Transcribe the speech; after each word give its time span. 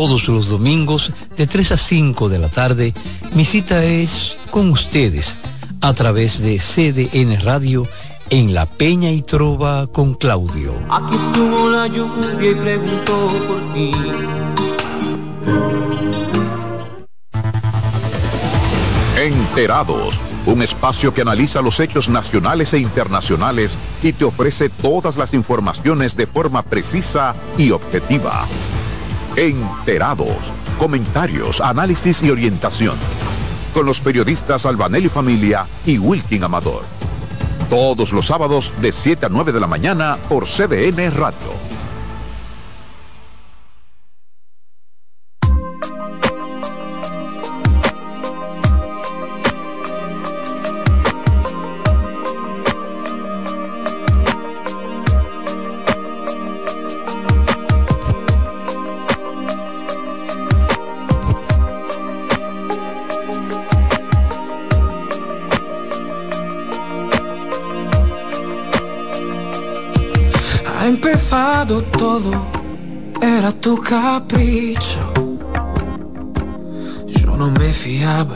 Todos 0.00 0.28
los 0.28 0.48
domingos 0.48 1.12
de 1.36 1.46
3 1.46 1.72
a 1.72 1.76
5 1.76 2.30
de 2.30 2.38
la 2.38 2.48
tarde, 2.48 2.94
mi 3.34 3.44
cita 3.44 3.84
es 3.84 4.34
con 4.50 4.70
ustedes 4.70 5.36
a 5.82 5.92
través 5.92 6.40
de 6.40 6.56
CDN 6.56 7.38
Radio 7.44 7.86
en 8.30 8.54
La 8.54 8.64
Peña 8.64 9.10
y 9.10 9.20
Trova 9.20 9.88
con 9.88 10.14
Claudio. 10.14 10.72
Aquí 10.88 11.14
estuvo 11.14 11.68
la 11.68 11.86
lluvia 11.86 12.50
y 12.50 12.54
preguntó 12.54 13.28
por 13.46 13.74
ti. 13.74 13.92
Enterados, 19.18 20.14
un 20.46 20.62
espacio 20.62 21.12
que 21.12 21.20
analiza 21.20 21.60
los 21.60 21.78
hechos 21.78 22.08
nacionales 22.08 22.72
e 22.72 22.78
internacionales 22.78 23.76
y 24.02 24.14
te 24.14 24.24
ofrece 24.24 24.70
todas 24.70 25.18
las 25.18 25.34
informaciones 25.34 26.16
de 26.16 26.26
forma 26.26 26.62
precisa 26.62 27.34
y 27.58 27.70
objetiva. 27.70 28.46
Enterados, 29.36 30.36
comentarios, 30.78 31.60
análisis 31.60 32.20
y 32.22 32.30
orientación. 32.30 32.96
Con 33.72 33.86
los 33.86 34.00
periodistas 34.00 34.66
Albanelli 34.66 35.08
Familia 35.08 35.66
y 35.86 35.98
Wilkin 35.98 36.42
Amador. 36.42 36.82
Todos 37.68 38.12
los 38.12 38.26
sábados 38.26 38.72
de 38.80 38.92
7 38.92 39.26
a 39.26 39.28
9 39.28 39.52
de 39.52 39.60
la 39.60 39.68
mañana 39.68 40.18
por 40.28 40.46
CDN 40.46 41.12
Radio. 41.12 41.69
Todo, 71.78 72.32
era 73.22 73.52
tu 73.52 73.76
capricho. 73.76 75.12
Yo 77.06 77.36
no 77.36 77.50
me 77.52 77.72
fiaba, 77.72 78.34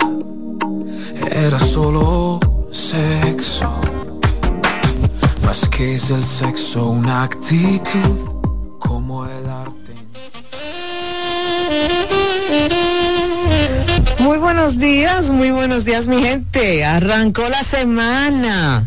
era 1.33 1.59
solo 1.59 2.39
sexo. 2.71 3.69
Más 5.45 5.69
que 5.69 5.97
es 5.97 6.11
el 6.11 6.25
sexo, 6.25 6.91
una 6.91 7.25
actitud 7.25 8.79
como 8.79 9.27
el 9.27 9.49
arte. 9.49 9.95
Muy 14.21 14.39
buenos 14.39 14.79
días, 14.79 15.31
muy 15.31 15.51
buenos 15.51 15.85
días 15.85 16.07
mi 16.07 16.23
gente. 16.23 16.85
Arrancó 16.85 17.49
la 17.49 17.65
semana. 17.65 18.87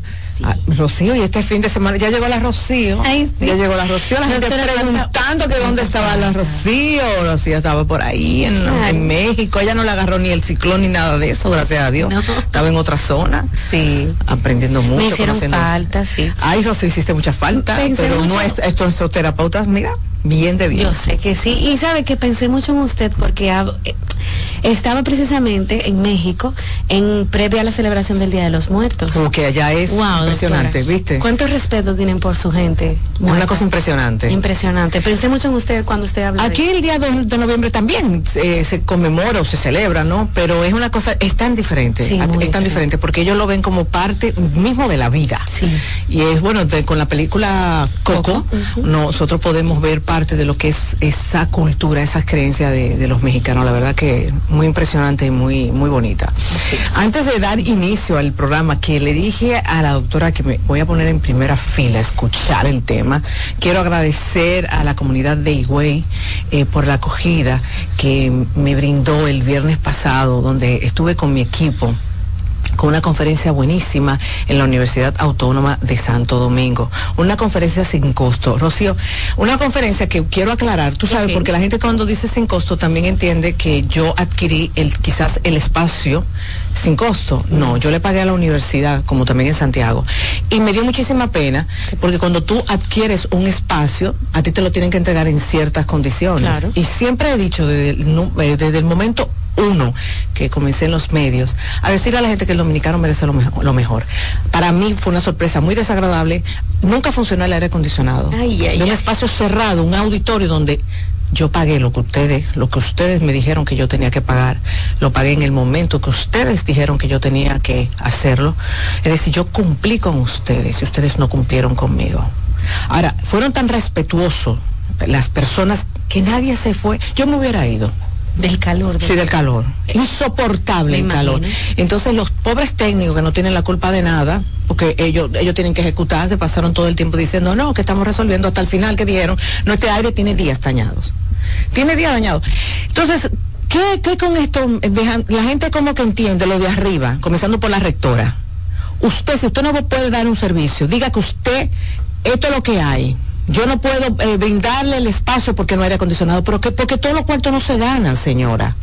Rocío, 0.77 1.15
y 1.15 1.21
este 1.21 1.44
fin 1.44 1.62
de 1.62 1.69
semana 1.69 1.97
ya 1.97 2.09
llegó 2.09 2.27
la 2.27 2.39
Rocío. 2.39 3.01
Ya 3.39 3.56
llegó 3.56 3.75
la 3.75 3.85
Rocío, 3.85 4.19
la 4.19 4.27
gente 4.27 4.47
preguntando 4.47 5.47
que 5.47 5.56
dónde 5.57 5.81
estaba 5.81 6.15
la 6.15 6.31
Rocío. 6.31 7.01
Rocío 7.24 7.57
estaba 7.57 7.85
por 7.85 8.01
ahí 8.01 8.45
en, 8.45 9.07
México. 9.07 9.59
Ella 9.59 9.74
no 9.74 9.83
le 9.83 9.89
agarró 9.89 10.19
ni 10.19 10.29
el 10.29 10.44
ciclón 10.44 10.81
ni 10.81 10.88
nada 10.88 11.18
de 11.18 11.29
eso, 11.29 11.50
gracias 11.50 11.83
a 11.83 11.91
Dios. 11.91 12.13
Estaba 12.38 12.69
en 12.69 12.75
otra 12.75 12.97
zona. 12.97 13.45
Sí. 13.69 14.09
Aprendiendo 14.25 14.81
mucho. 14.81 14.97
Me 14.97 15.07
hicieron 15.07 15.38
falta, 15.51 16.06
sí. 16.06 16.31
Ay, 16.41 16.62
Rocío, 16.62 16.88
hiciste 16.88 17.13
mucha 17.13 17.33
falta. 17.33 17.77
pero 17.95 18.23
no 18.25 18.41
es, 18.41 18.59
estos, 18.59 18.89
estos 18.89 19.12
terapeutas, 19.12 19.68
mira, 19.68 19.91
bien 20.23 20.57
de 20.57 20.68
bien. 20.68 20.83
Yo 20.83 20.94
sé 20.94 21.18
que 21.18 21.35
sí. 21.35 21.51
Y 21.51 21.77
sabe 21.77 22.03
que 22.03 22.18
pensé 22.18 22.50
mucho 22.50 22.73
en 22.73 22.80
usted 22.80 23.12
porque 23.18 23.50
eh, 23.51 23.95
estaba 24.63 25.04
precisamente 25.04 25.88
en 25.88 26.01
México 26.01 26.54
en 26.89 27.27
previa 27.27 27.62
a 27.62 27.63
la 27.63 27.71
celebración 27.71 28.19
del 28.19 28.31
Día 28.31 28.44
de 28.44 28.50
los 28.50 28.69
Muertos. 28.69 29.12
Como 29.12 29.31
que 29.31 29.45
allá 29.45 29.74
es 29.74 29.94
impresionante, 29.94 30.83
¿viste? 30.83 31.19
¿Cuánto 31.19 31.48
respeto 31.48 31.95
tienen 31.95 32.19
por 32.19 32.36
su 32.36 32.51
gente? 32.51 32.98
Una 33.19 33.48
cosa 33.48 33.63
impresionante. 33.63 34.31
Impresionante. 34.31 35.01
Pensé 35.01 35.30
mucho 35.30 35.48
en 35.48 35.56
usted 35.56 35.86
cuando 35.86 36.06
usted 36.06 36.24
habla. 36.24 36.44
Aquí 36.44 36.68
el 36.68 36.81
día 36.81 37.00
de, 37.00 37.25
de 37.25 37.38
noviembre 37.38 37.71
también 37.71 38.24
eh, 38.36 38.63
se 38.63 38.81
conmemora 38.81 39.42
o 39.42 39.45
se 39.45 39.57
celebra, 39.57 40.04
¿no? 40.04 40.30
Pero 40.33 40.63
es 40.63 40.74
una 40.74 40.89
cosa, 40.89 41.15
es 41.19 41.36
tan 41.36 41.56
diferente. 41.56 42.07
es 42.42 42.51
tan 42.51 42.63
diferente 42.63 42.98
porque 42.98 43.21
ellos 43.21 43.38
lo 43.38 43.48
ven 43.48 43.62
como 43.62 43.86
parte 43.86 44.33
mismo 44.56 44.88
de 44.88 44.98
la 44.98 45.09
vida. 45.09 45.39
Sí. 45.50 45.69
Y 46.09 46.21
es 46.21 46.42
bueno, 46.42 46.62
con 46.86 46.98
la 46.98 47.07
película 47.07 47.88
Coco, 48.04 48.45
nosotros 48.83 49.39
podemos 49.42 49.81
ver 49.81 50.01
parte 50.01 50.36
de 50.36 50.45
lo 50.45 50.57
que 50.57 50.69
es 50.69 50.98
esa 51.00 51.48
cultura, 51.48 52.01
esa 52.01 52.24
creencia 52.24 52.69
de, 52.69 52.98
de 52.98 53.07
los 53.07 53.24
mexicanos. 53.24 53.65
La 53.65 53.71
verdad 53.71 53.95
que 53.95 54.31
muy 54.49 54.67
impresionante 54.67 55.25
y 55.25 55.31
muy, 55.31 55.71
muy 55.71 55.89
bonita. 55.89 56.31
Antes 56.95 57.25
de 57.25 57.39
dar 57.39 57.59
inicio 57.59 58.17
al 58.17 58.33
programa, 58.33 58.79
que 58.79 58.99
le 58.99 59.13
dije 59.13 59.57
a 59.57 59.81
la 59.81 59.94
doctora 59.94 60.31
que 60.31 60.44
me 60.44 60.59
voy 60.67 60.79
a 60.79 60.85
poner 60.85 61.07
en 61.07 61.19
primera 61.19 61.55
fila 61.57 61.99
a 61.99 62.01
escuchar 62.01 62.65
el 62.65 62.83
tema, 62.83 63.23
quiero 63.59 63.79
agradecer 63.79 64.67
a 64.71 64.83
la 64.83 64.95
comunidad 64.95 65.38
de 65.38 65.51
Higüey 65.51 66.03
eh, 66.51 66.65
por 66.65 66.88
la 66.88 66.95
acogida 66.95 67.61
que 67.97 68.31
me 68.55 68.75
brindó 68.75 69.27
el 69.27 69.41
viernes 69.41 69.77
pasado, 69.77 70.41
donde 70.41 70.85
estuve 70.85 71.15
con 71.15 71.33
mi 71.33 71.41
equipo 71.41 71.94
con 72.77 72.89
una 72.89 73.01
conferencia 73.01 73.51
buenísima 73.51 74.18
en 74.47 74.57
la 74.57 74.63
Universidad 74.63 75.13
Autónoma 75.18 75.77
de 75.81 75.97
Santo 75.97 76.39
Domingo. 76.39 76.89
Una 77.18 77.35
conferencia 77.35 77.83
sin 77.83 78.13
costo. 78.13 78.57
Rocío, 78.57 78.95
una 79.35 79.57
conferencia 79.57 80.07
que 80.07 80.24
quiero 80.24 80.53
aclarar, 80.53 80.95
tú 80.95 81.07
sabes, 81.07 81.33
porque 81.33 81.51
la 81.51 81.59
gente 81.59 81.79
cuando 81.79 82.06
dice 82.06 82.29
sin 82.29 82.47
costo 82.47 82.77
también 82.77 83.06
entiende 83.06 83.56
que 83.56 83.85
yo 83.88 84.13
adquirí 84.15 84.71
el, 84.75 84.97
quizás 84.97 85.41
el 85.44 85.57
espacio 85.57 86.24
sin 86.74 86.95
costo. 86.95 87.44
No, 87.50 87.77
yo 87.77 87.91
le 87.91 88.00
pagué 88.00 88.21
a 88.21 88.25
la 88.25 88.33
universidad, 88.33 89.03
como 89.06 89.25
también 89.25 89.50
en 89.50 89.56
Santiago. 89.56 90.06
Y 90.50 90.59
me 90.59 90.71
dio 90.71 90.85
muchísima 90.85 91.27
pena, 91.27 91.68
porque 92.00 92.19
cuando 92.19 92.44
tú 92.44 92.63
adquieres 92.68 93.27
un 93.31 93.47
espacio, 93.47 94.15
a 94.33 94.44
ti 94.44 94.51
te 94.51 94.62
lo 94.62 94.71
tienen 94.71 94.91
que 94.91 94.97
entregar 94.97 95.27
en 95.27 95.39
ciertas 95.39 95.85
condiciones. 95.85 96.68
Y 96.75 96.83
siempre 96.83 97.31
he 97.31 97.38
dicho 97.38 97.65
desde 97.65 98.01
eh, 98.01 98.57
desde 98.57 98.77
el 98.77 98.85
momento 98.85 99.30
uno 99.57 99.94
que 100.33 100.50
comencé 100.50 100.86
en 100.86 100.92
los 100.92 101.12
medios 101.12 101.56
a 101.81 101.92
decir 101.92 102.15
a 102.15 102.21
la 102.21 102.30
gente 102.30 102.45
que 102.45 102.54
el 102.54 102.57
dominicano 102.57 102.98
merece 102.98 103.25
lo, 103.25 103.33
mejor, 103.33 103.63
lo 103.63 103.74
mejor. 103.74 104.06
Para 104.51 104.71
mí 104.71 104.95
fue 104.98 105.12
una 105.12 105.21
sorpresa 105.21 105.62
muy 105.62 105.75
desagradable. 105.75 106.44
Nunca 106.81 107.12
funcionó 107.12 107.45
el 107.45 107.54
aire 107.54 107.68
acondicionado. 107.68 108.30
de 108.30 108.83
un 108.83 108.92
espacio 108.92 109.27
cerrado, 109.27 109.83
un 109.83 109.94
auditorio 109.94 110.48
donde 110.48 110.81
yo 111.31 111.51
pagué 111.51 111.80
lo 111.80 111.92
que 111.92 112.00
ustedes, 112.00 112.56
lo 112.56 112.69
que 112.69 112.80
ustedes 112.80 113.21
me 113.21 113.33
dijeron 113.33 113.65
que 113.65 113.75
yo 113.75 113.88
tenía 113.88 114.12
que 114.12 114.21
pagar, 114.21 114.57
lo 115.00 115.12
pagué 115.12 115.33
en 115.33 115.42
el 115.42 115.51
momento 115.51 116.00
que 116.00 116.09
ustedes 116.09 116.65
dijeron 116.65 116.98
que 116.98 117.07
yo 117.07 117.19
tenía 117.19 117.59
que 117.59 117.89
hacerlo. 118.00 118.56
Es 119.04 119.12
decir, 119.12 119.33
yo 119.33 119.48
cumplí 119.48 120.00
con 120.00 120.18
ustedes 120.18 120.81
y 120.81 120.86
ustedes 120.86 121.19
no 121.19 121.30
cumplieron 121.30 121.75
conmigo. 121.75 122.24
Ahora, 122.89 123.15
fueron 123.24 123.54
tan 123.54 123.68
respetuosos 123.68 124.59
las 125.06 125.30
personas 125.30 125.86
que 126.09 126.21
nadie 126.21 126.56
se 126.56 126.74
fue. 126.74 127.00
Yo 127.15 127.27
me 127.27 127.36
hubiera 127.36 127.68
ido. 127.68 127.92
Del 128.38 128.60
calor. 128.60 128.98
sí, 129.01 129.16
del 129.16 129.30
calor. 129.30 129.66
Insoportable 129.94 131.00
el 131.00 131.07
calor. 131.07 131.42
Entonces 131.75 132.13
los 132.13 132.30
pobres 132.30 132.74
técnicos 132.74 133.16
que 133.16 133.22
no 133.22 133.34
tienen 133.34 133.54
la 133.54 133.63
culpa 133.63 133.92
de 133.92 134.04
nada, 134.04 134.44
porque 134.68 134.95
ellos, 134.98 135.31
ellos 135.34 135.56
tienen 135.56 135.74
que 135.74 135.81
ejecutar, 135.81 136.30
se 136.30 136.38
pasaron 136.38 136.74
todo 136.74 136.88
el 136.88 136.95
tiempo 136.95 137.18
diciendo, 137.18 137.56
no, 137.56 137.74
que 137.74 137.81
estamos 137.81 138.06
resolviendo 138.06 138.48
hasta 138.48 138.62
el 138.62 138.68
final 138.68 138.95
que 138.95 139.06
dijeron, 139.06 139.38
no, 139.66 139.74
este 139.74 139.89
aire 139.89 140.12
tiene 140.12 140.36
días 140.36 140.62
dañados. 140.62 141.13
Tiene 141.74 141.95
días 141.95 142.12
dañados. 142.12 142.44
Entonces, 142.88 143.31
¿qué, 143.69 144.01
qué 144.04 144.18
con 144.18 144.38
esto? 144.38 144.66
la 145.28 145.44
gente 145.44 145.72
como 145.72 145.95
que 145.95 146.04
entiende 146.04 146.45
lo 146.45 146.60
de 146.60 146.68
arriba, 146.68 147.18
comenzando 147.22 147.60
por 147.60 147.69
la 147.72 147.80
rectora. 147.80 148.38
Usted, 149.01 149.38
si 149.38 149.48
usted 149.48 149.62
no 149.62 149.74
puede 149.74 150.10
dar 150.10 150.28
un 150.28 150.36
servicio, 150.36 150.88
diga 150.88 151.12
que 151.12 151.19
usted, 151.19 151.69
esto 152.24 152.48
es 152.48 152.56
lo 152.56 152.63
que 152.63 152.81
hay 152.81 153.16
yo 153.47 153.65
no 153.65 153.79
puedo 153.79 154.15
eh, 154.19 154.38
brindarle 154.38 154.97
el 154.97 155.07
espacio 155.07 155.55
porque 155.55 155.75
no 155.75 155.81
hay 155.81 155.88
aire 155.88 155.95
acondicionado, 155.95 156.44
pero 156.44 156.59
que, 156.59 156.71
porque 156.71 156.97
todos 156.97 157.15
los 157.15 157.25
cuartos 157.25 157.51
no 157.53 157.59
se 157.59 157.77
ganan, 157.77 158.17
señora. 158.17 158.75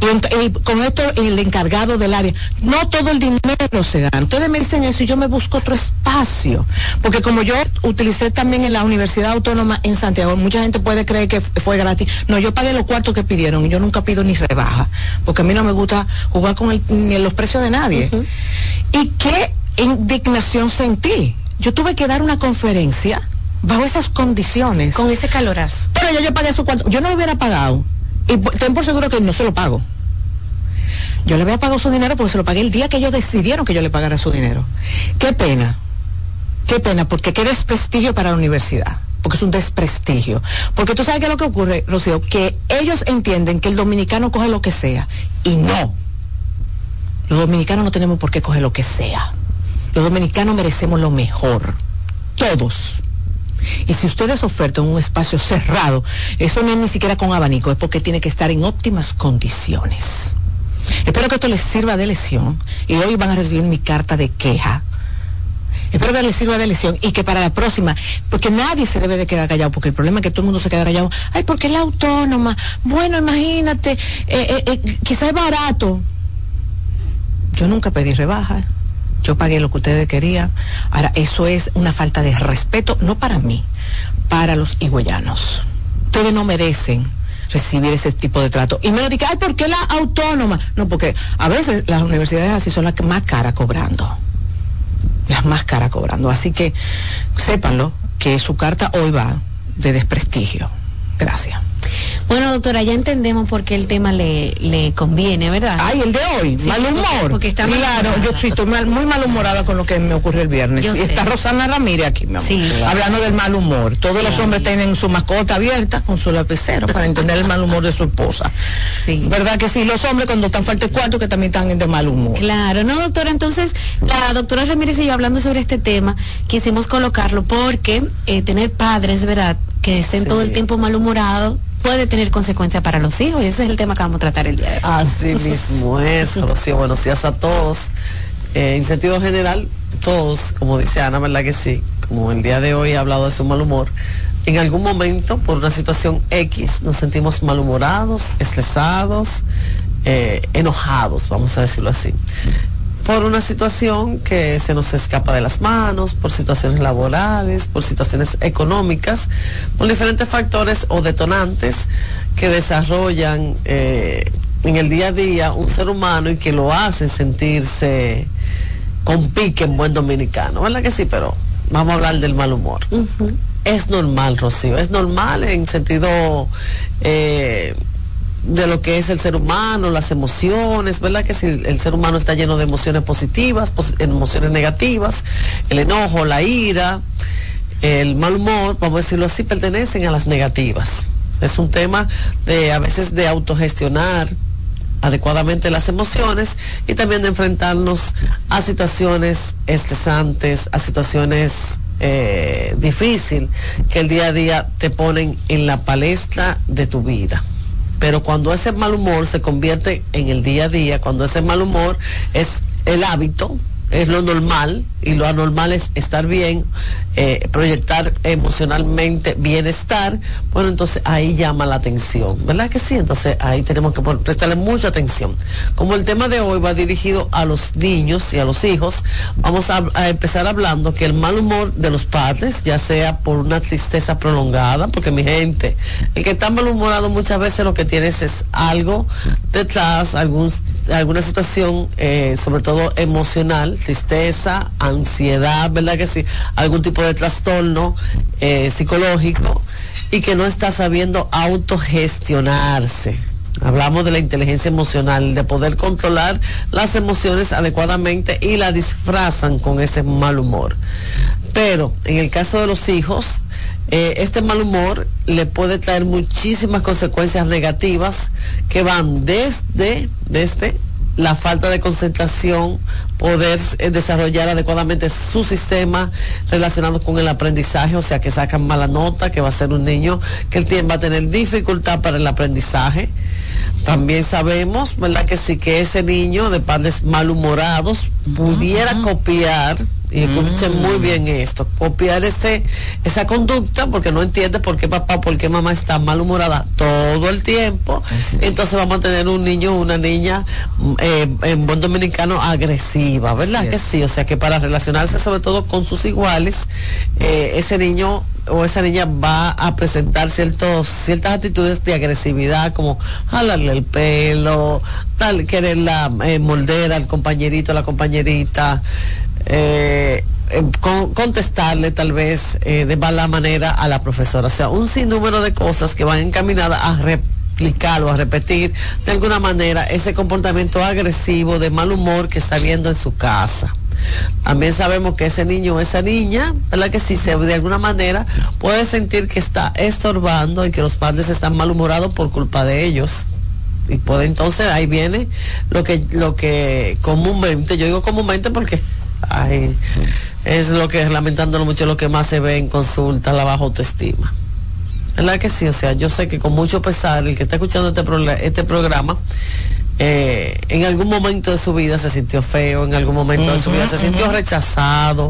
Y, 0.00 0.50
con 0.50 0.82
esto 0.82 1.02
el 1.16 1.38
encargado 1.38 1.98
del 1.98 2.14
área, 2.14 2.32
no 2.62 2.88
todo 2.88 3.10
el 3.10 3.18
dinero 3.18 3.84
se 3.84 4.00
gana. 4.00 4.22
Ustedes 4.22 4.48
me 4.48 4.58
dicen 4.58 4.82
eso 4.82 5.02
y 5.02 5.06
yo 5.06 5.16
me 5.16 5.26
busco 5.26 5.58
otro 5.58 5.74
espacio. 5.74 6.64
Porque 7.02 7.20
como 7.20 7.42
yo 7.42 7.54
utilicé 7.82 8.30
también 8.30 8.64
en 8.64 8.72
la 8.72 8.82
Universidad 8.82 9.32
Autónoma 9.32 9.78
en 9.82 9.96
Santiago, 9.96 10.36
mucha 10.36 10.62
gente 10.62 10.80
puede 10.80 11.04
creer 11.04 11.28
que 11.28 11.40
fue 11.40 11.76
gratis. 11.76 12.08
No, 12.28 12.38
yo 12.38 12.54
pagué 12.54 12.72
los 12.72 12.86
cuartos 12.86 13.14
que 13.14 13.24
pidieron 13.24 13.66
y 13.66 13.68
yo 13.68 13.78
nunca 13.78 14.02
pido 14.02 14.24
ni 14.24 14.34
rebaja. 14.34 14.88
Porque 15.24 15.42
a 15.42 15.44
mí 15.44 15.52
no 15.52 15.64
me 15.64 15.72
gusta 15.72 16.06
jugar 16.30 16.54
con 16.54 16.72
el, 16.72 16.82
ni 16.88 17.18
los 17.18 17.34
precios 17.34 17.62
de 17.62 17.70
nadie. 17.70 18.10
Y 18.92 19.08
qué 19.18 19.52
indignación 19.76 20.70
sentí. 20.70 21.36
Yo 21.58 21.74
tuve 21.74 21.94
que 21.94 22.06
dar 22.06 22.22
una 22.22 22.38
conferencia 22.38 23.20
bajo 23.62 23.84
esas 23.84 24.08
condiciones. 24.08 24.94
Con 24.94 25.10
ese 25.10 25.28
calorazo. 25.28 25.88
Pero 25.94 26.12
yo, 26.12 26.20
yo 26.20 26.34
pagué 26.34 26.52
su 26.52 26.64
cuarto. 26.64 26.88
Yo 26.88 27.00
no 27.00 27.08
lo 27.08 27.16
hubiera 27.16 27.36
pagado. 27.36 27.84
Y 28.28 28.36
ten 28.36 28.74
por 28.74 28.84
seguro 28.84 29.10
que 29.10 29.20
no 29.20 29.32
se 29.32 29.44
lo 29.44 29.54
pago. 29.54 29.82
Yo 31.26 31.36
le 31.36 31.42
había 31.42 31.58
pagado 31.58 31.78
su 31.78 31.90
dinero 31.90 32.16
porque 32.16 32.32
se 32.32 32.38
lo 32.38 32.44
pagué 32.44 32.60
el 32.60 32.70
día 32.70 32.88
que 32.88 32.96
ellos 32.96 33.12
decidieron 33.12 33.64
que 33.64 33.74
yo 33.74 33.82
le 33.82 33.90
pagara 33.90 34.18
su 34.18 34.30
dinero. 34.30 34.64
Qué 35.18 35.32
pena. 35.32 35.78
Qué 36.66 36.80
pena, 36.80 37.08
porque 37.08 37.32
qué 37.32 37.44
desprestigio 37.44 38.14
para 38.14 38.30
la 38.30 38.36
universidad. 38.36 38.98
Porque 39.22 39.36
es 39.36 39.42
un 39.42 39.50
desprestigio. 39.50 40.42
Porque 40.74 40.94
tú 40.94 41.04
sabes 41.04 41.20
qué 41.20 41.26
es 41.26 41.30
lo 41.30 41.36
que 41.36 41.44
ocurre, 41.44 41.84
Rocío, 41.86 42.22
que 42.22 42.56
ellos 42.68 43.04
entienden 43.06 43.60
que 43.60 43.68
el 43.68 43.76
dominicano 43.76 44.30
coge 44.30 44.48
lo 44.48 44.62
que 44.62 44.70
sea. 44.70 45.08
Y 45.44 45.56
no. 45.56 45.94
Los 47.28 47.38
dominicanos 47.38 47.84
no 47.84 47.90
tenemos 47.90 48.18
por 48.18 48.30
qué 48.30 48.40
coger 48.40 48.62
lo 48.62 48.72
que 48.72 48.82
sea. 48.82 49.32
Los 49.94 50.04
dominicanos 50.04 50.54
merecemos 50.54 51.00
lo 51.00 51.10
mejor. 51.10 51.74
Todos. 52.36 52.99
Y 53.86 53.94
si 53.94 54.06
ustedes 54.06 54.42
ofertan 54.44 54.84
un 54.84 54.98
espacio 54.98 55.38
cerrado, 55.38 56.02
eso 56.38 56.62
no 56.62 56.70
es 56.72 56.78
ni 56.78 56.88
siquiera 56.88 57.16
con 57.16 57.32
abanico, 57.32 57.70
es 57.70 57.76
porque 57.76 58.00
tiene 58.00 58.20
que 58.20 58.28
estar 58.28 58.50
en 58.50 58.64
óptimas 58.64 59.12
condiciones. 59.12 60.34
Espero 61.06 61.28
que 61.28 61.36
esto 61.36 61.48
les 61.48 61.60
sirva 61.60 61.96
de 61.96 62.06
lesión 62.06 62.58
y 62.88 62.94
hoy 62.94 63.16
van 63.16 63.30
a 63.30 63.34
recibir 63.34 63.62
mi 63.62 63.78
carta 63.78 64.16
de 64.16 64.28
queja. 64.28 64.82
Espero 65.92 66.12
que 66.12 66.22
les 66.22 66.36
sirva 66.36 66.56
de 66.56 66.66
lesión 66.66 66.96
y 67.00 67.10
que 67.12 67.24
para 67.24 67.40
la 67.40 67.52
próxima, 67.52 67.96
porque 68.28 68.50
nadie 68.50 68.86
se 68.86 69.00
debe 69.00 69.16
de 69.16 69.26
quedar 69.26 69.48
callado, 69.48 69.70
porque 69.72 69.88
el 69.88 69.94
problema 69.94 70.20
es 70.20 70.22
que 70.22 70.30
todo 70.30 70.42
el 70.42 70.46
mundo 70.46 70.60
se 70.60 70.70
queda 70.70 70.84
callado. 70.84 71.10
Ay, 71.32 71.42
porque 71.42 71.66
es 71.66 71.72
la 71.72 71.80
autónoma. 71.80 72.56
Bueno, 72.84 73.18
imagínate, 73.18 73.92
eh, 73.92 73.98
eh, 74.28 74.62
eh, 74.66 74.98
quizás 75.02 75.30
es 75.30 75.34
barato. 75.34 76.00
Yo 77.54 77.66
nunca 77.66 77.90
pedí 77.90 78.12
rebaja 78.12 78.64
yo 79.22 79.36
pagué 79.36 79.60
lo 79.60 79.70
que 79.70 79.78
ustedes 79.78 80.08
querían. 80.08 80.50
Ahora, 80.90 81.12
eso 81.14 81.46
es 81.46 81.70
una 81.74 81.92
falta 81.92 82.22
de 82.22 82.34
respeto, 82.34 82.96
no 83.00 83.18
para 83.18 83.38
mí, 83.38 83.64
para 84.28 84.56
los 84.56 84.76
higüeyanos. 84.80 85.62
Ustedes 86.06 86.32
no 86.32 86.44
merecen 86.44 87.06
recibir 87.52 87.92
ese 87.92 88.12
tipo 88.12 88.40
de 88.40 88.50
trato. 88.50 88.80
Y 88.82 88.90
me 88.90 89.00
lo 89.00 89.08
dije, 89.08 89.26
ay, 89.28 89.36
¿por 89.36 89.54
qué 89.56 89.68
la 89.68 89.80
autónoma? 89.80 90.58
No, 90.76 90.88
porque 90.88 91.14
a 91.38 91.48
veces 91.48 91.84
las 91.86 92.02
universidades 92.02 92.50
así 92.50 92.70
son 92.70 92.84
las 92.84 92.94
más 93.02 93.22
cara 93.22 93.54
cobrando. 93.54 94.16
Las 95.28 95.44
más 95.44 95.64
cara 95.64 95.90
cobrando. 95.90 96.30
Así 96.30 96.52
que 96.52 96.72
sépanlo, 97.36 97.92
que 98.18 98.38
su 98.38 98.56
carta 98.56 98.90
hoy 98.94 99.10
va 99.10 99.40
de 99.76 99.92
desprestigio. 99.92 100.70
Gracias. 101.18 101.60
Bueno, 102.30 102.52
doctora, 102.52 102.82
ya 102.84 102.92
entendemos 102.92 103.48
por 103.48 103.64
qué 103.64 103.74
el 103.74 103.88
tema 103.88 104.12
le, 104.12 104.52
le 104.60 104.92
conviene, 104.92 105.50
¿verdad? 105.50 105.78
Ay, 105.80 106.00
el 106.00 106.12
de 106.12 106.20
hoy, 106.40 106.56
mal 106.58 106.86
humor. 106.86 107.30
Porque 107.30 107.48
está 107.48 107.66
claro, 107.66 108.10
yo 108.22 108.30
estoy 108.30 108.66
muy 108.86 109.04
malhumorada 109.04 109.64
con 109.64 109.76
lo 109.76 109.84
que 109.84 109.98
me 109.98 110.14
ocurrió 110.14 110.42
el 110.42 110.48
viernes. 110.48 110.84
y 110.84 111.00
está 111.00 111.24
Rosana 111.24 111.66
Ramírez 111.66 112.06
aquí, 112.06 112.28
mi 112.28 112.36
amor, 112.36 112.88
hablando 112.88 113.20
del 113.20 113.32
mal 113.32 113.54
humor. 113.54 113.96
Todos 113.96 114.22
los 114.22 114.38
hombres 114.38 114.62
tienen 114.62 114.94
su 114.94 115.08
mascota 115.08 115.56
abierta 115.56 116.02
con 116.02 116.18
su 116.18 116.30
lapicero 116.30 116.86
para 116.86 117.04
entender 117.04 117.36
el 117.36 117.46
mal 117.46 117.62
humor 117.62 117.82
de 117.82 117.90
su 117.90 118.04
esposa. 118.04 118.50
Sí. 119.04 119.24
¿Verdad 119.28 119.58
que 119.58 119.68
sí? 119.68 119.84
Los 119.84 120.04
hombres 120.04 120.26
cuando 120.26 120.46
están 120.46 120.62
falta 120.62 120.86
de 120.86 120.92
cuarto 120.92 121.18
que 121.18 121.26
también 121.26 121.50
están 121.52 121.76
de 121.76 121.86
mal 121.88 122.06
humor. 122.06 122.38
Claro, 122.38 122.84
no, 122.84 122.94
doctora, 123.00 123.30
entonces 123.30 123.74
la 124.06 124.32
doctora 124.34 124.64
Ramírez 124.64 125.00
y 125.00 125.06
yo 125.06 125.14
hablando 125.14 125.40
sobre 125.40 125.58
este 125.58 125.78
tema, 125.78 126.14
quisimos 126.46 126.86
colocarlo 126.86 127.42
porque 127.42 128.04
eh, 128.26 128.42
tener 128.42 128.70
padres, 128.70 129.24
¿verdad? 129.24 129.56
Que 129.82 129.98
estén 129.98 130.26
todo 130.26 130.42
el 130.42 130.52
tiempo 130.52 130.78
malhumorados 130.78 131.58
puede 131.82 132.06
tener 132.06 132.30
consecuencias 132.30 132.82
para 132.82 132.98
los 132.98 133.20
hijos 133.20 133.42
y 133.42 133.46
ese 133.46 133.64
es 133.64 133.70
el 133.70 133.76
tema 133.76 133.94
que 133.94 134.02
vamos 134.02 134.16
a 134.16 134.20
tratar 134.20 134.46
el 134.46 134.56
día 134.56 134.70
de 134.70 134.76
hoy. 134.76 134.82
Así 134.82 135.26
mismo 135.48 136.00
es, 136.00 136.40
Rocío, 136.40 136.76
buenos 136.76 137.02
días 137.04 137.24
a 137.24 137.32
todos. 137.32 137.90
Eh, 138.54 138.76
en 138.76 138.84
sentido 138.84 139.20
general, 139.20 139.68
todos, 140.02 140.52
como 140.58 140.78
dice 140.78 141.00
Ana, 141.00 141.18
¿verdad 141.18 141.42
que 141.42 141.52
sí? 141.52 141.82
Como 142.08 142.32
el 142.32 142.42
día 142.42 142.60
de 142.60 142.74
hoy 142.74 142.94
ha 142.94 143.00
hablado 143.00 143.26
de 143.26 143.30
su 143.30 143.44
mal 143.44 143.60
humor, 143.60 143.88
en 144.46 144.58
algún 144.58 144.82
momento, 144.82 145.38
por 145.38 145.58
una 145.58 145.70
situación 145.70 146.22
X, 146.30 146.82
nos 146.82 146.96
sentimos 146.96 147.42
malhumorados, 147.42 148.32
estresados, 148.38 149.44
eh, 150.04 150.42
enojados, 150.54 151.28
vamos 151.28 151.56
a 151.58 151.62
decirlo 151.62 151.90
así. 151.90 152.14
Por 153.04 153.24
una 153.24 153.40
situación 153.40 154.20
que 154.20 154.60
se 154.60 154.74
nos 154.74 154.94
escapa 154.94 155.32
de 155.32 155.40
las 155.40 155.60
manos, 155.60 156.14
por 156.14 156.30
situaciones 156.30 156.80
laborales, 156.80 157.66
por 157.66 157.82
situaciones 157.82 158.36
económicas, 158.40 159.28
por 159.76 159.88
diferentes 159.88 160.28
factores 160.28 160.86
o 160.88 161.02
detonantes 161.02 161.88
que 162.36 162.48
desarrollan 162.48 163.56
eh, 163.64 164.30
en 164.62 164.76
el 164.76 164.88
día 164.88 165.08
a 165.08 165.12
día 165.12 165.52
un 165.52 165.68
ser 165.68 165.88
humano 165.88 166.30
y 166.30 166.36
que 166.36 166.52
lo 166.52 166.72
hace 166.72 167.08
sentirse 167.08 168.28
con 169.04 169.30
pique 169.30 169.64
en 169.64 169.76
buen 169.76 169.94
dominicano, 169.94 170.62
¿verdad 170.62 170.82
que 170.82 170.90
sí? 170.90 171.04
Pero 171.06 171.34
vamos 171.70 171.92
a 171.92 171.94
hablar 171.94 172.18
del 172.20 172.34
mal 172.34 172.52
humor. 172.52 172.80
Es 173.64 173.88
normal, 173.88 174.36
Rocío, 174.36 174.78
es 174.78 174.90
normal 174.90 175.44
en 175.44 175.66
sentido 175.66 176.48
eh, 177.00 177.74
de 178.42 178.66
lo 178.66 178.80
que 178.80 178.98
es 178.98 179.10
el 179.10 179.20
ser 179.20 179.36
humano, 179.36 179.90
las 179.90 180.10
emociones, 180.10 181.00
¿verdad? 181.00 181.24
Que 181.24 181.34
si 181.34 181.46
el, 181.46 181.80
ser 181.80 181.94
humano 181.94 182.16
está 182.16 182.34
lleno 182.34 182.56
de 182.56 182.64
emociones 182.64 183.02
positivas, 183.02 183.72
emociones 183.98 184.50
negativas, 184.50 185.24
el 185.68 185.78
enojo, 185.78 186.24
la 186.24 186.42
ira, 186.42 187.00
el 187.82 188.14
mal 188.14 188.36
humor, 188.36 188.76
vamos 188.80 188.96
a 188.98 189.02
decirlo 189.02 189.26
así, 189.26 189.42
pertenecen 189.42 190.06
a 190.06 190.10
las 190.10 190.26
negativas. 190.26 191.06
Es 191.40 191.58
un 191.58 191.70
tema 191.70 192.08
de 192.46 192.72
a 192.72 192.78
veces 192.78 193.14
de 193.14 193.28
autogestionar 193.28 194.28
adecuadamente 195.02 195.70
las 195.70 195.88
emociones 195.88 196.56
y 196.86 196.94
también 196.94 197.22
de 197.22 197.28
enfrentarnos 197.28 198.14
a 198.48 198.60
situaciones 198.60 199.56
estresantes, 199.66 200.68
a 200.72 200.78
situaciones 200.78 201.78
eh, 202.00 202.74
difíciles 202.78 203.48
que 203.90 204.00
el 204.00 204.08
día 204.08 204.26
a 204.26 204.32
día 204.32 204.68
te 204.78 204.90
ponen 204.90 205.38
en 205.48 205.66
la 205.66 205.82
palestra 205.84 206.58
de 206.66 206.86
tu 206.86 207.02
vida. 207.02 207.42
Pero 208.00 208.22
cuando 208.22 208.52
ese 208.52 208.72
mal 208.72 208.94
humor 208.94 209.26
se 209.26 209.40
convierte 209.40 210.02
en 210.12 210.28
el 210.28 210.42
día 210.42 210.64
a 210.64 210.68
día, 210.68 211.00
cuando 211.00 211.24
ese 211.24 211.42
mal 211.42 211.62
humor 211.62 211.96
es 212.34 212.62
el 212.86 213.04
hábito, 213.04 213.58
es 213.90 214.08
lo 214.08 214.22
normal 214.22 214.84
y 215.02 215.14
lo 215.14 215.26
anormal 215.26 215.72
es 215.72 215.90
estar 215.94 216.26
bien, 216.26 216.64
eh, 217.16 217.48
proyectar 217.50 218.12
emocionalmente 218.22 219.34
bienestar, 219.38 220.20
bueno, 220.52 220.68
entonces 220.68 221.02
ahí 221.04 221.34
llama 221.34 221.66
la 221.66 221.76
atención, 221.76 222.38
¿verdad 222.46 222.68
que 222.68 222.78
sí? 222.78 222.96
Entonces 222.96 223.36
ahí 223.40 223.62
tenemos 223.62 223.94
que 223.94 224.02
prestarle 224.02 224.56
mucha 224.56 224.88
atención. 224.88 225.36
Como 225.74 225.94
el 225.94 226.04
tema 226.04 226.28
de 226.28 226.40
hoy 226.40 226.60
va 226.60 226.74
dirigido 226.74 227.28
a 227.32 227.44
los 227.44 227.74
niños 227.76 228.32
y 228.34 228.38
a 228.38 228.44
los 228.44 228.62
hijos, 228.64 229.04
vamos 229.36 229.70
a, 229.70 229.82
empezar 230.08 230.46
hablando 230.46 230.94
que 230.94 231.04
el 231.04 231.14
mal 231.14 231.38
humor 231.38 231.72
de 231.74 231.90
los 231.90 232.04
padres, 232.04 232.62
ya 232.62 232.78
sea 232.78 233.18
por 233.18 233.38
una 233.38 233.60
tristeza 233.60 234.18
prolongada, 234.18 234.88
porque 234.88 235.10
mi 235.10 235.24
gente, 235.24 235.76
el 236.14 236.24
que 236.24 236.30
está 236.30 236.50
malhumorado 236.50 237.08
muchas 237.08 237.38
veces 237.38 237.64
lo 237.64 237.74
que 237.74 237.84
tienes 237.84 238.22
es 238.22 238.44
algo 238.52 239.06
detrás, 239.52 240.14
algún, 240.14 240.52
alguna 240.92 241.22
situación, 241.22 241.88
eh, 241.96 242.36
sobre 242.42 242.62
todo 242.62 242.92
emocional, 242.96 243.78
tristeza, 243.80 244.70
ansiedad, 244.78 245.70
¿verdad 245.70 245.98
que 245.98 246.06
sí? 246.06 246.24
Algún 246.56 246.82
tipo 246.82 247.02
de 247.02 247.14
trastorno 247.14 247.96
eh, 248.40 248.70
psicológico 248.70 249.62
y 250.10 250.20
que 250.20 250.36
no 250.36 250.44
está 250.44 250.70
sabiendo 250.70 251.28
autogestionarse. 251.32 253.16
Hablamos 253.62 254.04
de 254.04 254.10
la 254.10 254.18
inteligencia 254.18 254.68
emocional, 254.68 255.34
de 255.34 255.44
poder 255.44 255.76
controlar 255.76 256.40
las 256.70 256.94
emociones 256.94 257.52
adecuadamente 257.52 258.38
y 258.40 258.56
la 258.56 258.72
disfrazan 258.72 259.58
con 259.58 259.80
ese 259.80 260.02
mal 260.02 260.38
humor. 260.38 260.76
Pero 261.52 261.92
en 262.04 262.18
el 262.18 262.30
caso 262.30 262.60
de 262.60 262.66
los 262.66 262.88
hijos, 262.88 263.42
eh, 263.90 264.14
este 264.18 264.40
mal 264.40 264.62
humor 264.62 265.08
le 265.26 265.46
puede 265.46 265.78
traer 265.78 266.04
muchísimas 266.04 266.82
consecuencias 266.82 267.46
negativas 267.46 268.30
que 268.68 268.82
van 268.82 269.26
desde, 269.26 270.08
desde 270.26 270.78
la 271.22 271.34
falta 271.34 271.68
de 271.68 271.80
concentración, 271.80 272.78
poder 273.18 273.60
eh, 273.78 273.90
desarrollar 273.90 274.48
adecuadamente 274.48 275.10
su 275.10 275.44
sistema 275.44 276.10
relacionado 276.50 277.00
con 277.00 277.18
el 277.18 277.28
aprendizaje, 277.28 277.96
o 277.96 278.02
sea, 278.02 278.20
que 278.20 278.30
sacan 278.30 278.66
mala 278.66 278.86
nota, 278.86 279.30
que 279.30 279.40
va 279.40 279.48
a 279.48 279.52
ser 279.52 279.72
un 279.72 279.84
niño 279.84 280.20
que 280.50 280.58
el 280.58 280.90
va 280.90 280.94
a 280.94 281.00
tener 281.00 281.28
dificultad 281.28 282.00
para 282.00 282.16
el 282.16 282.26
aprendizaje. 282.26 283.10
También 283.84 284.24
sabemos, 284.24 284.96
¿verdad? 284.96 285.24
Que 285.24 285.36
sí 285.36 285.56
que 285.56 285.80
ese 285.80 286.02
niño 286.02 286.50
de 286.50 286.60
padres 286.60 287.02
malhumorados 287.02 288.10
pudiera 288.36 289.00
copiar 289.00 289.76
y 290.10 290.22
escuchen 290.22 290.80
muy 290.80 290.98
mm. 290.98 291.02
bien 291.02 291.28
esto, 291.28 291.66
copiar 291.78 292.24
ese, 292.24 292.62
esa 293.04 293.26
conducta 293.26 293.86
porque 293.86 294.10
no 294.12 294.22
entiende 294.22 294.60
por 294.60 294.76
qué 294.76 294.88
papá, 294.88 295.20
por 295.20 295.36
qué 295.36 295.48
mamá 295.48 295.72
está 295.72 295.98
malhumorada 295.98 296.66
todo 296.76 297.28
el 297.28 297.42
tiempo. 297.42 298.02
Entonces 298.40 298.74
vamos 298.74 298.98
a 298.98 299.00
tener 299.00 299.28
un 299.28 299.44
niño, 299.44 299.76
una 299.76 299.98
niña 299.98 300.44
eh, 300.98 301.28
en 301.42 301.66
buen 301.66 301.80
dominicano 301.80 302.40
agresiva, 302.40 303.34
¿verdad? 303.34 303.68
Que 303.68 303.78
sí, 303.78 304.02
o 304.02 304.08
sea 304.08 304.26
que 304.26 304.36
para 304.36 304.58
relacionarse 304.58 305.18
sobre 305.18 305.40
todo 305.40 305.66
con 305.66 305.84
sus 305.84 306.04
iguales, 306.04 306.68
eh, 307.18 307.52
ese 307.56 307.78
niño 307.78 308.24
o 308.48 308.64
esa 308.64 308.82
niña 308.82 309.04
va 309.04 309.50
a 309.50 309.76
presentar 309.76 310.30
ciertos, 310.30 310.88
ciertas 310.88 311.34
actitudes 311.34 311.84
de 311.84 311.94
agresividad 311.94 312.72
como 312.72 312.98
jalarle 313.26 313.72
el 313.72 313.84
pelo, 313.84 314.82
tal, 315.18 315.46
quererla 315.46 316.10
eh, 316.24 316.38
molder 316.38 316.92
al 316.92 317.06
compañerito, 317.06 317.72
a 317.72 317.74
la 317.74 317.82
compañerita, 317.82 318.82
eh, 319.46 320.24
eh, 320.50 320.64
contestarle 321.14 321.92
tal 321.92 322.12
vez 322.12 322.58
eh, 322.62 322.84
de 322.84 322.96
mala 322.96 323.28
manera 323.28 323.70
a 323.70 323.88
la 323.88 324.00
profesora. 324.00 324.48
O 324.48 324.50
sea, 324.50 324.68
un 324.68 324.88
sinnúmero 324.88 325.40
de 325.40 325.54
cosas 325.54 325.94
que 325.94 326.04
van 326.04 326.18
encaminadas 326.18 326.80
a 326.82 326.96
replicar 326.96 328.02
o 328.02 328.10
a 328.10 328.16
repetir 328.16 328.72
de 329.04 329.12
alguna 329.12 329.38
manera 329.38 329.84
ese 329.84 330.12
comportamiento 330.12 330.82
agresivo 330.82 331.58
de 331.58 331.70
mal 331.70 331.92
humor 331.92 332.28
que 332.28 332.38
está 332.38 332.58
viendo 332.58 332.88
en 332.88 332.96
su 332.96 333.14
casa. 333.14 333.74
También 334.42 334.72
sabemos 334.74 335.14
que 335.14 335.26
ese 335.26 335.44
niño 335.44 335.76
o 335.76 335.80
esa 335.80 336.02
niña, 336.02 336.54
¿verdad? 336.70 336.90
Que 336.90 336.98
si 336.98 337.16
se 337.16 337.36
de 337.36 337.54
alguna 337.54 337.78
manera 337.78 338.26
puede 338.58 338.84
sentir 338.86 339.28
que 339.28 339.38
está 339.38 339.72
estorbando 339.76 340.64
y 340.64 340.70
que 340.70 340.80
los 340.80 340.96
padres 340.96 341.28
están 341.28 341.56
malhumorados 341.56 342.12
por 342.12 342.30
culpa 342.30 342.64
de 342.64 342.84
ellos 342.84 343.26
y 343.88 343.98
puede 343.98 344.24
entonces 344.24 344.66
ahí 344.70 344.86
viene 344.86 345.26
lo 345.70 345.82
que 345.82 346.04
lo 346.12 346.36
que 346.36 346.96
comúnmente 347.00 347.76
yo 347.76 347.86
digo 347.86 348.02
comúnmente 348.02 348.50
porque 348.50 348.80
Ay, 349.28 349.76
es 350.44 350.70
lo 350.70 350.88
que, 350.88 351.08
lamentándolo 351.08 351.64
mucho, 351.64 351.86
lo 351.86 351.96
que 351.96 352.08
más 352.08 352.26
se 352.26 352.40
ve 352.40 352.56
en 352.56 352.68
consulta, 352.68 353.32
la 353.32 353.44
baja 353.44 353.64
autoestima. 353.64 354.32
¿Verdad 355.16 355.38
que 355.38 355.48
sí? 355.48 355.66
O 355.66 355.72
sea, 355.72 355.92
yo 355.92 356.08
sé 356.08 356.28
que 356.28 356.38
con 356.38 356.52
mucho 356.52 356.80
pesar, 356.80 357.26
el 357.26 357.36
que 357.36 357.42
está 357.42 357.56
escuchando 357.56 357.88
este, 357.88 358.46
este 358.46 358.64
programa, 358.64 359.18
eh, 359.98 360.58
en 360.68 360.86
algún 360.86 361.10
momento 361.10 361.50
de 361.50 361.58
su 361.58 361.74
vida 361.74 361.98
se 361.98 362.08
sintió 362.08 362.40
feo, 362.40 362.86
en 362.86 362.94
algún 362.94 363.14
momento 363.14 363.52
de 363.52 363.58
su 363.58 363.70
vida 363.70 363.86
se 363.86 363.98
sintió 363.98 364.32
rechazado, 364.32 365.28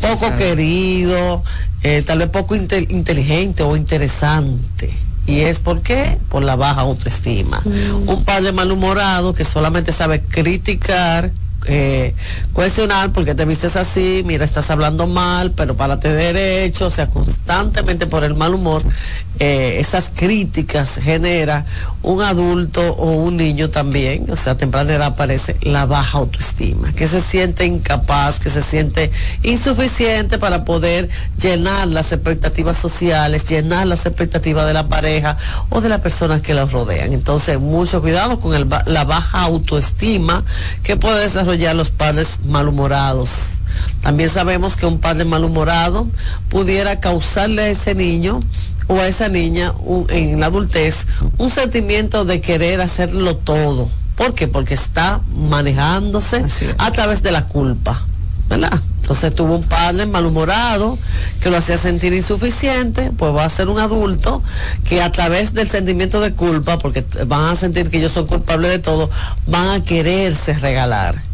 poco 0.00 0.36
querido, 0.36 1.44
eh, 1.84 2.02
tal 2.04 2.18
vez 2.18 2.28
poco 2.28 2.56
inteligente 2.56 3.62
o 3.62 3.76
interesante. 3.76 4.92
¿Y 5.28 5.40
es 5.42 5.60
por 5.60 5.82
qué? 5.82 6.18
Por 6.30 6.42
la 6.42 6.56
baja 6.56 6.80
autoestima. 6.80 7.62
Un 8.06 8.24
padre 8.24 8.50
malhumorado 8.50 9.34
que 9.34 9.44
solamente 9.44 9.92
sabe 9.92 10.22
criticar, 10.22 11.30
eh, 11.68 12.14
cuestionar 12.52 13.12
porque 13.12 13.34
te 13.34 13.44
vistes 13.44 13.76
así, 13.76 14.22
mira, 14.24 14.44
estás 14.44 14.70
hablando 14.70 15.06
mal, 15.06 15.52
pero 15.52 15.76
párate 15.76 16.10
derecho, 16.12 16.86
o 16.86 16.90
sea, 16.90 17.08
constantemente 17.08 18.06
por 18.06 18.24
el 18.24 18.34
mal 18.34 18.54
humor, 18.54 18.82
eh, 19.40 19.76
esas 19.78 20.10
críticas 20.14 20.98
genera 21.00 21.64
un 22.02 22.22
adulto 22.22 22.80
o 22.94 23.12
un 23.12 23.36
niño 23.36 23.70
también, 23.70 24.28
o 24.30 24.36
sea, 24.36 24.54
a 24.54 24.56
temprana 24.56 24.94
edad 24.94 25.08
aparece 25.08 25.56
la 25.62 25.86
baja 25.86 26.18
autoestima, 26.18 26.92
que 26.92 27.06
se 27.06 27.20
siente 27.20 27.64
incapaz, 27.64 28.40
que 28.40 28.50
se 28.50 28.62
siente 28.62 29.12
insuficiente 29.42 30.38
para 30.38 30.64
poder 30.64 31.08
llenar 31.40 31.86
las 31.88 32.12
expectativas 32.12 32.78
sociales, 32.78 33.48
llenar 33.48 33.86
las 33.86 34.06
expectativas 34.06 34.66
de 34.66 34.74
la 34.74 34.88
pareja 34.88 35.36
o 35.68 35.80
de 35.80 35.88
las 35.88 36.00
personas 36.00 36.40
que 36.40 36.54
los 36.54 36.72
rodean. 36.72 37.12
Entonces, 37.12 37.60
mucho 37.60 38.00
cuidado 38.00 38.40
con 38.40 38.68
la 38.86 39.04
baja 39.04 39.42
autoestima 39.42 40.44
que 40.82 40.96
puede 40.96 41.22
desarrollar 41.22 41.76
los 41.76 41.90
padres 41.90 42.40
malhumorados. 42.44 43.58
También 44.02 44.30
sabemos 44.30 44.76
que 44.76 44.86
un 44.86 44.98
padre 44.98 45.24
malhumorado 45.24 46.08
pudiera 46.48 47.00
causarle 47.00 47.62
a 47.62 47.68
ese 47.68 47.94
niño 47.94 48.40
o 48.88 48.98
a 48.98 49.06
esa 49.06 49.28
niña 49.28 49.72
en 50.08 50.40
la 50.40 50.46
adultez 50.46 51.06
un 51.38 51.50
sentimiento 51.50 52.24
de 52.24 52.40
querer 52.40 52.80
hacerlo 52.80 53.36
todo. 53.36 53.88
¿Por 54.16 54.34
qué? 54.34 54.48
Porque 54.48 54.74
está 54.74 55.20
manejándose 55.32 56.44
a 56.78 56.90
través 56.90 57.22
de 57.22 57.30
la 57.30 57.46
culpa. 57.46 58.04
¿verdad? 58.48 58.80
Entonces 59.02 59.34
tuvo 59.34 59.56
un 59.56 59.62
padre 59.62 60.06
malhumorado 60.06 60.98
que 61.40 61.50
lo 61.50 61.58
hacía 61.58 61.76
sentir 61.76 62.12
insuficiente, 62.12 63.12
pues 63.16 63.34
va 63.34 63.44
a 63.44 63.48
ser 63.48 63.68
un 63.68 63.78
adulto 63.78 64.42
que 64.84 65.02
a 65.02 65.12
través 65.12 65.54
del 65.54 65.68
sentimiento 65.68 66.20
de 66.20 66.32
culpa, 66.32 66.78
porque 66.78 67.04
van 67.26 67.44
a 67.44 67.56
sentir 67.56 67.90
que 67.90 67.98
ellos 67.98 68.12
son 68.12 68.26
culpables 68.26 68.70
de 68.70 68.78
todo, 68.78 69.10
van 69.46 69.68
a 69.68 69.84
quererse 69.84 70.54
regalar 70.54 71.27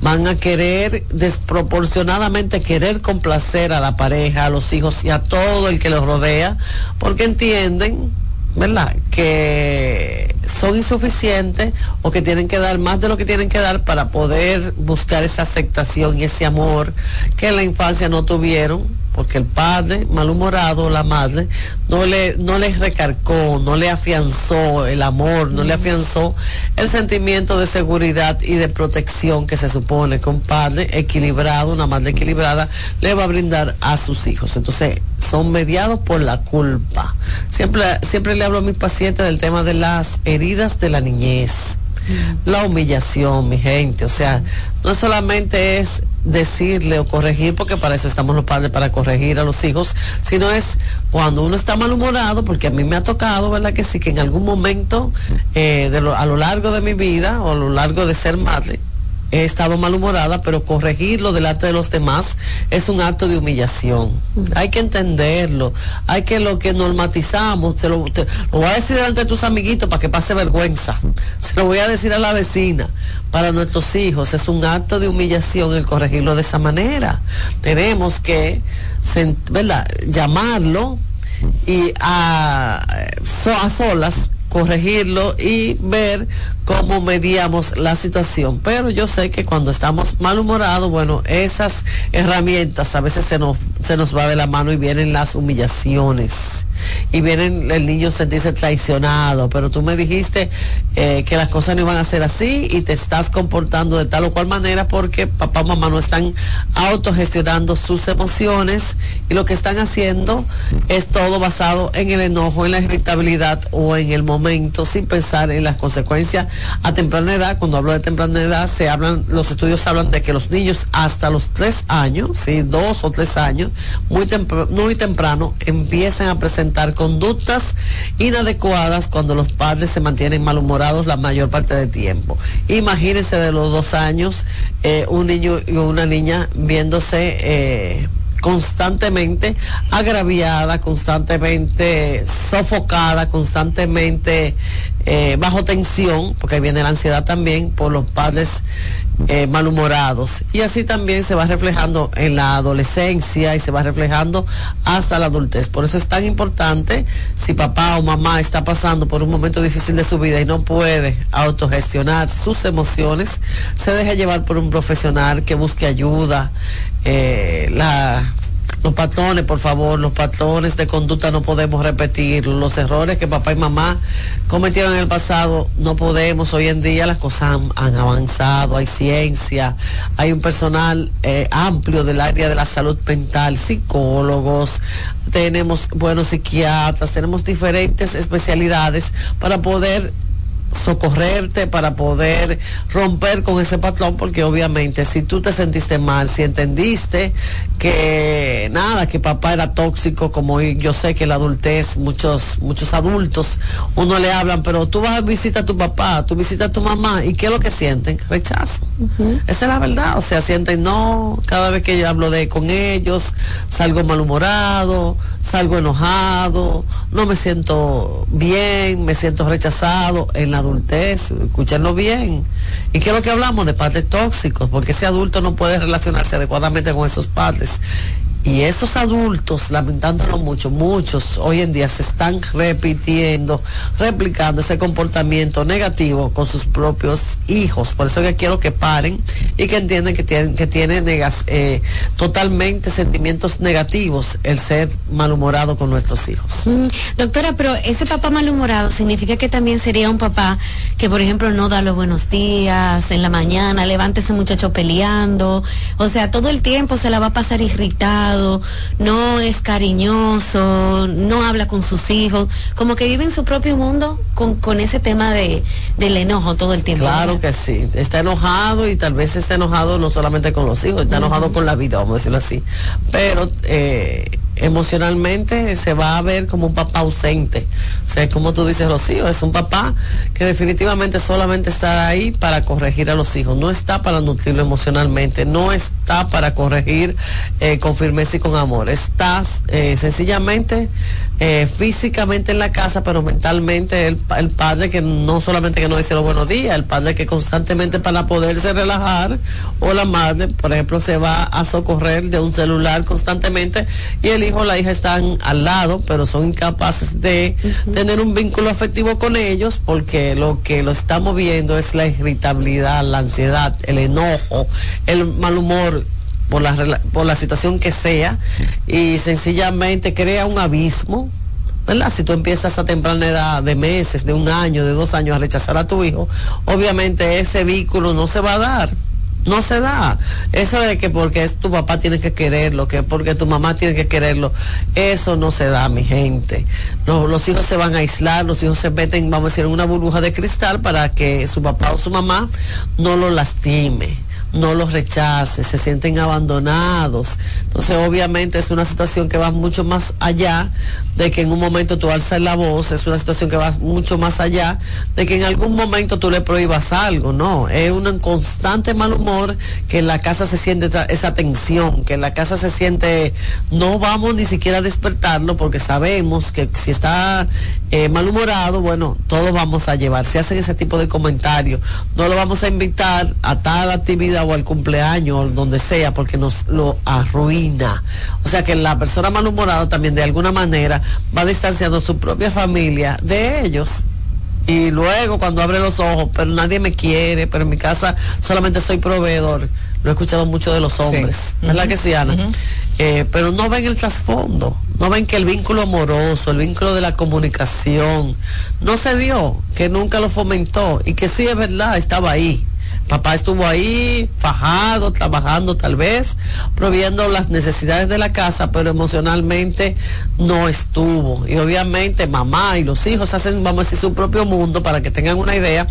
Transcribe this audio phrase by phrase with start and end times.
[0.00, 5.68] van a querer desproporcionadamente querer complacer a la pareja, a los hijos y a todo
[5.68, 6.56] el que los rodea,
[6.98, 8.10] porque entienden
[8.56, 8.96] ¿verdad?
[9.10, 13.84] Que son insuficientes o que tienen que dar más de lo que tienen que dar
[13.84, 16.92] para poder buscar esa aceptación y ese amor
[17.36, 21.48] que en la infancia no tuvieron porque el padre malhumorado, la madre,
[21.88, 26.34] no le, no les recarcó, no le afianzó el amor, no le afianzó
[26.76, 31.86] el sentimiento de seguridad y de protección que se supone que un padre equilibrado, una
[31.86, 32.68] madre equilibrada,
[33.00, 34.56] le va a brindar a sus hijos.
[34.56, 37.14] Entonces, son mediados por la culpa.
[37.50, 41.78] Siempre, siempre le hablo a mis pacientes del tema de las heridas de la niñez
[42.44, 44.04] la humillación, mi gente.
[44.04, 44.42] O sea,
[44.84, 49.44] no solamente es decirle o corregir, porque para eso estamos los padres, para corregir a
[49.44, 50.78] los hijos, sino es
[51.10, 53.72] cuando uno está malhumorado, porque a mí me ha tocado, ¿verdad?
[53.72, 55.12] Que sí, que en algún momento
[55.54, 58.80] eh, a lo largo de mi vida o a lo largo de ser madre,
[59.30, 62.36] he estado malhumorada, pero corregirlo delante de los demás
[62.70, 64.12] es un acto de humillación.
[64.54, 65.72] Hay que entenderlo,
[66.06, 67.98] hay que lo que normatizamos, te lo,
[68.50, 70.98] voy a decir delante de tus amiguitos para que pase vergüenza,
[71.40, 72.88] se lo voy a decir a la vecina,
[73.30, 77.20] para nuestros hijos es un acto de humillación el corregirlo de esa manera.
[77.60, 78.60] Tenemos que,
[79.50, 79.86] ¿verdad?
[80.06, 80.98] llamarlo
[81.66, 82.84] y a,
[83.62, 86.28] a solas corregirlo y ver
[86.66, 88.60] cómo mediamos la situación.
[88.62, 93.96] Pero yo sé que cuando estamos malhumorados, bueno, esas herramientas a veces se nos, se
[93.96, 96.66] nos va de la mano y vienen las humillaciones
[97.12, 100.50] y vienen el niño sentirse traicionado, pero tú me dijiste
[100.96, 104.24] eh, que las cosas no iban a ser así y te estás comportando de tal
[104.24, 106.34] o cual manera porque papá o mamá no están
[106.74, 108.96] autogestionando sus emociones
[109.28, 110.44] y lo que están haciendo
[110.88, 115.50] es todo basado en el enojo, en la irritabilidad o en el momento sin pensar
[115.50, 116.46] en las consecuencias
[116.82, 117.58] a temprana edad.
[117.58, 121.30] Cuando hablo de temprana edad, se hablan, los estudios hablan de que los niños hasta
[121.30, 122.62] los tres años, ¿sí?
[122.62, 123.70] dos o tres años,
[124.08, 124.26] muy,
[124.70, 127.74] muy temprano, empiezan a presentar conductas
[128.18, 132.38] inadecuadas cuando los padres se mantienen malhumorados la mayor parte del tiempo.
[132.68, 134.46] Imagínense de los dos años
[134.82, 137.38] eh, un niño y una niña viéndose...
[137.40, 138.08] Eh,
[138.40, 139.54] constantemente
[139.90, 144.54] agraviada, constantemente sofocada, constantemente
[145.06, 148.62] eh, bajo tensión, porque viene la ansiedad también por los padres
[149.28, 150.44] eh, malhumorados.
[150.52, 154.46] Y así también se va reflejando en la adolescencia y se va reflejando
[154.84, 155.68] hasta la adultez.
[155.68, 157.04] Por eso es tan importante
[157.36, 160.62] si papá o mamá está pasando por un momento difícil de su vida y no
[160.62, 163.40] puede autogestionar sus emociones,
[163.76, 166.50] se deje llevar por un profesional que busque ayuda.
[167.04, 168.22] Eh, la
[168.82, 172.46] los patrones, por favor, los patrones de conducta no podemos repetir.
[172.46, 173.98] Los errores que papá y mamá
[174.48, 176.54] cometieron en el pasado no podemos.
[176.54, 179.76] Hoy en día las cosas han, avanzado, hay ciencia,
[180.16, 184.80] hay un personal eh, amplio del área de la salud mental, psicólogos,
[185.30, 190.12] tenemos buenos psiquiatras, tenemos diferentes especialidades para poder
[190.72, 192.58] socorrerte para poder
[192.92, 197.32] romper con ese patrón porque obviamente si tú te sentiste mal si entendiste
[197.78, 203.58] que nada que papá era tóxico como yo sé que la adultez muchos muchos adultos
[203.96, 206.82] uno le hablan pero tú vas a visitar a tu papá tú visitas a tu
[206.82, 208.86] mamá y qué es lo que sienten rechazo.
[209.46, 212.70] Esa es la verdad o sea sienten no cada vez que yo hablo de con
[212.70, 213.34] ellos
[213.68, 221.94] salgo malhumorado salgo enojado no me siento bien me siento rechazado en la adultez, escúchenlo
[221.94, 222.44] bien.
[222.92, 223.66] ¿Y qué es lo que hablamos?
[223.66, 227.80] De padres tóxicos, porque ese adulto no puede relacionarse adecuadamente con esos padres.
[228.42, 233.62] Y esos adultos, lamentándolo mucho, muchos hoy en día se están repitiendo,
[233.98, 237.92] replicando ese comportamiento negativo con sus propios hijos.
[237.92, 239.20] Por eso que quiero que paren
[239.58, 241.82] y que entiendan que tienen, que tienen eh,
[242.16, 246.66] totalmente sentimientos negativos el ser malhumorado con nuestros hijos.
[246.66, 246.86] Mm,
[247.18, 250.58] doctora, pero ese papá malhumorado significa que también sería un papá
[250.96, 255.62] que, por ejemplo, no da los buenos días en la mañana, levanta ese muchacho peleando,
[255.98, 258.29] o sea, todo el tiempo se la va a pasar irritado
[258.98, 264.20] no es cariñoso, no habla con sus hijos, como que vive en su propio mundo
[264.34, 265.62] con, ese tema de,
[265.96, 267.04] del enojo todo el tiempo.
[267.04, 271.02] Claro que sí, está enojado y tal vez está enojado no solamente con los hijos,
[271.02, 272.62] está enojado con la vida, vamos a decirlo así,
[273.10, 273.50] pero...
[273.64, 277.66] Eh, emocionalmente se va a ver como un papá ausente.
[278.06, 279.94] O sea, como tú dices, Rocío, es un papá
[280.34, 285.44] que definitivamente solamente está ahí para corregir a los hijos, no está para nutrirlo emocionalmente,
[285.44, 287.16] no está para corregir
[287.60, 290.88] eh, con firmeza y con amor, está eh, sencillamente
[291.42, 295.96] eh, físicamente en la casa, pero mentalmente el, el, padre que no solamente que no
[295.96, 299.38] dice los buenos días, el padre que constantemente para poderse relajar,
[299.78, 303.86] o la madre, por ejemplo, se va a socorrer de un celular constantemente
[304.22, 307.56] y el hijo o la hija están al lado, pero son incapaces de
[307.90, 313.02] tener un vínculo afectivo con ellos porque lo que lo está moviendo es la irritabilidad,
[313.02, 314.66] la ansiedad, el enojo,
[315.06, 316.04] el mal humor
[316.50, 318.38] por la, por la situación que sea
[318.86, 321.30] y sencillamente crea un abismo
[321.86, 322.12] ¿verdad?
[322.14, 325.38] Si tú empiezas a temprana edad de meses, de un año, de dos años a
[325.38, 326.28] rechazar a tu hijo,
[326.66, 328.90] obviamente ese vínculo no se va a dar.
[329.46, 330.18] No se da.
[330.52, 333.94] Eso de que porque es tu papá tiene que quererlo, que porque tu mamá tiene
[333.94, 334.52] que quererlo,
[334.94, 336.66] eso no se da, mi gente.
[337.06, 339.70] Los, los hijos se van a aislar, los hijos se meten, vamos a decir, en
[339.70, 342.50] una burbuja de cristal para que su papá o su mamá
[342.98, 347.38] no lo lastime no los rechace, se sienten abandonados.
[347.62, 350.70] Entonces, obviamente es una situación que va mucho más allá
[351.16, 354.16] de que en un momento tú alzas la voz, es una situación que va mucho
[354.16, 354.78] más allá
[355.16, 359.56] de que en algún momento tú le prohíbas algo, no, es un constante mal humor
[359.88, 363.34] que en la casa se siente esa, tensión, que en la casa se siente,
[363.70, 367.46] no vamos ni siquiera a despertarlo porque sabemos que si está
[367.90, 371.80] eh, malhumorado, bueno, todos vamos a llevar, si hacen ese tipo de comentarios,
[372.16, 376.36] no lo vamos a invitar a tal actividad o al cumpleaños o donde sea porque
[376.36, 378.02] nos lo arruina.
[378.44, 381.00] O sea que la persona malhumorada también de alguna manera
[381.36, 384.04] va distanciando su propia familia de ellos.
[384.66, 388.80] Y luego cuando abre los ojos, pero nadie me quiere, pero en mi casa solamente
[388.80, 389.68] soy proveedor.
[390.02, 392.36] Lo he escuchado mucho de los hombres, ¿verdad que sí, Ana?
[392.98, 397.00] Eh, pero no ven el trasfondo, no ven que el vínculo amoroso, el vínculo de
[397.00, 398.36] la comunicación,
[398.80, 402.64] no se dio, que nunca lo fomentó y que sí es verdad, estaba ahí
[403.10, 406.36] Papá estuvo ahí fajado, trabajando tal vez,
[406.76, 409.96] proviendo las necesidades de la casa, pero emocionalmente
[410.38, 411.44] no estuvo.
[411.48, 415.10] Y obviamente mamá y los hijos hacen, vamos a decir, su propio mundo para que
[415.10, 415.88] tengan una idea.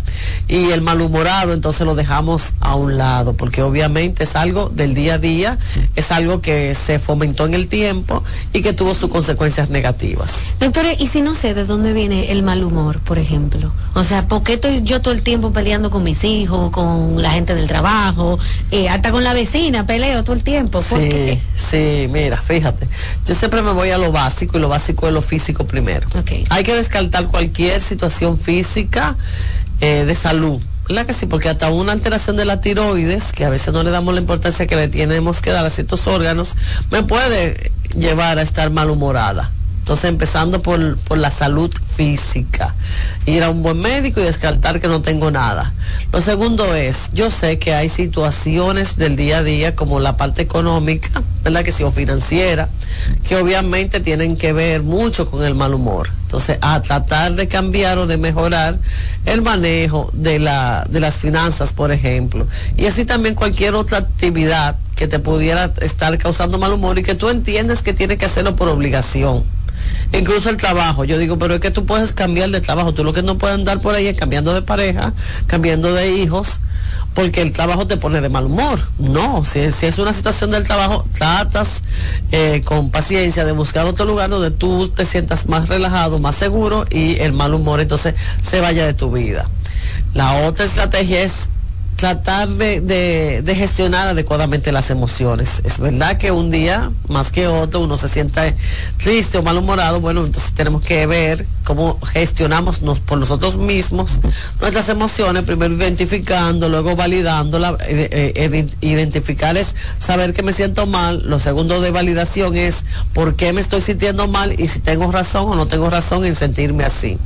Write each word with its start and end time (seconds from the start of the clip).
Y 0.48 0.70
el 0.70 0.80
malhumorado 0.80 1.52
entonces 1.52 1.86
lo 1.86 1.94
dejamos 1.94 2.54
a 2.58 2.74
un 2.74 2.96
lado, 2.96 3.34
porque 3.34 3.60
obviamente 3.60 4.24
es 4.24 4.34
algo 4.34 4.70
del 4.70 4.94
día 4.94 5.16
a 5.16 5.18
día, 5.18 5.58
es 5.96 6.12
algo 6.12 6.40
que 6.40 6.74
se 6.74 6.98
fomentó 6.98 7.44
en 7.44 7.52
el 7.52 7.68
tiempo 7.68 8.24
y 8.54 8.62
que 8.62 8.72
tuvo 8.72 8.94
sus 8.94 9.10
consecuencias 9.10 9.68
negativas. 9.68 10.46
Doctora, 10.58 10.94
¿y 10.94 11.06
si 11.08 11.20
no 11.20 11.34
sé 11.34 11.52
de 11.52 11.66
dónde 11.66 11.92
viene 11.92 12.32
el 12.32 12.42
mal 12.42 12.64
humor, 12.64 12.98
por 13.00 13.18
ejemplo? 13.18 13.70
O 13.92 14.04
sea, 14.04 14.26
¿por 14.26 14.42
qué 14.42 14.54
estoy 14.54 14.80
yo 14.84 15.02
todo 15.02 15.12
el 15.12 15.22
tiempo 15.22 15.52
peleando 15.52 15.90
con 15.90 16.02
mis 16.02 16.24
hijos, 16.24 16.70
con 16.70 17.09
la 17.18 17.32
gente 17.32 17.54
del 17.54 17.66
trabajo, 17.66 18.38
eh, 18.70 18.88
hasta 18.88 19.10
con 19.10 19.24
la 19.24 19.32
vecina 19.32 19.86
peleo 19.86 20.22
todo 20.24 20.34
el 20.36 20.42
tiempo. 20.42 20.82
sí, 20.82 21.38
sí, 21.54 22.06
mira, 22.10 22.36
fíjate, 22.36 22.86
yo 23.26 23.34
siempre 23.34 23.62
me 23.62 23.72
voy 23.72 23.90
a 23.90 23.98
lo 23.98 24.12
básico 24.12 24.58
y 24.58 24.60
lo 24.60 24.68
básico 24.68 25.06
es 25.06 25.12
lo 25.12 25.22
físico 25.22 25.66
primero. 25.66 26.08
Hay 26.50 26.64
que 26.64 26.74
descartar 26.74 27.26
cualquier 27.26 27.80
situación 27.80 28.38
física 28.38 29.16
eh, 29.80 30.04
de 30.04 30.14
salud. 30.14 30.60
¿Verdad 30.88 31.06
que 31.06 31.12
sí? 31.12 31.26
Porque 31.26 31.48
hasta 31.48 31.70
una 31.70 31.92
alteración 31.92 32.36
de 32.36 32.44
la 32.44 32.60
tiroides, 32.60 33.32
que 33.32 33.44
a 33.44 33.48
veces 33.48 33.72
no 33.72 33.84
le 33.84 33.90
damos 33.90 34.12
la 34.12 34.20
importancia 34.20 34.66
que 34.66 34.74
le 34.74 34.88
tenemos 34.88 35.40
que 35.40 35.50
dar 35.50 35.64
a 35.64 35.70
ciertos 35.70 36.06
órganos, 36.08 36.56
me 36.90 37.04
puede 37.04 37.70
llevar 37.96 38.38
a 38.38 38.42
estar 38.42 38.70
malhumorada. 38.70 39.52
Entonces, 39.90 40.08
empezando 40.08 40.62
por, 40.62 40.98
por, 40.98 41.18
la 41.18 41.32
salud 41.32 41.68
física, 41.96 42.76
ir 43.26 43.42
a 43.42 43.50
un 43.50 43.64
buen 43.64 43.80
médico 43.80 44.20
y 44.20 44.22
descartar 44.22 44.80
que 44.80 44.86
no 44.86 45.02
tengo 45.02 45.32
nada. 45.32 45.74
Lo 46.12 46.20
segundo 46.20 46.76
es, 46.76 47.10
yo 47.12 47.28
sé 47.28 47.58
que 47.58 47.74
hay 47.74 47.88
situaciones 47.88 48.98
del 48.98 49.16
día 49.16 49.38
a 49.38 49.42
día, 49.42 49.74
como 49.74 49.98
la 49.98 50.16
parte 50.16 50.42
económica, 50.42 51.24
¿verdad? 51.42 51.64
Que 51.64 51.72
si 51.72 51.82
o 51.82 51.90
financiera, 51.90 52.68
que 53.26 53.34
obviamente 53.34 53.98
tienen 53.98 54.36
que 54.36 54.52
ver 54.52 54.84
mucho 54.84 55.28
con 55.28 55.44
el 55.44 55.56
mal 55.56 55.74
humor. 55.74 56.08
Entonces, 56.22 56.58
a 56.60 56.80
tratar 56.82 57.34
de 57.34 57.48
cambiar 57.48 57.98
o 57.98 58.06
de 58.06 58.16
mejorar 58.16 58.78
el 59.24 59.42
manejo 59.42 60.08
de, 60.12 60.38
la, 60.38 60.86
de 60.88 61.00
las 61.00 61.18
finanzas, 61.18 61.72
por 61.72 61.90
ejemplo. 61.90 62.46
Y 62.76 62.86
así 62.86 63.04
también 63.06 63.34
cualquier 63.34 63.74
otra 63.74 63.98
actividad 63.98 64.76
que 64.94 65.08
te 65.08 65.18
pudiera 65.18 65.72
estar 65.80 66.16
causando 66.16 66.60
mal 66.60 66.72
humor 66.72 66.96
y 67.00 67.02
que 67.02 67.16
tú 67.16 67.28
entiendes 67.28 67.82
que 67.82 67.92
tienes 67.92 68.18
que 68.18 68.26
hacerlo 68.26 68.54
por 68.54 68.68
obligación 68.68 69.42
incluso 70.12 70.50
el 70.50 70.56
trabajo. 70.56 71.04
Yo 71.04 71.18
digo, 71.18 71.38
pero 71.38 71.54
es 71.54 71.60
que 71.60 71.70
tú 71.70 71.86
puedes 71.86 72.12
cambiar 72.12 72.50
de 72.50 72.60
trabajo. 72.60 72.92
Tú 72.92 73.04
lo 73.04 73.12
que 73.12 73.22
no 73.22 73.38
puedes 73.38 73.56
andar 73.56 73.80
por 73.80 73.94
ahí 73.94 74.06
es 74.06 74.16
cambiando 74.16 74.54
de 74.54 74.62
pareja, 74.62 75.12
cambiando 75.46 75.92
de 75.92 76.16
hijos, 76.16 76.60
porque 77.14 77.42
el 77.42 77.52
trabajo 77.52 77.86
te 77.86 77.96
pone 77.96 78.20
de 78.20 78.28
mal 78.28 78.46
humor. 78.46 78.80
No, 78.98 79.44
si, 79.44 79.60
es 79.60 79.98
una 79.98 80.12
situación 80.12 80.50
del 80.50 80.64
trabajo, 80.64 81.06
tratas 81.12 81.82
eh, 82.32 82.62
con 82.64 82.90
paciencia 82.90 83.44
de 83.44 83.52
buscar 83.52 83.86
otro 83.86 84.04
lugar 84.04 84.30
donde 84.30 84.50
tú 84.50 84.88
te 84.88 85.04
sientas 85.04 85.46
más 85.46 85.68
relajado, 85.68 86.18
más 86.18 86.36
seguro 86.36 86.86
y 86.90 87.18
el 87.20 87.32
mal 87.32 87.54
humor 87.54 87.80
entonces 87.80 88.14
se 88.42 88.60
vaya 88.60 88.86
de 88.86 88.94
tu 88.94 89.10
vida. 89.10 89.48
La 90.14 90.46
otra 90.46 90.64
estrategia 90.64 91.22
es 91.22 91.48
tratar 92.00 92.48
de, 92.48 92.80
de, 92.80 93.54
gestionar 93.54 94.08
adecuadamente 94.08 94.72
las 94.72 94.90
emociones. 94.90 95.60
Es 95.64 95.78
verdad 95.78 96.16
que 96.16 96.30
un 96.30 96.50
día, 96.50 96.90
más 97.08 97.30
que 97.30 97.46
otro, 97.46 97.80
uno 97.80 97.98
se 97.98 98.08
sienta 98.08 98.54
triste 98.96 99.36
o 99.36 99.42
malhumorado, 99.42 100.00
bueno, 100.00 100.24
entonces 100.24 100.52
tenemos 100.52 100.80
que 100.80 101.06
ver 101.06 101.44
cómo 101.62 102.00
gestionamos 102.00 102.80
nos, 102.80 103.00
por 103.00 103.18
nosotros 103.18 103.58
mismos 103.58 104.18
nuestras 104.62 104.88
emociones, 104.88 105.42
primero 105.42 105.74
identificando, 105.74 106.70
luego 106.70 106.96
validándola. 106.96 107.76
Eh, 107.86 108.32
eh, 108.34 108.66
identificar 108.80 109.58
es 109.58 109.76
saber 109.98 110.32
que 110.32 110.42
me 110.42 110.54
siento 110.54 110.86
mal, 110.86 111.22
lo 111.28 111.38
segundo 111.38 111.82
de 111.82 111.90
validación 111.90 112.56
es 112.56 112.86
por 113.12 113.36
qué 113.36 113.52
me 113.52 113.60
estoy 113.60 113.82
sintiendo 113.82 114.26
mal 114.26 114.58
y 114.58 114.68
si 114.68 114.80
tengo 114.80 115.12
razón 115.12 115.50
o 115.50 115.54
no 115.54 115.66
tengo 115.66 115.90
razón 115.90 116.24
en 116.24 116.34
sentirme 116.34 116.82
así. 116.82 117.18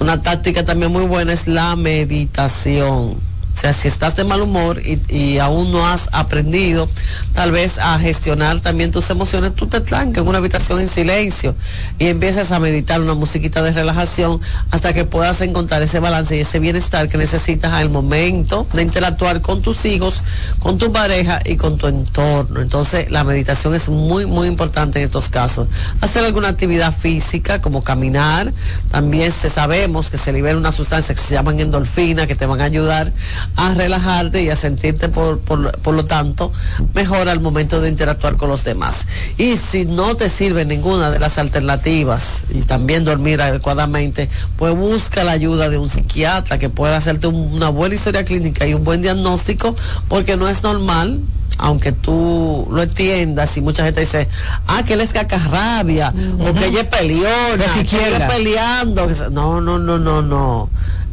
Una 0.00 0.20
táctica 0.20 0.64
también 0.64 0.90
muy 0.90 1.04
buena 1.04 1.32
es 1.32 1.46
la 1.46 1.76
meditación 1.76 3.29
sea, 3.60 3.72
si 3.74 3.88
estás 3.88 4.16
de 4.16 4.24
mal 4.24 4.40
humor 4.40 4.80
y, 4.84 5.38
aún 5.38 5.70
no 5.70 5.86
has 5.86 6.08
aprendido 6.12 6.88
tal 7.34 7.52
vez 7.52 7.78
a 7.78 7.98
gestionar 7.98 8.60
también 8.60 8.90
tus 8.90 9.10
emociones, 9.10 9.54
tú 9.54 9.66
te 9.66 9.80
trancas 9.80 10.22
en 10.22 10.28
una 10.28 10.38
habitación 10.38 10.80
en 10.80 10.88
silencio 10.88 11.54
y 11.98 12.06
empiezas 12.06 12.52
a 12.52 12.60
meditar 12.60 13.00
una 13.00 13.14
musiquita 13.14 13.62
de 13.62 13.72
relajación 13.72 14.40
hasta 14.70 14.92
que 14.92 15.04
puedas 15.04 15.40
encontrar 15.42 15.82
ese 15.82 16.00
balance 16.00 16.36
y 16.36 16.40
ese 16.40 16.58
bienestar 16.58 17.08
que 17.08 17.18
necesitas 17.18 17.72
al 17.72 17.90
momento 17.90 18.66
de 18.72 18.82
interactuar 18.82 19.40
con 19.42 19.60
tus 19.60 19.84
hijos, 19.84 20.22
con 20.58 20.78
tu 20.78 20.90
pareja 20.90 21.40
y 21.44 21.56
con 21.56 21.76
tu 21.76 21.86
entorno. 21.86 22.60
Entonces, 22.60 23.10
la 23.10 23.24
meditación 23.24 23.74
es 23.74 23.88
muy, 23.88 24.26
muy 24.26 24.48
importante 24.48 25.00
en 25.00 25.06
estos 25.06 25.28
casos. 25.28 25.68
Hacer 26.00 26.24
alguna 26.24 26.48
actividad 26.48 26.94
física 26.94 27.60
como 27.60 27.84
caminar, 27.84 28.52
también 28.90 29.32
se 29.32 29.50
sabemos 29.50 30.10
que 30.10 30.18
se 30.18 30.32
libera 30.32 30.56
una 30.56 30.72
sustancia 30.72 31.14
que 31.14 31.20
se 31.20 31.34
llaman 31.34 31.60
endorfina 31.60 32.26
que 32.26 32.34
te 32.34 32.46
van 32.46 32.60
a 32.60 32.64
ayudar 32.64 33.12
a 33.56 33.74
relajarte 33.74 34.42
y 34.42 34.50
a 34.50 34.56
sentirte 34.56 35.08
por, 35.08 35.40
por, 35.40 35.94
lo 35.94 36.04
tanto 36.04 36.52
mejor 36.94 37.28
al 37.28 37.40
momento 37.40 37.80
de 37.80 37.88
interactuar 37.88 38.36
con 38.36 38.48
los 38.48 38.64
demás. 38.64 39.06
Y 39.38 39.56
si 39.56 39.84
no 39.84 40.14
te 40.14 40.28
sirve 40.28 40.64
ninguna 40.64 41.10
de 41.10 41.18
las 41.18 41.38
alternativas 41.38 42.44
y 42.52 42.62
también 42.62 43.04
dormir 43.04 43.42
adecuadamente, 43.42 44.28
pues 44.56 44.74
busca 44.74 45.24
la 45.24 45.32
ayuda 45.32 45.68
de 45.68 45.78
un 45.78 45.88
psiquiatra 45.88 46.58
que 46.58 46.68
pueda 46.68 46.96
hacerte 46.96 47.26
una 47.26 47.68
buena 47.68 47.94
historia 47.94 48.24
clínica 48.24 48.66
y 48.66 48.74
un 48.74 48.84
buen 48.84 49.02
diagnóstico, 49.02 49.76
porque 50.08 50.36
no 50.36 50.48
es 50.48 50.62
normal 50.62 51.20
aunque 51.62 51.92
tú 51.92 52.66
lo 52.70 52.82
entiendas 52.82 53.54
y 53.58 53.60
mucha 53.60 53.84
gente 53.84 54.00
dice, 54.00 54.28
ah, 54.66 54.82
que 54.82 54.94
él 54.94 55.02
es 55.02 55.12
cacarrabia, 55.12 56.10
o 56.38 56.54
que 56.54 56.66
ella 56.66 56.80
es 56.80 56.86
peleona, 56.86 57.64
que 57.74 57.84
quiere 57.84 58.18
peleando. 58.20 59.06
No, 59.30 59.60
no, 59.60 59.78
no, 59.78 59.98
no, 59.98 60.22
no 60.22 60.70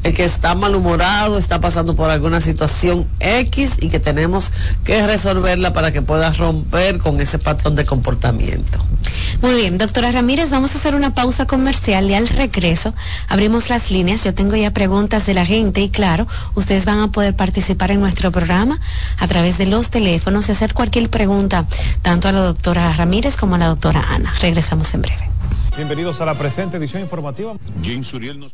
el 0.08 0.14
que 0.14 0.24
está 0.24 0.56
malhumorado, 0.56 1.38
está 1.38 1.60
pasando 1.60 1.96
por 1.96 2.10
alguna 2.10 2.40
situación 2.40 3.08
X 3.20 3.78
y 3.82 3.90
que 3.90 4.00
tenemos 4.00 4.54
que 4.86 5.06
resolverla 5.06 5.74
para 5.74 5.92
que 5.92 6.02
pueda 6.02 6.32
romper 6.32 7.00
con 7.00 7.20
ese 7.20 7.40
patrón 7.40 7.76
de 7.76 7.86
comportamiento. 7.86 8.80
Muy 9.42 9.56
bien, 9.56 9.78
doctora 9.78 10.12
Ramírez, 10.12 10.50
vamos 10.50 10.74
a 10.74 10.78
hacer 10.78 10.96
una 10.96 11.14
pausa 11.14 11.46
comercial 11.46 12.10
y 12.10 12.14
al 12.14 12.28
regreso 12.30 12.94
abrimos 13.28 13.70
las 13.70 13.92
líneas. 13.92 14.24
Yo 14.24 14.34
tengo 14.34 14.56
ya 14.56 14.72
preguntas 14.72 15.26
de 15.26 15.34
la 15.34 15.46
gente 15.46 15.82
y 15.82 15.90
claro, 15.90 16.26
ustedes 16.56 16.86
van 16.86 17.00
a 17.00 17.12
poder 17.12 17.36
participar 17.36 17.92
en 17.92 18.00
nuestro 18.00 18.32
programa 18.32 18.80
a 19.18 19.28
través 19.28 19.58
de 19.58 19.66
los 19.66 19.90
teléfonos 19.90 20.48
y 20.48 20.54
hacer 20.54 20.74
cualquier 20.74 21.10
pregunta, 21.10 21.66
tanto 22.02 22.30
a 22.30 22.32
la 22.32 22.42
doctora 22.42 22.94
Ramírez 22.94 23.36
como 23.36 23.56
a 23.56 23.58
la 23.58 23.68
doctora 23.68 24.06
Ana. 24.10 24.34
Regresamos 24.40 24.94
en 24.94 25.02
breve. 25.02 25.30
Bienvenidos 25.76 26.22
a 26.22 26.26
la 26.26 26.34
presente 26.34 26.78
edición 26.78 27.04
informativa. 27.04 27.54
Suriel 28.04 28.40
nos 28.40 28.54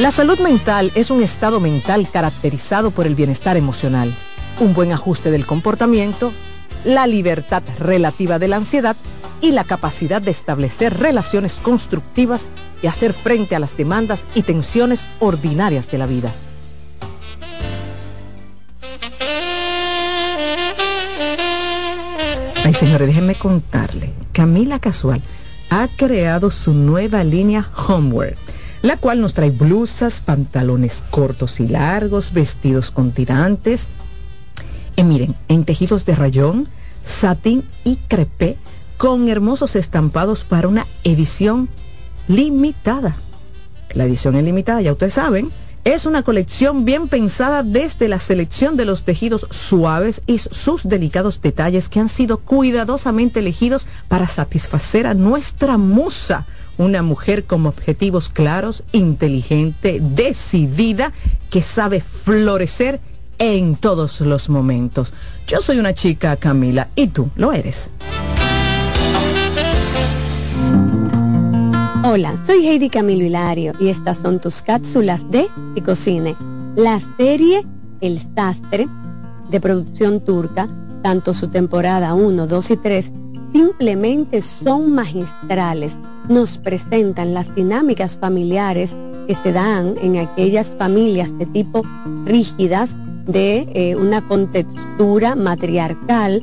La 0.00 0.12
salud 0.12 0.38
mental 0.38 0.92
es 0.94 1.10
un 1.10 1.24
estado 1.24 1.58
mental 1.58 2.08
caracterizado 2.08 2.92
por 2.92 3.08
el 3.08 3.16
bienestar 3.16 3.56
emocional, 3.56 4.14
un 4.60 4.72
buen 4.72 4.92
ajuste 4.92 5.32
del 5.32 5.44
comportamiento, 5.44 6.32
la 6.84 7.08
libertad 7.08 7.64
relativa 7.80 8.38
de 8.38 8.46
la 8.46 8.58
ansiedad 8.58 8.94
y 9.40 9.50
la 9.50 9.64
capacidad 9.64 10.22
de 10.22 10.30
establecer 10.30 10.96
relaciones 10.96 11.56
constructivas 11.56 12.46
y 12.80 12.86
hacer 12.86 13.12
frente 13.12 13.56
a 13.56 13.58
las 13.58 13.76
demandas 13.76 14.22
y 14.36 14.42
tensiones 14.42 15.04
ordinarias 15.18 15.90
de 15.90 15.98
la 15.98 16.06
vida. 16.06 16.32
Ay, 22.64 22.74
señores, 22.74 23.08
déjenme 23.08 23.34
contarle. 23.34 24.12
Camila 24.30 24.78
Casual 24.78 25.22
ha 25.70 25.88
creado 25.88 26.52
su 26.52 26.72
nueva 26.72 27.24
línea 27.24 27.68
Homeware 27.88 28.36
la 28.82 28.96
cual 28.96 29.20
nos 29.20 29.34
trae 29.34 29.50
blusas, 29.50 30.20
pantalones 30.20 31.02
cortos 31.10 31.60
y 31.60 31.68
largos, 31.68 32.32
vestidos 32.32 32.90
con 32.90 33.12
tirantes. 33.12 33.88
Y 34.96 35.02
miren, 35.04 35.34
en 35.48 35.64
tejidos 35.64 36.04
de 36.06 36.14
rayón, 36.14 36.68
satín 37.04 37.64
y 37.84 37.96
crepé, 37.96 38.56
con 38.96 39.28
hermosos 39.28 39.76
estampados 39.76 40.44
para 40.44 40.68
una 40.68 40.86
edición 41.04 41.68
limitada. 42.26 43.16
La 43.94 44.04
edición 44.04 44.34
es 44.34 44.44
limitada, 44.44 44.82
ya 44.82 44.92
ustedes 44.92 45.14
saben, 45.14 45.50
es 45.84 46.04
una 46.04 46.22
colección 46.22 46.84
bien 46.84 47.08
pensada 47.08 47.62
desde 47.62 48.08
la 48.08 48.18
selección 48.18 48.76
de 48.76 48.84
los 48.84 49.04
tejidos 49.04 49.46
suaves 49.50 50.20
y 50.26 50.38
sus 50.38 50.86
delicados 50.86 51.40
detalles 51.40 51.88
que 51.88 52.00
han 52.00 52.08
sido 52.08 52.38
cuidadosamente 52.38 53.40
elegidos 53.40 53.86
para 54.08 54.28
satisfacer 54.28 55.06
a 55.06 55.14
nuestra 55.14 55.78
musa 55.78 56.44
una 56.78 57.02
mujer 57.02 57.44
con 57.44 57.66
objetivos 57.66 58.28
claros, 58.28 58.84
inteligente, 58.92 59.98
decidida, 60.00 61.12
que 61.50 61.60
sabe 61.60 62.00
florecer 62.00 63.00
en 63.38 63.76
todos 63.76 64.20
los 64.20 64.48
momentos. 64.48 65.12
Yo 65.46 65.60
soy 65.60 65.78
una 65.78 65.94
chica, 65.94 66.36
Camila, 66.36 66.88
y 66.94 67.08
tú 67.08 67.30
lo 67.36 67.52
eres. 67.52 67.90
Hola, 72.04 72.34
soy 72.46 72.66
Heidi 72.66 72.88
Camilo 72.88 73.24
Hilario 73.24 73.74
y 73.80 73.88
estas 73.88 74.18
son 74.18 74.40
tus 74.40 74.62
cápsulas 74.62 75.30
de 75.30 75.48
Ticocine. 75.74 76.36
La 76.76 77.00
serie 77.16 77.66
El 78.00 78.20
Sastre, 78.34 78.88
de 79.50 79.60
producción 79.60 80.20
turca, 80.20 80.68
tanto 81.02 81.34
su 81.34 81.48
temporada 81.48 82.14
1, 82.14 82.46
2 82.46 82.70
y 82.70 82.76
3, 82.76 83.12
simplemente 83.52 84.42
son 84.42 84.92
magistrales. 84.92 85.98
Nos 86.28 86.58
presentan 86.58 87.34
las 87.34 87.54
dinámicas 87.54 88.18
familiares 88.18 88.96
que 89.26 89.34
se 89.34 89.52
dan 89.52 89.94
en 90.00 90.16
aquellas 90.18 90.74
familias 90.76 91.36
de 91.38 91.46
tipo 91.46 91.82
rígidas, 92.24 92.94
de 93.26 93.68
eh, 93.74 93.96
una 93.96 94.26
contextura 94.26 95.34
matriarcal, 95.34 96.42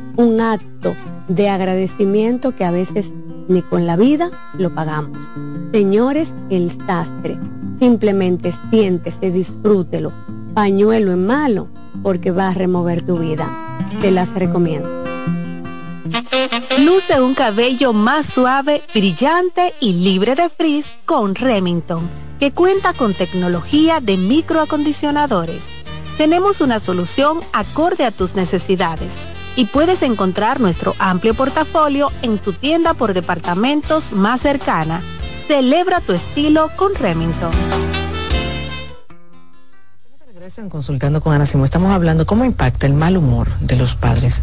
un 0.15 0.41
acto 0.41 0.95
de 1.27 1.49
agradecimiento 1.49 2.55
que 2.55 2.65
a 2.65 2.71
veces 2.71 3.13
ni 3.47 3.61
con 3.61 3.85
la 3.85 3.95
vida 3.95 4.31
lo 4.57 4.73
pagamos. 4.73 5.17
Señores, 5.71 6.33
el 6.49 6.71
sastre, 6.85 7.37
simplemente 7.79 8.53
siéntese, 8.69 9.31
disfrútelo, 9.31 10.11
pañuelo 10.53 11.11
en 11.11 11.25
malo 11.25 11.67
porque 12.03 12.31
va 12.31 12.49
a 12.49 12.53
remover 12.53 13.01
tu 13.01 13.17
vida. 13.17 13.47
Te 14.01 14.11
las 14.11 14.33
recomiendo. 14.33 14.89
Luce 16.85 17.21
un 17.21 17.35
cabello 17.35 17.93
más 17.93 18.27
suave, 18.27 18.81
brillante 18.93 19.73
y 19.79 19.93
libre 19.93 20.35
de 20.35 20.49
frizz 20.49 20.87
con 21.05 21.35
Remington, 21.35 22.09
que 22.39 22.51
cuenta 22.51 22.93
con 22.93 23.13
tecnología 23.13 23.99
de 24.01 24.17
microacondicionadores. 24.17 25.63
Tenemos 26.17 26.61
una 26.61 26.79
solución 26.79 27.39
acorde 27.53 28.05
a 28.05 28.11
tus 28.11 28.35
necesidades 28.35 29.09
y 29.55 29.65
puedes 29.65 30.01
encontrar 30.01 30.59
nuestro 30.59 30.95
amplio 30.99 31.33
portafolio 31.33 32.11
en 32.21 32.37
tu 32.37 32.53
tienda 32.53 32.93
por 32.93 33.13
departamentos 33.13 34.11
más 34.11 34.41
cercana. 34.41 35.01
Celebra 35.47 35.99
tu 36.01 36.13
estilo 36.13 36.69
con 36.77 36.95
Remington 36.95 37.51
en 40.41 40.69
Consultando 40.69 41.21
con 41.21 41.35
Ana 41.35 41.45
Simón 41.45 41.65
estamos 41.65 41.91
hablando 41.91 42.25
cómo 42.25 42.43
impacta 42.43 42.87
el 42.87 42.95
mal 42.95 43.15
humor 43.15 43.47
de 43.59 43.75
los 43.75 43.93
padres, 43.93 44.41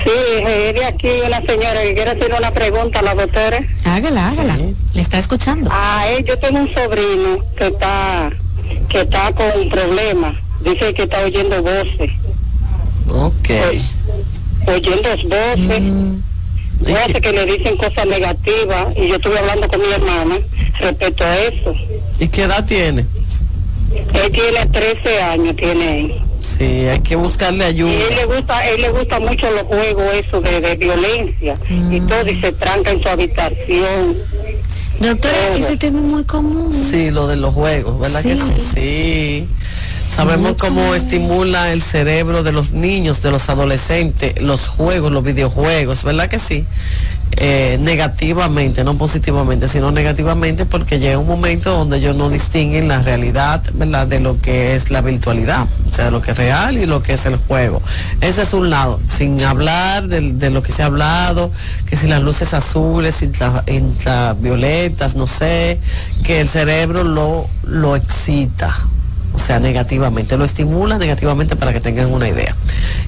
Sí, 0.06 0.42
es 0.48 0.74
de 0.74 0.86
aquí 0.86 1.10
una 1.28 1.42
señora 1.42 1.82
que 1.84 1.96
quiere 1.96 2.12
hacer 2.12 2.34
una 2.34 2.52
pregunta 2.52 3.00
a 3.00 3.02
la 3.02 3.16
doctora. 3.16 3.60
Hágala, 3.84 4.30
hágala. 4.30 4.58
Le 4.94 5.02
está 5.02 5.18
escuchando. 5.18 5.70
Ah, 5.74 6.06
eh, 6.08 6.24
yo 6.26 6.40
tengo 6.40 6.60
un 6.60 6.74
sobrino 6.74 7.44
que 7.58 7.68
está 7.68 8.30
que 8.88 9.02
está 9.02 9.34
con 9.34 9.48
un 9.60 9.70
problema. 9.70 10.34
Dice 10.64 10.94
que 10.94 11.04
está 11.04 11.20
oyendo 11.26 11.62
voces. 11.62 12.12
Ok. 13.10 13.50
oyendo 14.66 15.10
voces. 15.10 15.82
Mm. 15.82 16.35
Voces 16.80 17.22
que 17.22 17.32
le 17.32 17.46
dicen 17.46 17.78
cosas 17.78 18.06
negativas 18.06 18.88
y 18.98 19.08
yo 19.08 19.16
estuve 19.16 19.40
hablando 19.40 19.68
con 19.68 19.80
mi 19.82 19.92
hermana 19.94 20.40
respecto 20.80 21.24
a 21.24 21.38
eso. 21.40 21.74
¿Y 22.20 22.28
qué 22.28 22.44
edad 22.44 22.66
tiene? 22.66 23.06
Él 24.14 24.32
tiene 24.32 24.66
13 24.72 25.22
años, 25.22 25.56
tiene 25.56 26.00
él. 26.02 26.16
Sí, 26.42 26.64
hay 26.64 27.00
que 27.00 27.16
buscarle 27.16 27.64
Y 27.64 27.68
ayuda. 27.68 27.92
él 27.94 28.16
le 28.18 28.26
gusta, 28.26 28.70
él 28.70 28.82
le 28.82 28.90
gusta 28.92 29.20
mucho 29.20 29.50
los 29.52 29.64
juegos 29.64 30.04
eso 30.14 30.42
de, 30.42 30.62
de 30.62 30.76
violencia 30.76 31.58
y 31.92 32.00
todo 32.02 32.28
y 32.30 32.36
se 32.40 32.52
tranca 32.52 32.92
en 32.92 33.02
su 33.02 33.10
habitación. 33.10 34.18
Doctora, 35.00 35.36
ese 35.58 35.76
tema 35.78 36.00
es 36.00 36.06
muy 36.06 36.24
común. 36.26 36.72
Sí, 36.72 37.10
lo 37.10 37.28
de 37.28 37.36
los 37.38 37.54
juegos, 37.54 38.00
¿verdad 38.00 38.22
que 38.22 38.36
Sí. 38.38 38.44
sí? 38.74 39.48
Sabemos 40.16 40.54
cómo 40.58 40.96
estimula 40.96 41.74
el 41.74 41.82
cerebro 41.82 42.42
de 42.42 42.54
los 42.54 42.72
niños, 42.72 43.22
de 43.22 43.32
los 43.32 43.50
adolescentes, 43.50 44.42
los 44.42 44.66
juegos, 44.66 45.12
los 45.12 45.26
videojuegos, 45.26 46.06
¿verdad 46.06 46.30
que 46.30 46.40
sí? 46.40 46.66
Eh, 47.36 47.78
negativamente, 47.82 48.86
no 48.86 48.98
positivamente, 48.98 49.68
sino 49.68 49.92
negativamente 49.92 50.66
porque 50.66 51.00
llega 51.00 51.18
un 51.18 51.28
momento 51.28 51.72
donde 51.78 51.98
ellos 51.98 52.16
no 52.16 52.30
distinguen 52.30 52.88
la 52.88 53.02
realidad, 53.02 53.62
¿verdad? 53.74 54.08
De 54.08 54.22
lo 54.22 54.40
que 54.40 54.74
es 54.76 54.90
la 54.90 55.02
virtualidad, 55.02 55.68
o 55.92 55.94
sea, 55.94 56.12
lo 56.12 56.22
que 56.22 56.32
es 56.32 56.38
real 56.38 56.78
y 56.78 56.86
lo 56.86 57.04
que 57.04 57.12
es 57.12 57.26
el 57.26 57.36
juego. 57.36 57.82
Ese 58.22 58.44
es 58.44 58.54
un 58.54 58.70
lado, 58.70 59.02
sin 59.08 59.44
hablar 59.44 60.08
de, 60.08 60.32
de 60.32 60.50
lo 60.50 60.64
que 60.64 60.72
se 60.72 60.82
ha 60.82 60.86
hablado, 60.86 61.52
que 61.88 61.98
si 61.98 62.08
las 62.08 62.22
luces 62.22 62.54
azules, 62.54 63.22
intravioletas, 63.68 65.16
no 65.18 65.28
sé, 65.28 65.82
que 66.24 66.40
el 66.40 66.48
cerebro 66.48 67.04
lo, 67.04 67.50
lo 67.66 67.98
excita 67.98 68.74
o 69.36 69.40
sea, 69.40 69.60
negativamente, 69.60 70.38
lo 70.38 70.46
estimula 70.46 70.98
negativamente 70.98 71.56
para 71.56 71.74
que 71.74 71.82
tengan 71.82 72.12
una 72.12 72.30
idea. 72.30 72.56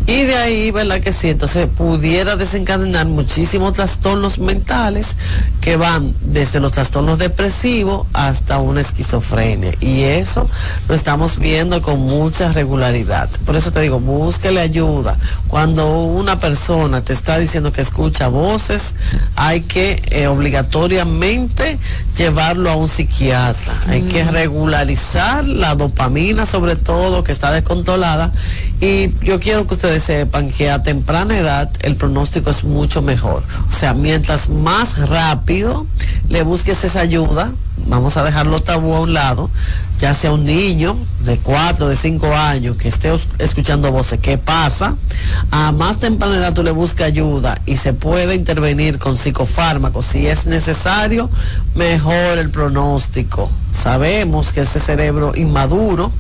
Y 0.06 0.24
de 0.24 0.36
ahí, 0.36 0.72
¿verdad 0.72 1.00
que 1.00 1.14
sí? 1.14 1.30
Entonces 1.30 1.68
pudiera 1.68 2.36
desencadenar 2.36 3.06
muchísimos 3.08 3.74
trastornos 3.74 4.38
mentales 4.40 5.16
que 5.62 5.78
van 5.78 6.14
desde 6.22 6.60
los 6.60 6.72
trastornos 6.74 7.18
depresivos 7.18 8.08
hasta 8.14 8.60
una 8.60 8.82
esquizofrenia. 8.82 9.74
Y 9.80 10.04
eso 10.04 10.50
lo 10.88 10.96
estamos 10.96 11.38
viendo 11.40 11.82
con 11.82 12.00
mucha 12.02 12.52
regularidad. 12.54 13.30
Por 13.46 13.56
eso 13.56 13.72
te 13.72 13.82
digo, 13.82 14.00
búsquele 14.00 14.60
ayuda. 14.60 15.18
Cuando 15.48 16.04
una 16.04 16.40
persona 16.40 17.02
te 17.02 17.14
está 17.14 17.38
diciendo 17.38 17.72
que 17.72 17.82
escucha 17.82 18.28
voces, 18.28 18.96
hay 19.36 19.62
que 19.62 20.02
eh, 20.10 20.28
obligatoriamente 20.28 21.78
llevarlo 22.18 22.70
a 22.70 22.76
un 22.76 22.88
psiquiatra. 22.88 23.74
Hay 23.88 24.02
que 24.04 24.24
regularizar 24.24 25.46
la 25.46 25.76
dopamina, 25.76 26.17
sobre 26.46 26.76
todo, 26.76 27.24
que 27.24 27.32
está 27.32 27.52
descontrolada. 27.52 28.32
Y 28.82 29.12
yo 29.24 29.40
quiero 29.40 29.68
que 29.68 29.76
ustedes 29.76 30.04
sepan 30.04 30.50
que 30.50 30.70
a 30.70 30.84
temprana 30.84 31.38
edad 31.38 31.70
el 31.82 31.96
pronóstico 31.96 32.50
es 32.50 32.64
mucho 32.64 33.02
mejor. 33.02 33.44
O 33.70 33.72
sea, 33.72 33.94
mientras 33.94 34.50
más 34.50 35.10
rápido 35.10 35.86
le 36.30 36.44
busques 36.44 36.84
esa 36.84 37.02
ayuda, 37.02 37.52
vamos 37.88 38.18
a 38.18 38.24
dejarlo 38.24 38.62
tabú 38.62 38.94
a 38.96 39.02
un 39.02 39.14
lado, 39.14 39.50
ya 40.00 40.14
sea 40.14 40.32
un 40.32 40.46
niño 40.46 40.98
de 41.22 41.38
4, 41.38 41.88
de 41.88 41.96
5 41.96 42.34
años 42.36 42.78
que 42.78 42.88
esté 42.88 43.12
escuchando 43.40 43.92
voces, 43.92 44.20
¿qué 44.20 44.38
pasa? 44.38 44.96
A 45.52 45.72
más 45.72 46.00
temprana 46.00 46.38
edad 46.38 46.54
tú 46.54 46.64
le 46.64 46.72
buscas 46.72 47.08
ayuda 47.08 47.60
y 47.66 47.78
se 47.78 47.94
puede 47.94 48.36
intervenir 48.36 49.00
con 49.00 49.18
psicofármacos 49.18 50.06
si 50.06 50.28
es 50.28 50.46
necesario, 50.46 51.30
mejor 51.76 52.38
el 52.38 52.50
pronóstico. 52.50 53.50
Sabemos 53.72 54.54
que 54.54 54.62
ese 54.62 54.80
cerebro 54.80 55.34
inmaduro 55.36 56.12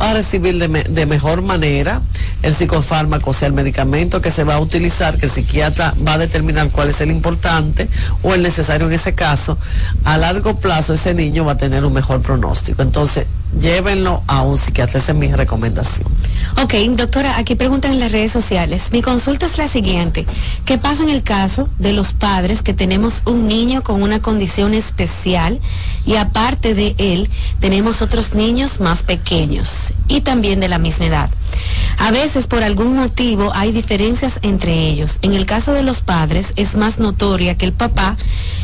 va 0.00 0.10
a 0.10 0.14
recibir 0.14 0.58
de, 0.58 0.84
de 0.84 1.06
mejor 1.06 1.42
manera 1.42 2.00
el 2.42 2.54
psicofármaco, 2.54 3.30
o 3.30 3.34
sea, 3.34 3.48
el 3.48 3.54
medicamento 3.54 4.20
que 4.20 4.30
se 4.30 4.44
va 4.44 4.54
a 4.54 4.60
utilizar, 4.60 5.18
que 5.18 5.26
el 5.26 5.32
psiquiatra 5.32 5.94
va 6.06 6.14
a 6.14 6.18
determinar 6.18 6.70
cuál 6.70 6.88
es 6.88 7.00
el 7.00 7.10
importante 7.10 7.88
o 8.22 8.34
el 8.34 8.42
necesario 8.42 8.86
en 8.86 8.92
ese 8.94 9.14
caso. 9.14 9.58
A 10.04 10.16
largo 10.16 10.56
plazo 10.56 10.94
ese 10.94 11.11
niño 11.14 11.44
va 11.44 11.52
a 11.52 11.56
tener 11.56 11.84
un 11.84 11.92
mejor 11.92 12.22
pronóstico. 12.22 12.82
Entonces, 12.82 13.26
llévenlo 13.58 14.22
a 14.26 14.42
un 14.42 14.58
psiquiatra, 14.58 14.98
esa 14.98 15.12
es 15.12 15.18
mi 15.18 15.32
recomendación. 15.32 16.08
Ok, 16.62 16.74
doctora, 16.96 17.38
aquí 17.38 17.54
preguntan 17.54 17.92
en 17.92 18.00
las 18.00 18.12
redes 18.12 18.32
sociales. 18.32 18.90
Mi 18.92 19.02
consulta 19.02 19.46
es 19.46 19.58
la 19.58 19.68
siguiente. 19.68 20.26
¿Qué 20.64 20.78
pasa 20.78 21.02
en 21.02 21.10
el 21.10 21.22
caso 21.22 21.68
de 21.78 21.92
los 21.92 22.12
padres 22.12 22.62
que 22.62 22.74
tenemos 22.74 23.22
un 23.24 23.46
niño 23.46 23.82
con 23.82 24.02
una 24.02 24.20
condición 24.20 24.74
especial 24.74 25.60
y 26.04 26.16
aparte 26.16 26.74
de 26.74 26.94
él 26.98 27.30
tenemos 27.60 28.02
otros 28.02 28.34
niños 28.34 28.80
más 28.80 29.02
pequeños 29.02 29.92
y 30.08 30.20
también 30.20 30.60
de 30.60 30.68
la 30.68 30.78
misma 30.78 31.06
edad? 31.06 31.30
A 31.98 32.10
veces 32.10 32.46
por 32.46 32.62
algún 32.62 32.96
motivo 32.96 33.52
hay 33.54 33.72
diferencias 33.72 34.38
entre 34.42 34.88
ellos. 34.88 35.18
En 35.22 35.34
el 35.34 35.46
caso 35.46 35.72
de 35.72 35.82
los 35.82 36.00
padres 36.00 36.52
es 36.56 36.74
más 36.74 36.98
notoria 36.98 37.56
que 37.56 37.66
el 37.66 37.72
papá 37.72 38.16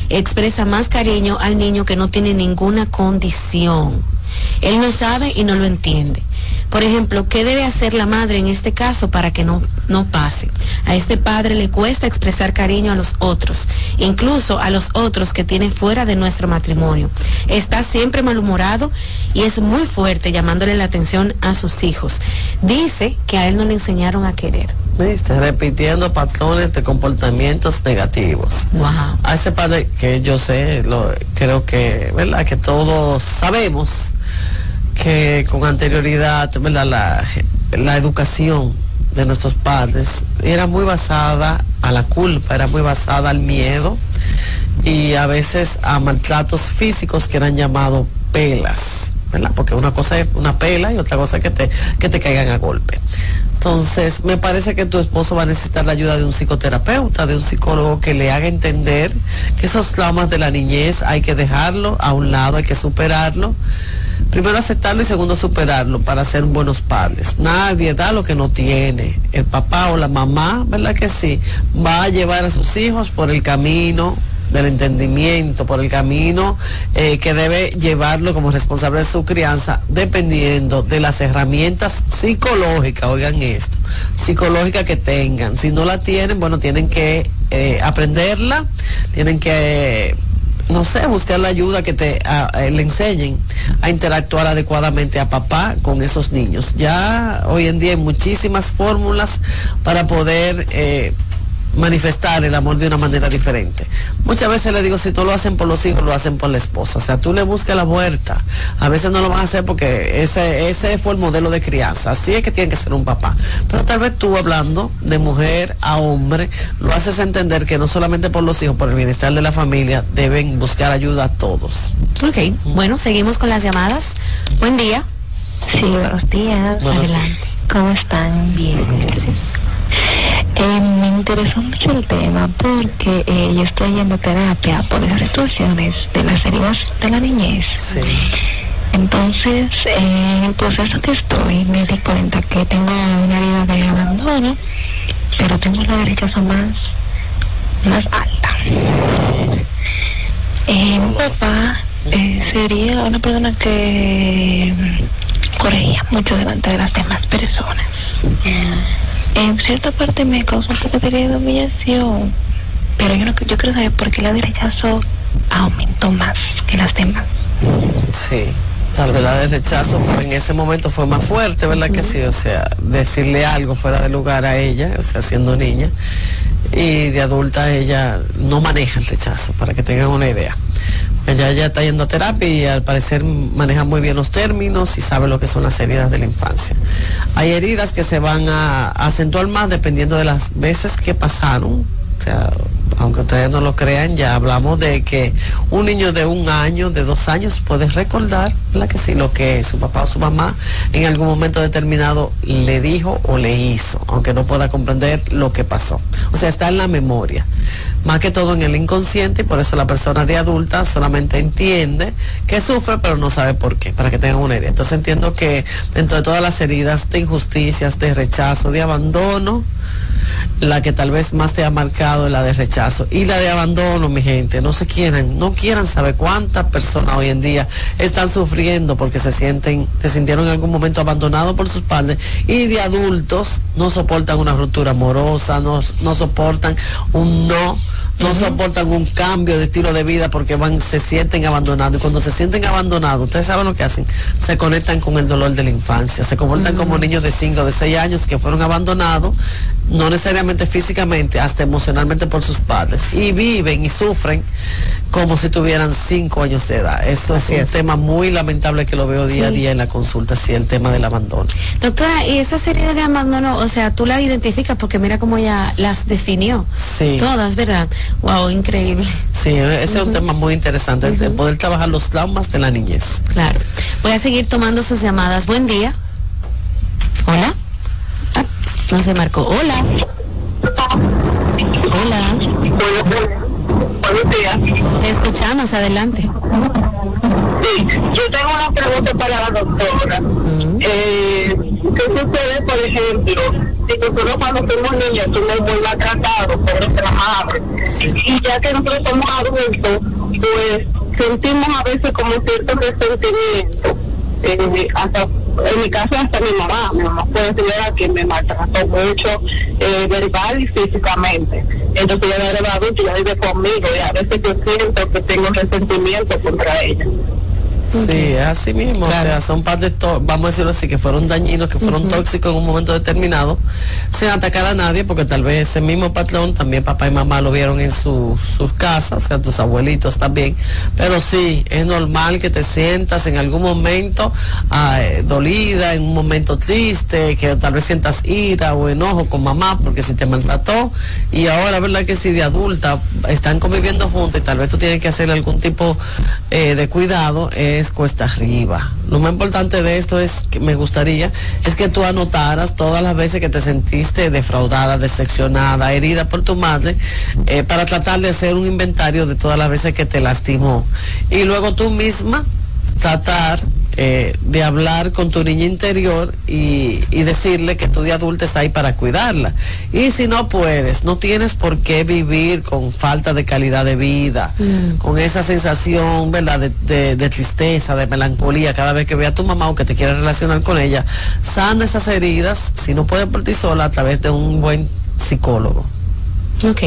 expresa 0.08 0.64
más 0.64 0.88
cariño 0.88 1.36
al 1.40 1.58
niño 1.58 1.84
que 1.84 1.96
no 1.96 2.08
tiene 2.08 2.34
ninguna 2.34 2.86
condición. 2.86 4.02
Él 4.60 4.80
no 4.80 4.90
sabe 4.92 5.32
y 5.34 5.44
no 5.44 5.54
lo 5.54 5.64
entiende. 5.64 6.22
Por 6.70 6.82
ejemplo, 6.82 7.28
¿qué 7.28 7.44
debe 7.44 7.64
hacer 7.64 7.94
la 7.94 8.04
madre 8.04 8.36
en 8.36 8.46
este 8.46 8.72
caso 8.72 9.10
para 9.10 9.32
que 9.32 9.42
no, 9.42 9.62
no 9.88 10.04
pase? 10.04 10.50
A 10.84 10.94
este 10.94 11.16
padre 11.16 11.54
le 11.54 11.70
cuesta 11.70 12.06
expresar 12.06 12.52
cariño 12.52 12.92
a 12.92 12.94
los 12.94 13.14
otros, 13.20 13.60
incluso 13.96 14.58
a 14.58 14.68
los 14.68 14.90
otros 14.92 15.32
que 15.32 15.44
tiene 15.44 15.70
fuera 15.70 16.04
de 16.04 16.14
nuestro 16.14 16.46
matrimonio. 16.46 17.10
Está 17.48 17.82
siempre 17.82 18.22
malhumorado 18.22 18.90
y 19.32 19.42
es 19.42 19.60
muy 19.60 19.86
fuerte 19.86 20.30
llamándole 20.30 20.76
la 20.76 20.84
atención 20.84 21.34
a 21.40 21.54
sus 21.54 21.82
hijos. 21.82 22.20
Dice 22.60 23.16
que 23.26 23.38
a 23.38 23.48
él 23.48 23.56
no 23.56 23.64
le 23.64 23.74
enseñaron 23.74 24.26
a 24.26 24.34
querer. 24.34 24.68
¿Viste? 24.98 25.38
Repitiendo 25.38 26.12
patrones 26.12 26.72
de 26.72 26.82
comportamientos 26.82 27.84
negativos. 27.84 28.66
A 29.22 29.34
ese 29.34 29.52
padre 29.52 29.88
que 29.98 30.20
yo 30.20 30.38
sé, 30.38 30.82
lo, 30.82 31.14
creo 31.34 31.64
que, 31.64 32.12
¿verdad? 32.14 32.44
Que 32.44 32.56
todos 32.56 33.22
sabemos 33.22 34.12
que 35.02 35.46
con 35.48 35.64
anterioridad. 35.64 36.54
La, 36.54 37.24
la 37.72 37.96
educación 37.96 38.74
de 39.14 39.24
nuestros 39.26 39.54
padres 39.54 40.24
era 40.42 40.66
muy 40.66 40.84
basada 40.84 41.64
a 41.82 41.92
la 41.92 42.02
culpa, 42.04 42.54
era 42.54 42.66
muy 42.66 42.82
basada 42.82 43.30
al 43.30 43.38
miedo 43.38 43.96
y 44.84 45.14
a 45.14 45.26
veces 45.26 45.78
a 45.82 45.98
maltratos 46.00 46.62
físicos 46.62 47.28
que 47.28 47.36
eran 47.36 47.56
llamados 47.56 48.06
pelas, 48.32 49.12
¿verdad? 49.32 49.52
Porque 49.54 49.74
una 49.74 49.92
cosa 49.92 50.18
es 50.18 50.28
una 50.34 50.58
pela 50.58 50.92
y 50.92 50.98
otra 50.98 51.16
cosa 51.16 51.38
es 51.38 51.42
que 51.42 51.50
te, 51.50 51.70
que 51.98 52.08
te 52.08 52.20
caigan 52.20 52.48
a 52.48 52.58
golpe. 52.58 53.00
Entonces, 53.54 54.24
me 54.24 54.36
parece 54.36 54.76
que 54.76 54.86
tu 54.86 54.98
esposo 54.98 55.34
va 55.34 55.42
a 55.42 55.46
necesitar 55.46 55.84
la 55.84 55.92
ayuda 55.92 56.16
de 56.16 56.24
un 56.24 56.32
psicoterapeuta, 56.32 57.26
de 57.26 57.34
un 57.34 57.42
psicólogo 57.42 58.00
que 58.00 58.14
le 58.14 58.30
haga 58.30 58.46
entender 58.46 59.12
que 59.58 59.66
esos 59.66 59.88
traumas 59.92 60.30
de 60.30 60.38
la 60.38 60.52
niñez 60.52 61.02
hay 61.02 61.22
que 61.22 61.34
dejarlo 61.34 61.96
a 61.98 62.12
un 62.12 62.30
lado, 62.30 62.58
hay 62.58 62.62
que 62.62 62.76
superarlo. 62.76 63.56
Primero 64.30 64.58
aceptarlo 64.58 65.02
y 65.02 65.04
segundo 65.04 65.36
superarlo 65.36 66.00
para 66.00 66.24
ser 66.24 66.44
buenos 66.44 66.80
padres. 66.80 67.38
Nadie 67.38 67.94
da 67.94 68.12
lo 68.12 68.24
que 68.24 68.34
no 68.34 68.50
tiene. 68.50 69.18
El 69.32 69.44
papá 69.44 69.90
o 69.90 69.96
la 69.96 70.08
mamá, 70.08 70.64
¿verdad 70.68 70.94
que 70.94 71.08
sí? 71.08 71.40
Va 71.74 72.04
a 72.04 72.08
llevar 72.08 72.44
a 72.44 72.50
sus 72.50 72.76
hijos 72.76 73.10
por 73.10 73.30
el 73.30 73.42
camino 73.42 74.16
del 74.50 74.66
entendimiento, 74.66 75.66
por 75.66 75.80
el 75.80 75.90
camino 75.90 76.56
eh, 76.94 77.18
que 77.18 77.34
debe 77.34 77.70
llevarlo 77.70 78.34
como 78.34 78.50
responsable 78.50 79.00
de 79.00 79.04
su 79.04 79.24
crianza, 79.24 79.80
dependiendo 79.88 80.82
de 80.82 81.00
las 81.00 81.20
herramientas 81.20 82.02
psicológicas, 82.08 83.08
oigan 83.10 83.42
esto, 83.42 83.76
psicológicas 84.16 84.84
que 84.84 84.96
tengan. 84.96 85.56
Si 85.56 85.70
no 85.70 85.84
la 85.84 86.00
tienen, 86.00 86.40
bueno, 86.40 86.58
tienen 86.58 86.88
que 86.88 87.28
eh, 87.50 87.80
aprenderla, 87.82 88.64
tienen 89.12 89.38
que... 89.38 90.16
no 90.68 90.84
sé, 90.84 91.06
buscar 91.06 91.40
la 91.40 91.48
ayuda 91.48 91.82
que 91.82 91.92
te 91.92 92.18
le 92.70 92.82
enseñen 92.82 93.38
a 93.80 93.90
interactuar 93.90 94.46
adecuadamente 94.46 95.20
a 95.20 95.30
papá 95.30 95.76
con 95.82 96.02
esos 96.02 96.32
niños. 96.32 96.74
Ya 96.76 97.44
hoy 97.46 97.68
en 97.68 97.78
día 97.78 97.92
hay 97.92 97.96
muchísimas 97.96 98.66
fórmulas 98.66 99.40
para 99.82 100.06
poder 100.06 100.66
eh, 100.70 101.12
manifestar 101.78 102.44
el 102.44 102.54
amor 102.54 102.76
de 102.76 102.86
una 102.88 102.96
manera 102.96 103.28
diferente. 103.28 103.86
Muchas 104.24 104.48
veces 104.48 104.72
le 104.72 104.82
digo, 104.82 104.98
si 104.98 105.12
no 105.12 105.24
lo 105.24 105.32
hacen 105.32 105.56
por 105.56 105.68
los 105.68 105.84
hijos, 105.86 106.02
lo 106.02 106.12
hacen 106.12 106.36
por 106.36 106.50
la 106.50 106.58
esposa. 106.58 106.98
O 106.98 107.02
sea, 107.02 107.18
tú 107.18 107.32
le 107.32 107.42
buscas 107.42 107.76
la 107.76 107.84
vuelta. 107.84 108.36
A 108.80 108.88
veces 108.88 109.10
no 109.10 109.20
lo 109.20 109.28
van 109.28 109.40
a 109.40 109.42
hacer 109.42 109.64
porque 109.64 110.22
ese, 110.22 110.68
ese 110.68 110.98
fue 110.98 111.12
el 111.12 111.18
modelo 111.18 111.50
de 111.50 111.60
crianza. 111.60 112.10
Así 112.10 112.34
es 112.34 112.42
que 112.42 112.50
tiene 112.50 112.68
que 112.68 112.76
ser 112.76 112.92
un 112.92 113.04
papá. 113.04 113.36
Pero 113.68 113.84
tal 113.84 114.00
vez 114.00 114.16
tú 114.16 114.36
hablando 114.36 114.90
de 115.00 115.18
mujer 115.18 115.76
a 115.80 115.96
hombre, 115.96 116.50
lo 116.80 116.92
haces 116.92 117.18
entender 117.18 117.64
que 117.64 117.78
no 117.78 117.88
solamente 117.88 118.30
por 118.30 118.42
los 118.42 118.62
hijos, 118.62 118.76
por 118.76 118.88
el 118.88 118.94
bienestar 118.94 119.32
de 119.32 119.42
la 119.42 119.52
familia, 119.52 120.04
deben 120.14 120.58
buscar 120.58 120.92
ayuda 120.92 121.24
a 121.24 121.28
todos. 121.28 121.94
Ok, 122.22 122.54
bueno, 122.64 122.98
seguimos 122.98 123.38
con 123.38 123.48
las 123.48 123.62
llamadas. 123.62 124.14
Buen 124.58 124.76
día. 124.76 125.04
Sí, 125.72 125.82
buenos 125.82 126.28
días. 126.30 126.82
Adelante. 126.82 127.44
¿Cómo 127.70 127.90
están? 127.90 128.54
Bien, 128.54 128.86
gracias. 129.06 129.36
Eh, 130.56 130.80
me 130.80 131.06
interesó 131.08 131.62
mucho 131.62 131.92
el 131.92 132.06
tema 132.06 132.48
porque 132.56 133.24
eh, 133.26 133.52
yo 133.54 133.62
estoy 133.62 133.92
yendo 133.94 134.18
terapia 134.18 134.82
por 134.88 135.02
esas 135.04 135.20
situaciones 135.20 135.94
de 136.12 136.24
las 136.24 136.44
heridas 136.44 136.78
de 137.00 137.10
la 137.10 137.20
niñez. 137.20 137.66
Sí. 137.72 138.00
Entonces, 138.92 139.70
eh, 139.86 140.38
en 140.38 140.44
el 140.44 140.54
proceso 140.54 141.00
que 141.00 141.12
estoy, 141.12 141.64
me 141.66 141.84
di 141.86 141.98
cuenta 141.98 142.42
que 142.42 142.64
tengo 142.66 142.92
una 143.24 143.38
herida 143.38 143.66
de 143.66 143.82
abandono, 143.84 144.56
pero 145.36 145.58
tengo 145.58 145.82
la 145.84 145.96
de 145.98 146.04
rechazo 146.06 146.42
más, 146.42 146.74
más 147.84 148.04
alta. 148.06 148.48
Eh, 150.66 150.98
mi 150.98 151.14
papá 151.14 151.78
eh, 152.10 152.42
sería 152.52 153.04
una 153.04 153.18
persona 153.18 153.52
que 153.52 154.74
mm, 154.76 155.58
corregía 155.58 156.04
mucho 156.10 156.36
delante 156.36 156.70
de 156.70 156.78
las 156.78 156.92
demás 156.92 157.24
personas. 157.26 157.86
En 159.38 159.56
cierta 159.60 159.92
parte 159.92 160.24
me 160.24 160.44
causó 160.44 160.72
un 160.72 160.78
poco 160.78 160.98
de 160.98 161.36
humillación, 161.36 162.32
pero 162.96 163.14
yo, 163.14 163.24
no, 163.24 163.34
yo 163.46 163.56
quiero 163.56 163.72
saber 163.72 163.92
por 163.92 164.10
qué 164.10 164.20
la 164.20 164.32
de 164.32 164.42
rechazo 164.42 165.00
aumentó 165.50 166.10
más 166.10 166.36
que 166.66 166.76
las 166.76 166.92
demás. 166.94 167.24
Sí, 168.12 168.46
tal 168.94 169.12
vez 169.12 169.22
la 169.22 169.38
de 169.38 169.46
rechazo 169.46 170.00
fue, 170.00 170.24
en 170.24 170.32
ese 170.32 170.54
momento 170.54 170.90
fue 170.90 171.06
más 171.06 171.24
fuerte, 171.24 171.68
¿verdad 171.68 171.88
que 171.88 172.02
sí? 172.02 172.20
O 172.22 172.32
sea, 172.32 172.68
decirle 172.82 173.46
algo 173.46 173.76
fuera 173.76 174.00
de 174.00 174.08
lugar 174.08 174.44
a 174.44 174.56
ella, 174.56 174.90
o 174.98 175.02
sea, 175.04 175.22
siendo 175.22 175.56
niña, 175.56 175.88
y 176.72 177.10
de 177.10 177.22
adulta 177.22 177.70
ella 177.70 178.18
no 178.40 178.60
maneja 178.60 178.98
el 178.98 179.06
rechazo, 179.06 179.52
para 179.52 179.72
que 179.72 179.84
tengan 179.84 180.08
una 180.08 180.28
idea. 180.28 180.56
Ella 181.28 181.52
ya 181.52 181.66
está 181.66 181.82
yendo 181.82 182.04
a 182.04 182.08
terapia 182.08 182.48
y 182.48 182.64
al 182.64 182.82
parecer 182.82 183.22
maneja 183.22 183.84
muy 183.84 184.00
bien 184.00 184.16
los 184.16 184.30
términos 184.30 184.96
y 184.96 185.02
sabe 185.02 185.28
lo 185.28 185.38
que 185.38 185.46
son 185.46 185.62
las 185.62 185.78
heridas 185.78 186.10
de 186.10 186.16
la 186.16 186.24
infancia. 186.24 186.74
Hay 187.34 187.50
heridas 187.50 187.92
que 187.92 188.02
se 188.02 188.18
van 188.18 188.48
a 188.48 188.88
acentuar 188.88 189.46
más 189.46 189.68
dependiendo 189.68 190.16
de 190.16 190.24
las 190.24 190.58
veces 190.58 190.96
que 190.96 191.14
pasaron. 191.14 191.84
O 192.18 192.22
sea, 192.22 192.50
aunque 192.98 193.20
ustedes 193.20 193.50
no 193.50 193.60
lo 193.60 193.76
crean, 193.76 194.16
ya 194.16 194.34
hablamos 194.34 194.78
de 194.78 195.02
que 195.02 195.32
un 195.70 195.86
niño 195.86 196.12
de 196.12 196.26
un 196.26 196.48
año, 196.48 196.90
de 196.90 197.04
dos 197.04 197.28
años, 197.28 197.60
puede 197.60 197.88
recordar, 197.88 198.52
¿verdad 198.72 198.88
que 198.88 198.98
sí? 198.98 199.14
Lo 199.14 199.32
que 199.32 199.62
su 199.62 199.78
papá 199.78 200.02
o 200.02 200.06
su 200.06 200.18
mamá 200.18 200.54
en 200.92 201.06
algún 201.06 201.28
momento 201.28 201.60
determinado 201.60 202.32
le 202.42 202.80
dijo 202.80 203.20
o 203.24 203.38
le 203.38 203.54
hizo, 203.56 204.00
aunque 204.08 204.34
no 204.34 204.44
pueda 204.46 204.68
comprender 204.68 205.32
lo 205.32 205.52
que 205.52 205.64
pasó. 205.64 206.00
O 206.32 206.36
sea, 206.36 206.48
está 206.48 206.68
en 206.68 206.78
la 206.78 206.88
memoria, 206.88 207.46
más 208.04 208.18
que 208.18 208.30
todo 208.30 208.54
en 208.54 208.62
el 208.62 208.74
inconsciente, 208.74 209.42
y 209.42 209.44
por 209.44 209.60
eso 209.60 209.76
la 209.76 209.86
persona 209.86 210.26
de 210.26 210.36
adulta 210.36 210.84
solamente 210.84 211.38
entiende 211.38 212.12
que 212.46 212.60
sufre, 212.60 212.98
pero 212.98 213.16
no 213.16 213.30
sabe 213.30 213.54
por 213.54 213.76
qué, 213.76 213.92
para 213.92 214.10
que 214.10 214.18
tengan 214.18 214.40
una 214.40 214.56
idea. 214.56 214.68
Entonces 214.68 214.92
entiendo 214.92 215.34
que 215.34 215.64
dentro 215.94 216.16
de 216.16 216.22
todas 216.22 216.42
las 216.42 216.60
heridas 216.60 217.08
de 217.10 217.20
injusticias, 217.20 217.98
de 217.98 218.14
rechazo, 218.14 218.72
de 218.72 218.82
abandono, 218.82 219.62
la 220.60 220.82
que 220.82 220.92
tal 220.92 221.10
vez 221.10 221.32
más 221.32 221.52
te 221.52 221.64
ha 221.64 221.70
marcado 221.70 222.26
es 222.26 222.32
la 222.32 222.42
de 222.42 222.52
rechazo 222.52 223.06
y 223.10 223.24
la 223.24 223.38
de 223.38 223.48
abandono, 223.48 224.08
mi 224.08 224.22
gente. 224.22 224.60
No 224.60 224.72
se 224.72 224.86
quieran, 224.86 225.38
no 225.38 225.52
quieran 225.52 225.86
saber 225.86 226.14
cuántas 226.16 226.64
personas 226.66 227.16
hoy 227.16 227.28
en 227.28 227.40
día 227.40 227.68
están 227.98 228.28
sufriendo 228.28 228.96
porque 228.96 229.18
se 229.18 229.32
sienten, 229.32 229.86
se 230.00 230.08
sintieron 230.08 230.46
en 230.46 230.50
algún 230.50 230.70
momento 230.70 231.00
abandonados 231.00 231.54
por 231.54 231.68
sus 231.68 231.82
padres 231.82 232.18
y 232.46 232.66
de 232.66 232.80
adultos 232.80 233.60
no 233.76 233.90
soportan 233.90 234.38
una 234.38 234.54
ruptura 234.54 234.92
amorosa, 234.92 235.60
no, 235.60 235.80
no 236.02 236.14
soportan 236.14 236.76
un 237.12 237.48
no, 237.48 237.78
no 238.18 238.34
soportan 238.34 238.88
un 238.88 239.04
cambio 239.06 239.56
de 239.58 239.64
estilo 239.64 239.92
de 239.92 240.02
vida 240.02 240.28
porque 240.28 240.56
van, 240.56 240.80
se 240.80 240.98
sienten 240.98 241.46
abandonados. 241.46 241.98
Y 241.98 242.00
cuando 242.00 242.20
se 242.20 242.32
sienten 242.32 242.64
abandonados, 242.64 243.24
ustedes 243.24 243.46
saben 243.46 243.64
lo 243.64 243.74
que 243.74 243.84
hacen, 243.84 244.06
se 244.44 244.56
conectan 244.56 245.00
con 245.00 245.18
el 245.18 245.28
dolor 245.28 245.52
de 245.52 245.62
la 245.62 245.70
infancia, 245.70 246.24
se 246.24 246.36
comportan 246.36 246.74
como 246.74 246.98
niños 246.98 247.22
de 247.22 247.30
5 247.30 247.60
o 247.60 247.64
de 247.64 247.72
6 247.72 247.98
años 247.98 248.26
que 248.26 248.38
fueron 248.38 248.62
abandonados, 248.62 249.34
no 249.90 250.10
necesariamente 250.10 250.66
físicamente, 250.66 251.40
hasta 251.40 251.62
emocionalmente 251.62 252.26
por 252.26 252.42
sus 252.42 252.58
padres 252.58 253.02
y 253.12 253.32
viven 253.32 253.84
y 253.84 253.88
sufren 253.88 254.42
como 255.10 255.38
si 255.38 255.48
tuvieran 255.48 255.90
5 255.90 256.42
años 256.42 256.68
de 256.68 256.76
edad. 256.76 257.06
Eso 257.08 257.34
es 257.34 257.48
un 257.48 257.64
tema 257.64 257.96
muy 257.96 258.30
lamentable 258.30 258.84
que 258.84 258.94
lo 258.94 259.06
veo 259.06 259.26
día 259.26 259.46
a 259.46 259.50
día 259.50 259.70
en 259.70 259.78
la 259.78 259.86
consulta, 259.86 260.36
sí, 260.36 260.52
el 260.52 260.66
tema 260.66 260.92
del 260.92 261.04
abandono. 261.04 261.48
Doctora, 261.80 262.26
y 262.26 262.38
esa 262.38 262.58
serie 262.58 262.92
de 262.92 263.00
abandono, 263.00 263.56
o 263.56 263.68
sea, 263.68 263.94
tú 263.94 264.04
la 264.04 264.20
identificas 264.20 264.76
porque 264.76 264.98
mira 264.98 265.18
cómo 265.18 265.38
ella 265.38 265.72
las 265.78 266.06
definió. 266.06 266.66
Sí. 266.74 267.16
Todas, 267.18 267.56
¿verdad? 267.56 267.88
Wow, 268.20 268.50
increíble. 268.50 269.06
Sí, 269.32 269.50
ese 269.50 269.82
es 269.84 270.06
un 270.06 270.12
tema 270.12 270.34
muy 270.34 270.52
interesante, 270.52 271.08
el 271.08 271.18
de 271.18 271.30
poder 271.30 271.56
trabajar 271.56 271.88
los 271.88 272.10
traumas 272.10 272.50
de 272.52 272.58
la 272.58 272.70
niñez. 272.70 273.22
Claro. 273.32 273.58
Voy 274.02 274.12
a 274.12 274.18
seguir 274.18 274.46
tomando 274.46 274.82
sus 274.82 275.00
llamadas. 275.00 275.46
Buen 275.46 275.66
día. 275.66 275.94
Hola. 277.26 277.54
No 278.90 279.02
se 279.02 279.14
marcó. 279.14 279.42
Hola. 279.42 279.84
Hola. 281.92 282.20
Buenos 284.00 284.36
días. 284.36 284.58
Te 285.00 285.10
escuchamos, 285.10 285.74
adelante. 285.74 286.22
Sí, 287.62 287.86
yo 288.14 288.22
tengo 288.30 288.50
una 288.54 288.70
pregunta 288.70 289.12
para 289.14 289.40
la 289.40 289.60
doctora. 289.60 290.20
eh, 290.80 291.54
¿Qué 291.94 292.02
sucede, 292.02 292.62
por 292.66 292.78
ejemplo, 292.78 293.42
si 293.88 293.98
nosotros 293.98 294.36
cuando 294.38 294.60
somos 294.60 294.92
niños 294.92 295.26
somos 295.26 295.60
muy 295.60 295.80
maltratados 295.82 296.56
por 296.56 296.86
nuestra 296.88 297.10
madre? 297.12 297.62
Y 298.24 298.40
ya 298.42 298.60
que 298.60 298.72
nosotros 298.72 299.00
somos 299.08 299.30
adultos, 299.30 299.98
pues 300.40 300.86
sentimos 301.18 301.68
a 301.78 301.82
veces 301.84 302.12
como 302.12 302.30
cierto 302.30 302.74
resentimiento. 302.74 303.98
Eh, 304.44 304.88
hasta, 304.94 305.26
en 305.66 305.80
mi 305.80 305.90
caso, 305.90 306.16
hasta 306.16 306.40
mi 306.40 306.52
mamá. 306.58 306.90
Mi 306.92 307.02
mamá 307.02 307.26
fue 307.32 307.42
señora 307.46 307.94
que 307.96 308.08
me 308.08 308.24
maltrató 308.24 308.86
mucho, 308.86 309.42
eh, 309.80 310.06
verbal 310.08 310.62
y 310.62 310.66
físicamente. 310.66 311.64
Entonces, 311.94 312.32
ella 312.36 312.50
era 312.58 312.74
adulta 312.74 313.02
y 313.02 313.04
ella 313.04 313.14
vive 313.14 313.36
conmigo 313.36 313.88
y 313.94 313.98
a 314.00 314.12
veces 314.12 314.40
yo 314.42 314.54
siento 314.64 315.10
que 315.10 315.20
tengo 315.22 315.48
resentimiento 315.48 316.40
contra 316.40 316.82
ella. 316.82 317.06
Sí, 317.88 318.32
es 318.34 318.46
así 318.46 318.74
mismo, 318.74 319.06
o 319.06 319.08
sea, 319.10 319.40
son 319.40 319.62
parte, 319.62 319.90
to- 319.90 320.20
vamos 320.20 320.44
a 320.46 320.50
decirlo 320.50 320.70
así, 320.72 320.88
que 320.88 320.98
fueron 320.98 321.26
dañinos, 321.26 321.68
que 321.70 321.78
fueron 321.78 322.06
tóxicos 322.08 322.52
en 322.52 322.58
un 322.58 322.66
momento 322.66 322.92
determinado, 322.92 323.58
sin 324.16 324.28
atacar 324.28 324.66
a 324.66 324.74
nadie, 324.74 325.04
porque 325.04 325.24
tal 325.24 325.42
vez 325.42 325.68
ese 325.68 325.80
mismo 325.80 326.12
patrón, 326.12 326.52
también 326.54 326.84
papá 326.84 327.08
y 327.08 327.10
mamá 327.10 327.40
lo 327.40 327.50
vieron 327.50 327.80
en 327.80 327.90
su- 327.90 328.38
sus 328.56 328.72
casas, 328.74 329.24
o 329.24 329.26
sea, 329.28 329.40
tus 329.40 329.58
abuelitos 329.58 330.18
también, 330.18 330.54
pero 330.96 331.20
sí, 331.20 331.64
es 331.70 331.86
normal 331.86 332.38
que 332.40 332.50
te 332.50 332.62
sientas 332.62 333.26
en 333.26 333.36
algún 333.38 333.62
momento 333.62 334.32
ah, 334.70 334.98
eh, 335.02 335.22
dolida, 335.26 335.94
en 335.94 336.02
un 336.02 336.14
momento 336.14 336.58
triste, 336.58 337.36
que 337.36 337.56
tal 337.56 337.72
vez 337.72 337.84
sientas 337.84 338.24
ira 338.24 338.74
o 338.74 338.88
enojo 338.88 339.28
con 339.28 339.42
mamá, 339.42 339.78
porque 339.82 340.02
si 340.02 340.14
te 340.14 340.26
maltrató, 340.26 340.92
y 341.32 341.46
ahora, 341.46 341.80
¿verdad 341.80 342.04
que 342.04 342.16
si 342.16 342.32
de 342.32 342.42
adulta 342.42 343.00
están 343.28 343.58
conviviendo 343.60 344.08
juntos 344.08 344.40
y 344.40 344.44
tal 344.44 344.58
vez 344.58 344.68
tú 344.68 344.76
tienes 344.78 345.00
que 345.00 345.08
hacer 345.08 345.30
algún 345.30 345.58
tipo 345.60 345.96
eh, 346.50 346.74
de 346.74 346.88
cuidado, 346.88 347.50
es 347.78 347.90
cuesta 347.90 348.24
arriba. 348.24 348.92
Lo 349.08 349.18
más 349.18 349.32
importante 349.32 349.82
de 349.82 349.98
esto 349.98 350.18
es 350.18 350.44
que 350.50 350.60
me 350.60 350.74
gustaría, 350.74 351.32
es 351.64 351.76
que 351.76 351.88
tú 351.88 352.04
anotaras 352.04 352.76
todas 352.76 353.02
las 353.02 353.16
veces 353.16 353.40
que 353.40 353.48
te 353.48 353.60
sentiste 353.60 354.30
defraudada, 354.30 354.98
decepcionada, 354.98 355.92
herida 355.92 356.28
por 356.28 356.42
tu 356.42 356.56
madre, 356.56 356.96
eh, 357.46 357.62
para 357.62 357.86
tratar 357.86 358.20
de 358.20 358.30
hacer 358.30 358.54
un 358.54 358.66
inventario 358.66 359.26
de 359.26 359.34
todas 359.34 359.58
las 359.58 359.70
veces 359.70 359.94
que 359.94 360.06
te 360.06 360.20
lastimó. 360.20 360.86
Y 361.30 361.44
luego 361.44 361.74
tú 361.74 361.90
misma 361.90 362.44
tratar 363.00 363.60
eh, 364.00 364.36
de 364.42 364.62
hablar 364.62 365.10
con 365.12 365.30
tu 365.30 365.42
niña 365.42 365.64
interior 365.64 366.32
y, 366.46 367.00
y 367.10 367.24
decirle 367.24 367.76
que 367.76 367.88
tú 367.88 368.02
de 368.02 368.12
adulta 368.12 368.44
estás 368.44 368.62
ahí 368.62 368.68
para 368.68 368.94
cuidarla. 368.94 369.52
Y 369.92 370.12
si 370.12 370.28
no 370.28 370.48
puedes, 370.48 371.02
no 371.02 371.18
tienes 371.18 371.54
por 371.56 371.78
qué 371.78 372.04
vivir 372.04 372.62
con 372.62 372.92
falta 372.92 373.34
de 373.34 373.44
calidad 373.44 373.84
de 373.84 373.96
vida, 373.96 374.54
con 374.98 375.18
esa 375.18 375.42
sensación, 375.42 376.30
¿verdad?, 376.30 376.60
de, 376.60 376.70
de- 376.82 377.16
de 377.16 377.28
tristeza, 377.28 377.96
de 377.96 378.06
melancolía 378.06 378.72
cada 378.72 378.92
vez 378.92 379.04
que 379.06 379.16
ve 379.16 379.26
a 379.26 379.34
tu 379.34 379.42
mamá 379.42 379.68
o 379.68 379.74
que 379.74 379.84
te 379.84 379.96
quiere 379.96 380.14
relacionar 380.14 380.62
con 380.62 380.78
ella. 380.78 381.04
Sana 381.42 381.84
esas 381.84 382.06
heridas, 382.06 382.72
si 382.80 382.94
no 382.94 383.04
puedes 383.04 383.26
por 383.26 383.42
ti 383.42 383.52
sola, 383.54 383.84
a 383.86 383.90
través 383.90 384.22
de 384.22 384.30
un 384.30 384.60
buen 384.60 384.88
psicólogo. 385.18 385.84
Ok. 386.64 386.82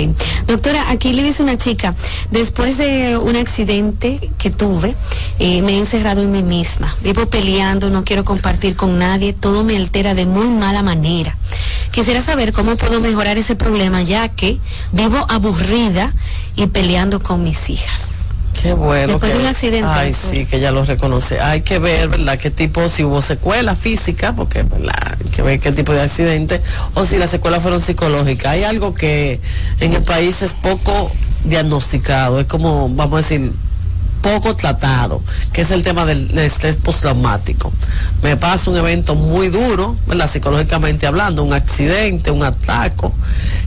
Doctora, 0.48 0.90
aquí 0.90 1.14
le 1.14 1.24
dice 1.24 1.44
una 1.44 1.58
chica, 1.58 1.96
después 2.30 2.78
de 2.78 3.18
un 3.18 3.38
accidente 3.38 4.30
que 4.38 4.50
tuve, 4.50 4.96
eh, 5.40 5.62
me 5.62 5.74
he 5.74 5.78
encerrado 5.78 6.22
en 6.22 6.32
mí 6.32 6.44
misma. 6.44 6.94
Vivo 7.02 7.28
peleando, 7.28 7.90
no 7.90 8.04
quiero 8.04 8.26
compartir 8.26 8.76
con 8.76 9.00
nadie, 9.00 9.32
todo 9.32 9.64
me 9.64 9.78
altera 9.78 10.14
de 10.14 10.26
muy 10.26 10.48
mala 10.48 10.84
manera. 10.84 11.38
Quisiera 11.92 12.22
saber 12.22 12.52
cómo 12.52 12.76
puedo 12.76 13.00
mejorar 13.00 13.38
ese 13.38 13.56
problema, 13.56 14.02
ya 14.02 14.28
que 14.30 14.60
vivo 14.92 15.26
aburrida 15.30 16.12
y 16.56 16.68
peleando 16.68 17.22
con 17.22 17.44
mis 17.44 17.70
hijas. 17.70 18.11
Qué 18.62 18.74
bueno. 18.74 19.14
Después 19.14 19.32
que- 19.32 19.38
de 19.38 19.44
un 19.44 19.50
accidente, 19.50 19.90
Ay, 19.90 20.14
sí, 20.14 20.46
que 20.46 20.60
ya 20.60 20.72
lo 20.72 20.86
reconoce. 20.86 21.40
Hay 21.40 21.62
que 21.62 21.80
ver, 21.80 22.10
¿verdad? 22.10 22.38
Qué 22.38 22.52
tipo, 22.52 22.90
si 22.90 23.04
hubo 23.04 23.22
secuela 23.22 23.76
física, 23.76 24.36
porque, 24.36 24.64
¿verdad? 24.64 25.18
Hay 25.20 25.32
que 25.32 25.42
ver 25.42 25.60
qué 25.60 25.72
tipo 25.72 25.94
de 25.94 26.02
accidente, 26.02 26.62
o 26.94 27.06
si 27.06 27.18
las 27.18 27.32
secuelas 27.32 27.62
fueron 27.64 27.82
psicológicas. 27.82 28.52
Hay 28.54 28.64
algo 28.64 28.94
que 28.94 29.40
en 29.80 29.94
el 29.94 30.04
país 30.04 30.44
es 30.44 30.54
poco 30.54 31.12
diagnosticado. 31.44 32.40
Es 32.40 32.46
como, 32.46 32.88
vamos 32.90 33.14
a 33.14 33.18
decir, 33.18 33.52
poco 34.22 34.56
tratado, 34.56 35.24
que 35.52 35.62
es 35.62 35.72
el 35.72 35.82
tema 35.82 36.06
del, 36.06 36.38
estrés 36.38 36.76
postraumático. 36.76 37.74
Me 38.22 38.38
pasa 38.38 38.70
un 38.70 38.78
evento 38.78 39.16
muy 39.16 39.50
duro, 39.50 39.96
¿verdad? 40.06 40.30
psicológicamente 40.30 41.08
hablando, 41.08 41.44
un 41.44 41.54
accidente, 41.54 42.30
un 42.30 42.44
ataco, 42.44 43.14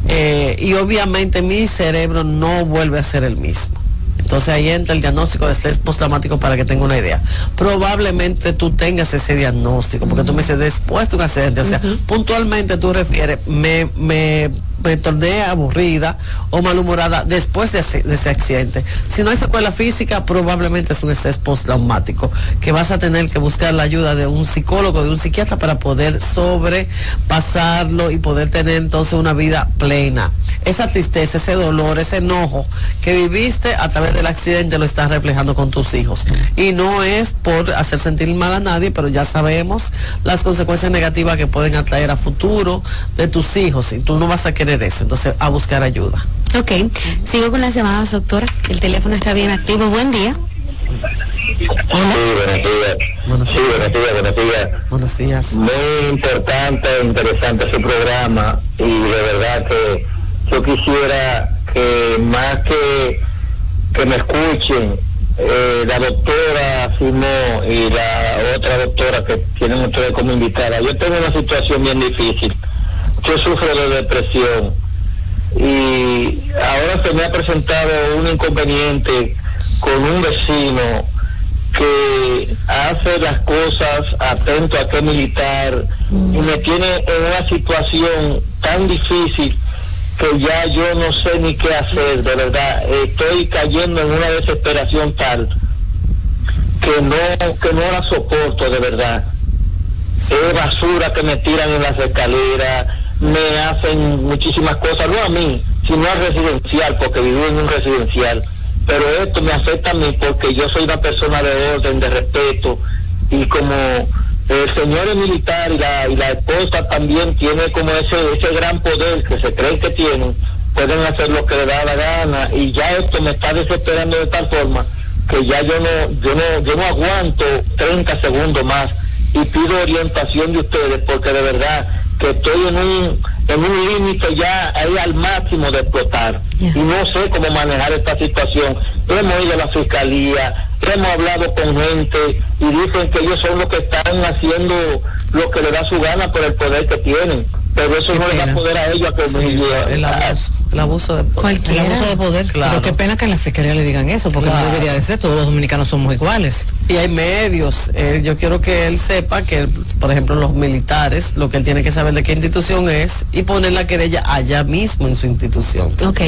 eh, 0.07 0.57
y 0.61 0.75
obviamente 0.75 1.43
mi 1.43 1.67
cerebro 1.67 2.23
no 2.23 2.65
vuelve 2.65 3.01
a 3.01 3.03
ser 3.03 3.25
el 3.25 3.37
mismo. 3.37 3.84
Entonces 4.19 4.49
ahí 4.49 4.69
entra 4.69 4.95
el 4.95 5.01
diagnóstico 5.01 5.47
de 5.47 5.53
estrés 5.53 5.79
postraumático 5.79 6.39
para 6.39 6.57
que 6.57 6.65
tenga 6.65 6.85
una 6.85 6.97
idea. 6.97 7.23
Probablemente 7.57 8.53
tú 8.53 8.71
tengas 8.71 9.12
ese 9.15 9.35
diagnóstico, 9.35 10.07
porque 10.07 10.25
tú 10.25 10.33
me 10.33 10.43
dices 10.43 10.59
después 10.59 11.11
de 11.11 11.17
un 11.17 11.23
accidente, 11.23 11.61
o 11.61 11.65
sea, 11.65 11.81
puntualmente 12.07 12.77
tú 12.77 12.93
refieres, 12.93 13.39
me, 13.47 13.89
me 13.97 14.51
me 14.83 14.97
torné 14.97 15.43
aburrida 15.43 16.18
o 16.51 16.62
malhumorada 16.62 17.25
después 17.25 17.72
de 17.72 17.81
ese, 17.81 18.31
accidente. 18.31 18.85
Si 19.09 19.22
no 19.22 19.31
hay 19.31 19.37
secuela 19.37 19.72
física, 19.72 20.25
probablemente 20.27 20.93
es 20.93 21.03
un 21.03 21.11
estrés 21.11 21.39
postraumático, 21.39 22.31
que 22.61 22.72
vas 22.72 22.91
a 22.91 22.99
tener 22.99 23.29
que 23.29 23.39
buscar 23.39 23.75
la 23.75 23.83
ayuda 23.83 24.14
de 24.14 24.27
un 24.27 24.45
psicólogo, 24.45 25.03
de 25.03 25.11
un 25.11 25.18
psiquiatra 25.18 25.59
para 25.59 25.79
poder 25.79 26.20
sobrepasarlo 26.20 28.11
y 28.11 28.18
poder 28.18 28.51
tener 28.51 28.77
entonces 28.77 29.14
una 29.14 29.33
vida 29.33 29.68
plena. 29.79 30.31
Esa 30.64 30.87
tristeza, 30.89 31.39
ese 31.39 31.55
dolor, 31.55 31.99
ese 31.99 32.18
enojo 32.18 32.66
que 33.03 33.14
viviste 33.14 33.75
a 33.75 33.89
través 33.89 34.14
del 34.14 34.27
accidente 34.27 34.79
lo 34.79 34.85
estás 34.85 35.11
reflejando 35.11 35.55
con 35.55 35.70
tus 35.70 35.95
hijos. 35.95 36.27
Y 36.57 36.72
no 36.72 37.03
es 37.03 37.33
por 37.33 37.70
hacer 37.72 37.99
sentir 37.99 38.33
mal 38.35 38.53
a 38.53 38.61
nadie, 38.61 38.91
pero 38.91 39.09
ya 39.09 39.25
sabemos 39.25 39.93
las 40.25 40.43
consecuencias 40.43 40.91
negativas 40.91 41.37
que 41.37 41.47
pueden 41.47 41.75
atraer 41.75 42.11
a 42.11 42.16
futuro 42.16 42.83
de 43.16 43.29
tus 43.29 43.57
hijos 43.57 43.93
y 43.93 44.01
tú 44.01 44.18
no 44.18 44.27
vas 44.27 44.47
a 44.47 44.55
querer 44.65 44.83
eso, 44.83 45.05
entonces 45.05 45.35
a 45.39 45.49
buscar 45.51 45.83
ayuda. 45.83 46.25
Ok, 46.59 46.73
sigo 47.27 47.51
con 47.51 47.61
las 47.61 47.75
llamadas, 47.75 48.12
doctora. 48.12 48.47
El 48.69 48.81
teléfono 48.81 49.15
está 49.15 49.35
bien 49.35 49.51
activo. 49.51 49.89
Buen 49.89 50.11
día. 50.11 50.35
Sí, 51.59 51.67
buenos 51.67 52.55
días. 52.55 52.97
Buenos 53.27 53.53
días. 53.53 53.62
buenos 53.69 53.93
días, 53.93 54.12
buenos 54.12 54.37
días. 54.37 54.91
Buenos 54.91 55.19
días. 55.19 55.53
Muy 55.55 56.11
importante, 56.11 56.89
interesante 57.03 57.71
su 57.71 57.81
programa 57.81 58.61
y 58.79 58.85
de 58.85 59.23
verdad 59.33 59.67
que 59.67 60.07
yo 60.51 60.62
quisiera 60.62 61.59
que 61.73 62.17
más 62.21 62.61
que 62.61 63.21
que 63.93 64.07
me 64.07 64.17
escuchen 64.17 64.97
eh, 65.37 65.85
la 65.87 65.99
doctora 65.99 66.97
Simón 66.99 67.25
y 67.69 67.91
la 67.91 68.57
otra 68.57 68.79
doctora 68.79 69.25
que 69.25 69.37
tienen 69.59 69.81
ustedes 69.81 70.12
como 70.12 70.33
invitada. 70.33 70.81
Yo 70.81 70.97
tengo 70.97 71.17
una 71.19 71.33
situación 71.33 71.85
bien 71.85 72.01
difícil 72.01 72.57
yo 73.27 73.39
sufro 73.39 73.75
de 73.75 73.89
depresión. 73.97 74.75
Y 75.57 76.51
ahora 76.53 77.03
se 77.05 77.14
me 77.14 77.25
ha 77.25 77.31
presentado 77.31 78.16
un 78.18 78.27
inconveniente 78.27 79.37
con 79.81 80.03
un 80.03 80.22
vecino 80.22 81.09
que 81.77 82.57
hace 82.66 83.18
las 83.18 83.41
cosas 83.41 84.03
atento 84.18 84.79
a 84.79 84.89
qué 84.89 85.03
militar 85.03 85.85
y 86.11 86.39
me 86.39 86.59
tiene 86.59 86.97
en 86.97 87.22
una 87.27 87.49
situación 87.49 88.43
tan 88.61 88.89
difícil 88.89 89.59
que 90.18 90.39
ya 90.39 90.66
yo 90.66 90.95
no 90.95 91.12
sé 91.12 91.39
ni 91.41 91.57
qué 91.57 91.75
hacer, 91.75 92.22
de 92.22 92.37
verdad, 92.37 92.89
estoy 93.05 93.47
cayendo 93.47 94.01
en 94.01 94.11
una 94.12 94.31
desesperación 94.31 95.12
tal 95.14 95.49
que 96.81 97.03
no, 97.03 97.59
que 97.61 97.72
no 97.72 97.81
la 97.93 98.03
soporto 98.05 98.70
de 98.70 98.79
verdad. 98.79 99.25
Es 100.16 100.55
basura 100.55 101.12
que 101.12 101.22
me 101.22 101.37
tiran 101.37 101.68
en 101.68 101.83
las 101.83 101.99
escaleras, 101.99 102.87
me 103.25 103.59
hacen 103.61 104.25
muchísimas 104.25 104.77
cosas, 104.77 105.09
no 105.09 105.22
a 105.25 105.29
mí, 105.29 105.62
sino 105.87 106.09
al 106.09 106.18
residencial, 106.18 106.97
porque 106.99 107.20
vivo 107.20 107.47
en 107.47 107.57
un 107.57 107.68
residencial. 107.68 108.45
Pero 108.87 109.05
esto 109.22 109.41
me 109.41 109.53
afecta 109.53 109.91
a 109.91 109.95
mí 109.95 110.14
porque 110.20 110.55
yo 110.55 110.68
soy 110.68 110.85
una 110.85 111.01
persona 111.01 111.43
de 111.43 111.72
orden, 111.75 112.01
de 112.01 112.11
respeto, 112.11 112.79
y 113.31 113.47
como 113.47 113.75
el 114.49 114.75
señor 114.75 115.09
es 115.09 115.16
militar 115.16 115.72
y 115.72 115.79
la, 115.79 116.09
y 116.09 116.16
la 116.16 116.33
esposa 116.33 116.87
también 116.89 117.35
tiene 117.37 117.72
como 117.72 117.91
ese, 117.93 118.16
ese 118.39 118.55
gran 118.55 118.81
poder 118.83 119.25
que 119.25 119.41
se 119.41 119.55
creen 119.55 119.81
que 119.81 119.91
tienen, 119.91 120.37
pueden 120.75 121.01
hacer 121.01 121.31
lo 121.31 121.47
que 121.47 121.57
le 121.57 121.66
da 121.66 121.85
la 121.85 121.95
gana, 121.95 122.51
y 122.55 122.72
ya 122.72 122.99
esto 122.99 123.22
me 123.22 123.31
está 123.31 123.55
desesperando 123.55 124.18
de 124.18 124.27
tal 124.27 124.49
forma 124.49 124.85
que 125.29 125.47
ya 125.47 125.62
yo 125.62 125.81
no, 125.81 126.20
yo 126.20 126.35
no, 126.35 126.66
yo 126.66 126.77
no 126.77 126.85
aguanto 126.85 127.45
30 127.77 128.20
segundos 128.20 128.64
más 128.64 128.91
y 129.33 129.45
pido 129.47 129.81
orientación 129.81 130.53
de 130.53 130.59
ustedes 130.59 130.99
porque 131.07 131.33
de 131.33 131.41
verdad 131.41 132.04
que 132.25 132.31
estoy 132.31 132.68
en 132.68 132.77
un, 132.77 133.22
en 133.49 133.61
un 133.64 133.87
límite 133.89 134.35
ya 134.35 134.72
ahí 134.75 134.97
al 134.99 135.14
máximo 135.14 135.70
de 135.70 135.81
explotar. 135.81 136.41
Y 136.59 136.79
no 136.79 137.07
sé 137.07 137.29
cómo 137.29 137.51
manejar 137.51 137.93
esta 137.93 138.18
situación. 138.18 138.77
Hemos 139.09 139.45
ido 139.45 139.55
a 139.55 139.57
la 139.57 139.68
fiscalía, 139.68 140.68
hemos 140.81 141.09
hablado 141.09 141.55
con 141.55 141.77
gente 141.77 142.41
y 142.61 142.64
dicen 142.64 143.11
que 143.11 143.18
ellos 143.20 143.41
son 143.41 143.59
los 143.59 143.68
que 143.68 143.77
están 143.77 144.25
haciendo 144.25 144.75
lo 145.33 145.51
que 145.51 145.61
le 145.61 145.70
da 145.70 145.85
su 145.85 146.01
gana 146.01 146.33
por 146.33 146.45
el 146.45 146.55
poder 146.55 146.87
que 146.87 146.97
tienen 146.99 147.47
pero 147.75 147.97
eso 147.97 148.14
no 148.14 148.29
le 148.29 148.37
da 148.37 148.55
poder 148.55 148.77
a 148.77 148.91
ellos 148.93 149.09
a 149.09 149.91
el, 149.91 150.05
abuso, 150.05 150.53
el 150.70 150.81
abuso 150.81 151.16
de 151.16 151.25
poder. 151.25 151.61
El 151.68 151.79
abuso 151.81 152.07
de 152.07 152.16
poder, 152.16 152.47
claro. 152.47 152.81
Pero 152.81 152.83
qué 152.83 152.93
pena 152.93 153.16
que 153.16 153.25
en 153.25 153.33
la 153.33 153.39
fiscalía 153.39 153.75
le 153.75 153.83
digan 153.83 154.09
eso, 154.09 154.31
porque 154.31 154.49
no 154.51 154.64
debería 154.64 154.93
de 154.93 155.03
ser, 155.03 155.18
todos 155.18 155.37
los 155.37 155.47
dominicanos 155.47 155.89
somos 155.89 156.14
iguales. 156.14 156.66
Y 156.89 156.97
hay 156.97 157.09
medios, 157.09 157.91
eh, 157.95 158.22
yo 158.25 158.37
quiero 158.37 158.61
que 158.61 158.87
él 158.87 158.99
sepa 158.99 159.43
que, 159.43 159.68
por 159.99 160.12
ejemplo, 160.12 160.37
los 160.37 160.53
militares, 160.53 161.33
lo 161.37 161.51
que 161.51 161.57
él 161.57 161.64
tiene 161.64 161.83
que 161.83 161.91
saber 161.91 162.14
de 162.14 162.22
qué 162.22 162.33
institución 162.33 162.89
es 162.89 163.25
y 163.33 163.43
poner 163.43 163.72
la 163.72 163.87
querella 163.87 164.22
allá 164.25 164.62
mismo 164.62 165.09
en 165.09 165.16
su 165.16 165.27
institución. 165.27 165.93
Ok. 166.07 166.20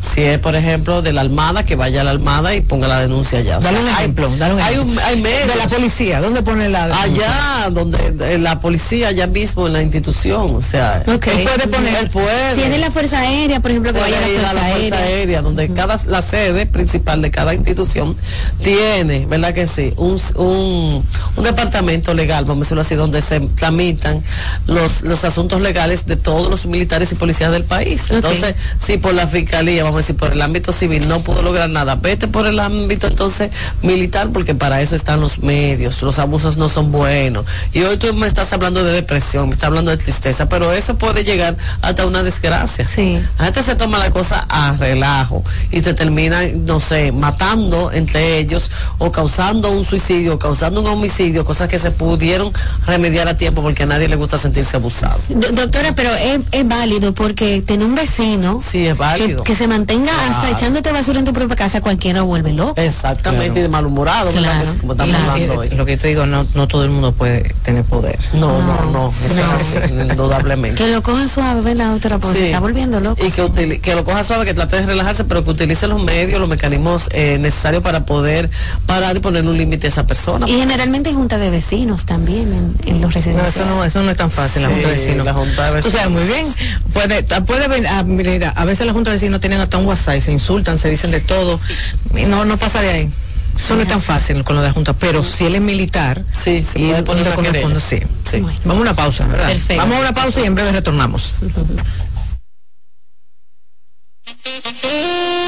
Si 0.00 0.22
es, 0.22 0.38
por 0.38 0.54
ejemplo, 0.54 1.02
de 1.02 1.12
la 1.12 1.22
Armada, 1.22 1.64
que 1.64 1.76
vaya 1.76 2.02
a 2.02 2.04
la 2.04 2.10
Armada 2.10 2.54
y 2.54 2.60
ponga 2.60 2.88
la 2.88 3.00
denuncia 3.00 3.40
allá. 3.40 3.58
dale 3.58 3.80
un 3.80 3.88
ejemplo, 3.88 4.30
hay, 4.62 4.78
Un, 4.78 4.98
hay 4.98 5.20
medios. 5.20 5.48
De 5.48 5.56
la 5.56 5.66
policía, 5.66 6.20
¿dónde 6.20 6.42
pone 6.42 6.68
la 6.68 6.88
denuncia? 6.88 7.62
Allá, 7.62 7.70
donde 7.70 8.38
la 8.38 8.60
policía, 8.60 9.08
allá 9.08 9.26
mismo 9.26 9.66
en 9.66 9.72
la 9.72 9.82
institución, 9.82 10.54
o 10.54 10.60
sea. 10.60 11.02
Okay. 11.06 11.44
puede 11.44 11.66
poner. 11.68 12.10
puede. 12.10 12.54
Si 12.54 12.62
es 12.62 12.70
de 12.70 12.78
la 12.78 12.90
Fuerza 12.90 13.20
Aérea, 13.20 13.60
por 13.60 13.70
ejemplo, 13.70 13.92
que 13.92 14.00
vaya 14.00 14.18
a 14.18 14.52
la 14.52 14.60
Fuerza, 14.60 14.96
Aérea. 14.98 15.42
donde 15.42 15.72
cada, 15.72 15.98
la 16.06 16.22
sede 16.22 16.66
principal 16.66 17.20
de 17.22 17.30
cada 17.30 17.54
institución 17.54 18.16
tiene, 18.62 19.26
¿verdad 19.26 19.52
que 19.52 19.66
sí? 19.66 19.92
Un, 19.96 20.20
un, 20.36 21.04
un 21.36 21.44
departamento 21.44 22.14
legal, 22.14 22.44
vamos 22.44 22.58
a 22.58 22.64
decirlo 22.64 22.82
así, 22.82 22.94
donde 22.94 23.22
se 23.22 23.40
tramitan 23.40 24.22
los, 24.66 25.02
los 25.02 25.24
asuntos 25.24 25.60
legales 25.60 26.06
de 26.06 26.16
todos 26.16 26.50
los 26.50 26.66
militares 26.66 27.12
y 27.12 27.14
policías 27.16 27.50
del 27.50 27.64
país. 27.64 28.10
Entonces, 28.10 28.54
si 28.84 28.98
por 28.98 29.14
la 29.14 29.26
fiscalía 29.26 29.87
vamos 29.88 29.98
a 29.98 30.02
decir, 30.02 30.16
por 30.16 30.32
el 30.32 30.42
ámbito 30.42 30.72
civil 30.72 31.08
no 31.08 31.20
pudo 31.20 31.42
lograr 31.42 31.70
nada, 31.70 31.94
vete 31.94 32.28
por 32.28 32.46
el 32.46 32.60
ámbito 32.60 33.06
entonces 33.06 33.50
militar, 33.82 34.28
porque 34.32 34.54
para 34.54 34.80
eso 34.82 34.94
están 34.94 35.20
los 35.20 35.38
medios, 35.40 36.02
los 36.02 36.18
abusos 36.18 36.56
no 36.56 36.68
son 36.68 36.92
buenos. 36.92 37.46
Y 37.72 37.82
hoy 37.82 37.96
tú 37.96 38.12
me 38.14 38.26
estás 38.26 38.52
hablando 38.52 38.84
de 38.84 38.92
depresión, 38.92 39.48
me 39.48 39.54
estás 39.54 39.68
hablando 39.68 39.90
de 39.90 39.96
tristeza, 39.96 40.48
pero 40.48 40.72
eso 40.72 40.98
puede 40.98 41.24
llegar 41.24 41.56
hasta 41.80 42.06
una 42.06 42.22
desgracia. 42.22 42.86
Sí. 42.86 43.18
La 43.38 43.46
gente 43.46 43.62
se 43.62 43.76
toma 43.76 43.98
la 43.98 44.10
cosa 44.10 44.44
a 44.48 44.74
relajo 44.78 45.42
y 45.70 45.80
te 45.80 45.94
termina, 45.94 46.42
no 46.54 46.80
sé, 46.80 47.12
matando 47.12 47.90
entre 47.92 48.38
ellos 48.38 48.70
o 48.98 49.10
causando 49.10 49.70
un 49.70 49.84
suicidio, 49.84 50.38
causando 50.38 50.82
un 50.82 50.86
homicidio, 50.86 51.44
cosas 51.44 51.68
que 51.68 51.78
se 51.78 51.90
pudieron 51.90 52.52
remediar 52.86 53.26
a 53.28 53.36
tiempo 53.36 53.62
porque 53.62 53.84
a 53.84 53.86
nadie 53.86 54.08
le 54.08 54.16
gusta 54.16 54.36
sentirse 54.36 54.76
abusado. 54.76 55.18
doctora, 55.28 55.94
pero 55.94 56.10
es, 56.14 56.68
válido 56.68 57.14
porque 57.14 57.62
tener 57.62 57.86
un 57.86 57.94
vecino 57.94 58.60
sí, 58.62 58.86
es 58.86 58.96
válido. 58.96 59.42
que 59.44 59.54
se 59.54 59.66
mantenga 59.78 60.12
hasta 60.28 60.50
echándote 60.50 60.90
basura 60.90 61.20
en 61.20 61.24
tu 61.24 61.32
propia 61.32 61.54
casa, 61.54 61.80
cualquiera 61.80 62.22
vuelve 62.22 62.52
loco. 62.52 62.80
Exactamente, 62.80 63.60
y 63.60 63.62
de 63.62 63.68
malhumorado, 63.68 64.30
como 64.80 64.92
estamos 64.92 65.14
hablando 65.14 65.58
hoy. 65.58 65.68
Lo 65.70 65.86
que 65.86 65.96
te 65.96 66.08
digo, 66.08 66.26
no, 66.26 66.46
no 66.54 66.66
todo 66.66 66.84
el 66.84 66.90
mundo 66.90 67.12
puede 67.12 67.54
tener 67.62 67.84
poder. 67.84 68.18
No, 68.32 68.60
no, 68.62 68.90
no, 68.90 69.08
eso 69.10 69.78
es 69.80 69.90
indudablemente. 69.90 70.82
Que 70.82 70.90
lo 70.90 71.02
coja 71.02 71.28
suave, 71.28 71.60
¿verdad, 71.60 71.94
otra 71.94 72.18
Porque 72.18 72.38
se 72.38 72.46
está 72.46 72.60
volviendo 72.60 73.00
loco. 73.00 73.24
Y 73.24 73.30
que, 73.30 73.80
que, 73.80 73.94
lo 73.94 74.04
coja 74.04 74.24
suave, 74.24 74.44
que 74.44 74.54
trate 74.54 74.80
de 74.80 74.86
relajarse, 74.86 75.24
pero 75.24 75.44
que 75.44 75.50
utilice 75.50 75.86
los 75.86 76.02
medios, 76.02 76.40
los 76.40 76.48
mecanismos 76.48 77.08
eh, 77.12 77.38
necesarios 77.38 77.82
para 77.82 78.04
poder 78.04 78.50
parar 78.86 79.16
y 79.16 79.20
poner 79.20 79.46
un 79.46 79.56
límite 79.56 79.86
a 79.86 79.90
esa 79.90 80.06
persona. 80.06 80.48
Y 80.48 80.58
generalmente 80.58 81.10
hay 81.10 81.14
junta 81.14 81.38
de 81.38 81.50
vecinos 81.50 82.04
también 82.04 82.76
en, 82.84 83.00
los 83.00 83.14
residenciales. 83.14 83.56
No, 83.56 83.62
eso 83.62 83.74
no, 83.76 83.84
eso 83.84 84.02
no 84.02 84.10
es 84.10 84.16
tan 84.16 84.30
fácil, 84.30 84.62
la 84.62 84.68
junta 84.68 84.88
de 84.88 84.94
vecinos. 84.94 85.24
La 85.24 85.34
junta 85.34 85.66
de 85.66 85.72
vecinos. 85.72 85.94
O 85.94 85.98
sea, 85.98 86.08
muy 86.08 86.24
bien. 86.24 86.46
Puede, 86.92 87.22
puede 87.22 87.68
venir, 87.68 87.88
a, 87.88 88.02
mira, 88.02 88.50
a 88.50 88.64
veces 88.64 88.86
la 88.86 88.92
junta 88.92 89.10
de 89.10 89.16
vecinos 89.16 89.40
tienen 89.40 89.60
hasta 89.68 89.76
un 89.76 89.86
WhatsApp 89.86 90.22
se 90.22 90.32
insultan, 90.32 90.78
se 90.78 90.88
dicen 90.88 91.10
de 91.10 91.20
todo. 91.20 91.60
No, 92.26 92.46
no 92.46 92.56
pasa 92.56 92.80
de 92.80 92.88
ahí. 92.88 93.10
Eso 93.54 93.74
no 93.74 93.82
es 93.82 93.88
tan 93.88 94.00
fácil 94.00 94.42
con 94.44 94.56
lo 94.56 94.62
de 94.62 94.68
la 94.68 94.72
Junta, 94.72 94.94
pero 94.94 95.22
si 95.22 95.44
él 95.44 95.56
es 95.56 95.60
militar, 95.60 96.22
sí, 96.32 96.64
se 96.64 96.78
puede 96.78 97.02
poner 97.02 97.26
sí. 97.80 98.00
sí. 98.24 98.40
Vamos 98.64 98.78
a 98.78 98.80
una 98.80 98.94
pausa, 98.94 99.26
¿verdad? 99.26 99.54
Vamos 99.76 99.96
a 99.96 100.00
una 100.00 100.14
pausa 100.14 100.40
y 100.40 100.44
en 100.44 100.54
breve 100.54 100.72
retornamos. 100.72 101.34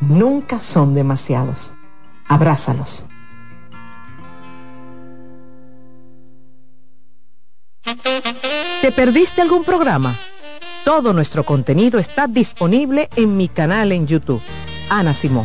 nunca 0.00 0.60
son 0.60 0.94
demasiados. 0.94 1.72
Abrázalos. 2.26 3.04
¿Te 8.82 8.92
perdiste 8.92 9.42
algún 9.42 9.64
programa? 9.64 10.14
Todo 10.84 11.12
nuestro 11.12 11.44
contenido 11.44 11.98
está 11.98 12.26
disponible 12.26 13.10
en 13.16 13.36
mi 13.36 13.48
canal 13.48 13.92
en 13.92 14.06
YouTube. 14.06 14.40
Ana 14.88 15.12
Simón. 15.12 15.44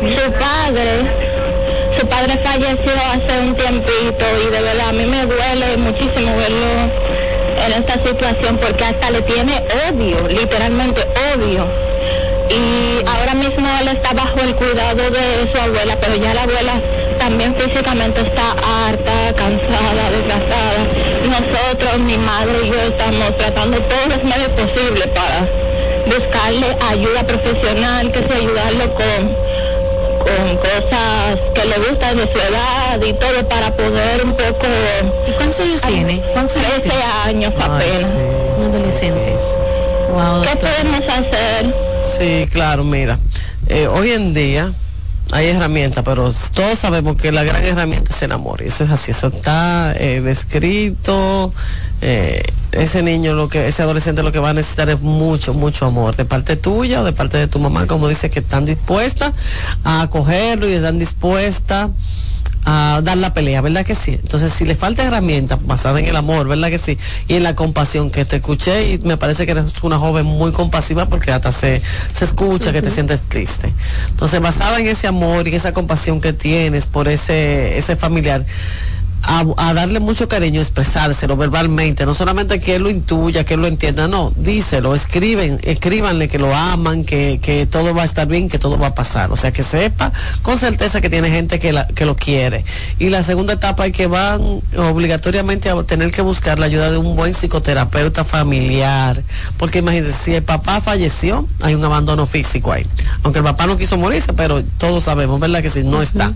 Su 0.00 0.32
padre, 0.32 1.02
su 1.98 2.06
padre 2.06 2.38
falleció 2.44 2.92
hace 3.12 3.40
un 3.40 3.54
tiempito 3.56 4.24
y 4.46 4.50
de 4.50 4.60
verdad 4.62 4.88
a 4.88 4.92
mí 4.92 5.04
me 5.06 5.26
duele 5.26 5.76
muchísimo 5.78 6.36
verlo 6.36 7.25
en 7.64 7.72
esta 7.72 7.94
situación 8.04 8.58
porque 8.58 8.84
hasta 8.84 9.10
le 9.10 9.22
tiene 9.22 9.64
odio, 9.88 10.28
literalmente 10.28 11.00
odio. 11.34 11.66
Y 12.48 13.04
ahora 13.06 13.34
mismo 13.34 13.66
él 13.80 13.88
está 13.88 14.12
bajo 14.12 14.40
el 14.40 14.54
cuidado 14.54 15.10
de 15.10 15.50
su 15.50 15.58
abuela, 15.58 15.96
pero 16.00 16.16
ya 16.16 16.34
la 16.34 16.42
abuela 16.42 16.80
también 17.18 17.54
físicamente 17.56 18.20
está 18.20 18.52
harta, 18.52 19.34
cansada, 19.34 20.10
desgastada. 20.12 20.86
Nosotros, 21.24 21.98
mi 22.00 22.16
madre 22.18 22.58
y 22.62 22.68
yo 22.68 22.80
estamos 22.82 23.36
tratando 23.36 23.78
todos 23.82 24.08
los 24.08 24.24
medios 24.24 24.50
posibles 24.50 25.08
para 25.08 25.48
buscarle 26.06 26.76
ayuda 26.88 27.26
profesional, 27.26 28.12
que 28.12 28.20
sea 28.20 28.36
ayudarlo 28.36 28.94
con 28.94 29.36
con 30.18 30.56
cosas 30.56 31.38
que 31.54 31.64
le 31.64 31.76
gustan 31.88 32.16
de 32.16 32.32
su 32.32 32.38
edad 32.38 33.00
y 33.06 33.12
todo 33.14 33.48
para 33.48 33.74
poder 33.74 34.24
un 34.24 34.32
poco... 34.32 34.66
¿Y 35.26 35.32
cuántos 35.32 35.60
años 35.60 35.80
tiene? 35.82 36.22
¿Cuántos 36.32 36.56
años 36.56 36.80
13 36.82 37.02
años 37.24 37.52
apenas. 37.58 38.14
Un 38.58 38.64
adolescente. 38.64 39.36
Wow, 40.12 40.42
¿Qué 40.42 40.56
podemos 40.56 41.00
hacer? 41.08 41.74
Sí, 42.18 42.48
claro, 42.50 42.84
mira, 42.84 43.18
eh, 43.68 43.86
hoy 43.86 44.12
en 44.12 44.32
día 44.32 44.72
hay 45.32 45.48
herramientas, 45.48 46.04
pero 46.04 46.32
todos 46.54 46.78
sabemos 46.78 47.16
que 47.16 47.32
la 47.32 47.42
gran 47.42 47.64
herramienta 47.64 48.12
es 48.12 48.22
el 48.22 48.32
amor. 48.32 48.62
Y 48.62 48.68
eso 48.68 48.84
es 48.84 48.90
así, 48.90 49.10
eso 49.10 49.28
está 49.28 49.94
eh, 49.98 50.20
descrito. 50.20 51.52
Eh, 52.00 52.42
ese 52.72 53.02
niño, 53.02 53.34
lo 53.34 53.48
que, 53.48 53.68
ese 53.68 53.82
adolescente 53.82 54.22
lo 54.22 54.32
que 54.32 54.38
va 54.38 54.50
a 54.50 54.54
necesitar 54.54 54.90
es 54.90 55.00
mucho, 55.00 55.54
mucho 55.54 55.86
amor, 55.86 56.16
de 56.16 56.24
parte 56.24 56.56
tuya 56.56 57.00
o 57.00 57.04
de 57.04 57.12
parte 57.12 57.38
de 57.38 57.48
tu 57.48 57.58
mamá, 57.58 57.86
como 57.86 58.08
dice 58.08 58.30
que 58.30 58.40
están 58.40 58.66
dispuestas 58.66 59.32
a 59.84 60.02
acogerlo 60.02 60.68
y 60.68 60.72
están 60.72 60.98
dispuestas 60.98 61.90
a 62.68 63.00
dar 63.04 63.16
la 63.16 63.32
pelea, 63.32 63.60
¿verdad 63.60 63.86
que 63.86 63.94
sí? 63.94 64.18
Entonces, 64.20 64.52
si 64.52 64.64
le 64.64 64.74
falta 64.74 65.04
herramientas 65.04 65.64
basadas 65.64 66.00
en 66.00 66.08
el 66.08 66.16
amor, 66.16 66.48
¿verdad 66.48 66.68
que 66.68 66.78
sí? 66.78 66.98
Y 67.28 67.34
en 67.34 67.44
la 67.44 67.54
compasión 67.54 68.10
que 68.10 68.24
te 68.24 68.36
escuché 68.36 68.92
y 68.92 68.98
me 68.98 69.16
parece 69.16 69.46
que 69.46 69.52
eres 69.52 69.72
una 69.82 70.00
joven 70.00 70.26
muy 70.26 70.50
compasiva 70.50 71.06
porque 71.06 71.30
hasta 71.30 71.52
se, 71.52 71.80
se 72.12 72.24
escucha 72.24 72.72
que 72.72 72.82
te 72.82 72.90
sientes 72.90 73.20
triste. 73.22 73.72
Entonces, 74.10 74.40
basada 74.40 74.80
en 74.80 74.88
ese 74.88 75.06
amor 75.06 75.46
y 75.46 75.54
esa 75.54 75.72
compasión 75.72 76.20
que 76.20 76.32
tienes 76.32 76.86
por 76.86 77.06
ese, 77.06 77.78
ese 77.78 77.94
familiar, 77.94 78.44
a, 79.26 79.44
a 79.56 79.74
darle 79.74 80.00
mucho 80.00 80.28
cariño, 80.28 80.60
expresárselo 80.60 81.36
verbalmente, 81.36 82.06
no 82.06 82.14
solamente 82.14 82.60
que 82.60 82.76
él 82.76 82.82
lo 82.82 82.90
intuya, 82.90 83.44
que 83.44 83.54
él 83.54 83.60
lo 83.60 83.66
entienda, 83.66 84.06
no, 84.06 84.32
díselo, 84.36 84.94
escriben, 84.94 85.58
escríbanle 85.62 86.28
que 86.28 86.38
lo 86.38 86.54
aman, 86.54 87.04
que, 87.04 87.40
que 87.42 87.66
todo 87.66 87.92
va 87.92 88.02
a 88.02 88.04
estar 88.04 88.28
bien, 88.28 88.48
que 88.48 88.58
todo 88.58 88.78
va 88.78 88.88
a 88.88 88.94
pasar. 88.94 89.32
O 89.32 89.36
sea, 89.36 89.52
que 89.52 89.62
sepa 89.62 90.12
con 90.42 90.56
certeza 90.56 91.00
que 91.00 91.10
tiene 91.10 91.30
gente 91.30 91.58
que, 91.58 91.72
la, 91.72 91.86
que 91.88 92.06
lo 92.06 92.14
quiere. 92.14 92.64
Y 92.98 93.08
la 93.08 93.22
segunda 93.22 93.54
etapa 93.54 93.86
es 93.86 93.92
que 93.92 94.06
van 94.06 94.62
obligatoriamente 94.76 95.70
a 95.70 95.82
tener 95.82 96.12
que 96.12 96.22
buscar 96.22 96.58
la 96.58 96.66
ayuda 96.66 96.90
de 96.90 96.98
un 96.98 97.16
buen 97.16 97.34
psicoterapeuta 97.34 98.22
familiar. 98.22 99.22
Porque 99.56 99.80
imagínense, 99.80 100.12
si 100.12 100.34
el 100.34 100.44
papá 100.44 100.80
falleció, 100.80 101.48
hay 101.60 101.74
un 101.74 101.84
abandono 101.84 102.26
físico 102.26 102.72
ahí. 102.72 102.86
Aunque 103.24 103.40
el 103.40 103.44
papá 103.44 103.66
no 103.66 103.76
quiso 103.76 103.96
morirse, 103.96 104.32
pero 104.32 104.62
todos 104.78 105.04
sabemos, 105.04 105.40
¿verdad? 105.40 105.62
Que 105.62 105.70
si 105.70 105.82
no 105.82 106.00
está. 106.00 106.32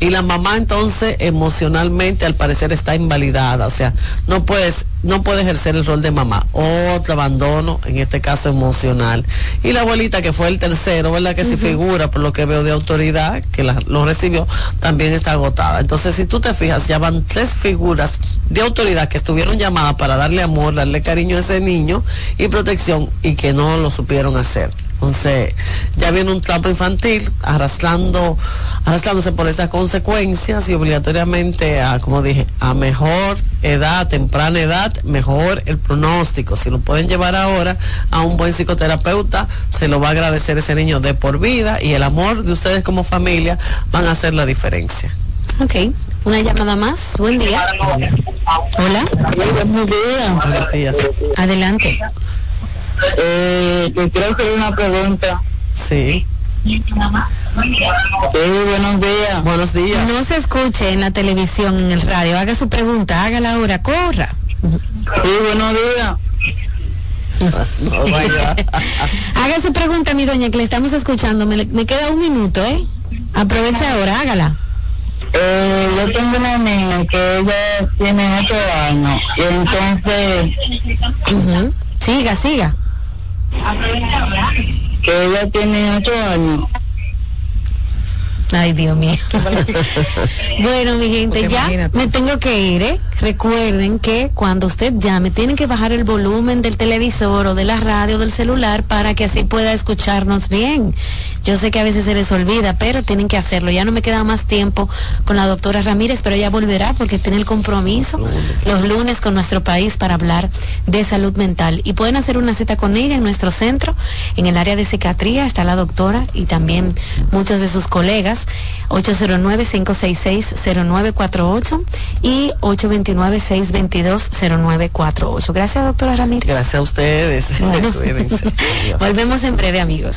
Y 0.00 0.10
la 0.10 0.22
mamá 0.22 0.56
entonces 0.56 1.16
emocionalmente 1.20 2.31
al 2.32 2.36
parecer 2.36 2.72
está 2.72 2.94
invalidada, 2.94 3.66
o 3.66 3.70
sea, 3.70 3.92
no 4.26 4.44
puedes 4.44 4.86
no 5.02 5.24
puede 5.24 5.42
ejercer 5.42 5.74
el 5.74 5.84
rol 5.84 6.00
de 6.00 6.12
mamá. 6.12 6.46
Otro 6.52 7.14
abandono, 7.14 7.80
en 7.86 7.98
este 7.98 8.20
caso 8.20 8.48
emocional. 8.50 9.26
Y 9.64 9.72
la 9.72 9.80
abuelita, 9.80 10.22
que 10.22 10.32
fue 10.32 10.46
el 10.46 10.60
tercero, 10.60 11.10
¿verdad? 11.10 11.34
Que 11.34 11.44
si 11.44 11.56
figura, 11.56 12.08
por 12.08 12.22
lo 12.22 12.32
que 12.32 12.44
veo 12.44 12.62
de 12.62 12.70
autoridad, 12.70 13.42
que 13.50 13.64
la- 13.64 13.80
lo 13.88 14.04
recibió, 14.04 14.46
también 14.78 15.12
está 15.12 15.32
agotada. 15.32 15.80
Entonces, 15.80 16.14
si 16.14 16.24
tú 16.24 16.38
te 16.38 16.54
fijas, 16.54 16.86
ya 16.86 16.98
van 16.98 17.24
tres 17.24 17.50
figuras 17.50 18.12
de 18.48 18.60
autoridad 18.60 19.08
que 19.08 19.16
estuvieron 19.16 19.58
llamadas 19.58 19.96
para 19.96 20.16
darle 20.16 20.40
amor, 20.40 20.74
darle 20.76 21.02
cariño 21.02 21.36
a 21.36 21.40
ese 21.40 21.60
niño 21.60 22.04
y 22.38 22.46
protección 22.46 23.10
y 23.24 23.34
que 23.34 23.52
no 23.52 23.78
lo 23.78 23.90
supieron 23.90 24.36
hacer. 24.36 24.70
Entonces, 25.02 25.52
ya 25.96 26.12
viene 26.12 26.30
un 26.30 26.40
trampo 26.40 26.68
infantil 26.68 27.28
arrastrando, 27.42 28.38
arrastrándose 28.84 29.32
por 29.32 29.48
estas 29.48 29.68
consecuencias 29.68 30.68
y 30.68 30.74
obligatoriamente 30.74 31.82
a, 31.82 31.98
como 31.98 32.22
dije, 32.22 32.46
a 32.60 32.72
mejor 32.72 33.36
edad, 33.62 34.06
temprana 34.06 34.60
edad, 34.60 34.94
mejor 35.02 35.64
el 35.66 35.78
pronóstico. 35.78 36.54
Si 36.54 36.70
lo 36.70 36.78
pueden 36.78 37.08
llevar 37.08 37.34
ahora 37.34 37.78
a 38.12 38.20
un 38.20 38.36
buen 38.36 38.52
psicoterapeuta, 38.52 39.48
se 39.76 39.88
lo 39.88 39.98
va 39.98 40.08
a 40.08 40.10
agradecer 40.12 40.56
ese 40.56 40.76
niño 40.76 41.00
de 41.00 41.14
por 41.14 41.40
vida 41.40 41.82
y 41.82 41.94
el 41.94 42.04
amor 42.04 42.44
de 42.44 42.52
ustedes 42.52 42.84
como 42.84 43.02
familia 43.02 43.58
van 43.90 44.06
a 44.06 44.12
hacer 44.12 44.34
la 44.34 44.46
diferencia. 44.46 45.12
Ok, 45.58 45.92
una 46.24 46.42
llamada 46.42 46.76
más. 46.76 47.16
Buen 47.18 47.40
día. 47.40 47.66
Hola. 48.78 49.04
Buenos 49.66 49.86
días. 49.86 50.46
Buenos 50.46 50.72
días. 50.72 50.96
Adelante. 51.36 51.98
Eh, 53.18 53.92
te 53.94 54.10
quiero 54.10 54.32
hacer 54.34 54.52
una 54.56 54.72
pregunta. 54.74 55.40
Sí. 55.74 56.26
Sí, 56.64 56.82
buenos 58.66 59.00
días. 59.00 59.42
Buenos 59.44 59.72
días. 59.72 60.08
No 60.08 60.24
se 60.24 60.36
escuche 60.36 60.92
en 60.92 61.00
la 61.00 61.10
televisión, 61.10 61.78
en 61.78 61.90
el 61.90 62.00
radio. 62.02 62.38
Haga 62.38 62.54
su 62.54 62.68
pregunta, 62.68 63.24
hágala 63.24 63.54
ahora, 63.54 63.82
corra. 63.82 64.34
Sí, 64.62 65.30
buenos 65.44 65.72
días. 65.72 66.14
Haga 69.34 69.60
su 69.60 69.72
pregunta, 69.72 70.14
mi 70.14 70.24
doña, 70.24 70.50
que 70.50 70.58
le 70.58 70.64
estamos 70.64 70.92
escuchando. 70.92 71.46
Me, 71.46 71.56
le- 71.56 71.66
me 71.66 71.84
queda 71.86 72.10
un 72.10 72.20
minuto, 72.20 72.64
¿eh? 72.64 72.84
Aproveche 73.34 73.84
ahora, 73.86 74.20
hágala. 74.20 74.54
Eh, 75.32 75.88
yo 75.96 76.12
tengo 76.12 76.36
una 76.36 76.58
niña 76.58 77.04
que 77.06 77.38
ella 77.38 77.88
tiene 77.98 78.38
ocho 78.40 78.54
años 78.88 79.20
y 79.36 79.40
entonces. 79.42 80.54
Siga, 82.00 82.36
siga. 82.36 82.76
Que 85.02 85.26
ella 85.26 85.50
tiene 85.50 85.96
ocho 85.96 86.12
años. 86.30 86.64
Ay, 88.54 88.74
Dios 88.74 88.94
mío. 88.98 89.16
bueno, 90.60 90.96
mi 90.96 91.08
gente, 91.08 91.40
Porque 91.40 91.48
ya 91.48 91.60
imagínate. 91.60 91.96
me 91.96 92.06
tengo 92.08 92.38
que 92.38 92.60
ir, 92.60 92.82
¿eh? 92.82 93.00
Recuerden 93.22 93.98
que 93.98 94.30
cuando 94.34 94.66
usted 94.66 94.92
llame, 94.98 95.30
tienen 95.30 95.56
que 95.56 95.66
bajar 95.66 95.92
el 95.92 96.04
volumen 96.04 96.60
del 96.60 96.76
televisor 96.76 97.46
o 97.46 97.54
de 97.54 97.64
la 97.64 97.78
radio 97.78 98.18
del 98.18 98.30
celular 98.30 98.82
para 98.82 99.14
que 99.14 99.24
así 99.24 99.44
pueda 99.44 99.72
escucharnos 99.72 100.50
bien. 100.50 100.94
Yo 101.44 101.56
sé 101.56 101.70
que 101.70 101.80
a 101.80 101.84
veces 101.84 102.04
se 102.04 102.14
les 102.14 102.30
olvida, 102.32 102.76
pero 102.78 103.02
tienen 103.02 103.28
que 103.28 103.36
hacerlo. 103.36 103.70
Ya 103.70 103.84
no 103.84 103.92
me 103.92 104.00
queda 104.02 104.24
más 104.24 104.46
tiempo 104.46 104.88
con 105.24 105.36
la 105.36 105.46
doctora 105.46 105.82
Ramírez, 105.82 106.20
pero 106.22 106.36
ella 106.36 106.50
volverá 106.50 106.92
porque 106.94 107.18
tiene 107.18 107.38
el 107.38 107.44
compromiso 107.44 108.18
los 108.66 108.86
lunes 108.86 109.20
con 109.20 109.34
nuestro 109.34 109.62
país 109.62 109.96
para 109.96 110.14
hablar 110.14 110.50
de 110.86 111.04
salud 111.04 111.36
mental. 111.36 111.80
Y 111.84 111.92
pueden 111.94 112.16
hacer 112.16 112.38
una 112.38 112.54
cita 112.54 112.76
con 112.76 112.96
ella 112.96 113.16
en 113.16 113.22
nuestro 113.22 113.50
centro, 113.50 113.94
en 114.36 114.46
el 114.46 114.56
área 114.56 114.76
de 114.76 114.84
psiquiatría, 114.84 115.46
está 115.46 115.64
la 115.64 115.74
doctora 115.76 116.26
y 116.32 116.46
también 116.46 116.94
muchos 117.30 117.60
de 117.60 117.68
sus 117.68 117.86
colegas. 117.88 118.46
809-566-0948 118.88 121.84
y 122.22 122.52
829-622-0948. 122.60 125.52
Gracias, 125.52 125.84
doctora 125.84 126.16
Ramírez. 126.16 126.48
Gracias 126.48 126.74
a 126.74 126.80
ustedes. 126.82 127.60
Bueno. 127.60 127.92
Volvemos 128.98 129.44
en 129.44 129.56
breve, 129.56 129.80
amigos. 129.80 130.16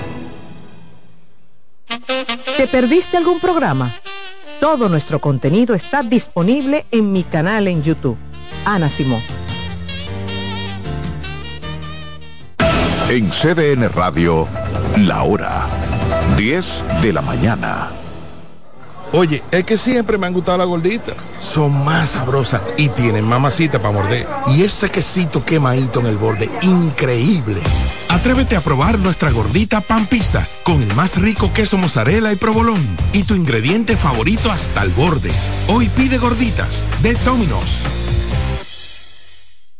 ¿Te 2.57 2.67
perdiste 2.67 3.17
algún 3.17 3.39
programa? 3.39 3.91
Todo 4.59 4.89
nuestro 4.89 5.19
contenido 5.19 5.73
está 5.73 6.03
disponible 6.03 6.85
en 6.91 7.11
mi 7.11 7.23
canal 7.23 7.67
en 7.67 7.81
YouTube. 7.81 8.17
Ana 8.65 8.89
Simón. 8.89 9.21
En 13.09 13.29
CDN 13.29 13.89
Radio, 13.89 14.47
la 14.97 15.23
hora 15.23 15.65
10 16.37 16.85
de 17.01 17.13
la 17.13 17.21
mañana. 17.21 17.89
Oye, 19.13 19.43
es 19.51 19.65
que 19.65 19.77
siempre 19.77 20.17
me 20.17 20.27
han 20.27 20.33
gustado 20.33 20.59
las 20.59 20.67
gorditas. 20.67 21.15
Son 21.39 21.83
más 21.83 22.11
sabrosas 22.11 22.61
y 22.77 22.87
tienen 22.89 23.25
mamacita 23.25 23.79
para 23.79 23.93
morder. 23.93 24.27
Y 24.47 24.63
ese 24.63 24.89
quesito 24.89 25.43
quemadito 25.43 25.99
en 25.99 26.07
el 26.07 26.17
borde, 26.17 26.49
increíble. 26.61 27.61
Atrévete 28.11 28.57
a 28.57 28.61
probar 28.61 28.99
nuestra 28.99 29.31
gordita 29.31 29.79
pan 29.79 30.05
pizza 30.05 30.45
con 30.63 30.83
el 30.83 30.93
más 30.95 31.15
rico 31.19 31.53
queso 31.53 31.77
mozzarella 31.77 32.33
y 32.33 32.35
provolón 32.35 32.85
y 33.13 33.23
tu 33.23 33.35
ingrediente 33.35 33.95
favorito 33.95 34.51
hasta 34.51 34.83
el 34.83 34.89
borde. 34.89 35.31
Hoy 35.69 35.87
pide 35.95 36.17
gorditas 36.17 36.85
de 37.01 37.13
Domino's. 37.13 38.00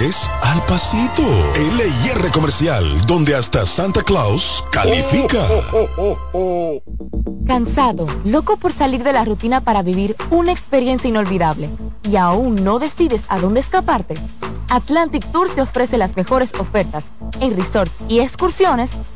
al 0.00 0.64
pasito. 0.64 1.22
LIR 1.54 2.32
Comercial, 2.32 3.04
donde 3.06 3.34
hasta 3.34 3.66
Santa 3.66 4.02
Claus 4.02 4.64
califica. 4.72 5.46
Cansado, 7.46 8.06
loco 8.24 8.56
por 8.56 8.72
salir 8.72 9.02
de 9.02 9.12
la 9.12 9.26
rutina 9.26 9.60
para 9.60 9.82
vivir 9.82 10.16
una 10.30 10.52
experiencia 10.52 11.08
inolvidable 11.08 11.68
y 12.02 12.16
aún 12.16 12.64
no 12.64 12.78
decides 12.78 13.24
a 13.28 13.40
dónde 13.40 13.60
escaparte. 13.60 14.14
Atlantic 14.70 15.30
Tours 15.32 15.54
te 15.54 15.60
ofrece 15.60 15.98
las 15.98 16.16
mejores 16.16 16.54
ofertas 16.54 17.04
en 17.40 17.54
resorts 17.54 17.96
y 18.08 18.20
excursiones 18.20 18.92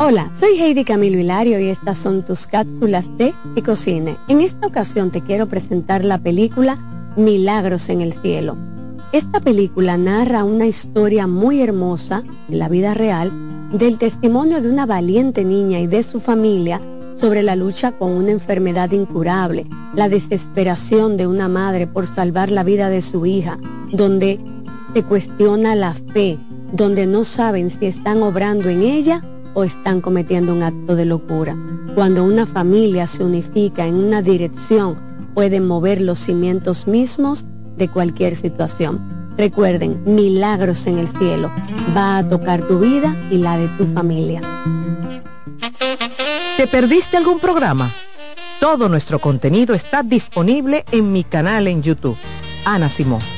Hola, 0.00 0.30
soy 0.32 0.56
Heidi 0.60 0.84
Camilo 0.84 1.18
Hilario 1.18 1.58
y 1.58 1.66
estas 1.66 1.98
son 1.98 2.24
tus 2.24 2.46
cápsulas 2.46 3.10
de 3.18 3.34
Ecocine. 3.56 4.16
En 4.28 4.40
esta 4.40 4.68
ocasión 4.68 5.10
te 5.10 5.22
quiero 5.22 5.48
presentar 5.48 6.04
la 6.04 6.18
película 6.18 6.78
Milagros 7.16 7.88
en 7.88 8.00
el 8.00 8.12
Cielo. 8.12 8.56
Esta 9.10 9.40
película 9.40 9.96
narra 9.98 10.44
una 10.44 10.66
historia 10.66 11.26
muy 11.26 11.62
hermosa, 11.62 12.22
en 12.48 12.60
la 12.60 12.68
vida 12.68 12.94
real, 12.94 13.32
del 13.76 13.98
testimonio 13.98 14.62
de 14.62 14.70
una 14.70 14.86
valiente 14.86 15.42
niña 15.42 15.80
y 15.80 15.88
de 15.88 16.04
su 16.04 16.20
familia 16.20 16.80
sobre 17.16 17.42
la 17.42 17.56
lucha 17.56 17.90
con 17.90 18.12
una 18.12 18.30
enfermedad 18.30 18.92
incurable, 18.92 19.66
la 19.96 20.08
desesperación 20.08 21.16
de 21.16 21.26
una 21.26 21.48
madre 21.48 21.88
por 21.88 22.06
salvar 22.06 22.52
la 22.52 22.62
vida 22.62 22.88
de 22.88 23.02
su 23.02 23.26
hija, 23.26 23.58
donde 23.90 24.38
se 24.94 25.02
cuestiona 25.02 25.74
la 25.74 25.94
fe, 25.94 26.38
donde 26.72 27.08
no 27.08 27.24
saben 27.24 27.68
si 27.68 27.86
están 27.86 28.22
obrando 28.22 28.68
en 28.68 28.82
ella 28.82 29.24
o 29.54 29.64
están 29.64 30.00
cometiendo 30.00 30.52
un 30.52 30.62
acto 30.62 30.96
de 30.96 31.04
locura. 31.04 31.56
Cuando 31.94 32.24
una 32.24 32.46
familia 32.46 33.06
se 33.06 33.24
unifica 33.24 33.86
en 33.86 33.94
una 33.94 34.22
dirección, 34.22 34.98
pueden 35.34 35.66
mover 35.66 36.00
los 36.00 36.18
cimientos 36.18 36.86
mismos 36.86 37.44
de 37.76 37.88
cualquier 37.88 38.36
situación. 38.36 39.32
Recuerden, 39.36 40.02
milagros 40.04 40.86
en 40.86 40.98
el 40.98 41.08
cielo 41.08 41.50
va 41.96 42.18
a 42.18 42.28
tocar 42.28 42.62
tu 42.62 42.80
vida 42.80 43.14
y 43.30 43.36
la 43.38 43.56
de 43.56 43.68
tu 43.68 43.86
familia. 43.86 44.40
¿Te 46.56 46.66
perdiste 46.66 47.16
algún 47.16 47.38
programa? 47.38 47.88
Todo 48.58 48.88
nuestro 48.88 49.20
contenido 49.20 49.74
está 49.74 50.02
disponible 50.02 50.84
en 50.90 51.12
mi 51.12 51.22
canal 51.22 51.68
en 51.68 51.82
YouTube. 51.82 52.16
Ana 52.64 52.88
Simón. 52.88 53.37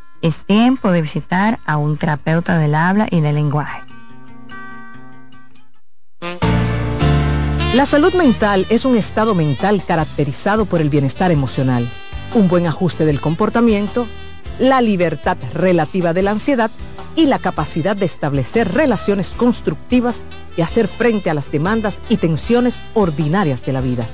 es 0.21 0.37
tiempo 0.45 0.91
de 0.91 1.01
visitar 1.01 1.59
a 1.65 1.77
un 1.77 1.97
terapeuta 1.97 2.57
del 2.57 2.75
habla 2.75 3.07
y 3.09 3.21
del 3.21 3.35
lenguaje. 3.35 3.81
La 7.73 7.85
salud 7.85 8.13
mental 8.13 8.65
es 8.69 8.83
un 8.83 8.97
estado 8.97 9.33
mental 9.33 9.81
caracterizado 9.85 10.65
por 10.65 10.81
el 10.81 10.89
bienestar 10.89 11.31
emocional, 11.31 11.87
un 12.33 12.47
buen 12.47 12.67
ajuste 12.67 13.05
del 13.05 13.21
comportamiento, 13.21 14.07
la 14.59 14.81
libertad 14.81 15.37
relativa 15.53 16.13
de 16.13 16.21
la 16.21 16.31
ansiedad 16.31 16.69
y 17.15 17.25
la 17.25 17.39
capacidad 17.39 17.95
de 17.95 18.05
establecer 18.05 18.73
relaciones 18.73 19.31
constructivas 19.31 20.21
y 20.57 20.61
hacer 20.61 20.87
frente 20.87 21.29
a 21.29 21.33
las 21.33 21.51
demandas 21.51 21.97
y 22.09 22.17
tensiones 22.17 22.81
ordinarias 22.93 23.65
de 23.65 23.71
la 23.71 23.81
vida. 23.81 24.05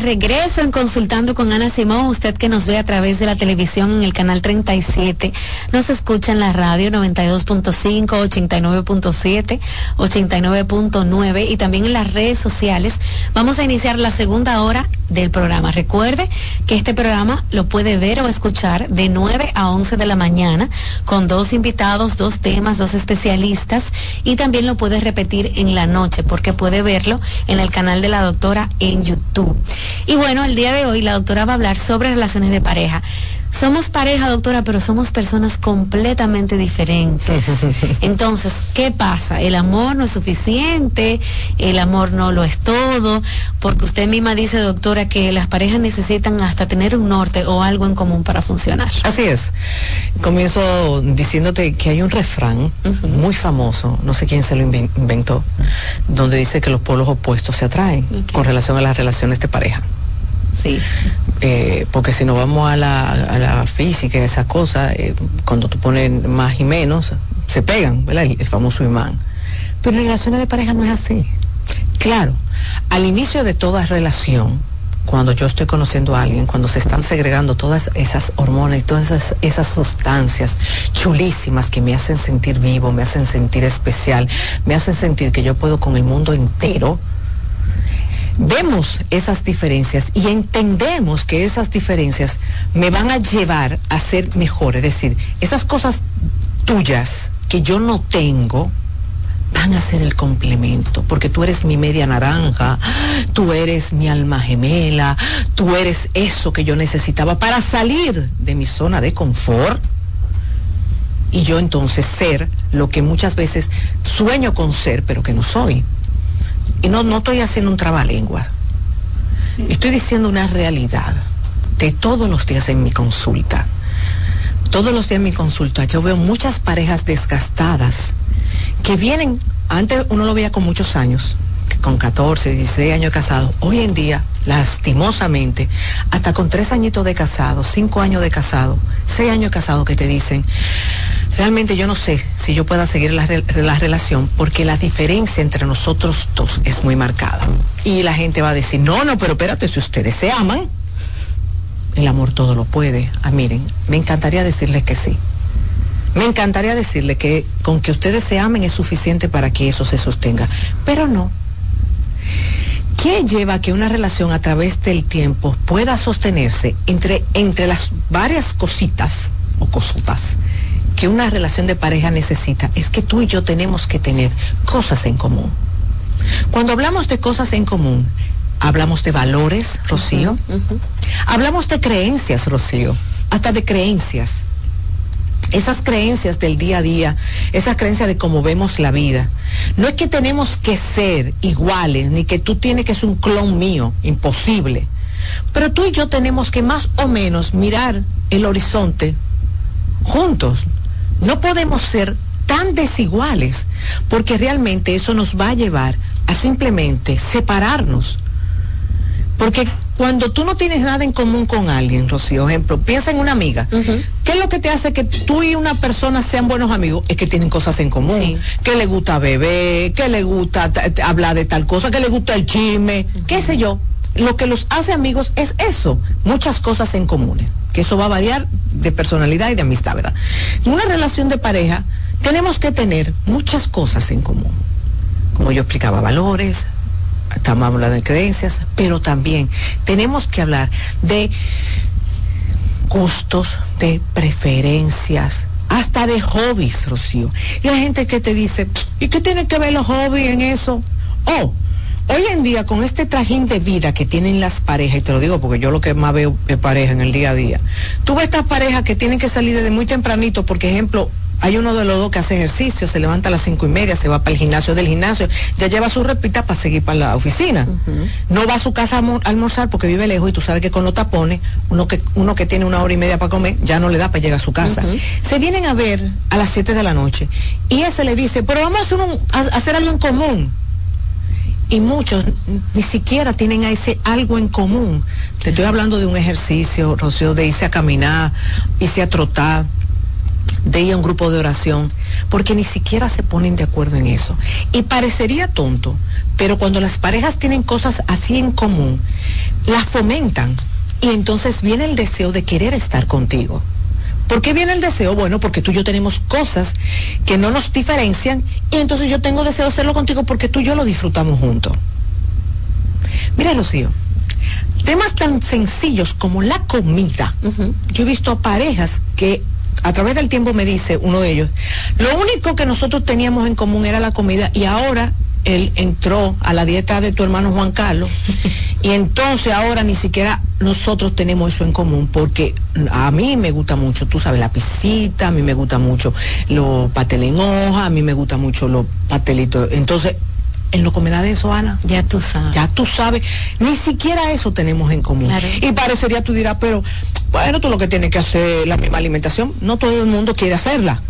Regreso 0.00 0.60
en 0.60 0.70
Consultando 0.70 1.34
con 1.34 1.52
Ana 1.52 1.70
Simón. 1.70 2.06
Usted 2.06 2.36
que 2.36 2.48
nos 2.48 2.66
ve 2.66 2.78
a 2.78 2.84
través 2.84 3.18
de 3.18 3.26
la 3.26 3.36
televisión 3.36 3.90
en 3.90 4.02
el 4.02 4.12
canal 4.12 4.42
37, 4.42 5.32
nos 5.72 5.90
escucha 5.90 6.32
en 6.32 6.40
la 6.40 6.52
radio 6.52 6.90
92.5, 6.90 8.06
89.7, 8.06 9.60
89.9 9.96 11.50
y 11.50 11.56
también 11.56 11.86
en 11.86 11.92
las 11.92 12.12
redes 12.12 12.38
sociales. 12.38 13.00
Vamos 13.34 13.58
a 13.58 13.64
iniciar 13.64 13.98
la 13.98 14.10
segunda 14.10 14.62
hora 14.62 14.88
del 15.08 15.30
programa. 15.30 15.70
Recuerde 15.70 16.28
que 16.66 16.76
este 16.76 16.94
programa 16.94 17.44
lo 17.50 17.66
puede 17.66 17.96
ver 17.96 18.20
o 18.20 18.28
escuchar 18.28 18.88
de 18.88 19.08
9 19.08 19.52
a 19.54 19.70
11 19.70 19.96
de 19.96 20.06
la 20.06 20.16
mañana 20.16 20.68
con 21.04 21.28
dos 21.28 21.52
invitados, 21.52 22.16
dos 22.16 22.40
temas, 22.40 22.78
dos 22.78 22.94
especialistas 22.94 23.84
y 24.24 24.36
también 24.36 24.66
lo 24.66 24.76
puede 24.76 25.00
repetir 25.00 25.52
en 25.56 25.74
la 25.74 25.86
noche 25.86 26.22
porque 26.22 26.52
puede 26.52 26.82
verlo 26.82 27.20
en 27.46 27.60
el 27.60 27.70
canal 27.70 28.02
de 28.02 28.08
la 28.08 28.22
doctora 28.22 28.68
en 28.80 29.04
YouTube. 29.04 29.56
Y 30.06 30.16
bueno, 30.16 30.44
el 30.44 30.54
día 30.54 30.72
de 30.72 30.86
hoy 30.86 31.02
la 31.02 31.12
doctora 31.12 31.44
va 31.44 31.52
a 31.52 31.54
hablar 31.54 31.76
sobre 31.76 32.10
relaciones 32.10 32.50
de 32.50 32.60
pareja. 32.60 33.02
Somos 33.50 33.88
pareja, 33.88 34.28
doctora, 34.28 34.62
pero 34.62 34.80
somos 34.80 35.10
personas 35.10 35.58
completamente 35.58 36.56
diferentes. 36.56 37.44
Entonces, 38.00 38.52
¿qué 38.74 38.90
pasa? 38.90 39.40
El 39.40 39.54
amor 39.54 39.96
no 39.96 40.04
es 40.04 40.10
suficiente, 40.10 41.20
el 41.58 41.78
amor 41.78 42.12
no 42.12 42.30
lo 42.30 42.44
es 42.44 42.58
todo, 42.58 43.22
porque 43.60 43.84
usted 43.84 44.06
misma 44.06 44.34
dice, 44.34 44.58
doctora, 44.58 45.08
que 45.08 45.32
las 45.32 45.46
parejas 45.46 45.80
necesitan 45.80 46.40
hasta 46.40 46.68
tener 46.68 46.96
un 46.96 47.08
norte 47.08 47.46
o 47.46 47.62
algo 47.62 47.86
en 47.86 47.94
común 47.94 48.22
para 48.22 48.42
funcionar. 48.42 48.90
Así 49.02 49.22
es. 49.22 49.52
Comienzo 50.20 51.00
diciéndote 51.00 51.72
que 51.74 51.90
hay 51.90 52.02
un 52.02 52.10
refrán 52.10 52.70
muy 53.08 53.34
famoso, 53.34 53.98
no 54.02 54.14
sé 54.14 54.26
quién 54.26 54.42
se 54.42 54.56
lo 54.56 54.62
inventó, 54.62 55.42
donde 56.06 56.36
dice 56.36 56.60
que 56.60 56.70
los 56.70 56.80
polos 56.80 57.08
opuestos 57.08 57.56
se 57.56 57.64
atraen 57.64 58.06
con 58.32 58.44
relación 58.44 58.76
a 58.76 58.80
las 58.80 58.96
relaciones 58.96 59.40
de 59.40 59.48
pareja. 59.48 59.82
Sí. 60.62 60.80
Eh, 61.40 61.86
porque 61.92 62.12
si 62.12 62.24
nos 62.24 62.36
vamos 62.36 62.70
a 62.70 62.76
la, 62.76 63.12
a 63.12 63.38
la 63.38 63.66
física, 63.66 64.18
esas 64.18 64.46
cosas, 64.46 64.92
eh, 64.96 65.14
cuando 65.44 65.68
tú 65.68 65.78
pones 65.78 66.10
más 66.24 66.58
y 66.58 66.64
menos, 66.64 67.12
se 67.46 67.62
pegan, 67.62 68.04
¿verdad? 68.04 68.24
El, 68.24 68.46
famoso 68.46 68.84
imán. 68.84 69.18
Pero 69.82 69.96
en 69.96 70.04
relaciones 70.04 70.40
de 70.40 70.46
pareja 70.46 70.74
no 70.74 70.84
es 70.84 70.90
así. 70.90 71.26
Claro, 71.98 72.32
al 72.90 73.04
inicio 73.04 73.44
de 73.44 73.54
toda 73.54 73.84
relación, 73.86 74.60
cuando 75.06 75.32
yo 75.32 75.46
estoy 75.46 75.66
conociendo 75.66 76.14
a 76.14 76.22
alguien, 76.22 76.46
cuando 76.46 76.68
se 76.68 76.78
están 76.78 77.02
segregando 77.02 77.54
todas 77.54 77.90
esas 77.94 78.32
hormonas 78.36 78.80
y 78.80 78.82
todas 78.82 79.10
esas, 79.10 79.34
esas, 79.40 79.66
sustancias 79.66 80.56
chulísimas 80.92 81.70
que 81.70 81.80
me 81.80 81.94
hacen 81.94 82.16
sentir 82.16 82.58
vivo, 82.58 82.92
me 82.92 83.02
hacen 83.02 83.24
sentir 83.24 83.64
especial, 83.64 84.28
me 84.66 84.74
hacen 84.74 84.94
sentir 84.94 85.32
que 85.32 85.42
yo 85.42 85.54
puedo 85.54 85.80
con 85.80 85.96
el 85.96 86.04
mundo 86.04 86.34
entero, 86.34 86.98
vemos 88.38 89.00
esas 89.10 89.44
diferencias 89.44 90.12
y 90.14 90.28
entendemos 90.28 91.24
que 91.24 91.44
esas 91.44 91.70
diferencias 91.70 92.38
me 92.72 92.90
van 92.90 93.10
a 93.10 93.18
llevar 93.18 93.78
a 93.88 93.98
ser 93.98 94.34
mejor. 94.36 94.76
Es 94.76 94.82
decir, 94.82 95.16
esas 95.40 95.64
cosas 95.64 96.02
tuyas 96.64 97.30
que 97.48 97.62
yo 97.62 97.80
no 97.80 98.00
tengo, 98.00 98.70
van 99.52 99.72
a 99.72 99.80
ser 99.80 100.02
el 100.02 100.14
complemento, 100.14 101.02
porque 101.08 101.30
tú 101.30 101.42
eres 101.42 101.64
mi 101.64 101.76
media 101.76 102.06
naranja, 102.06 102.78
tú 103.32 103.52
eres 103.52 103.92
mi 103.92 104.08
alma 104.08 104.40
gemela, 104.40 105.16
tú 105.54 105.74
eres 105.74 106.10
eso 106.14 106.52
que 106.52 106.64
yo 106.64 106.76
necesitaba 106.76 107.38
para 107.38 107.60
salir 107.60 108.28
de 108.38 108.54
mi 108.54 108.66
zona 108.66 109.00
de 109.00 109.14
confort 109.14 109.82
y 111.30 111.42
yo 111.42 111.58
entonces 111.58 112.06
ser 112.06 112.48
lo 112.72 112.90
que 112.90 113.00
muchas 113.02 113.36
veces 113.36 113.70
sueño 114.02 114.52
con 114.54 114.72
ser, 114.72 115.02
pero 115.02 115.22
que 115.22 115.32
no 115.32 115.42
soy 115.42 115.82
y 116.82 116.88
no, 116.88 117.02
no 117.02 117.18
estoy 117.18 117.40
haciendo 117.40 117.70
un 117.70 117.76
trabalengua, 117.76 118.46
estoy 119.68 119.90
diciendo 119.90 120.28
una 120.28 120.46
realidad. 120.46 121.14
de 121.78 121.92
todos 121.92 122.28
los 122.28 122.44
días 122.44 122.68
en 122.68 122.82
mi 122.82 122.90
consulta. 122.90 123.66
Todos 124.70 124.92
los 124.92 125.08
días 125.08 125.18
en 125.18 125.22
mi 125.22 125.32
consulta 125.32 125.84
yo 125.84 126.02
veo 126.02 126.16
muchas 126.16 126.58
parejas 126.58 127.04
desgastadas 127.04 128.14
que 128.82 128.96
vienen, 128.96 129.38
antes 129.68 130.04
uno 130.08 130.24
lo 130.24 130.34
veía 130.34 130.50
con 130.50 130.64
muchos 130.64 130.96
años, 130.96 131.36
con 131.80 131.96
14, 131.96 132.50
16 132.52 132.92
años 132.92 133.12
casados, 133.12 133.54
hoy 133.60 133.80
en 133.80 133.94
día, 133.94 134.24
lastimosamente, 134.46 135.68
hasta 136.10 136.32
con 136.32 136.48
tres 136.48 136.72
añitos 136.72 137.04
de 137.04 137.14
casado, 137.14 137.62
cinco 137.62 138.00
años 138.00 138.20
de 138.22 138.30
casado, 138.30 138.76
seis 139.06 139.30
años 139.30 139.50
de 139.50 139.50
casado 139.50 139.84
que 139.84 139.94
te 139.96 140.06
dicen, 140.06 140.44
realmente 141.38 141.76
yo 141.76 141.86
no 141.86 141.94
sé 141.94 142.22
si 142.36 142.52
yo 142.52 142.66
pueda 142.66 142.86
seguir 142.86 143.12
la, 143.12 143.26
la, 143.54 143.78
relación 143.78 144.28
porque 144.36 144.64
la 144.64 144.76
diferencia 144.76 145.40
entre 145.40 145.64
nosotros 145.66 146.28
dos 146.34 146.60
es 146.64 146.82
muy 146.82 146.96
marcada. 146.96 147.46
Y 147.84 148.02
la 148.02 148.12
gente 148.12 148.42
va 148.42 148.50
a 148.50 148.54
decir, 148.54 148.80
no, 148.80 149.04
no, 149.04 149.16
pero 149.16 149.32
espérate, 149.32 149.68
si 149.68 149.78
ustedes 149.78 150.16
se 150.16 150.32
aman, 150.32 150.68
el 151.94 152.08
amor 152.08 152.32
todo 152.32 152.56
lo 152.56 152.64
puede. 152.64 153.10
Ah, 153.22 153.30
miren, 153.30 153.64
me 153.86 153.96
encantaría 153.96 154.42
decirles 154.42 154.82
que 154.82 154.96
sí. 154.96 155.16
Me 156.16 156.24
encantaría 156.24 156.74
decirle 156.74 157.16
que 157.16 157.46
con 157.62 157.80
que 157.80 157.92
ustedes 157.92 158.24
se 158.24 158.40
amen 158.40 158.64
es 158.64 158.72
suficiente 158.72 159.28
para 159.28 159.52
que 159.52 159.68
eso 159.68 159.84
se 159.84 159.96
sostenga, 159.96 160.48
pero 160.84 161.06
no. 161.06 161.30
¿Qué 163.00 163.22
lleva 163.22 163.54
a 163.54 163.60
que 163.60 163.72
una 163.72 163.88
relación 163.88 164.32
a 164.32 164.40
través 164.40 164.82
del 164.82 165.04
tiempo 165.04 165.54
pueda 165.66 165.96
sostenerse 165.98 166.74
entre, 166.88 167.22
entre 167.32 167.68
las 167.68 167.92
varias 168.10 168.54
cositas 168.54 169.28
o 169.60 169.66
cosotas 169.66 170.36
que 170.98 171.06
una 171.06 171.30
relación 171.30 171.68
de 171.68 171.76
pareja 171.76 172.10
necesita? 172.10 172.70
Es 172.74 172.90
que 172.90 173.02
tú 173.02 173.22
y 173.22 173.28
yo 173.28 173.44
tenemos 173.44 173.86
que 173.86 174.00
tener 174.00 174.32
cosas 174.64 175.06
en 175.06 175.16
común. 175.16 175.48
Cuando 176.50 176.72
hablamos 176.72 177.06
de 177.06 177.20
cosas 177.20 177.52
en 177.52 177.64
común, 177.64 178.04
hablamos 178.58 179.04
de 179.04 179.12
valores, 179.12 179.78
Rocío. 179.86 180.32
Uh 180.32 180.36
-huh, 180.36 180.56
uh 180.56 180.60
-huh. 180.60 180.78
Hablamos 181.26 181.68
de 181.68 181.78
creencias, 181.78 182.48
Rocío. 182.48 182.96
Hasta 183.30 183.52
de 183.52 183.64
creencias 183.64 184.42
esas 185.50 185.80
creencias 185.82 186.38
del 186.38 186.58
día 186.58 186.78
a 186.78 186.82
día, 186.82 187.16
esas 187.54 187.76
creencias 187.76 188.06
de 188.06 188.18
cómo 188.18 188.42
vemos 188.42 188.78
la 188.78 188.90
vida. 188.90 189.30
No 189.78 189.88
es 189.88 189.94
que 189.94 190.06
tenemos 190.06 190.58
que 190.58 190.76
ser 190.76 191.32
iguales, 191.40 192.10
ni 192.10 192.24
que 192.24 192.38
tú 192.38 192.56
tienes 192.56 192.84
que 192.84 192.94
ser 192.94 193.08
un 193.08 193.14
clon 193.14 193.56
mío, 193.56 193.94
imposible. 194.02 194.86
Pero 195.54 195.72
tú 195.72 195.86
y 195.86 195.90
yo 195.90 196.08
tenemos 196.08 196.50
que 196.50 196.62
más 196.62 196.90
o 196.96 197.08
menos 197.08 197.54
mirar 197.54 198.02
el 198.28 198.44
horizonte 198.44 199.14
juntos. 200.04 200.66
No 201.20 201.40
podemos 201.40 201.82
ser 201.82 202.16
tan 202.46 202.74
desiguales, 202.74 203.66
porque 204.08 204.38
realmente 204.38 204.94
eso 204.94 205.14
nos 205.14 205.38
va 205.38 205.50
a 205.50 205.54
llevar 205.54 205.96
a 206.26 206.34
simplemente 206.34 207.18
separarnos. 207.18 208.18
Porque 209.36 209.68
cuando 209.96 210.32
tú 210.32 210.44
no 210.44 210.56
tienes 210.56 210.80
nada 210.80 211.04
en 211.04 211.12
común 211.12 211.46
con 211.46 211.70
alguien, 211.70 212.08
Rocío, 212.08 212.48
ejemplo, 212.48 212.78
piensa 212.78 213.10
en 213.10 213.18
una 213.18 213.32
amiga. 213.32 213.68
Uh 213.70 213.76
-huh. 213.76 214.02
¿Qué 214.24 214.32
es 214.32 214.38
lo 214.38 214.48
que 214.48 214.58
te 214.58 214.68
hace 214.70 214.92
que 214.92 215.04
tú 215.04 215.42
y 215.42 215.54
una 215.54 215.74
persona 215.74 216.22
sean 216.22 216.48
buenos 216.48 216.70
amigos? 216.70 217.04
Es 217.08 217.16
que 217.16 217.26
tienen 217.26 217.50
cosas 217.50 217.78
en 217.80 217.90
común. 217.90 218.20
Sí. 218.20 218.36
Que 218.62 218.76
le 218.76 218.86
gusta 218.86 219.18
beber, 219.18 219.92
que 219.92 220.08
le 220.08 220.22
gusta 220.22 220.72
hablar 221.04 221.34
de 221.34 221.44
tal 221.44 221.66
cosa, 221.66 221.90
que 221.90 222.00
le 222.00 222.08
gusta 222.08 222.34
el 222.34 222.46
chisme, 222.46 223.06
uh 223.06 223.18
-huh. 223.18 223.26
qué 223.26 223.42
sé 223.42 223.56
yo. 223.56 223.78
Lo 224.14 224.36
que 224.36 224.46
los 224.46 224.66
hace 224.70 224.92
amigos 224.92 225.32
es 225.36 225.54
eso, 225.58 226.00
muchas 226.24 226.60
cosas 226.60 226.94
en 226.94 227.06
común. 227.06 227.46
Que 227.72 227.82
eso 227.82 227.96
va 227.96 228.06
a 228.06 228.08
variar 228.08 228.48
de 228.72 228.92
personalidad 228.92 229.50
y 229.50 229.54
de 229.54 229.62
amistad, 229.62 229.94
¿verdad? 229.94 230.14
En 230.64 230.72
una 230.72 230.84
relación 230.84 231.28
de 231.28 231.38
pareja 231.38 231.84
tenemos 232.22 232.58
que 232.58 232.72
tener 232.72 233.12
muchas 233.26 233.68
cosas 233.68 234.10
en 234.10 234.22
común. 234.22 234.52
Como 235.34 235.52
yo 235.52 235.62
explicaba, 235.62 236.00
valores, 236.00 236.66
estamos 237.34 237.66
hablando 237.66 237.94
de 237.94 238.02
creencias, 238.02 238.62
pero 238.76 239.00
también 239.00 239.48
tenemos 239.84 240.26
que 240.26 240.42
hablar 240.42 240.70
de 241.02 241.30
gustos, 242.88 243.58
de 243.78 244.00
preferencias, 244.14 245.46
hasta 245.68 246.06
de 246.06 246.20
hobbies, 246.20 246.86
Rocío. 246.88 247.30
Y 247.62 247.68
hay 247.68 247.80
gente 247.80 248.06
que 248.06 248.20
te 248.20 248.34
dice, 248.34 248.66
¿y 248.98 249.08
qué 249.08 249.20
tiene 249.20 249.46
que 249.46 249.58
ver 249.58 249.72
los 249.72 249.86
hobbies 249.86 250.30
en 250.30 250.40
eso? 250.40 250.82
Oh, 251.26 251.52
hoy 252.08 252.24
en 252.30 252.42
día 252.42 252.66
con 252.66 252.82
este 252.82 253.06
trajín 253.06 253.46
de 253.46 253.58
vida 253.60 253.94
que 253.94 254.06
tienen 254.06 254.40
las 254.40 254.60
parejas, 254.60 254.98
y 254.98 255.00
te 255.02 255.12
lo 255.12 255.20
digo 255.20 255.40
porque 255.40 255.58
yo 255.58 255.70
lo 255.70 255.80
que 255.80 255.94
más 255.94 256.12
veo 256.12 256.36
es 256.48 256.56
pareja 256.56 256.92
en 256.92 257.00
el 257.00 257.12
día 257.12 257.30
a 257.30 257.34
día, 257.34 257.60
tú 258.04 258.14
ves 258.14 258.24
estas 258.24 258.44
parejas 258.44 258.82
que 258.82 258.96
tienen 258.96 259.18
que 259.18 259.28
salir 259.28 259.54
desde 259.56 259.70
muy 259.70 259.86
tempranito, 259.86 260.44
porque 260.44 260.70
ejemplo, 260.70 261.10
hay 261.40 261.56
uno 261.56 261.74
de 261.74 261.84
los 261.84 261.98
dos 261.98 262.10
que 262.10 262.18
hace 262.18 262.36
ejercicio, 262.36 262.88
se 262.88 262.98
levanta 262.98 263.28
a 263.28 263.30
las 263.30 263.42
cinco 263.42 263.66
y 263.66 263.68
media, 263.68 263.94
se 263.94 264.08
va 264.08 264.18
para 264.20 264.32
el 264.32 264.38
gimnasio 264.38 264.74
del 264.74 264.88
gimnasio, 264.88 265.28
ya 265.56 265.68
lleva 265.68 265.88
su 265.88 266.02
repita 266.02 266.44
para 266.44 266.58
seguir 266.58 266.82
para 266.82 266.98
la 266.98 267.16
oficina. 267.16 267.64
Uh 267.68 267.90
-huh. 267.90 268.10
No 268.30 268.46
va 268.46 268.54
a 268.54 268.58
su 268.58 268.72
casa 268.72 268.98
a 268.98 269.28
almorzar 269.28 269.70
porque 269.70 269.86
vive 269.86 270.08
lejos 270.08 270.30
y 270.30 270.32
tú 270.32 270.40
sabes 270.40 270.60
que 270.60 270.72
con 270.72 270.82
los 270.82 270.94
tapones, 270.94 271.40
uno 271.70 271.86
que, 271.86 272.02
uno 272.16 272.34
que 272.34 272.44
tiene 272.46 272.64
una 272.64 272.82
hora 272.82 272.92
y 272.92 272.96
media 272.96 273.18
para 273.18 273.30
comer, 273.30 273.56
ya 273.62 273.78
no 273.78 273.88
le 273.88 273.98
da 273.98 274.08
para 274.08 274.20
llegar 274.20 274.40
a 274.40 274.42
su 274.42 274.52
casa. 274.52 274.82
Uh 274.84 274.94
-huh. 274.94 275.00
Se 275.22 275.38
vienen 275.38 275.66
a 275.66 275.74
ver 275.74 276.02
a 276.30 276.36
las 276.36 276.50
7 276.50 276.74
de 276.74 276.82
la 276.82 276.92
noche 276.92 277.28
y 277.68 277.82
ese 277.82 278.02
le 278.02 278.16
dice, 278.16 278.42
pero 278.42 278.60
vamos 278.62 278.80
a 278.80 278.82
hacer, 278.82 278.98
un, 278.98 279.18
a 279.32 279.56
hacer 279.56 279.76
algo 279.76 279.92
en 279.92 279.98
común. 279.98 280.50
Y 281.70 281.80
muchos 281.80 282.24
ni 282.74 282.82
siquiera 282.82 283.32
tienen 283.32 283.64
a 283.64 283.70
ese 283.70 283.98
algo 284.04 284.38
en 284.38 284.48
común. 284.48 285.04
Te 285.42 285.50
estoy 285.50 285.64
hablando 285.64 285.98
de 285.98 286.06
un 286.06 286.16
ejercicio, 286.16 286.96
Rocío, 286.96 287.34
de 287.34 287.46
irse 287.46 287.66
a 287.66 287.70
caminar, 287.70 288.32
irse 288.80 289.02
a 289.02 289.08
trotar 289.08 289.66
de 290.64 290.80
ir 290.80 290.92
a 290.92 290.96
un 290.96 291.02
grupo 291.02 291.30
de 291.30 291.38
oración, 291.38 291.88
porque 292.30 292.54
ni 292.54 292.64
siquiera 292.64 293.08
se 293.08 293.22
ponen 293.22 293.56
de 293.56 293.64
acuerdo 293.64 293.96
en 293.96 294.06
eso. 294.06 294.36
Y 294.72 294.82
parecería 294.82 295.48
tonto, 295.48 295.96
pero 296.36 296.58
cuando 296.58 296.80
las 296.80 296.98
parejas 296.98 297.38
tienen 297.38 297.62
cosas 297.62 298.02
así 298.06 298.38
en 298.38 298.52
común, 298.52 299.00
las 299.66 299.84
fomentan 299.84 300.56
y 301.00 301.08
entonces 301.08 301.62
viene 301.62 301.84
el 301.84 301.96
deseo 301.96 302.32
de 302.32 302.44
querer 302.44 302.74
estar 302.74 303.06
contigo. 303.06 303.62
¿Por 304.28 304.42
qué 304.42 304.52
viene 304.52 304.72
el 304.72 304.80
deseo? 304.80 305.14
Bueno, 305.14 305.40
porque 305.40 305.62
tú 305.62 305.70
y 305.70 305.74
yo 305.74 305.84
tenemos 305.84 306.20
cosas 306.28 306.74
que 307.24 307.38
no 307.38 307.50
nos 307.50 307.72
diferencian 307.72 308.44
y 308.70 308.76
entonces 308.76 309.08
yo 309.10 309.20
tengo 309.20 309.42
deseo 309.42 309.64
de 309.66 309.72
hacerlo 309.72 309.94
contigo 309.94 310.24
porque 310.24 310.48
tú 310.48 310.60
y 310.60 310.64
yo 310.64 310.74
lo 310.74 310.84
disfrutamos 310.84 311.40
juntos. 311.40 311.72
Mira, 313.36 313.54
Rocío, 313.54 313.88
temas 314.84 315.14
tan 315.14 315.42
sencillos 315.42 316.14
como 316.14 316.42
la 316.42 316.58
comida. 316.60 317.34
Uh 317.42 317.48
-huh. 317.48 317.74
Yo 317.92 318.02
he 318.04 318.06
visto 318.06 318.30
a 318.30 318.38
parejas 318.40 319.00
que 319.16 319.42
a 319.82 319.92
través 319.92 320.14
del 320.14 320.28
tiempo 320.28 320.52
me 320.52 320.64
dice 320.64 320.96
uno 320.96 321.20
de 321.20 321.30
ellos, 321.30 321.50
lo 321.98 322.18
único 322.18 322.56
que 322.56 322.66
nosotros 322.66 323.04
teníamos 323.04 323.46
en 323.46 323.54
común 323.54 323.86
era 323.86 324.00
la 324.00 324.12
comida 324.12 324.50
y 324.52 324.64
ahora 324.64 325.12
él 325.48 325.72
entró 325.76 326.36
a 326.40 326.52
la 326.52 326.64
dieta 326.66 327.00
de 327.00 327.12
tu 327.12 327.24
hermano 327.24 327.50
Juan 327.52 327.72
Carlos 327.72 328.10
y 328.82 328.90
entonces 328.90 329.52
ahora 329.52 329.82
ni 329.82 329.94
siquiera 329.94 330.42
nosotros 330.60 331.16
tenemos 331.16 331.54
eso 331.54 331.64
en 331.64 331.72
común 331.72 332.08
porque 332.12 332.54
a 332.90 333.10
mí 333.10 333.36
me 333.36 333.50
gusta 333.50 333.74
mucho, 333.74 334.06
tú 334.06 334.20
sabes, 334.20 334.38
la 334.38 334.52
pisita, 334.52 335.28
a 335.28 335.30
mí 335.30 335.42
me 335.42 335.54
gusta 335.54 335.78
mucho 335.78 336.12
los 336.48 336.90
pasteles 336.92 337.30
en 337.30 337.40
hoja, 337.40 337.86
a 337.86 337.90
mí 337.90 338.02
me 338.02 338.12
gusta 338.12 338.36
mucho 338.36 338.68
los 338.68 338.86
pastelitos. 339.08 339.68
Entonces, 339.72 340.16
él 340.72 340.82
no 340.82 340.92
comerá 340.92 341.22
de 341.22 341.30
eso, 341.30 341.52
Ana. 341.52 341.78
Ya 341.84 342.02
tú 342.02 342.20
sabes. 342.20 342.54
Ya 342.54 342.68
tú 342.68 342.84
sabes. 342.84 343.22
Ni 343.58 343.74
siquiera 343.74 344.32
eso 344.32 344.52
tenemos 344.52 344.92
en 344.92 345.02
común. 345.02 345.28
Claro. 345.28 345.46
Y 345.62 345.72
parecería, 345.72 346.22
tú 346.22 346.32
dirás, 346.32 346.56
pero 346.60 346.84
bueno, 347.32 347.60
tú 347.60 347.70
lo 347.70 347.78
que 347.78 347.88
tienes 347.88 348.10
que 348.10 348.18
hacer 348.18 348.68
la 348.68 348.76
misma 348.76 348.98
alimentación. 348.98 349.54
No 349.60 349.78
todo 349.78 350.02
el 350.02 350.08
mundo 350.08 350.34
quiere 350.34 350.54
hacerla. 350.54 351.00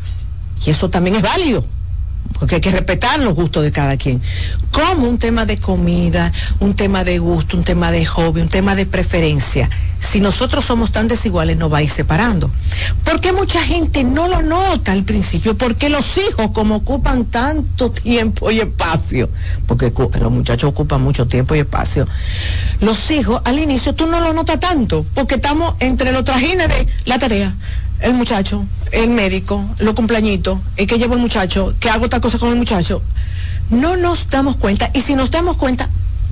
Y 0.64 0.70
eso 0.70 0.88
también 0.90 1.16
es 1.16 1.22
válido. 1.22 1.64
Porque 2.38 2.56
hay 2.56 2.60
que 2.60 2.70
respetar 2.70 3.18
los 3.20 3.34
gustos 3.34 3.62
de 3.62 3.72
cada 3.72 3.96
quien. 3.96 4.20
Como 4.70 5.08
un 5.08 5.18
tema 5.18 5.44
de 5.46 5.58
comida, 5.58 6.32
un 6.60 6.74
tema 6.74 7.04
de 7.04 7.18
gusto, 7.18 7.56
un 7.56 7.64
tema 7.64 7.90
de 7.90 8.04
hobby, 8.06 8.40
un 8.40 8.48
tema 8.48 8.74
de 8.74 8.86
preferencia. 8.86 9.68
Si 10.00 10.20
nosotros 10.20 10.64
somos 10.64 10.92
tan 10.92 11.08
desiguales, 11.08 11.56
nos 11.56 11.72
va 11.72 11.78
a 11.78 11.82
ir 11.82 11.90
separando. 11.90 12.50
¿Por 13.04 13.20
qué 13.20 13.32
mucha 13.32 13.62
gente 13.62 14.04
no 14.04 14.28
lo 14.28 14.42
nota 14.42 14.92
al 14.92 15.02
principio? 15.02 15.58
Porque 15.58 15.88
los 15.88 16.16
hijos, 16.18 16.50
como 16.52 16.76
ocupan 16.76 17.24
tanto 17.24 17.90
tiempo 17.90 18.50
y 18.50 18.60
espacio, 18.60 19.28
porque 19.66 19.92
los 20.20 20.30
muchachos 20.30 20.70
ocupan 20.70 21.02
mucho 21.02 21.26
tiempo 21.26 21.56
y 21.56 21.60
espacio, 21.60 22.06
los 22.80 23.10
hijos 23.10 23.42
al 23.44 23.58
inicio 23.58 23.94
tú 23.94 24.06
no 24.06 24.20
lo 24.20 24.32
notas 24.32 24.60
tanto, 24.60 25.04
porque 25.14 25.34
estamos 25.36 25.74
entre 25.80 26.12
los 26.12 26.24
trajines 26.24 26.68
de 26.68 26.86
la 27.04 27.18
tarea, 27.18 27.54
el 28.00 28.14
muchacho, 28.14 28.64
el 28.92 29.10
médico, 29.10 29.64
los 29.78 29.94
cumpleañitos, 29.94 30.58
el 30.76 30.86
que 30.86 30.98
llevo 30.98 31.14
el 31.14 31.20
muchacho, 31.20 31.74
que 31.80 31.90
hago 31.90 32.08
tal 32.08 32.20
cosa 32.20 32.38
con 32.38 32.50
el 32.50 32.56
muchacho. 32.56 33.02
No 33.70 33.96
nos 33.96 34.30
damos 34.30 34.56
cuenta 34.56 34.90
y 34.94 35.02
si 35.02 35.14
nos 35.14 35.30
damos 35.30 35.56
cuenta, 35.56 35.88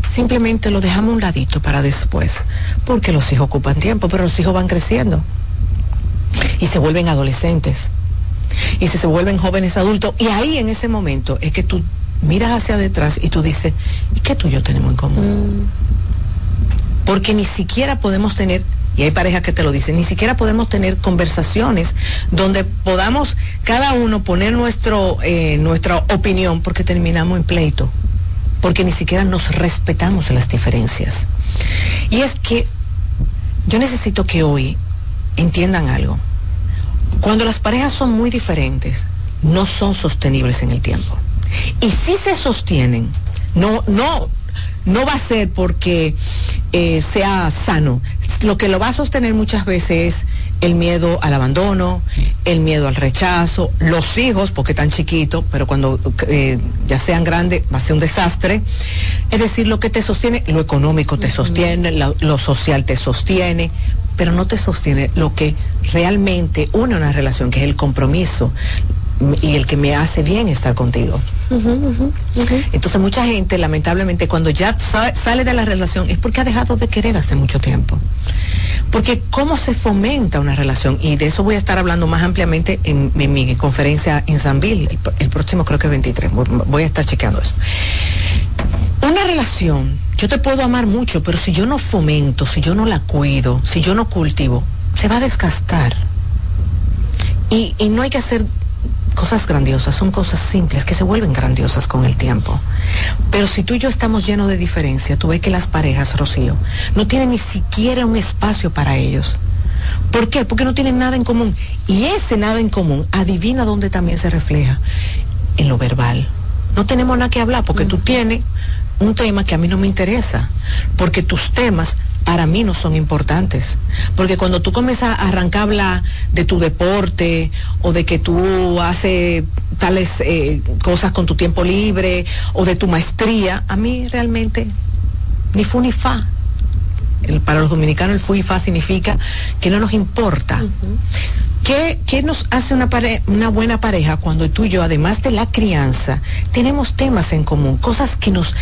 simplemente 0.08 0.70
lo 0.70 0.80
dejamos 0.80 1.10
a 1.10 1.14
un 1.14 1.20
ladito 1.20 1.60
para 1.60 1.82
después, 1.82 2.44
porque 2.84 3.12
los 3.12 3.32
hijos 3.32 3.46
ocupan 3.46 3.74
tiempo, 3.74 4.08
pero 4.08 4.24
los 4.24 4.38
hijos 4.38 4.54
van 4.54 4.68
creciendo 4.68 5.22
y 6.60 6.66
se 6.66 6.78
vuelven 6.78 7.08
adolescentes 7.08 7.90
y 8.80 8.88
si 8.88 8.98
se 8.98 9.06
vuelven 9.06 9.38
jóvenes 9.38 9.76
adultos 9.76 10.14
y 10.18 10.28
ahí 10.28 10.58
en 10.58 10.68
ese 10.68 10.88
momento 10.88 11.38
es 11.40 11.52
que 11.52 11.62
tú 11.62 11.82
miras 12.22 12.50
hacia 12.50 12.76
detrás 12.76 13.20
y 13.22 13.28
tú 13.28 13.42
dices, 13.42 13.72
¿y 14.14 14.20
qué 14.20 14.34
tú 14.34 14.48
y 14.48 14.52
yo 14.52 14.62
tenemos 14.62 14.90
en 14.90 14.96
común? 14.96 15.60
Mm. 15.60 17.06
Porque 17.06 17.34
ni 17.34 17.44
siquiera 17.44 18.00
podemos 18.00 18.34
tener 18.34 18.62
y 18.96 19.02
hay 19.02 19.10
parejas 19.10 19.42
que 19.42 19.52
te 19.52 19.62
lo 19.62 19.72
dicen, 19.72 19.96
ni 19.96 20.04
siquiera 20.04 20.36
podemos 20.36 20.68
tener 20.68 20.96
conversaciones 20.96 21.94
donde 22.30 22.64
podamos 22.64 23.36
cada 23.62 23.92
uno 23.92 24.24
poner 24.24 24.52
nuestro, 24.52 25.18
eh, 25.22 25.58
nuestra 25.58 25.98
opinión 25.98 26.62
porque 26.62 26.84
terminamos 26.84 27.36
en 27.38 27.44
pleito, 27.44 27.90
porque 28.60 28.84
ni 28.84 28.92
siquiera 28.92 29.24
nos 29.24 29.54
respetamos 29.54 30.30
las 30.30 30.48
diferencias. 30.48 31.26
Y 32.10 32.22
es 32.22 32.40
que 32.40 32.66
yo 33.66 33.78
necesito 33.78 34.24
que 34.24 34.42
hoy 34.42 34.76
entiendan 35.36 35.88
algo. 35.88 36.18
Cuando 37.20 37.44
las 37.44 37.58
parejas 37.58 37.92
son 37.92 38.12
muy 38.12 38.30
diferentes, 38.30 39.06
no 39.42 39.66
son 39.66 39.94
sostenibles 39.94 40.62
en 40.62 40.70
el 40.72 40.80
tiempo. 40.80 41.16
Y 41.80 41.90
si 41.90 42.16
se 42.16 42.34
sostienen, 42.34 43.10
no, 43.54 43.82
no, 43.86 44.28
no 44.86 45.04
va 45.04 45.12
a 45.14 45.18
ser 45.18 45.50
porque 45.50 46.14
eh, 46.72 47.02
sea 47.02 47.50
sano. 47.50 48.00
Lo 48.42 48.56
que 48.56 48.68
lo 48.68 48.78
va 48.78 48.88
a 48.88 48.92
sostener 48.92 49.34
muchas 49.34 49.64
veces 49.64 49.90
es 49.90 50.26
el 50.60 50.74
miedo 50.74 51.18
al 51.22 51.34
abandono, 51.34 52.00
el 52.44 52.60
miedo 52.60 52.88
al 52.88 52.94
rechazo, 52.94 53.70
los 53.78 54.16
hijos, 54.16 54.52
porque 54.52 54.72
están 54.72 54.90
chiquitos, 54.90 55.44
pero 55.50 55.66
cuando 55.66 56.00
eh, 56.28 56.58
ya 56.86 56.98
sean 56.98 57.24
grandes 57.24 57.62
va 57.72 57.78
a 57.78 57.80
ser 57.80 57.94
un 57.94 58.00
desastre. 58.00 58.62
Es 59.30 59.40
decir, 59.40 59.66
lo 59.66 59.80
que 59.80 59.90
te 59.90 60.02
sostiene, 60.02 60.44
lo 60.46 60.60
económico 60.60 61.18
te 61.18 61.30
sostiene, 61.30 61.92
lo, 61.92 62.14
lo 62.20 62.38
social 62.38 62.84
te 62.84 62.96
sostiene, 62.96 63.70
pero 64.16 64.32
no 64.32 64.46
te 64.46 64.56
sostiene 64.56 65.10
lo 65.14 65.34
que 65.34 65.54
realmente 65.92 66.68
une 66.72 66.96
una 66.96 67.12
relación, 67.12 67.50
que 67.50 67.60
es 67.60 67.64
el 67.64 67.76
compromiso 67.76 68.52
y 69.40 69.54
el 69.56 69.66
que 69.66 69.76
me 69.76 69.94
hace 69.96 70.22
bien 70.22 70.48
estar 70.48 70.74
contigo. 70.74 71.18
Entonces 72.72 73.00
mucha 73.00 73.24
gente, 73.24 73.56
lamentablemente, 73.56 74.28
cuando 74.28 74.50
ya 74.50 74.78
sa- 74.78 75.14
sale 75.14 75.44
de 75.44 75.54
la 75.54 75.64
relación 75.64 76.10
es 76.10 76.18
porque 76.18 76.40
ha 76.40 76.44
dejado 76.44 76.76
de 76.76 76.88
querer 76.88 77.16
hace 77.16 77.34
mucho 77.34 77.58
tiempo. 77.58 77.98
Porque 78.90 79.22
cómo 79.30 79.56
se 79.56 79.74
fomenta 79.74 80.38
una 80.40 80.54
relación, 80.54 80.98
y 81.00 81.16
de 81.16 81.26
eso 81.26 81.42
voy 81.42 81.54
a 81.54 81.58
estar 81.58 81.78
hablando 81.78 82.06
más 82.06 82.22
ampliamente 82.22 82.78
en, 82.84 83.10
en 83.18 83.32
mi 83.32 83.54
conferencia 83.56 84.22
en 84.26 84.38
Sanville, 84.38 84.88
el, 84.90 84.98
el 85.18 85.28
próximo 85.30 85.64
creo 85.64 85.78
que 85.78 85.88
23, 85.88 86.30
voy- 86.32 86.46
voy 86.66 86.82
a 86.82 86.86
estar 86.86 87.04
chequeando 87.04 87.40
eso. 87.40 87.54
Una 89.02 89.24
relación, 89.24 89.98
yo 90.18 90.28
te 90.28 90.38
puedo 90.38 90.62
amar 90.62 90.86
mucho, 90.86 91.22
pero 91.22 91.38
si 91.38 91.52
yo 91.52 91.64
no 91.66 91.78
fomento, 91.78 92.44
si 92.46 92.60
yo 92.60 92.74
no 92.74 92.86
la 92.86 93.00
cuido, 93.00 93.60
si 93.64 93.80
yo 93.80 93.94
no 93.94 94.08
cultivo, 94.10 94.62
se 94.94 95.08
va 95.08 95.16
a 95.18 95.20
desgastar. 95.20 95.94
Y, 97.50 97.74
y 97.78 97.88
no 97.88 98.02
hay 98.02 98.10
que 98.10 98.18
hacer 98.18 98.44
cosas 99.16 99.48
grandiosas, 99.48 99.96
son 99.96 100.12
cosas 100.12 100.38
simples 100.38 100.84
que 100.84 100.94
se 100.94 101.02
vuelven 101.02 101.32
grandiosas 101.32 101.88
con 101.88 102.04
el 102.04 102.14
tiempo. 102.16 102.60
Pero 103.32 103.48
si 103.48 103.64
tú 103.64 103.74
y 103.74 103.80
yo 103.80 103.88
estamos 103.88 104.24
llenos 104.24 104.46
de 104.48 104.56
diferencia, 104.56 105.16
tú 105.16 105.28
ves 105.28 105.40
que 105.40 105.50
las 105.50 105.66
parejas, 105.66 106.16
Rocío, 106.16 106.54
no 106.94 107.08
tienen 107.08 107.30
ni 107.30 107.38
siquiera 107.38 108.06
un 108.06 108.14
espacio 108.14 108.70
para 108.70 108.96
ellos. 108.96 109.36
¿Por 110.12 110.28
qué? 110.28 110.44
Porque 110.44 110.64
no 110.64 110.74
tienen 110.74 110.98
nada 110.98 111.16
en 111.16 111.24
común. 111.24 111.56
Y 111.88 112.04
ese 112.04 112.36
nada 112.36 112.60
en 112.60 112.68
común, 112.68 113.06
adivina 113.10 113.64
dónde 113.64 113.90
también 113.90 114.18
se 114.18 114.30
refleja. 114.30 114.78
En 115.56 115.68
lo 115.68 115.78
verbal. 115.78 116.28
No 116.76 116.84
tenemos 116.84 117.16
nada 117.16 117.30
que 117.30 117.40
hablar 117.40 117.64
porque 117.64 117.86
tú 117.86 117.96
tienes 117.96 118.44
un 119.00 119.14
tema 119.14 119.44
que 119.44 119.54
a 119.54 119.58
mí 119.58 119.68
no 119.68 119.76
me 119.76 119.86
interesa. 119.86 120.48
Porque 120.96 121.22
tus 121.22 121.50
temas 121.52 121.96
para 122.24 122.46
mí 122.46 122.64
no 122.64 122.74
son 122.74 122.94
importantes. 122.96 123.78
Porque 124.16 124.36
cuando 124.36 124.60
tú 124.62 124.72
comienzas 124.72 125.18
a 125.18 125.28
arrancar 125.28 125.60
a 125.60 125.62
hablar 125.64 126.02
de 126.32 126.44
tu 126.44 126.58
deporte 126.58 127.50
o 127.82 127.92
de 127.92 128.04
que 128.04 128.18
tú 128.18 128.80
haces 128.80 129.44
tales 129.78 130.20
eh, 130.20 130.60
cosas 130.82 131.12
con 131.12 131.26
tu 131.26 131.34
tiempo 131.36 131.62
libre 131.64 132.24
o 132.54 132.64
de 132.64 132.74
tu 132.76 132.88
maestría, 132.88 133.62
a 133.68 133.76
mí 133.76 134.08
realmente 134.08 134.66
ni 135.54 135.64
fu 135.64 135.80
ni 135.80 135.92
fa. 135.92 136.26
El- 137.22 137.40
para 137.40 137.60
los 137.60 137.70
dominicanos 137.70 138.14
el 138.14 138.20
fu 138.20 138.34
y 138.34 138.42
fa 138.42 138.58
significa 138.58 139.18
que 139.60 139.70
no 139.70 139.78
nos 139.80 139.92
importa. 139.92 140.62
¿Qué, 141.66 141.98
qué 142.06 142.22
nos 142.22 142.46
hace 142.50 142.74
una, 142.74 142.88
una 143.26 143.48
buena 143.48 143.80
pareja 143.80 144.18
cuando 144.18 144.48
tú 144.48 144.66
y 144.66 144.68
yo, 144.68 144.84
además 144.84 145.22
de 145.22 145.32
la 145.32 145.46
crianza, 145.46 146.22
tenemos 146.52 146.94
temas 146.94 147.32
en 147.32 147.42
común, 147.42 147.76
cosas 147.76 148.14
que 148.14 148.30
nos, 148.30 148.54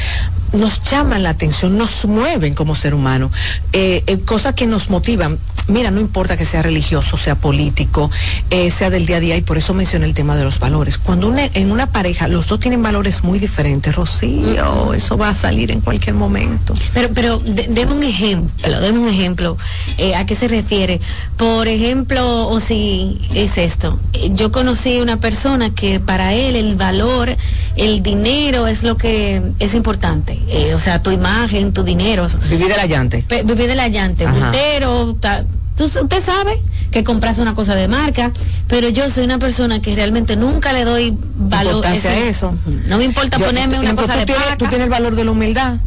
nos 0.55 0.83
llaman 0.91 1.23
la 1.23 1.31
atención, 1.31 1.77
nos 1.77 2.05
mueven 2.07 2.55
como 2.55 2.75
ser 2.75 2.95
humano, 2.95 3.31
eh, 3.73 4.03
eh, 4.07 4.19
cosas 4.21 4.55
que 4.55 4.67
nos 4.67 4.89
motivan? 4.91 5.39
Mira, 5.67 5.91
no 5.91 5.99
importa 6.01 6.37
que 6.37 6.45
sea 6.45 6.61
religioso, 6.63 7.17
sea 7.17 7.37
político, 7.37 8.11
eh, 8.51 8.71
sea 8.71 8.91
del 8.91 9.07
día 9.07 9.17
a 9.17 9.21
día, 9.21 9.37
y 9.37 9.41
por 9.41 9.57
eso 9.57 9.73
mencioné 9.73 10.05
el 10.07 10.13
tema 10.15 10.37
de 10.37 10.45
los 10.45 10.59
valores. 10.59 10.99
Cuando 10.99 11.27
una- 11.27 11.47
en 11.55 11.73
una 11.73 11.87
pareja 11.87 12.29
los 12.29 12.47
dos 12.49 12.61
tienen 12.61 12.83
valores 12.83 13.25
muy 13.25 13.39
diferentes, 13.39 13.95
Rocío, 13.97 14.93
eso 14.93 15.17
va 15.17 15.31
a 15.31 15.35
salir 15.37 15.71
en 15.71 15.81
cualquier 15.81 16.15
momento. 16.17 16.75
Pero, 16.93 17.09
pero 17.15 17.39
de- 17.39 17.67
deme 17.69 17.95
un 17.95 18.03
ejemplo, 18.03 18.81
deme 18.81 18.99
un 18.99 19.09
ejemplo. 19.09 19.57
Eh, 19.97 20.15
¿A 20.15 20.27
qué 20.27 20.35
se 20.35 20.49
refiere? 20.49 21.01
Por 21.39 21.67
ejemplo, 21.67 22.47
o 22.49 22.61
si 22.61 23.21
es 23.35 23.57
esto. 23.57 23.99
Yo 24.31 24.53
conocí 24.53 25.01
una 25.01 25.19
persona 25.19 25.71
que 25.75 25.99
para 25.99 26.35
él 26.35 26.57
el 26.57 26.75
valor, 26.77 27.35
el 27.77 28.03
dinero 28.03 28.67
es 28.67 28.83
lo 28.83 28.97
que 28.99 29.41
es 29.59 29.75
importante. 29.75 30.39
Eh, 30.49 30.75
o 30.75 30.81
sea, 30.81 31.03
tu 31.03 31.11
imagen, 31.11 31.73
tu 31.73 31.83
dinero. 31.83 32.27
Vivir 32.51 32.69
de 32.69 32.77
la 32.77 32.87
llante. 32.87 33.25
Pe- 33.27 33.43
Vivir 33.43 33.67
de 33.69 33.75
la 33.75 33.89
llante, 33.89 34.27
Ajá. 34.27 34.35
bultero, 34.39 35.17
ta- 35.21 35.45
tú- 35.77 35.85
usted 35.85 36.23
sabe 36.25 36.61
que 36.91 37.03
compras 37.03 37.39
una 37.39 37.55
cosa 37.55 37.75
de 37.75 37.89
marca, 37.89 38.31
pero 38.69 38.89
yo 38.89 39.09
soy 39.11 39.25
una 39.25 39.39
persona 39.39 39.81
que 39.83 39.95
realmente 39.97 40.37
nunca 40.37 40.73
le 40.73 40.85
doy 40.85 41.17
valor 41.37 41.85
a 41.87 41.95
eso. 41.95 42.55
No 42.87 42.99
me 42.99 43.05
importa 43.05 43.39
Yo- 43.39 43.47
ponerme 43.47 43.79
una 43.81 43.97
cosa 43.97 44.13
tú 44.13 44.19
de 44.21 44.27
tienes, 44.27 44.45
marca. 44.45 44.59
tú 44.59 44.67
tienes 44.67 44.85
el 44.85 44.91
valor 44.91 45.15
de 45.17 45.25
la 45.25 45.31
humildad 45.33 45.79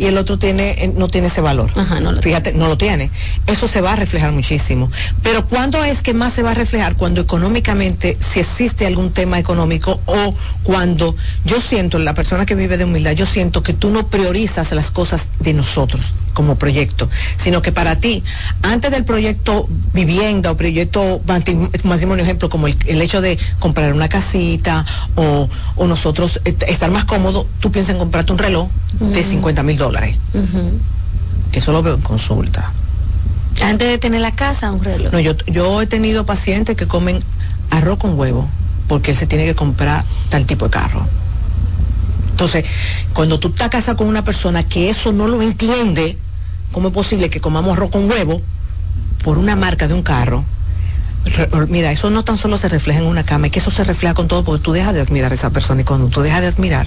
y 0.00 0.06
el 0.06 0.18
otro 0.18 0.38
tiene 0.38 0.70
eh, 0.84 0.92
no 0.96 1.08
tiene 1.08 1.28
ese 1.28 1.40
valor. 1.42 1.70
Fíjate, 2.22 2.52
no 2.54 2.66
lo 2.68 2.76
tiene. 2.76 3.10
Eso 3.46 3.68
se 3.68 3.80
va 3.80 3.92
a 3.92 3.96
reflejar 3.96 4.32
muchísimo. 4.32 4.90
Pero 5.22 5.46
¿cuándo 5.46 5.84
es 5.84 6.02
que 6.02 6.14
más 6.14 6.32
se 6.32 6.42
va 6.42 6.50
a 6.52 6.54
reflejar? 6.54 6.96
Cuando 6.96 7.20
económicamente, 7.20 8.16
si 8.18 8.40
existe 8.40 8.86
algún 8.86 9.12
tema 9.12 9.38
económico 9.38 10.00
o 10.06 10.34
cuando 10.62 11.14
yo 11.44 11.60
siento, 11.60 11.98
la 11.98 12.14
persona 12.14 12.46
que 12.46 12.54
vive 12.54 12.76
de 12.78 12.84
humildad, 12.84 13.12
yo 13.12 13.26
siento 13.26 13.62
que 13.62 13.72
tú 13.74 13.90
no 13.90 14.08
priorizas 14.08 14.72
las 14.72 14.90
cosas 14.90 15.28
de 15.40 15.52
nosotros 15.52 16.00
como 16.32 16.54
proyecto, 16.56 17.08
sino 17.36 17.60
que 17.60 17.72
para 17.72 17.96
ti, 17.96 18.22
antes 18.62 18.90
del 18.92 19.04
proyecto 19.04 19.68
vivienda 19.92 20.50
o 20.52 20.56
proyecto 20.56 21.20
matrimonio, 21.84 22.24
ejemplo, 22.24 22.48
como 22.48 22.66
el, 22.68 22.76
el 22.86 23.02
hecho 23.02 23.20
de 23.20 23.38
comprar 23.58 23.92
una 23.92 24.08
casita 24.08 24.86
o, 25.16 25.48
o 25.76 25.86
nosotros 25.86 26.40
est- 26.44 26.62
estar 26.62 26.90
más 26.90 27.04
cómodos, 27.04 27.46
tú 27.60 27.70
piensas 27.72 27.94
en 27.94 27.98
comprarte 27.98 28.32
un 28.32 28.38
reloj 28.38 28.68
de 29.00 29.20
Ujú. 29.20 29.30
50 29.30 29.62
mil 29.62 29.76
dólares, 29.76 29.89
Que 31.52 31.58
eso 31.58 31.72
lo 31.72 31.82
veo 31.82 31.94
en 31.94 32.00
consulta. 32.00 32.72
Antes 33.62 33.88
de 33.88 33.98
tener 33.98 34.20
la 34.20 34.34
casa, 34.34 34.70
un 34.70 34.82
reloj. 34.82 35.12
No, 35.12 35.20
yo, 35.20 35.36
yo 35.46 35.82
he 35.82 35.86
tenido 35.86 36.24
pacientes 36.24 36.76
que 36.76 36.86
comen 36.86 37.22
arroz 37.70 37.98
con 37.98 38.18
huevo 38.18 38.48
porque 38.88 39.12
él 39.12 39.16
se 39.16 39.26
tiene 39.26 39.44
que 39.44 39.54
comprar 39.54 40.04
tal 40.30 40.46
tipo 40.46 40.64
de 40.64 40.70
carro. 40.72 41.06
Entonces, 42.30 42.64
cuando 43.12 43.38
tú 43.38 43.48
estás 43.48 43.68
casado 43.68 43.98
con 43.98 44.08
una 44.08 44.24
persona 44.24 44.62
que 44.62 44.90
eso 44.90 45.12
no 45.12 45.28
lo 45.28 45.42
entiende, 45.42 46.18
¿cómo 46.72 46.88
es 46.88 46.94
posible 46.94 47.30
que 47.30 47.40
comamos 47.40 47.76
arroz 47.76 47.90
con 47.90 48.10
huevo 48.10 48.40
por 49.22 49.38
una 49.38 49.56
marca 49.56 49.86
de 49.86 49.94
un 49.94 50.02
carro? 50.02 50.44
Mira, 51.68 51.92
eso 51.92 52.08
no 52.10 52.24
tan 52.24 52.38
solo 52.38 52.56
se 52.56 52.68
refleja 52.68 53.00
en 53.00 53.06
una 53.06 53.22
cama, 53.24 53.46
es 53.46 53.52
que 53.52 53.58
eso 53.58 53.70
se 53.70 53.84
refleja 53.84 54.14
con 54.14 54.26
todo 54.26 54.42
porque 54.42 54.62
tú 54.64 54.72
dejas 54.72 54.94
de 54.94 55.00
admirar 55.00 55.30
a 55.30 55.34
esa 55.34 55.50
persona 55.50 55.82
y 55.82 55.84
cuando 55.84 56.08
tú 56.08 56.22
dejas 56.22 56.40
de 56.40 56.46
admirar. 56.48 56.86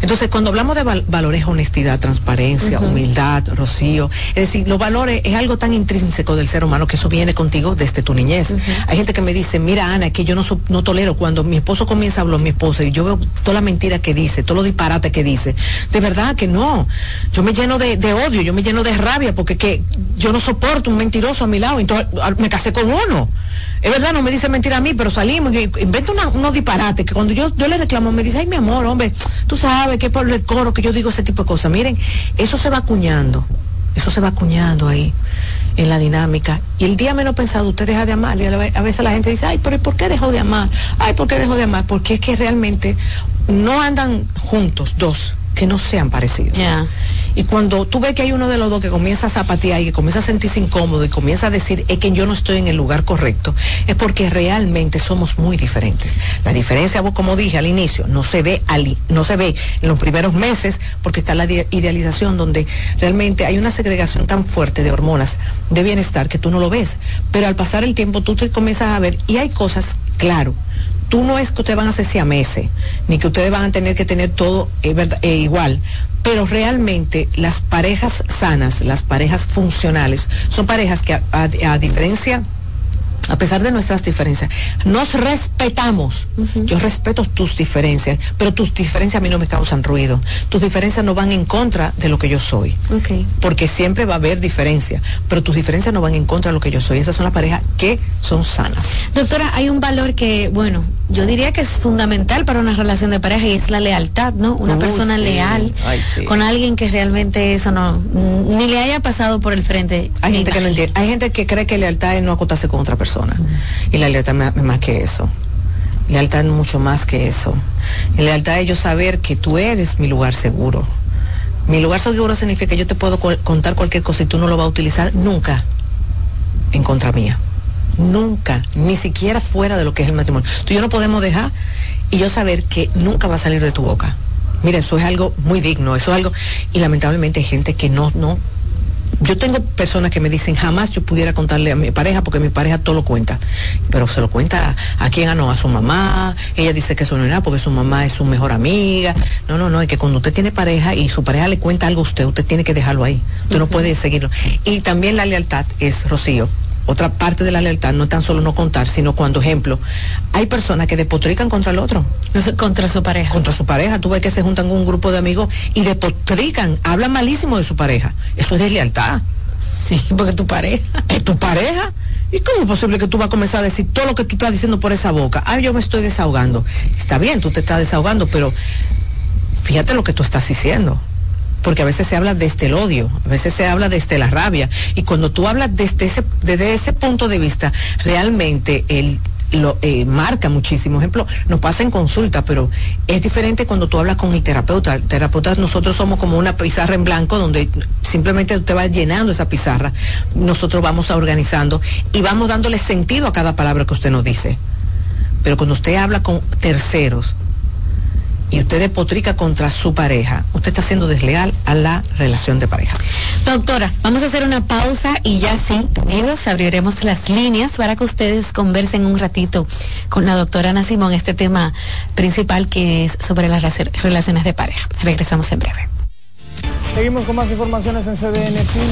Entonces, 0.00 0.28
cuando 0.30 0.50
hablamos 0.50 0.74
de 0.74 0.82
val- 0.82 1.04
valores, 1.06 1.46
honestidad, 1.46 2.00
transparencia, 2.00 2.80
humildad, 2.80 3.44
rocío, 3.54 4.10
es 4.30 4.34
decir, 4.34 4.66
los 4.66 4.78
valores 4.78 5.20
es 5.24 5.34
algo 5.36 5.58
tan 5.58 5.74
intrínseco 5.74 6.34
del 6.34 6.48
ser 6.48 6.64
humano 6.64 6.86
que 6.86 6.96
eso 6.96 7.08
viene 7.08 7.34
contigo 7.34 7.74
desde 7.76 8.02
tu 8.02 8.14
niñez. 8.14 8.52
Hay 8.88 8.96
gente 8.96 9.12
que 9.12 9.20
me 9.22 9.32
dice, 9.34 9.58
mira 9.58 9.92
Ana, 9.94 10.10
que 10.10 10.24
yo 10.24 10.34
no, 10.34 10.42
so- 10.44 10.60
no 10.68 10.82
tolero 10.82 11.14
cuando 11.16 11.44
mi 11.44 11.56
esposo 11.56 11.86
comienza 11.86 12.20
a 12.20 12.22
hablar, 12.22 12.40
mi 12.40 12.48
esposa, 12.50 12.82
y 12.84 12.90
yo 12.90 13.04
veo 13.04 13.18
toda 13.42 13.54
la 13.54 13.60
mentira 13.60 13.98
que 14.00 14.14
dice, 14.14 14.42
todo 14.42 14.56
lo 14.56 14.62
disparate 14.62 15.12
que 15.12 15.22
dice. 15.22 15.54
De 15.92 16.00
verdad 16.00 16.34
que 16.36 16.48
no. 16.48 16.88
Yo 17.32 17.42
me 17.42 17.52
lleno 17.52 17.78
de, 17.78 17.96
de 17.96 18.12
odio, 18.14 18.40
yo 18.42 18.52
me 18.54 18.62
lleno 18.62 18.82
de 18.82 18.96
rabia 18.96 19.34
porque 19.34 19.56
que 19.56 19.82
yo 20.16 20.32
no 20.32 20.40
soporto 20.40 20.90
un 20.90 20.96
mentiroso 20.96 21.44
a 21.44 21.46
mi 21.46 21.58
lado, 21.58 21.78
entonces 21.78 22.06
al- 22.22 22.36
me 22.38 22.48
casé 22.48 22.72
con 22.72 22.90
uno. 22.90 23.28
Es 23.82 23.90
verdad, 23.90 24.12
no 24.12 24.22
me 24.22 24.30
dice 24.30 24.48
mentira 24.48 24.76
a 24.76 24.80
mí, 24.80 24.94
pero 24.94 25.10
salimos 25.10 25.52
y 25.54 25.70
inventa 25.80 26.12
una- 26.12 26.28
unos 26.28 26.52
disparates 26.54 27.04
que 27.04 27.14
cuando 27.14 27.32
yo, 27.32 27.52
yo 27.56 27.66
le 27.68 27.78
reclamo 27.78 28.12
me 28.12 28.22
dice, 28.22 28.38
ay 28.38 28.46
mi 28.46 28.56
amor, 28.56 28.86
hombre, 28.86 29.12
tú 29.46 29.56
sabes 29.56 29.98
que 29.98 30.08
por 30.10 30.30
el 30.30 30.42
coro 30.44 30.72
que 30.72 30.82
yo 30.82 30.92
digo 30.92 31.10
ese 31.10 31.22
tipo 31.22 31.42
de 31.42 31.48
cosas. 31.48 31.70
Miren, 31.72 31.98
eso 32.36 32.56
se 32.56 32.70
va 32.70 32.78
acuñando, 32.78 33.44
eso 33.96 34.10
se 34.10 34.20
va 34.20 34.28
acuñando 34.28 34.86
ahí 34.86 35.12
en 35.76 35.88
la 35.88 35.98
dinámica. 35.98 36.60
Y 36.78 36.84
el 36.84 36.96
día 36.96 37.12
menos 37.14 37.34
pensado 37.34 37.68
usted 37.68 37.86
deja 37.86 38.06
de 38.06 38.12
amar 38.12 38.40
y 38.40 38.46
a 38.46 38.82
veces 38.82 39.02
la 39.02 39.10
gente 39.10 39.30
dice, 39.30 39.46
ay, 39.46 39.58
pero 39.58 39.78
¿por 39.80 39.96
qué 39.96 40.08
dejó 40.08 40.30
de 40.30 40.38
amar? 40.38 40.68
Ay, 40.98 41.14
¿por 41.14 41.26
qué 41.26 41.38
dejó 41.38 41.56
de 41.56 41.64
amar? 41.64 41.84
Porque 41.86 42.14
es 42.14 42.20
que 42.20 42.36
realmente 42.36 42.96
no 43.48 43.80
andan 43.80 44.26
juntos 44.38 44.94
dos 44.96 45.34
que 45.56 45.66
no 45.66 45.76
sean 45.78 46.08
parecidos. 46.08 46.56
Y 47.34 47.44
cuando 47.44 47.86
tú 47.86 48.00
ves 48.00 48.14
que 48.14 48.22
hay 48.22 48.32
uno 48.32 48.48
de 48.48 48.58
los 48.58 48.70
dos 48.70 48.80
que 48.80 48.90
comienza 48.90 49.26
a 49.26 49.30
zapatear 49.30 49.80
y 49.80 49.86
que 49.86 49.92
comienza 49.92 50.18
a 50.18 50.22
sentirse 50.22 50.60
incómodo 50.60 51.04
y 51.04 51.08
comienza 51.08 51.46
a 51.46 51.50
decir 51.50 51.84
es 51.88 51.98
que 51.98 52.12
yo 52.12 52.26
no 52.26 52.32
estoy 52.32 52.58
en 52.58 52.68
el 52.68 52.76
lugar 52.76 53.04
correcto, 53.04 53.54
es 53.86 53.94
porque 53.94 54.28
realmente 54.30 54.98
somos 54.98 55.38
muy 55.38 55.56
diferentes. 55.56 56.12
La 56.44 56.52
diferencia, 56.52 57.02
como 57.02 57.36
dije 57.36 57.58
al 57.58 57.66
inicio, 57.66 58.06
no 58.06 58.22
se 58.22 58.42
ve 58.42 58.62
no 59.08 59.24
se 59.24 59.36
ve 59.36 59.54
en 59.80 59.88
los 59.88 59.98
primeros 59.98 60.34
meses 60.34 60.80
porque 61.02 61.20
está 61.20 61.34
la 61.34 61.44
ide- 61.46 61.66
idealización 61.70 62.36
donde 62.36 62.66
realmente 63.00 63.46
hay 63.46 63.58
una 63.58 63.70
segregación 63.70 64.26
tan 64.26 64.44
fuerte 64.44 64.82
de 64.82 64.90
hormonas 64.90 65.36
de 65.70 65.82
bienestar 65.82 66.28
que 66.28 66.38
tú 66.38 66.50
no 66.50 66.58
lo 66.60 66.70
ves. 66.70 66.96
Pero 67.30 67.46
al 67.46 67.56
pasar 67.56 67.84
el 67.84 67.94
tiempo 67.94 68.20
tú 68.22 68.36
te 68.36 68.50
comienzas 68.50 68.88
a 68.88 68.98
ver 68.98 69.16
y 69.26 69.38
hay 69.38 69.48
cosas, 69.50 69.96
claro, 70.18 70.54
tú 71.12 71.22
no 71.24 71.38
es 71.38 71.52
que 71.52 71.60
ustedes 71.60 71.76
van 71.76 71.88
a 71.88 71.92
ser 71.92 72.06
siameses, 72.06 72.70
ni 73.06 73.18
que 73.18 73.26
ustedes 73.26 73.50
van 73.50 73.64
a 73.64 73.70
tener 73.70 73.94
que 73.94 74.06
tener 74.06 74.30
todo 74.30 74.70
eh, 74.82 74.94
eh, 75.20 75.34
igual, 75.36 75.78
pero 76.22 76.46
realmente 76.46 77.28
las 77.34 77.60
parejas 77.60 78.24
sanas, 78.28 78.80
las 78.80 79.02
parejas 79.02 79.44
funcionales, 79.44 80.30
son 80.48 80.64
parejas 80.64 81.02
que 81.02 81.12
a, 81.12 81.22
a- 81.32 81.50
a 81.74 81.78
diferencia 81.78 82.42
a 83.28 83.36
pesar 83.36 83.62
de 83.62 83.70
nuestras 83.70 84.02
diferencias, 84.02 84.50
nos 84.84 85.14
respetamos. 85.14 86.26
Yo 86.64 86.78
respeto 86.78 87.24
tus 87.24 87.56
diferencias, 87.56 88.18
pero 88.36 88.52
tus 88.52 88.74
diferencias 88.74 89.20
a 89.20 89.22
mí 89.22 89.28
no 89.28 89.38
me 89.38 89.46
causan 89.46 89.82
ruido. 89.82 90.20
Tus 90.48 90.62
diferencias 90.62 91.04
no 91.04 91.14
van 91.14 91.32
en 91.32 91.44
contra 91.44 91.92
de 91.98 92.08
lo 92.08 92.18
que 92.18 92.28
yo 92.28 92.40
soy. 92.40 92.74
Porque 93.40 93.68
siempre 93.68 94.04
va 94.04 94.14
a 94.14 94.16
haber 94.16 94.40
diferencia, 94.40 95.02
pero 95.28 95.42
tus 95.42 95.54
diferencias 95.54 95.94
no 95.94 96.00
van 96.00 96.14
en 96.14 96.24
contra 96.24 96.50
de 96.50 96.54
lo 96.54 96.60
que 96.60 96.70
yo 96.70 96.80
soy. 96.80 96.98
Esas 96.98 97.16
son 97.16 97.24
las 97.24 97.32
parejas 97.32 97.62
que 97.76 97.98
son 98.20 98.44
sanas. 98.44 98.86
Doctora, 99.14 99.50
hay 99.54 99.68
un 99.68 99.80
valor 99.80 100.14
que, 100.14 100.48
bueno, 100.48 100.82
yo 101.08 101.26
diría 101.26 101.52
que 101.52 101.60
es 101.60 101.68
fundamental 101.68 102.44
para 102.44 102.60
una 102.60 102.74
relación 102.74 103.10
de 103.10 103.20
pareja 103.20 103.46
y 103.46 103.52
es 103.52 103.70
la 103.70 103.80
lealtad, 103.80 104.32
¿no? 104.32 104.54
Una 104.54 104.78
persona 104.78 105.16
sí. 105.16 105.22
leal 105.22 105.74
Ay, 105.84 106.00
sí. 106.00 106.24
con 106.24 106.40
alguien 106.42 106.74
que 106.74 106.88
realmente 106.88 107.54
eso 107.54 107.70
no, 107.70 107.98
ni 107.98 108.66
le 108.66 108.78
haya 108.80 109.00
pasado 109.00 109.40
por 109.40 109.52
el 109.52 109.62
frente. 109.62 110.10
Hay 110.22 110.32
gente 110.32 110.50
que 110.50 110.60
no 110.60 110.68
entiende. 110.68 110.92
Hay 110.98 111.08
gente 111.08 111.30
que 111.30 111.46
cree 111.46 111.66
que 111.66 111.78
lealtad 111.78 112.16
es 112.16 112.22
no 112.22 112.32
acotarse 112.32 112.68
con 112.68 112.80
otra 112.80 112.96
persona. 112.96 113.11
Y 113.90 113.98
la 113.98 114.08
lealtad 114.08 114.40
es 114.56 114.62
más 114.62 114.78
que 114.78 115.02
eso. 115.02 115.28
Lealtad 116.08 116.44
mucho 116.44 116.78
más 116.78 117.06
que 117.06 117.28
eso. 117.28 117.54
Y 118.16 118.22
lealtad 118.22 118.60
es 118.60 118.68
yo 118.68 118.76
saber 118.76 119.18
que 119.20 119.36
tú 119.36 119.58
eres 119.58 119.98
mi 119.98 120.08
lugar 120.08 120.34
seguro. 120.34 120.86
Mi 121.68 121.80
lugar 121.80 122.00
seguro 122.00 122.34
significa 122.34 122.70
que 122.70 122.76
yo 122.76 122.86
te 122.86 122.94
puedo 122.94 123.18
contar 123.18 123.74
cualquier 123.74 124.02
cosa 124.02 124.24
y 124.24 124.26
tú 124.26 124.38
no 124.38 124.48
lo 124.48 124.56
vas 124.56 124.64
a 124.64 124.68
utilizar 124.68 125.14
nunca 125.14 125.64
en 126.72 126.82
contra 126.82 127.12
mía. 127.12 127.38
Nunca, 127.98 128.62
ni 128.74 128.96
siquiera 128.96 129.40
fuera 129.40 129.76
de 129.76 129.84
lo 129.84 129.94
que 129.94 130.02
es 130.02 130.08
el 130.08 130.14
matrimonio. 130.14 130.48
Tú 130.64 130.72
y 130.72 130.76
yo 130.76 130.82
no 130.82 130.88
podemos 130.88 131.22
dejar 131.22 131.50
y 132.10 132.18
yo 132.18 132.28
saber 132.28 132.64
que 132.64 132.90
nunca 132.94 133.28
va 133.28 133.36
a 133.36 133.38
salir 133.38 133.62
de 133.62 133.72
tu 133.72 133.82
boca. 133.82 134.16
Mira, 134.62 134.78
eso 134.78 134.96
es 134.96 135.04
algo 135.04 135.34
muy 135.38 135.60
digno, 135.60 135.96
eso 135.96 136.12
es 136.12 136.16
algo, 136.16 136.32
y 136.72 136.78
lamentablemente 136.78 137.40
hay 137.40 137.44
gente 137.44 137.74
que 137.74 137.88
no, 137.88 138.12
no. 138.14 138.38
Yo 139.20 139.36
tengo 139.36 139.60
personas 139.60 140.10
que 140.10 140.20
me 140.20 140.30
dicen, 140.30 140.54
jamás 140.54 140.90
yo 140.90 141.02
pudiera 141.02 141.32
contarle 141.32 141.70
a 141.70 141.76
mi 141.76 141.90
pareja 141.90 142.22
porque 142.22 142.40
mi 142.40 142.48
pareja 142.48 142.78
todo 142.78 142.94
lo 142.94 143.04
cuenta. 143.04 143.38
Pero 143.90 144.08
se 144.08 144.20
lo 144.20 144.28
cuenta 144.28 144.74
a, 144.98 145.04
a 145.04 145.10
quién, 145.10 145.28
a 145.28 145.34
no, 145.34 145.50
a 145.50 145.56
su 145.56 145.68
mamá. 145.68 146.34
Ella 146.56 146.72
dice 146.72 146.96
que 146.96 147.04
eso 147.04 147.16
no 147.16 147.24
es 147.24 147.28
nada 147.28 147.42
porque 147.42 147.58
su 147.58 147.70
mamá 147.70 148.04
es 148.04 148.12
su 148.14 148.24
mejor 148.24 148.52
amiga. 148.52 149.14
No, 149.48 149.58
no, 149.58 149.70
no, 149.70 149.80
es 149.80 149.88
que 149.88 149.98
cuando 149.98 150.18
usted 150.18 150.32
tiene 150.32 150.50
pareja 150.50 150.94
y 150.94 151.08
su 151.08 151.22
pareja 151.24 151.48
le 151.48 151.58
cuenta 151.58 151.86
algo 151.86 152.00
a 152.00 152.02
usted, 152.02 152.24
usted 152.24 152.44
tiene 152.44 152.64
que 152.64 152.74
dejarlo 152.74 153.04
ahí. 153.04 153.20
Usted 153.44 153.58
no 153.58 153.66
puede 153.66 153.94
seguirlo. 153.94 154.30
Y 154.64 154.80
también 154.80 155.16
la 155.16 155.26
lealtad 155.26 155.66
es, 155.78 156.08
Rocío, 156.08 156.48
otra 156.86 157.12
parte 157.12 157.44
de 157.44 157.52
la 157.52 157.60
lealtad 157.60 157.92
no 157.92 158.04
es 158.04 158.08
tan 158.08 158.22
solo 158.22 158.40
no 158.40 158.54
contar, 158.54 158.88
sino 158.88 159.14
cuando, 159.14 159.40
ejemplo, 159.40 159.78
hay 160.32 160.46
personas 160.46 160.86
que 160.86 160.96
despotrican 160.96 161.48
contra 161.48 161.70
el 161.70 161.78
otro. 161.78 162.04
Contra 162.56 162.88
su 162.88 163.02
pareja. 163.02 163.30
Contra 163.30 163.52
su 163.52 163.64
pareja. 163.64 164.00
Tú 164.00 164.08
ves 164.08 164.20
que 164.20 164.30
se 164.30 164.42
juntan 164.42 164.68
con 164.68 164.78
un 164.78 164.86
grupo 164.86 165.12
de 165.12 165.18
amigos 165.18 165.48
y 165.74 165.82
despotrican, 165.82 166.78
hablan 166.82 167.12
malísimo 167.12 167.56
de 167.56 167.64
su 167.64 167.76
pareja. 167.76 168.14
Eso 168.36 168.56
es 168.56 168.60
deslealtad. 168.60 169.20
Sí, 169.86 170.00
porque 170.16 170.32
tu 170.32 170.46
pareja. 170.46 170.82
Es 171.08 171.22
tu 171.24 171.36
pareja. 171.36 171.92
¿Y 172.32 172.40
cómo 172.40 172.62
es 172.62 172.66
posible 172.66 172.98
que 172.98 173.06
tú 173.06 173.18
vas 173.18 173.26
a 173.26 173.30
comenzar 173.30 173.60
a 173.60 173.64
decir 173.64 173.86
todo 173.92 174.06
lo 174.06 174.14
que 174.14 174.24
tú 174.24 174.36
estás 174.36 174.52
diciendo 174.52 174.80
por 174.80 174.92
esa 174.92 175.12
boca? 175.12 175.42
Ah, 175.46 175.60
yo 175.60 175.72
me 175.72 175.80
estoy 175.80 176.02
desahogando. 176.02 176.64
Está 176.96 177.18
bien, 177.18 177.40
tú 177.40 177.50
te 177.50 177.60
estás 177.60 177.78
desahogando, 177.78 178.26
pero 178.26 178.52
fíjate 179.62 179.94
lo 179.94 180.02
que 180.02 180.12
tú 180.12 180.22
estás 180.22 180.48
diciendo 180.48 180.98
porque 181.62 181.82
a 181.82 181.84
veces 181.84 182.06
se 182.06 182.16
habla 182.16 182.34
desde 182.34 182.66
el 182.66 182.74
odio, 182.74 183.10
a 183.24 183.28
veces 183.28 183.54
se 183.54 183.66
habla 183.66 183.88
desde 183.88 184.18
la 184.18 184.28
rabia, 184.28 184.68
y 184.94 185.02
cuando 185.02 185.30
tú 185.30 185.48
hablas 185.48 185.74
desde 185.74 186.06
ese, 186.06 186.24
desde 186.42 186.74
ese 186.74 186.92
punto 186.92 187.28
de 187.28 187.38
vista, 187.38 187.72
realmente 188.04 188.84
el 188.88 189.20
lo 189.52 189.78
eh, 189.82 190.04
marca 190.04 190.48
muchísimo. 190.48 190.98
Ejemplo, 190.98 191.26
nos 191.48 191.60
pasa 191.60 191.82
en 191.82 191.90
consulta, 191.90 192.44
pero 192.44 192.70
es 193.06 193.22
diferente 193.22 193.66
cuando 193.66 193.88
tú 193.88 193.98
hablas 193.98 194.16
con 194.16 194.34
el 194.34 194.42
terapeuta. 194.42 194.94
El 194.94 195.02
terapeuta, 195.02 195.54
nosotros 195.56 195.96
somos 195.96 196.18
como 196.18 196.38
una 196.38 196.56
pizarra 196.56 196.94
en 196.94 197.04
blanco 197.04 197.38
donde 197.38 197.68
simplemente 198.02 198.56
usted 198.56 198.76
va 198.76 198.86
llenando 198.86 199.32
esa 199.32 199.48
pizarra. 199.48 199.92
Nosotros 200.34 200.82
vamos 200.82 201.10
a 201.10 201.16
organizando 201.16 201.80
y 202.12 202.22
vamos 202.22 202.48
dándole 202.48 202.78
sentido 202.78 203.26
a 203.26 203.32
cada 203.32 203.56
palabra 203.56 203.84
que 203.84 203.94
usted 203.94 204.10
nos 204.10 204.24
dice. 204.24 204.58
Pero 205.42 205.56
cuando 205.56 205.74
usted 205.74 205.96
habla 205.96 206.22
con 206.22 206.40
terceros, 206.60 207.34
y 208.52 208.60
usted 208.60 208.78
despotrica 208.78 209.34
contra 209.34 209.70
su 209.70 209.94
pareja, 209.94 210.44
usted 210.52 210.68
está 210.68 210.82
siendo 210.82 211.08
desleal 211.08 211.52
a 211.64 211.74
la 211.74 212.04
relación 212.18 212.58
de 212.60 212.68
pareja. 212.68 212.96
Doctora, 213.46 213.90
vamos 214.02 214.22
a 214.22 214.26
hacer 214.26 214.44
una 214.44 214.64
pausa 214.64 215.14
y 215.24 215.38
ya 215.40 215.56
sí, 215.56 215.80
amigos, 216.00 216.46
abriremos 216.46 217.02
las 217.02 217.28
líneas 217.28 217.72
para 217.72 217.96
que 217.96 218.04
ustedes 218.04 218.52
conversen 218.52 219.04
un 219.06 219.18
ratito 219.18 219.66
con 220.08 220.26
la 220.26 220.34
doctora 220.36 220.70
Ana 220.70 220.84
Simón 220.84 221.12
este 221.12 221.34
tema 221.34 221.72
principal 222.14 222.68
que 222.68 223.06
es 223.06 223.18
sobre 223.26 223.48
las 223.48 223.62
relaci- 223.64 223.90
relaciones 224.02 224.44
de 224.44 224.52
pareja. 224.52 224.86
Regresamos 225.02 225.50
en 225.50 225.58
breve. 225.58 225.88
Seguimos 226.94 227.24
con 227.24 227.34
más 227.36 227.50
informaciones 227.50 228.06
en 228.06 228.14
CDN 228.16 228.64
fin 228.66 228.82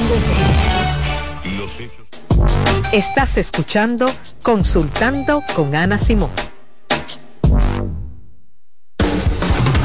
de 2.91 2.97
Estás 2.97 3.37
escuchando 3.37 4.11
Consultando 4.41 5.43
con 5.55 5.75
Ana 5.75 5.97
Simón. 5.97 6.31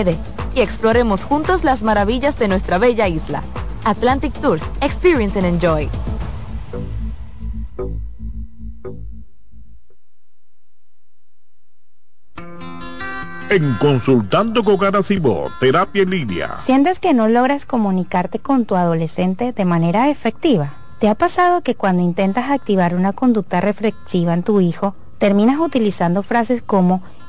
Y 0.55 0.61
exploremos 0.61 1.23
juntos 1.23 1.63
las 1.63 1.83
maravillas 1.83 2.37
de 2.39 2.47
nuestra 2.47 2.77
bella 2.77 3.07
isla. 3.07 3.41
Atlantic 3.83 4.33
Tours, 4.33 4.63
Experience 4.81 5.39
and 5.39 5.47
Enjoy. 5.47 5.89
En 13.49 13.73
Consultando 13.75 14.63
con 14.63 14.77
Garacimo, 14.77 15.47
Terapia 15.59 16.03
en 16.03 16.09
Línea. 16.09 16.55
¿Sientes 16.57 16.99
que 16.99 17.13
no 17.13 17.27
logras 17.27 17.65
comunicarte 17.65 18.39
con 18.39 18.63
tu 18.63 18.75
adolescente 18.77 19.51
de 19.51 19.65
manera 19.65 20.09
efectiva? 20.09 20.73
¿Te 20.99 21.09
ha 21.09 21.15
pasado 21.15 21.61
que 21.61 21.75
cuando 21.75 22.01
intentas 22.01 22.49
activar 22.49 22.95
una 22.95 23.11
conducta 23.11 23.59
reflexiva 23.59 24.33
en 24.33 24.43
tu 24.43 24.61
hijo, 24.61 24.95
terminas 25.17 25.59
utilizando 25.59 26.23
frases 26.23 26.61
como 26.61 27.01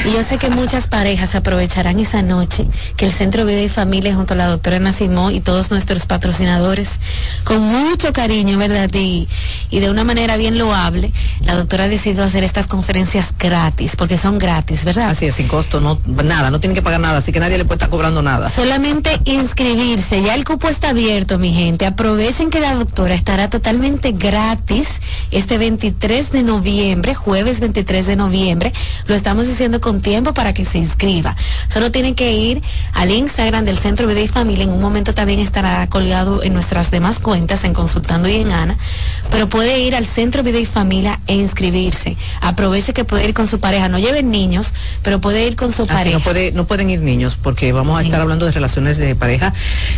Y 0.05 0.13
yo 0.13 0.23
sé 0.23 0.37
que 0.37 0.49
muchas 0.49 0.87
parejas 0.87 1.35
aprovecharán 1.35 1.99
esa 1.99 2.21
noche 2.21 2.67
que 2.97 3.05
el 3.05 3.11
Centro 3.11 3.45
Vida 3.45 3.61
y 3.61 3.69
Familia 3.69 4.15
junto 4.15 4.33
a 4.33 4.37
la 4.37 4.47
doctora 4.47 4.79
Nacimó 4.79 5.31
y 5.31 5.39
todos 5.41 5.71
nuestros 5.71 6.05
patrocinadores, 6.05 6.99
con 7.43 7.61
mucho 7.61 8.13
cariño, 8.13 8.57
¿verdad? 8.57 8.89
Y, 8.93 9.27
y 9.69 9.79
de 9.79 9.89
una 9.89 10.03
manera 10.03 10.37
bien 10.37 10.57
loable, 10.57 11.11
la 11.41 11.55
doctora 11.55 11.85
ha 11.85 11.87
decidido 11.87 12.23
hacer 12.23 12.43
estas 12.43 12.67
conferencias 12.67 13.33
gratis, 13.37 13.95
porque 13.95 14.17
son 14.17 14.39
gratis, 14.39 14.85
¿verdad? 14.85 15.09
Así 15.09 15.25
es, 15.25 15.35
sin 15.35 15.47
costo, 15.47 15.79
no, 15.79 15.99
nada, 16.23 16.49
no 16.51 16.59
tienen 16.59 16.75
que 16.75 16.81
pagar 16.81 16.99
nada, 16.99 17.19
así 17.19 17.31
que 17.31 17.39
nadie 17.39 17.57
le 17.57 17.65
puede 17.65 17.75
estar 17.75 17.89
cobrando 17.89 18.21
nada. 18.21 18.49
Solamente 18.49 19.19
inscribirse, 19.25 20.21
ya 20.21 20.35
el 20.35 20.45
cupo 20.45 20.67
está 20.67 20.93
abierto 21.01 21.39
mi 21.39 21.51
gente. 21.51 21.87
Aprovechen 21.87 22.51
que 22.51 22.59
la 22.59 22.75
doctora 22.75 23.15
estará 23.15 23.49
totalmente 23.49 24.11
gratis 24.11 24.87
este 25.31 25.57
23 25.57 26.31
de 26.31 26.43
noviembre, 26.43 27.15
jueves 27.15 27.59
23 27.59 28.05
de 28.05 28.15
noviembre. 28.15 28.71
Lo 29.07 29.15
estamos 29.15 29.47
diciendo 29.47 29.81
con 29.81 30.01
tiempo 30.01 30.35
para 30.35 30.53
que 30.53 30.63
se 30.63 30.77
inscriba. 30.77 31.35
Solo 31.69 31.91
tienen 31.91 32.13
que 32.13 32.33
ir 32.33 32.61
al 32.93 33.09
Instagram 33.09 33.65
del 33.65 33.79
Centro 33.79 34.05
Vida 34.05 34.21
y 34.21 34.27
Familia. 34.27 34.63
En 34.63 34.69
un 34.69 34.79
momento 34.79 35.15
también 35.15 35.39
estará 35.39 35.87
colgado 35.87 36.43
en 36.43 36.53
nuestras 36.53 36.91
demás 36.91 37.17
cuentas, 37.17 37.63
en 37.63 37.73
Consultando 37.73 38.29
y 38.29 38.35
en 38.35 38.51
Ana. 38.51 38.77
Pero 39.31 39.49
puede 39.49 39.79
ir 39.79 39.95
al 39.95 40.05
Centro 40.05 40.43
Vida 40.43 40.59
y 40.59 40.67
Familia 40.67 41.19
e 41.25 41.33
inscribirse. 41.33 42.15
Aproveche 42.41 42.93
que 42.93 43.05
puede 43.05 43.27
ir 43.27 43.33
con 43.33 43.47
su 43.47 43.59
pareja. 43.59 43.89
No 43.89 43.97
lleven 43.97 44.29
niños, 44.29 44.75
pero 45.01 45.19
puede 45.19 45.47
ir 45.47 45.55
con 45.55 45.71
su 45.71 45.87
pareja. 45.87 46.19
No, 46.19 46.23
puede, 46.23 46.51
no 46.51 46.65
pueden 46.67 46.91
ir 46.91 47.01
niños 47.01 47.39
porque 47.41 47.71
vamos 47.71 47.99
a 47.99 48.03
estar 48.03 48.21
hablando 48.21 48.45
de 48.45 48.51
relaciones 48.51 48.97
de 48.97 49.15
pareja, 49.15 49.51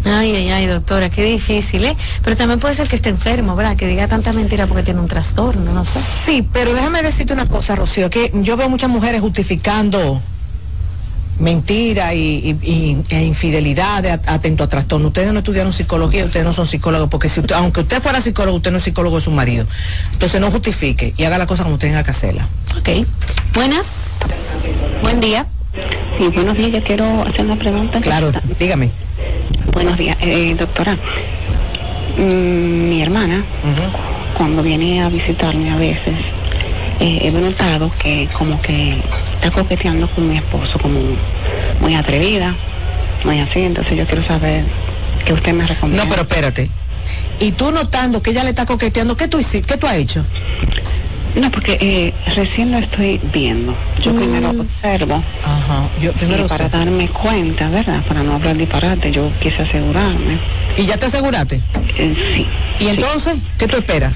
Ay, 0.03 0.35
ay, 0.35 0.49
ay, 0.49 0.65
doctora, 0.65 1.09
qué 1.09 1.23
difícil, 1.23 1.85
¿eh? 1.85 1.95
Pero 2.23 2.35
también 2.35 2.59
puede 2.59 2.73
ser 2.75 2.87
que 2.87 2.95
esté 2.95 3.09
enfermo, 3.09 3.55
¿verdad? 3.55 3.75
Que 3.77 3.87
diga 3.87 4.07
tanta 4.07 4.33
mentira 4.33 4.65
porque 4.65 4.83
tiene 4.83 4.99
un 4.99 5.07
trastorno, 5.07 5.71
no 5.73 5.85
sé. 5.85 5.99
Sí, 6.25 6.47
pero 6.51 6.73
déjame 6.73 7.03
decirte 7.03 7.33
una 7.33 7.47
cosa, 7.47 7.75
Rocío, 7.75 8.09
que 8.09 8.31
yo 8.33 8.57
veo 8.57 8.67
muchas 8.69 8.89
mujeres 8.89 9.21
justificando 9.21 10.19
mentira 11.39 12.13
y, 12.13 12.57
y- 12.61 12.69
y- 12.71 13.03
e 13.09 13.23
infidelidad, 13.23 14.03
de 14.03 14.11
at- 14.11 14.27
atento 14.29 14.63
a 14.63 14.67
trastorno. 14.67 15.07
Ustedes 15.07 15.31
no 15.33 15.39
estudiaron 15.39 15.73
psicología, 15.73 16.25
ustedes 16.25 16.45
no 16.45 16.53
son 16.53 16.67
psicólogos, 16.67 17.09
porque 17.09 17.29
si 17.29 17.39
usted- 17.39 17.55
aunque 17.55 17.81
usted 17.81 18.01
fuera 18.01 18.21
psicólogo, 18.21 18.57
usted 18.57 18.71
no 18.71 18.77
es 18.77 18.83
psicólogo 18.83 19.15
de 19.17 19.21
su 19.23 19.31
marido. 19.31 19.65
Entonces 20.13 20.39
no 20.41 20.51
justifique 20.51 21.13
y 21.17 21.23
haga 21.23 21.37
la 21.37 21.47
cosa 21.47 21.63
como 21.63 21.75
usted 21.75 21.87
tenga 21.89 22.03
que 22.03 22.11
hacerla. 22.11 22.47
Ok. 22.77 22.89
Buenas. 23.53 23.85
Buen 25.01 25.19
día. 25.19 25.47
Sí, 26.19 26.27
buenos 26.27 26.57
días. 26.57 26.71
Yo 26.71 26.83
quiero 26.83 27.23
hacer 27.27 27.45
una 27.45 27.55
pregunta. 27.57 27.99
Claro, 28.01 28.31
dígame. 28.59 28.91
Buenos 29.73 29.97
días, 29.97 30.17
eh, 30.21 30.55
doctora. 30.57 30.97
Mm, 32.17 32.89
mi 32.89 33.01
hermana, 33.01 33.43
cuando 34.37 34.61
viene 34.63 35.01
a 35.01 35.09
visitarme 35.09 35.71
a 35.71 35.77
veces, 35.77 36.15
eh, 36.99 37.19
he 37.23 37.31
notado 37.31 37.91
que 38.01 38.29
como 38.37 38.61
que 38.61 38.97
está 39.35 39.49
coqueteando 39.51 40.07
con 40.09 40.29
mi 40.29 40.37
esposo, 40.37 40.77
como 40.79 40.99
muy 41.79 41.95
atrevida, 41.95 42.55
muy 43.25 43.39
así. 43.39 43.61
Entonces 43.61 43.97
yo 43.97 44.05
quiero 44.05 44.23
saber 44.23 44.65
qué 45.25 45.33
usted 45.33 45.53
me 45.53 45.65
recomienda. 45.65 46.03
No, 46.03 46.09
pero 46.09 46.21
espérate. 46.23 46.69
Y 47.39 47.51
tú 47.53 47.71
notando 47.71 48.21
que 48.21 48.31
ella 48.31 48.43
le 48.43 48.49
está 48.49 48.65
coqueteando, 48.65 49.17
¿qué 49.17 49.27
tú 49.27 49.39
hiciste? 49.39 49.73
¿Qué 49.73 49.77
tú 49.77 49.87
has 49.87 49.95
hecho? 49.95 50.23
No, 51.35 51.49
porque 51.49 51.77
eh, 51.79 52.13
recién 52.35 52.71
lo 52.71 52.77
estoy 52.77 53.19
viendo. 53.33 53.73
Yo 54.03 54.13
primero 54.13 54.49
observo. 54.51 55.23
Ajá. 55.71 55.89
Yo 56.01 56.11
primero 56.13 56.45
y 56.45 56.47
para 56.47 56.69
darme 56.69 57.07
cuenta, 57.09 57.69
¿verdad? 57.69 58.03
Para 58.07 58.23
no 58.23 58.35
hablar 58.35 58.57
disparate, 58.57 59.11
yo 59.11 59.31
quise 59.39 59.61
asegurarme. 59.61 60.39
¿Y 60.77 60.85
ya 60.85 60.97
te 60.97 61.05
aseguraste? 61.05 61.61
Eh, 61.97 62.15
sí. 62.35 62.47
¿Y 62.79 62.89
entonces 62.89 63.37
qué 63.57 63.67
tú 63.67 63.77
esperas? 63.77 64.13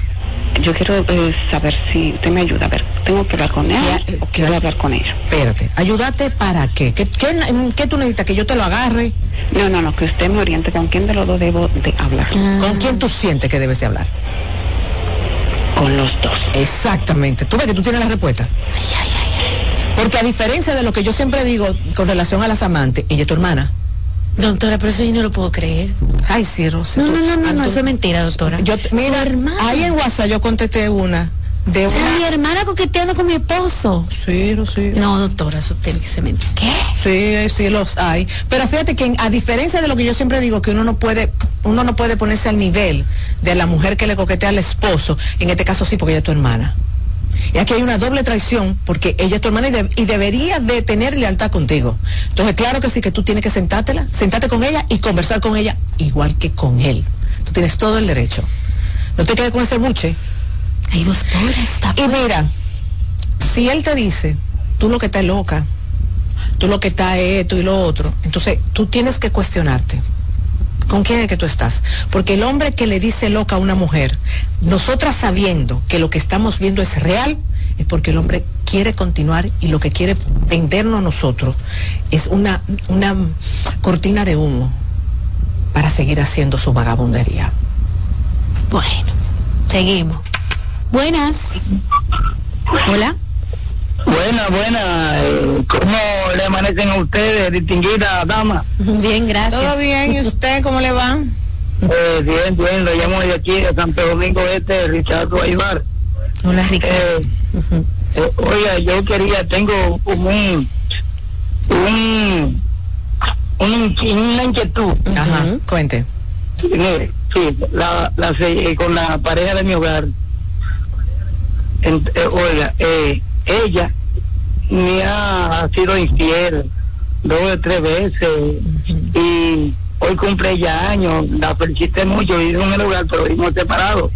Yo 0.60 0.72
quiero 0.74 1.04
eh, 1.08 1.34
saber 1.50 1.76
si 1.92 2.12
usted 2.12 2.30
me 2.30 2.40
ayuda. 2.40 2.66
A 2.66 2.68
ver, 2.68 2.82
¿tengo 3.04 3.26
que 3.26 3.34
hablar 3.34 3.50
con 3.50 3.66
o 3.66 4.26
quiero 4.32 4.56
hablar 4.56 4.76
con 4.76 4.92
ella? 4.94 5.14
Espérate, 5.28 5.68
¿ayudarte 5.76 6.30
para 6.30 6.68
qué? 6.68 6.94
¿Qué, 6.94 7.06
qué, 7.06 7.36
qué 7.74 7.86
tú 7.86 7.96
necesitas? 7.96 8.26
¿Que 8.26 8.34
yo 8.34 8.46
te 8.46 8.54
lo 8.54 8.64
agarre? 8.64 9.12
No, 9.52 9.68
no, 9.68 9.82
no, 9.82 9.94
que 9.94 10.06
usted 10.06 10.30
me 10.30 10.38
oriente 10.38 10.72
con 10.72 10.86
quién 10.88 11.06
de 11.06 11.14
los 11.14 11.26
dos 11.26 11.38
debo 11.38 11.68
de 11.68 11.94
hablar. 11.98 12.30
¿Con 12.30 12.76
quién 12.80 12.98
tú 12.98 13.08
sientes 13.08 13.50
que 13.50 13.58
debes 13.58 13.80
de 13.80 13.86
hablar? 13.86 14.06
Con 15.74 15.94
los 15.96 16.10
dos. 16.22 16.38
Exactamente. 16.54 17.44
Tú 17.44 17.58
ves 17.58 17.66
que 17.66 17.74
tú 17.74 17.82
tienes 17.82 18.00
la 18.00 18.08
respuesta. 18.08 18.48
Porque 19.96 20.18
a 20.18 20.22
diferencia 20.22 20.74
de 20.74 20.82
lo 20.82 20.92
que 20.92 21.02
yo 21.02 21.12
siempre 21.12 21.44
digo 21.44 21.66
con 21.94 22.06
relación 22.06 22.42
a 22.42 22.48
las 22.48 22.62
amantes, 22.62 23.04
ella 23.08 23.22
es 23.22 23.26
tu 23.26 23.34
hermana. 23.34 23.72
Doctora, 24.36 24.76
pero 24.78 24.90
eso 24.90 25.02
yo 25.02 25.12
no 25.12 25.22
lo 25.22 25.30
puedo 25.30 25.50
creer. 25.50 25.90
Ay, 26.28 26.44
sí, 26.44 26.68
Rosa. 26.68 27.00
No, 27.00 27.10
no, 27.10 27.18
no, 27.18 27.36
no, 27.36 27.52
no, 27.54 27.64
eso 27.64 27.78
es 27.78 27.84
mentira, 27.84 28.22
doctora. 28.22 28.60
Yo, 28.60 28.76
mira, 28.92 29.24
ahí 29.60 29.84
en 29.84 29.92
WhatsApp 29.92 30.26
yo 30.26 30.40
contesté 30.42 30.90
una 30.90 31.30
de 31.66 31.88
una... 31.88 32.10
Mi 32.18 32.24
hermana 32.24 32.64
coqueteando 32.64 33.14
con 33.14 33.26
mi 33.26 33.34
esposo. 33.34 34.06
Sí, 34.24 34.54
no, 34.56 34.66
sí. 34.66 34.92
No, 34.94 35.18
doctora, 35.18 35.58
eso 35.58 35.74
tiene 35.74 35.98
que 35.98 36.08
ser 36.08 36.22
mentira. 36.22 36.50
¿Qué? 36.54 36.72
Sí, 36.94 37.54
sí 37.54 37.70
los 37.70 37.98
hay. 37.98 38.28
Pero 38.48 38.66
fíjate 38.68 38.94
que 38.94 39.14
a 39.18 39.30
diferencia 39.30 39.80
de 39.80 39.88
lo 39.88 39.96
que 39.96 40.04
yo 40.04 40.14
siempre 40.14 40.40
digo, 40.40 40.62
que 40.62 40.70
uno 40.70 40.84
no 40.84 40.96
puede, 40.96 41.32
uno 41.64 41.82
no 41.84 41.96
puede 41.96 42.16
ponerse 42.16 42.48
al 42.48 42.58
nivel 42.58 43.04
de 43.42 43.54
la 43.54 43.66
mujer 43.66 43.96
que 43.96 44.06
le 44.06 44.16
coquetea 44.16 44.50
al 44.50 44.58
esposo, 44.58 45.18
en 45.40 45.50
este 45.50 45.64
caso 45.64 45.84
sí, 45.84 45.96
porque 45.96 46.12
ella 46.12 46.18
es 46.18 46.24
tu 46.24 46.32
hermana. 46.32 46.74
Y 47.54 47.58
aquí 47.58 47.74
hay 47.74 47.82
una 47.82 47.98
doble 47.98 48.22
traición, 48.22 48.78
porque 48.84 49.16
ella 49.18 49.36
es 49.36 49.42
tu 49.42 49.48
hermana 49.48 49.68
y, 49.68 49.70
de- 49.72 49.90
y 49.96 50.04
debería 50.04 50.58
de 50.60 50.82
tener 50.82 51.16
lealtad 51.16 51.50
contigo. 51.50 51.96
Entonces, 52.28 52.54
claro 52.54 52.80
que 52.80 52.90
sí, 52.90 53.00
que 53.00 53.10
tú 53.12 53.22
tienes 53.22 53.42
que 53.42 53.50
sentártela, 53.50 54.06
sentarte 54.12 54.48
con 54.48 54.62
ella 54.64 54.84
y 54.88 54.98
conversar 54.98 55.40
con 55.40 55.56
ella 55.56 55.76
igual 55.98 56.36
que 56.36 56.52
con 56.52 56.80
él. 56.80 57.04
Tú 57.44 57.52
tienes 57.52 57.76
todo 57.78 57.98
el 57.98 58.06
derecho. 58.06 58.42
No 59.16 59.24
te 59.24 59.34
quedes 59.34 59.50
con 59.52 59.62
ese 59.62 59.78
buche. 59.78 60.14
Ay, 60.92 61.04
doctora, 61.04 61.62
está 61.62 61.94
Y 61.96 62.08
mira, 62.08 62.46
si 63.54 63.68
él 63.68 63.82
te 63.82 63.94
dice, 63.94 64.36
tú 64.78 64.88
lo 64.88 64.98
que 64.98 65.06
estás 65.06 65.24
loca, 65.24 65.64
tú 66.58 66.68
lo 66.68 66.80
que 66.80 66.88
estás 66.88 67.16
es 67.18 67.40
esto 67.42 67.56
y 67.56 67.62
lo 67.62 67.80
otro, 67.82 68.12
entonces 68.24 68.58
tú 68.72 68.86
tienes 68.86 69.18
que 69.18 69.30
cuestionarte. 69.30 70.00
¿Con 70.88 71.02
quién 71.02 71.20
es 71.20 71.28
que 71.28 71.36
tú 71.36 71.46
estás? 71.46 71.82
Porque 72.10 72.34
el 72.34 72.42
hombre 72.42 72.72
que 72.72 72.86
le 72.86 73.00
dice 73.00 73.28
loca 73.28 73.56
a 73.56 73.58
una 73.58 73.74
mujer, 73.74 74.16
nosotras 74.60 75.16
sabiendo 75.16 75.82
que 75.88 75.98
lo 75.98 76.10
que 76.10 76.18
estamos 76.18 76.58
viendo 76.58 76.80
es 76.80 77.00
real, 77.02 77.38
es 77.78 77.86
porque 77.86 78.12
el 78.12 78.18
hombre 78.18 78.44
quiere 78.64 78.94
continuar 78.94 79.50
y 79.60 79.68
lo 79.68 79.80
que 79.80 79.90
quiere 79.90 80.16
vendernos 80.48 81.00
a 81.00 81.02
nosotros 81.02 81.56
es 82.10 82.28
una, 82.28 82.62
una 82.88 83.16
cortina 83.82 84.24
de 84.24 84.36
humo 84.36 84.72
para 85.72 85.90
seguir 85.90 86.20
haciendo 86.20 86.56
su 86.56 86.72
vagabundería. 86.72 87.52
Bueno, 88.70 89.12
seguimos. 89.68 90.18
Buenas. 90.90 91.36
Hola. 92.88 93.16
Buena, 94.04 94.48
buena. 94.48 95.22
eh, 95.24 95.64
¿Cómo 95.68 95.98
le 96.36 96.44
amanecen 96.44 96.88
a 96.90 96.96
ustedes, 96.96 97.50
distinguida 97.52 98.24
dama? 98.24 98.64
Bien, 98.78 99.26
gracias. 99.26 99.60
¿Todo 99.60 99.78
bien? 99.78 100.12
¿Y 100.12 100.20
usted 100.20 100.62
cómo 100.62 100.80
le 100.80 100.92
va? 100.92 101.18
Eh, 101.82 102.22
bien, 102.22 102.56
bien. 102.56 102.84
Lo 102.84 102.94
llamo 102.94 103.20
de 103.20 103.34
aquí, 103.34 103.60
de 103.60 103.74
Santo 103.74 104.06
Domingo 104.06 104.40
Este, 104.42 104.86
Richardo 104.88 105.40
Aybar. 105.42 105.82
Hola, 106.44 106.66
Ricardo. 106.68 106.94
Eh, 106.94 107.82
eh, 108.16 108.30
oiga, 108.36 108.78
yo 108.78 109.04
quería, 109.04 109.46
tengo 109.46 110.00
un, 110.04 110.68
un, 111.68 112.62
un 113.58 113.96
una 114.00 114.44
inquietud. 114.44 114.92
Ajá, 115.16 115.44
cuente. 115.68 116.04
Mire, 116.62 117.10
sí, 117.32 117.56
la, 117.72 118.12
la, 118.16 118.34
se- 118.34 118.70
eh, 118.70 118.76
con 118.76 118.94
la 118.94 119.18
pareja 119.18 119.54
de 119.54 119.64
mi 119.64 119.74
hogar. 119.74 120.06
En- 121.82 122.08
eh, 122.14 122.26
oiga, 122.32 122.74
eh, 122.78 123.22
ella 123.46 123.92
me 124.70 125.02
ha 125.04 125.68
sido 125.72 125.96
infiel 125.96 126.70
dos 127.22 127.40
o 127.40 127.60
tres 127.60 127.80
veces 127.82 128.28
y 129.14 129.72
hoy 129.98 130.16
cumple 130.16 130.58
ya 130.58 130.90
años, 130.90 131.24
la 131.38 131.54
felicité 131.56 132.04
mucho, 132.04 132.36
vivimos 132.38 132.66
en 132.66 132.72
el 132.74 132.80
hogar, 132.82 133.06
pero 133.08 133.24
vivimos 133.24 133.52
separados. 133.54 134.10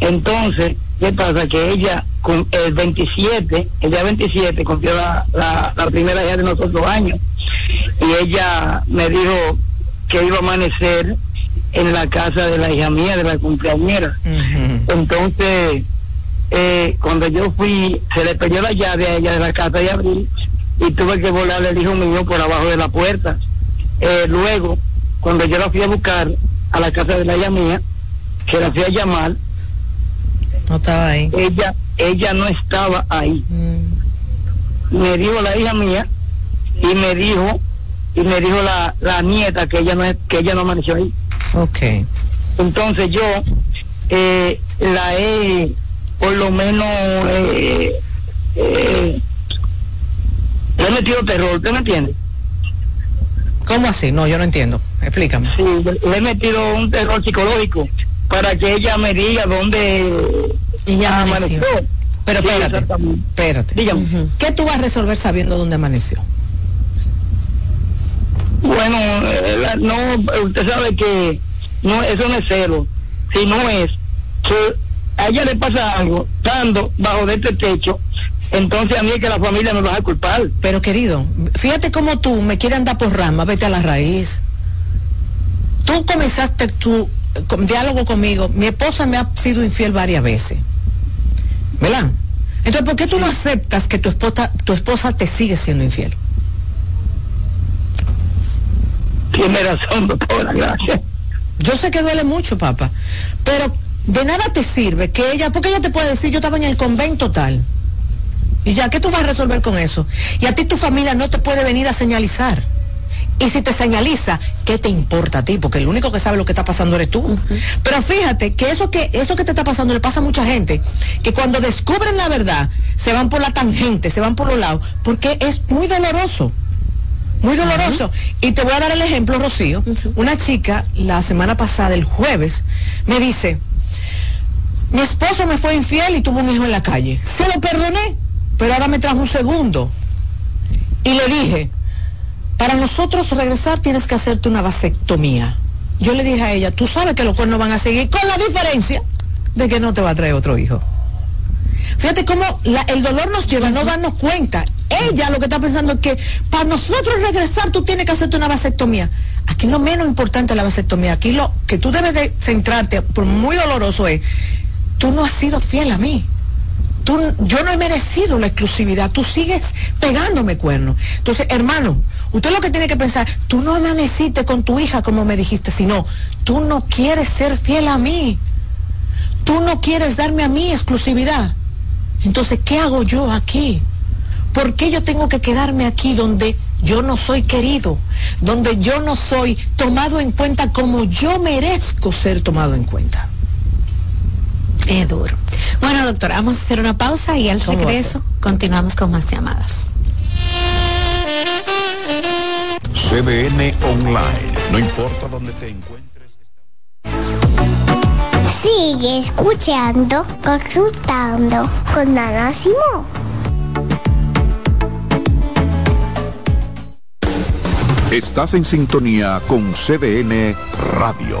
Entonces, 0.00 0.76
¿qué 0.98 1.12
pasa? 1.12 1.46
Que 1.46 1.70
ella, 1.72 2.04
con 2.22 2.46
el 2.52 2.72
27, 2.72 3.68
el 3.80 3.90
día 3.90 4.02
27, 4.02 4.64
cumplió 4.64 4.94
la, 4.94 5.26
la, 5.32 5.72
la 5.76 5.86
primera 5.90 6.22
día 6.22 6.36
de 6.36 6.42
nosotros 6.42 6.86
años. 6.86 7.18
Y 8.00 8.24
ella 8.24 8.82
me 8.86 9.08
dijo 9.10 9.58
que 10.08 10.24
iba 10.24 10.36
a 10.36 10.40
amanecer 10.40 11.16
en 11.72 11.92
la 11.92 12.06
casa 12.08 12.46
de 12.46 12.58
la 12.58 12.70
hija 12.70 12.90
mía, 12.90 13.16
de 13.16 13.24
la 13.24 13.38
cumpleañera. 13.38 14.16
Entonces, 14.88 15.82
eh, 16.50 16.96
cuando 17.00 17.26
yo 17.28 17.52
fui, 17.52 18.00
se 18.14 18.24
le 18.24 18.34
perdió 18.34 18.60
la 18.62 18.72
llave 18.72 19.06
a 19.06 19.16
ella 19.16 19.32
de 19.34 19.38
la 19.40 19.52
casa 19.52 19.70
de 19.70 19.90
abril 19.90 20.28
y 20.80 20.90
tuve 20.92 21.20
que 21.20 21.30
volarle 21.30 21.70
el 21.70 21.78
hijo 21.82 21.94
mío 21.94 22.24
por 22.24 22.40
abajo 22.40 22.66
de 22.66 22.76
la 22.76 22.88
puerta. 22.88 23.38
Eh, 24.00 24.24
luego, 24.28 24.78
cuando 25.20 25.44
yo 25.44 25.58
la 25.58 25.70
fui 25.70 25.82
a 25.82 25.86
buscar 25.86 26.30
a 26.72 26.80
la 26.80 26.90
casa 26.90 27.16
de 27.18 27.24
la 27.24 27.36
hija 27.36 27.50
mía, 27.50 27.80
que 28.46 28.58
la 28.58 28.72
fui 28.72 28.82
a 28.82 28.88
llamar, 28.88 29.36
No 30.68 30.76
estaba 30.76 31.08
ahí. 31.08 31.30
ella, 31.36 31.74
ella 31.98 32.32
no 32.32 32.46
estaba 32.48 33.04
ahí. 33.10 33.44
Me 34.90 35.16
dijo 35.18 35.40
la 35.42 35.56
hija 35.56 35.74
mía 35.74 36.06
y 36.82 36.94
me 36.94 37.14
dijo 37.14 37.60
y 38.14 38.20
me 38.22 38.40
dijo 38.40 38.60
la, 38.62 38.94
la 39.00 39.22
nieta 39.22 39.68
que 39.68 39.78
ella 39.78 39.94
no 39.94 40.02
es- 40.02 40.16
que 40.28 40.38
ella 40.38 40.54
no 40.54 40.62
amaneció 40.62 40.96
ahí. 40.96 41.12
Ok. 41.54 41.78
Entonces 42.58 43.08
yo 43.10 43.20
eh, 44.08 44.60
la 44.80 45.16
he 45.16 45.72
por 46.20 46.32
lo 46.34 46.50
menos 46.50 46.86
eh, 47.28 47.92
eh, 48.56 49.20
le 50.78 50.86
he 50.86 50.90
metido 50.90 51.24
terror, 51.24 51.56
¿usted 51.56 51.72
me 51.72 51.78
entiende? 51.78 52.14
¿Cómo 53.66 53.88
así? 53.88 54.12
No, 54.12 54.26
yo 54.26 54.38
no 54.38 54.44
entiendo. 54.44 54.80
Explícame. 55.02 55.48
Sí, 55.56 55.62
le 56.08 56.16
he 56.16 56.20
metido 56.20 56.74
un 56.74 56.90
terror 56.90 57.22
psicológico 57.24 57.88
para 58.28 58.56
que 58.56 58.74
ella 58.74 58.96
me 58.98 59.14
diga 59.14 59.46
dónde 59.46 60.54
ella 60.86 61.22
amaneció. 61.22 61.60
Pero 62.24 62.40
Sí, 62.42 62.46
espérate, 62.48 62.66
exactamente. 62.76 63.22
espérate. 63.28 63.74
Dígame. 63.74 64.06
¿Qué 64.38 64.52
tú 64.52 64.64
vas 64.64 64.78
a 64.78 64.82
resolver 64.82 65.16
sabiendo 65.16 65.56
dónde 65.56 65.74
amaneció? 65.76 66.18
Bueno, 68.62 68.96
eh, 69.26 69.56
la- 69.62 69.76
no, 69.76 69.96
usted 70.44 70.68
sabe 70.68 70.94
que 70.94 71.40
no, 71.82 72.02
eso 72.02 72.28
no 72.28 72.34
es 72.36 72.44
cero, 72.46 72.86
sino 73.32 73.56
es 73.68 73.90
que 74.42 74.74
a 75.20 75.28
ella 75.28 75.44
le 75.44 75.56
pasa 75.56 75.92
algo, 75.92 76.26
estando 76.42 76.92
bajo 76.98 77.26
de 77.26 77.34
este 77.34 77.52
techo, 77.54 77.98
entonces 78.52 78.98
a 78.98 79.02
mí 79.02 79.10
es 79.10 79.20
que 79.20 79.28
la 79.28 79.38
familia 79.38 79.72
me 79.74 79.82
va 79.82 79.94
a 79.96 80.00
culpar. 80.02 80.48
Pero 80.60 80.80
querido, 80.80 81.24
fíjate 81.56 81.90
cómo 81.90 82.18
tú 82.18 82.40
me 82.42 82.58
quieres 82.58 82.78
andar 82.78 82.98
por 82.98 83.16
rama, 83.16 83.44
vete 83.44 83.66
a 83.66 83.68
la 83.68 83.82
raíz. 83.82 84.40
Tú 85.84 86.04
comenzaste 86.06 86.68
tu 86.68 87.08
con- 87.46 87.66
diálogo 87.66 88.04
conmigo, 88.04 88.48
mi 88.48 88.66
esposa 88.66 89.06
me 89.06 89.16
ha 89.16 89.28
sido 89.36 89.62
infiel 89.64 89.92
varias 89.92 90.22
veces. 90.22 90.58
¿Verdad? 91.80 92.10
Entonces, 92.64 92.82
¿por 92.82 92.96
qué 92.96 93.06
tú 93.06 93.18
no 93.18 93.26
aceptas 93.26 93.88
que 93.88 93.98
tu 93.98 94.08
esposa, 94.10 94.52
tu 94.64 94.72
esposa 94.74 95.12
te 95.12 95.26
sigue 95.26 95.56
siendo 95.56 95.82
infiel? 95.84 96.14
Tiene 99.32 99.62
razón, 99.62 100.06
doctora, 100.08 100.52
gracias. 100.52 101.00
Yo 101.58 101.76
sé 101.76 101.90
que 101.90 102.02
duele 102.02 102.24
mucho, 102.24 102.58
papá, 102.58 102.90
pero 103.44 103.72
de 104.12 104.24
nada 104.24 104.44
te 104.52 104.62
sirve 104.62 105.10
que 105.10 105.32
ella, 105.32 105.50
porque 105.50 105.68
ella 105.68 105.80
te 105.80 105.90
puede 105.90 106.10
decir, 106.10 106.30
yo 106.30 106.38
estaba 106.38 106.56
en 106.56 106.64
el 106.64 106.76
convento 106.76 107.30
tal. 107.30 107.62
Y 108.64 108.74
ya, 108.74 108.90
¿qué 108.90 109.00
tú 109.00 109.10
vas 109.10 109.22
a 109.22 109.26
resolver 109.26 109.62
con 109.62 109.78
eso? 109.78 110.06
Y 110.40 110.46
a 110.46 110.54
ti 110.54 110.64
tu 110.64 110.76
familia 110.76 111.14
no 111.14 111.30
te 111.30 111.38
puede 111.38 111.64
venir 111.64 111.88
a 111.88 111.92
señalizar. 111.92 112.62
Y 113.38 113.48
si 113.48 113.62
te 113.62 113.72
señaliza, 113.72 114.38
¿qué 114.66 114.76
te 114.76 114.90
importa 114.90 115.38
a 115.38 115.44
ti? 115.44 115.56
Porque 115.56 115.78
el 115.78 115.88
único 115.88 116.12
que 116.12 116.20
sabe 116.20 116.36
lo 116.36 116.44
que 116.44 116.52
está 116.52 116.64
pasando 116.64 116.96
eres 116.96 117.08
tú. 117.08 117.38
Pero 117.82 118.02
fíjate 118.02 118.54
que 118.54 118.70
eso 118.70 118.90
que 118.90 119.08
eso 119.14 119.34
que 119.34 119.44
te 119.44 119.52
está 119.52 119.64
pasando 119.64 119.94
le 119.94 120.00
pasa 120.00 120.20
a 120.20 120.22
mucha 120.22 120.44
gente, 120.44 120.82
que 121.22 121.32
cuando 121.32 121.58
descubren 121.60 122.18
la 122.18 122.28
verdad, 122.28 122.68
se 122.96 123.14
van 123.14 123.30
por 123.30 123.40
la 123.40 123.54
tangente, 123.54 124.10
se 124.10 124.20
van 124.20 124.36
por 124.36 124.48
los 124.48 124.58
lados, 124.58 124.84
porque 125.02 125.38
es 125.40 125.62
muy 125.68 125.86
doloroso. 125.86 126.52
Muy 127.40 127.56
doloroso. 127.56 128.10
Y 128.42 128.52
te 128.52 128.62
voy 128.62 128.72
a 128.72 128.80
dar 128.80 128.92
el 128.92 129.00
ejemplo, 129.00 129.38
Rocío. 129.38 129.82
Una 130.16 130.36
chica, 130.36 130.84
la 130.94 131.22
semana 131.22 131.56
pasada, 131.56 131.94
el 131.94 132.04
jueves, 132.04 132.64
me 133.06 133.18
dice, 133.18 133.58
mi 134.90 135.00
esposo 135.00 135.46
me 135.46 135.56
fue 135.56 135.74
infiel 135.74 136.16
y 136.16 136.22
tuvo 136.22 136.40
un 136.40 136.48
hijo 136.48 136.64
en 136.64 136.72
la 136.72 136.82
calle. 136.82 137.20
Se 137.22 137.46
lo 137.46 137.60
perdoné, 137.60 138.16
pero 138.58 138.74
ahora 138.74 138.88
me 138.88 138.98
trajo 138.98 139.18
un 139.18 139.28
segundo. 139.28 139.90
Y 141.04 141.14
le 141.14 141.28
dije, 141.28 141.70
para 142.58 142.74
nosotros 142.74 143.30
regresar 143.30 143.78
tienes 143.78 144.06
que 144.06 144.14
hacerte 144.14 144.48
una 144.48 144.62
vasectomía. 144.62 145.56
Yo 145.98 146.14
le 146.14 146.24
dije 146.24 146.42
a 146.42 146.52
ella, 146.52 146.70
tú 146.70 146.86
sabes 146.86 147.14
que 147.14 147.24
los 147.24 147.36
cuernos 147.36 147.58
van 147.58 147.72
a 147.72 147.78
seguir 147.78 148.10
con 148.10 148.26
la 148.26 148.36
diferencia 148.36 149.02
de 149.54 149.68
que 149.68 149.80
no 149.80 149.94
te 149.94 150.00
va 150.00 150.10
a 150.10 150.14
traer 150.14 150.34
otro 150.34 150.58
hijo. 150.58 150.80
Fíjate 151.98 152.24
cómo 152.24 152.60
el 152.64 153.02
dolor 153.02 153.30
nos 153.30 153.46
lleva 153.46 153.68
a 153.68 153.70
no 153.70 153.84
darnos 153.84 154.14
cuenta. 154.14 154.64
Ella 154.88 155.30
lo 155.30 155.38
que 155.38 155.44
está 155.44 155.58
pensando 155.58 155.92
es 155.94 156.00
que 156.00 156.18
para 156.50 156.64
nosotros 156.64 157.14
regresar 157.22 157.70
tú 157.70 157.84
tienes 157.84 158.06
que 158.06 158.12
hacerte 158.12 158.36
una 158.36 158.48
vasectomía. 158.48 159.10
Aquí 159.46 159.66
lo 159.66 159.78
menos 159.78 160.06
importante 160.06 160.52
es 160.52 160.56
la 160.56 160.62
vasectomía. 160.62 161.12
Aquí 161.12 161.32
lo 161.32 161.52
que 161.66 161.78
tú 161.78 161.90
debes 161.90 162.14
de 162.14 162.32
centrarte, 162.38 163.02
por 163.02 163.24
muy 163.24 163.56
doloroso 163.56 164.08
es, 164.08 164.20
tú 165.00 165.10
no 165.10 165.24
has 165.24 165.32
sido 165.32 165.58
fiel 165.58 165.90
a 165.90 165.98
mí 165.98 166.24
yo 167.44 167.64
no 167.64 167.72
he 167.72 167.76
merecido 167.76 168.38
la 168.38 168.46
exclusividad, 168.46 169.10
tú 169.10 169.24
sigues 169.24 169.72
pegándome 169.98 170.56
cuernos. 170.56 170.96
Entonces, 171.18 171.46
hermano, 171.50 171.96
usted 172.32 172.50
lo 172.52 172.60
que 172.60 172.70
tiene 172.70 172.86
que 172.86 172.96
pensar, 172.96 173.26
tú 173.48 173.60
no 173.62 173.74
amaneciste 173.74 174.44
con 174.44 174.62
tu 174.62 174.78
hija 174.78 175.02
como 175.02 175.24
me 175.24 175.36
dijiste, 175.36 175.70
sino 175.70 176.06
tú 176.44 176.60
no 176.60 176.84
quieres 176.86 177.28
ser 177.28 177.56
fiel 177.56 177.88
a 177.88 177.98
mí. 177.98 178.38
Tú 179.44 179.60
no 179.60 179.80
quieres 179.80 180.16
darme 180.16 180.44
a 180.44 180.48
mí 180.48 180.70
exclusividad. 180.70 181.54
Entonces, 182.24 182.60
¿qué 182.64 182.78
hago 182.78 183.02
yo 183.02 183.32
aquí? 183.32 183.82
¿Por 184.52 184.74
qué 184.74 184.90
yo 184.90 185.02
tengo 185.02 185.28
que 185.28 185.40
quedarme 185.40 185.86
aquí 185.86 186.14
donde 186.14 186.56
yo 186.82 187.02
no 187.02 187.16
soy 187.16 187.42
querido, 187.42 187.98
donde 188.40 188.78
yo 188.78 189.00
no 189.00 189.16
soy 189.16 189.56
tomado 189.76 190.20
en 190.20 190.32
cuenta 190.32 190.70
como 190.72 191.04
yo 191.04 191.38
merezco 191.38 192.12
ser 192.12 192.42
tomado 192.42 192.74
en 192.74 192.84
cuenta? 192.84 193.28
Es 194.86 195.08
duro. 195.08 195.34
Bueno, 195.80 196.04
doctora, 196.04 196.36
vamos 196.36 196.56
a 196.56 196.60
hacer 196.60 196.80
una 196.80 196.96
pausa 196.96 197.38
y 197.38 197.48
al 197.48 197.60
regreso 197.60 198.22
continuamos 198.40 198.94
con 198.94 199.10
más 199.10 199.30
llamadas. 199.30 199.90
CDN 202.94 203.74
Online. 203.82 204.52
No 204.70 204.78
importa 204.78 205.28
dónde 205.28 205.52
te 205.54 205.68
encuentres. 205.68 206.30
Sigue 208.62 209.18
escuchando, 209.18 210.24
consultando 210.44 211.68
con 211.94 212.16
Ana 212.16 212.52
Simón. 212.52 213.04
Estás 218.10 218.54
en 218.54 218.64
sintonía 218.64 219.40
con 219.46 219.72
CDN 219.72 220.56
Radio. 220.98 221.40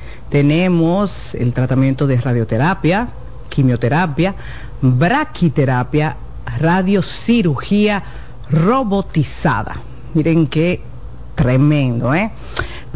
tenemos 0.31 1.35
el 1.35 1.53
tratamiento 1.53 2.07
de 2.07 2.15
radioterapia, 2.19 3.09
quimioterapia, 3.49 4.33
braquiterapia, 4.81 6.15
radiocirugía 6.57 8.01
robotizada. 8.49 9.75
Miren 10.13 10.47
qué 10.47 10.81
tremendo, 11.35 12.15
¿eh? 12.15 12.31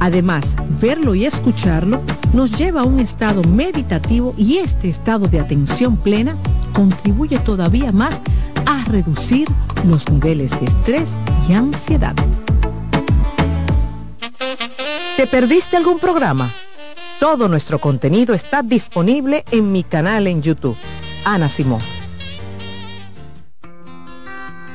Además, 0.00 0.56
verlo 0.80 1.14
y 1.14 1.26
escucharlo 1.26 2.02
nos 2.32 2.56
lleva 2.56 2.82
a 2.82 2.84
un 2.84 3.00
estado 3.00 3.42
meditativo 3.42 4.34
y 4.36 4.58
este 4.58 4.88
estado 4.88 5.26
de 5.26 5.40
atención 5.40 5.96
plena 5.96 6.36
contribuye 6.72 7.38
todavía 7.38 7.92
más 7.92 8.20
a 8.66 8.84
reducir 8.84 9.48
los 9.86 10.08
niveles 10.08 10.58
de 10.60 10.66
estrés 10.66 11.12
y 11.48 11.54
ansiedad. 11.54 12.14
¿Te 15.16 15.26
perdiste 15.26 15.76
algún 15.76 15.98
programa? 15.98 16.48
Todo 17.18 17.48
nuestro 17.48 17.80
contenido 17.80 18.34
está 18.34 18.62
disponible 18.62 19.44
en 19.50 19.72
mi 19.72 19.82
canal 19.82 20.28
en 20.28 20.42
YouTube. 20.42 20.76
Ana 21.24 21.48
Simón. 21.48 21.97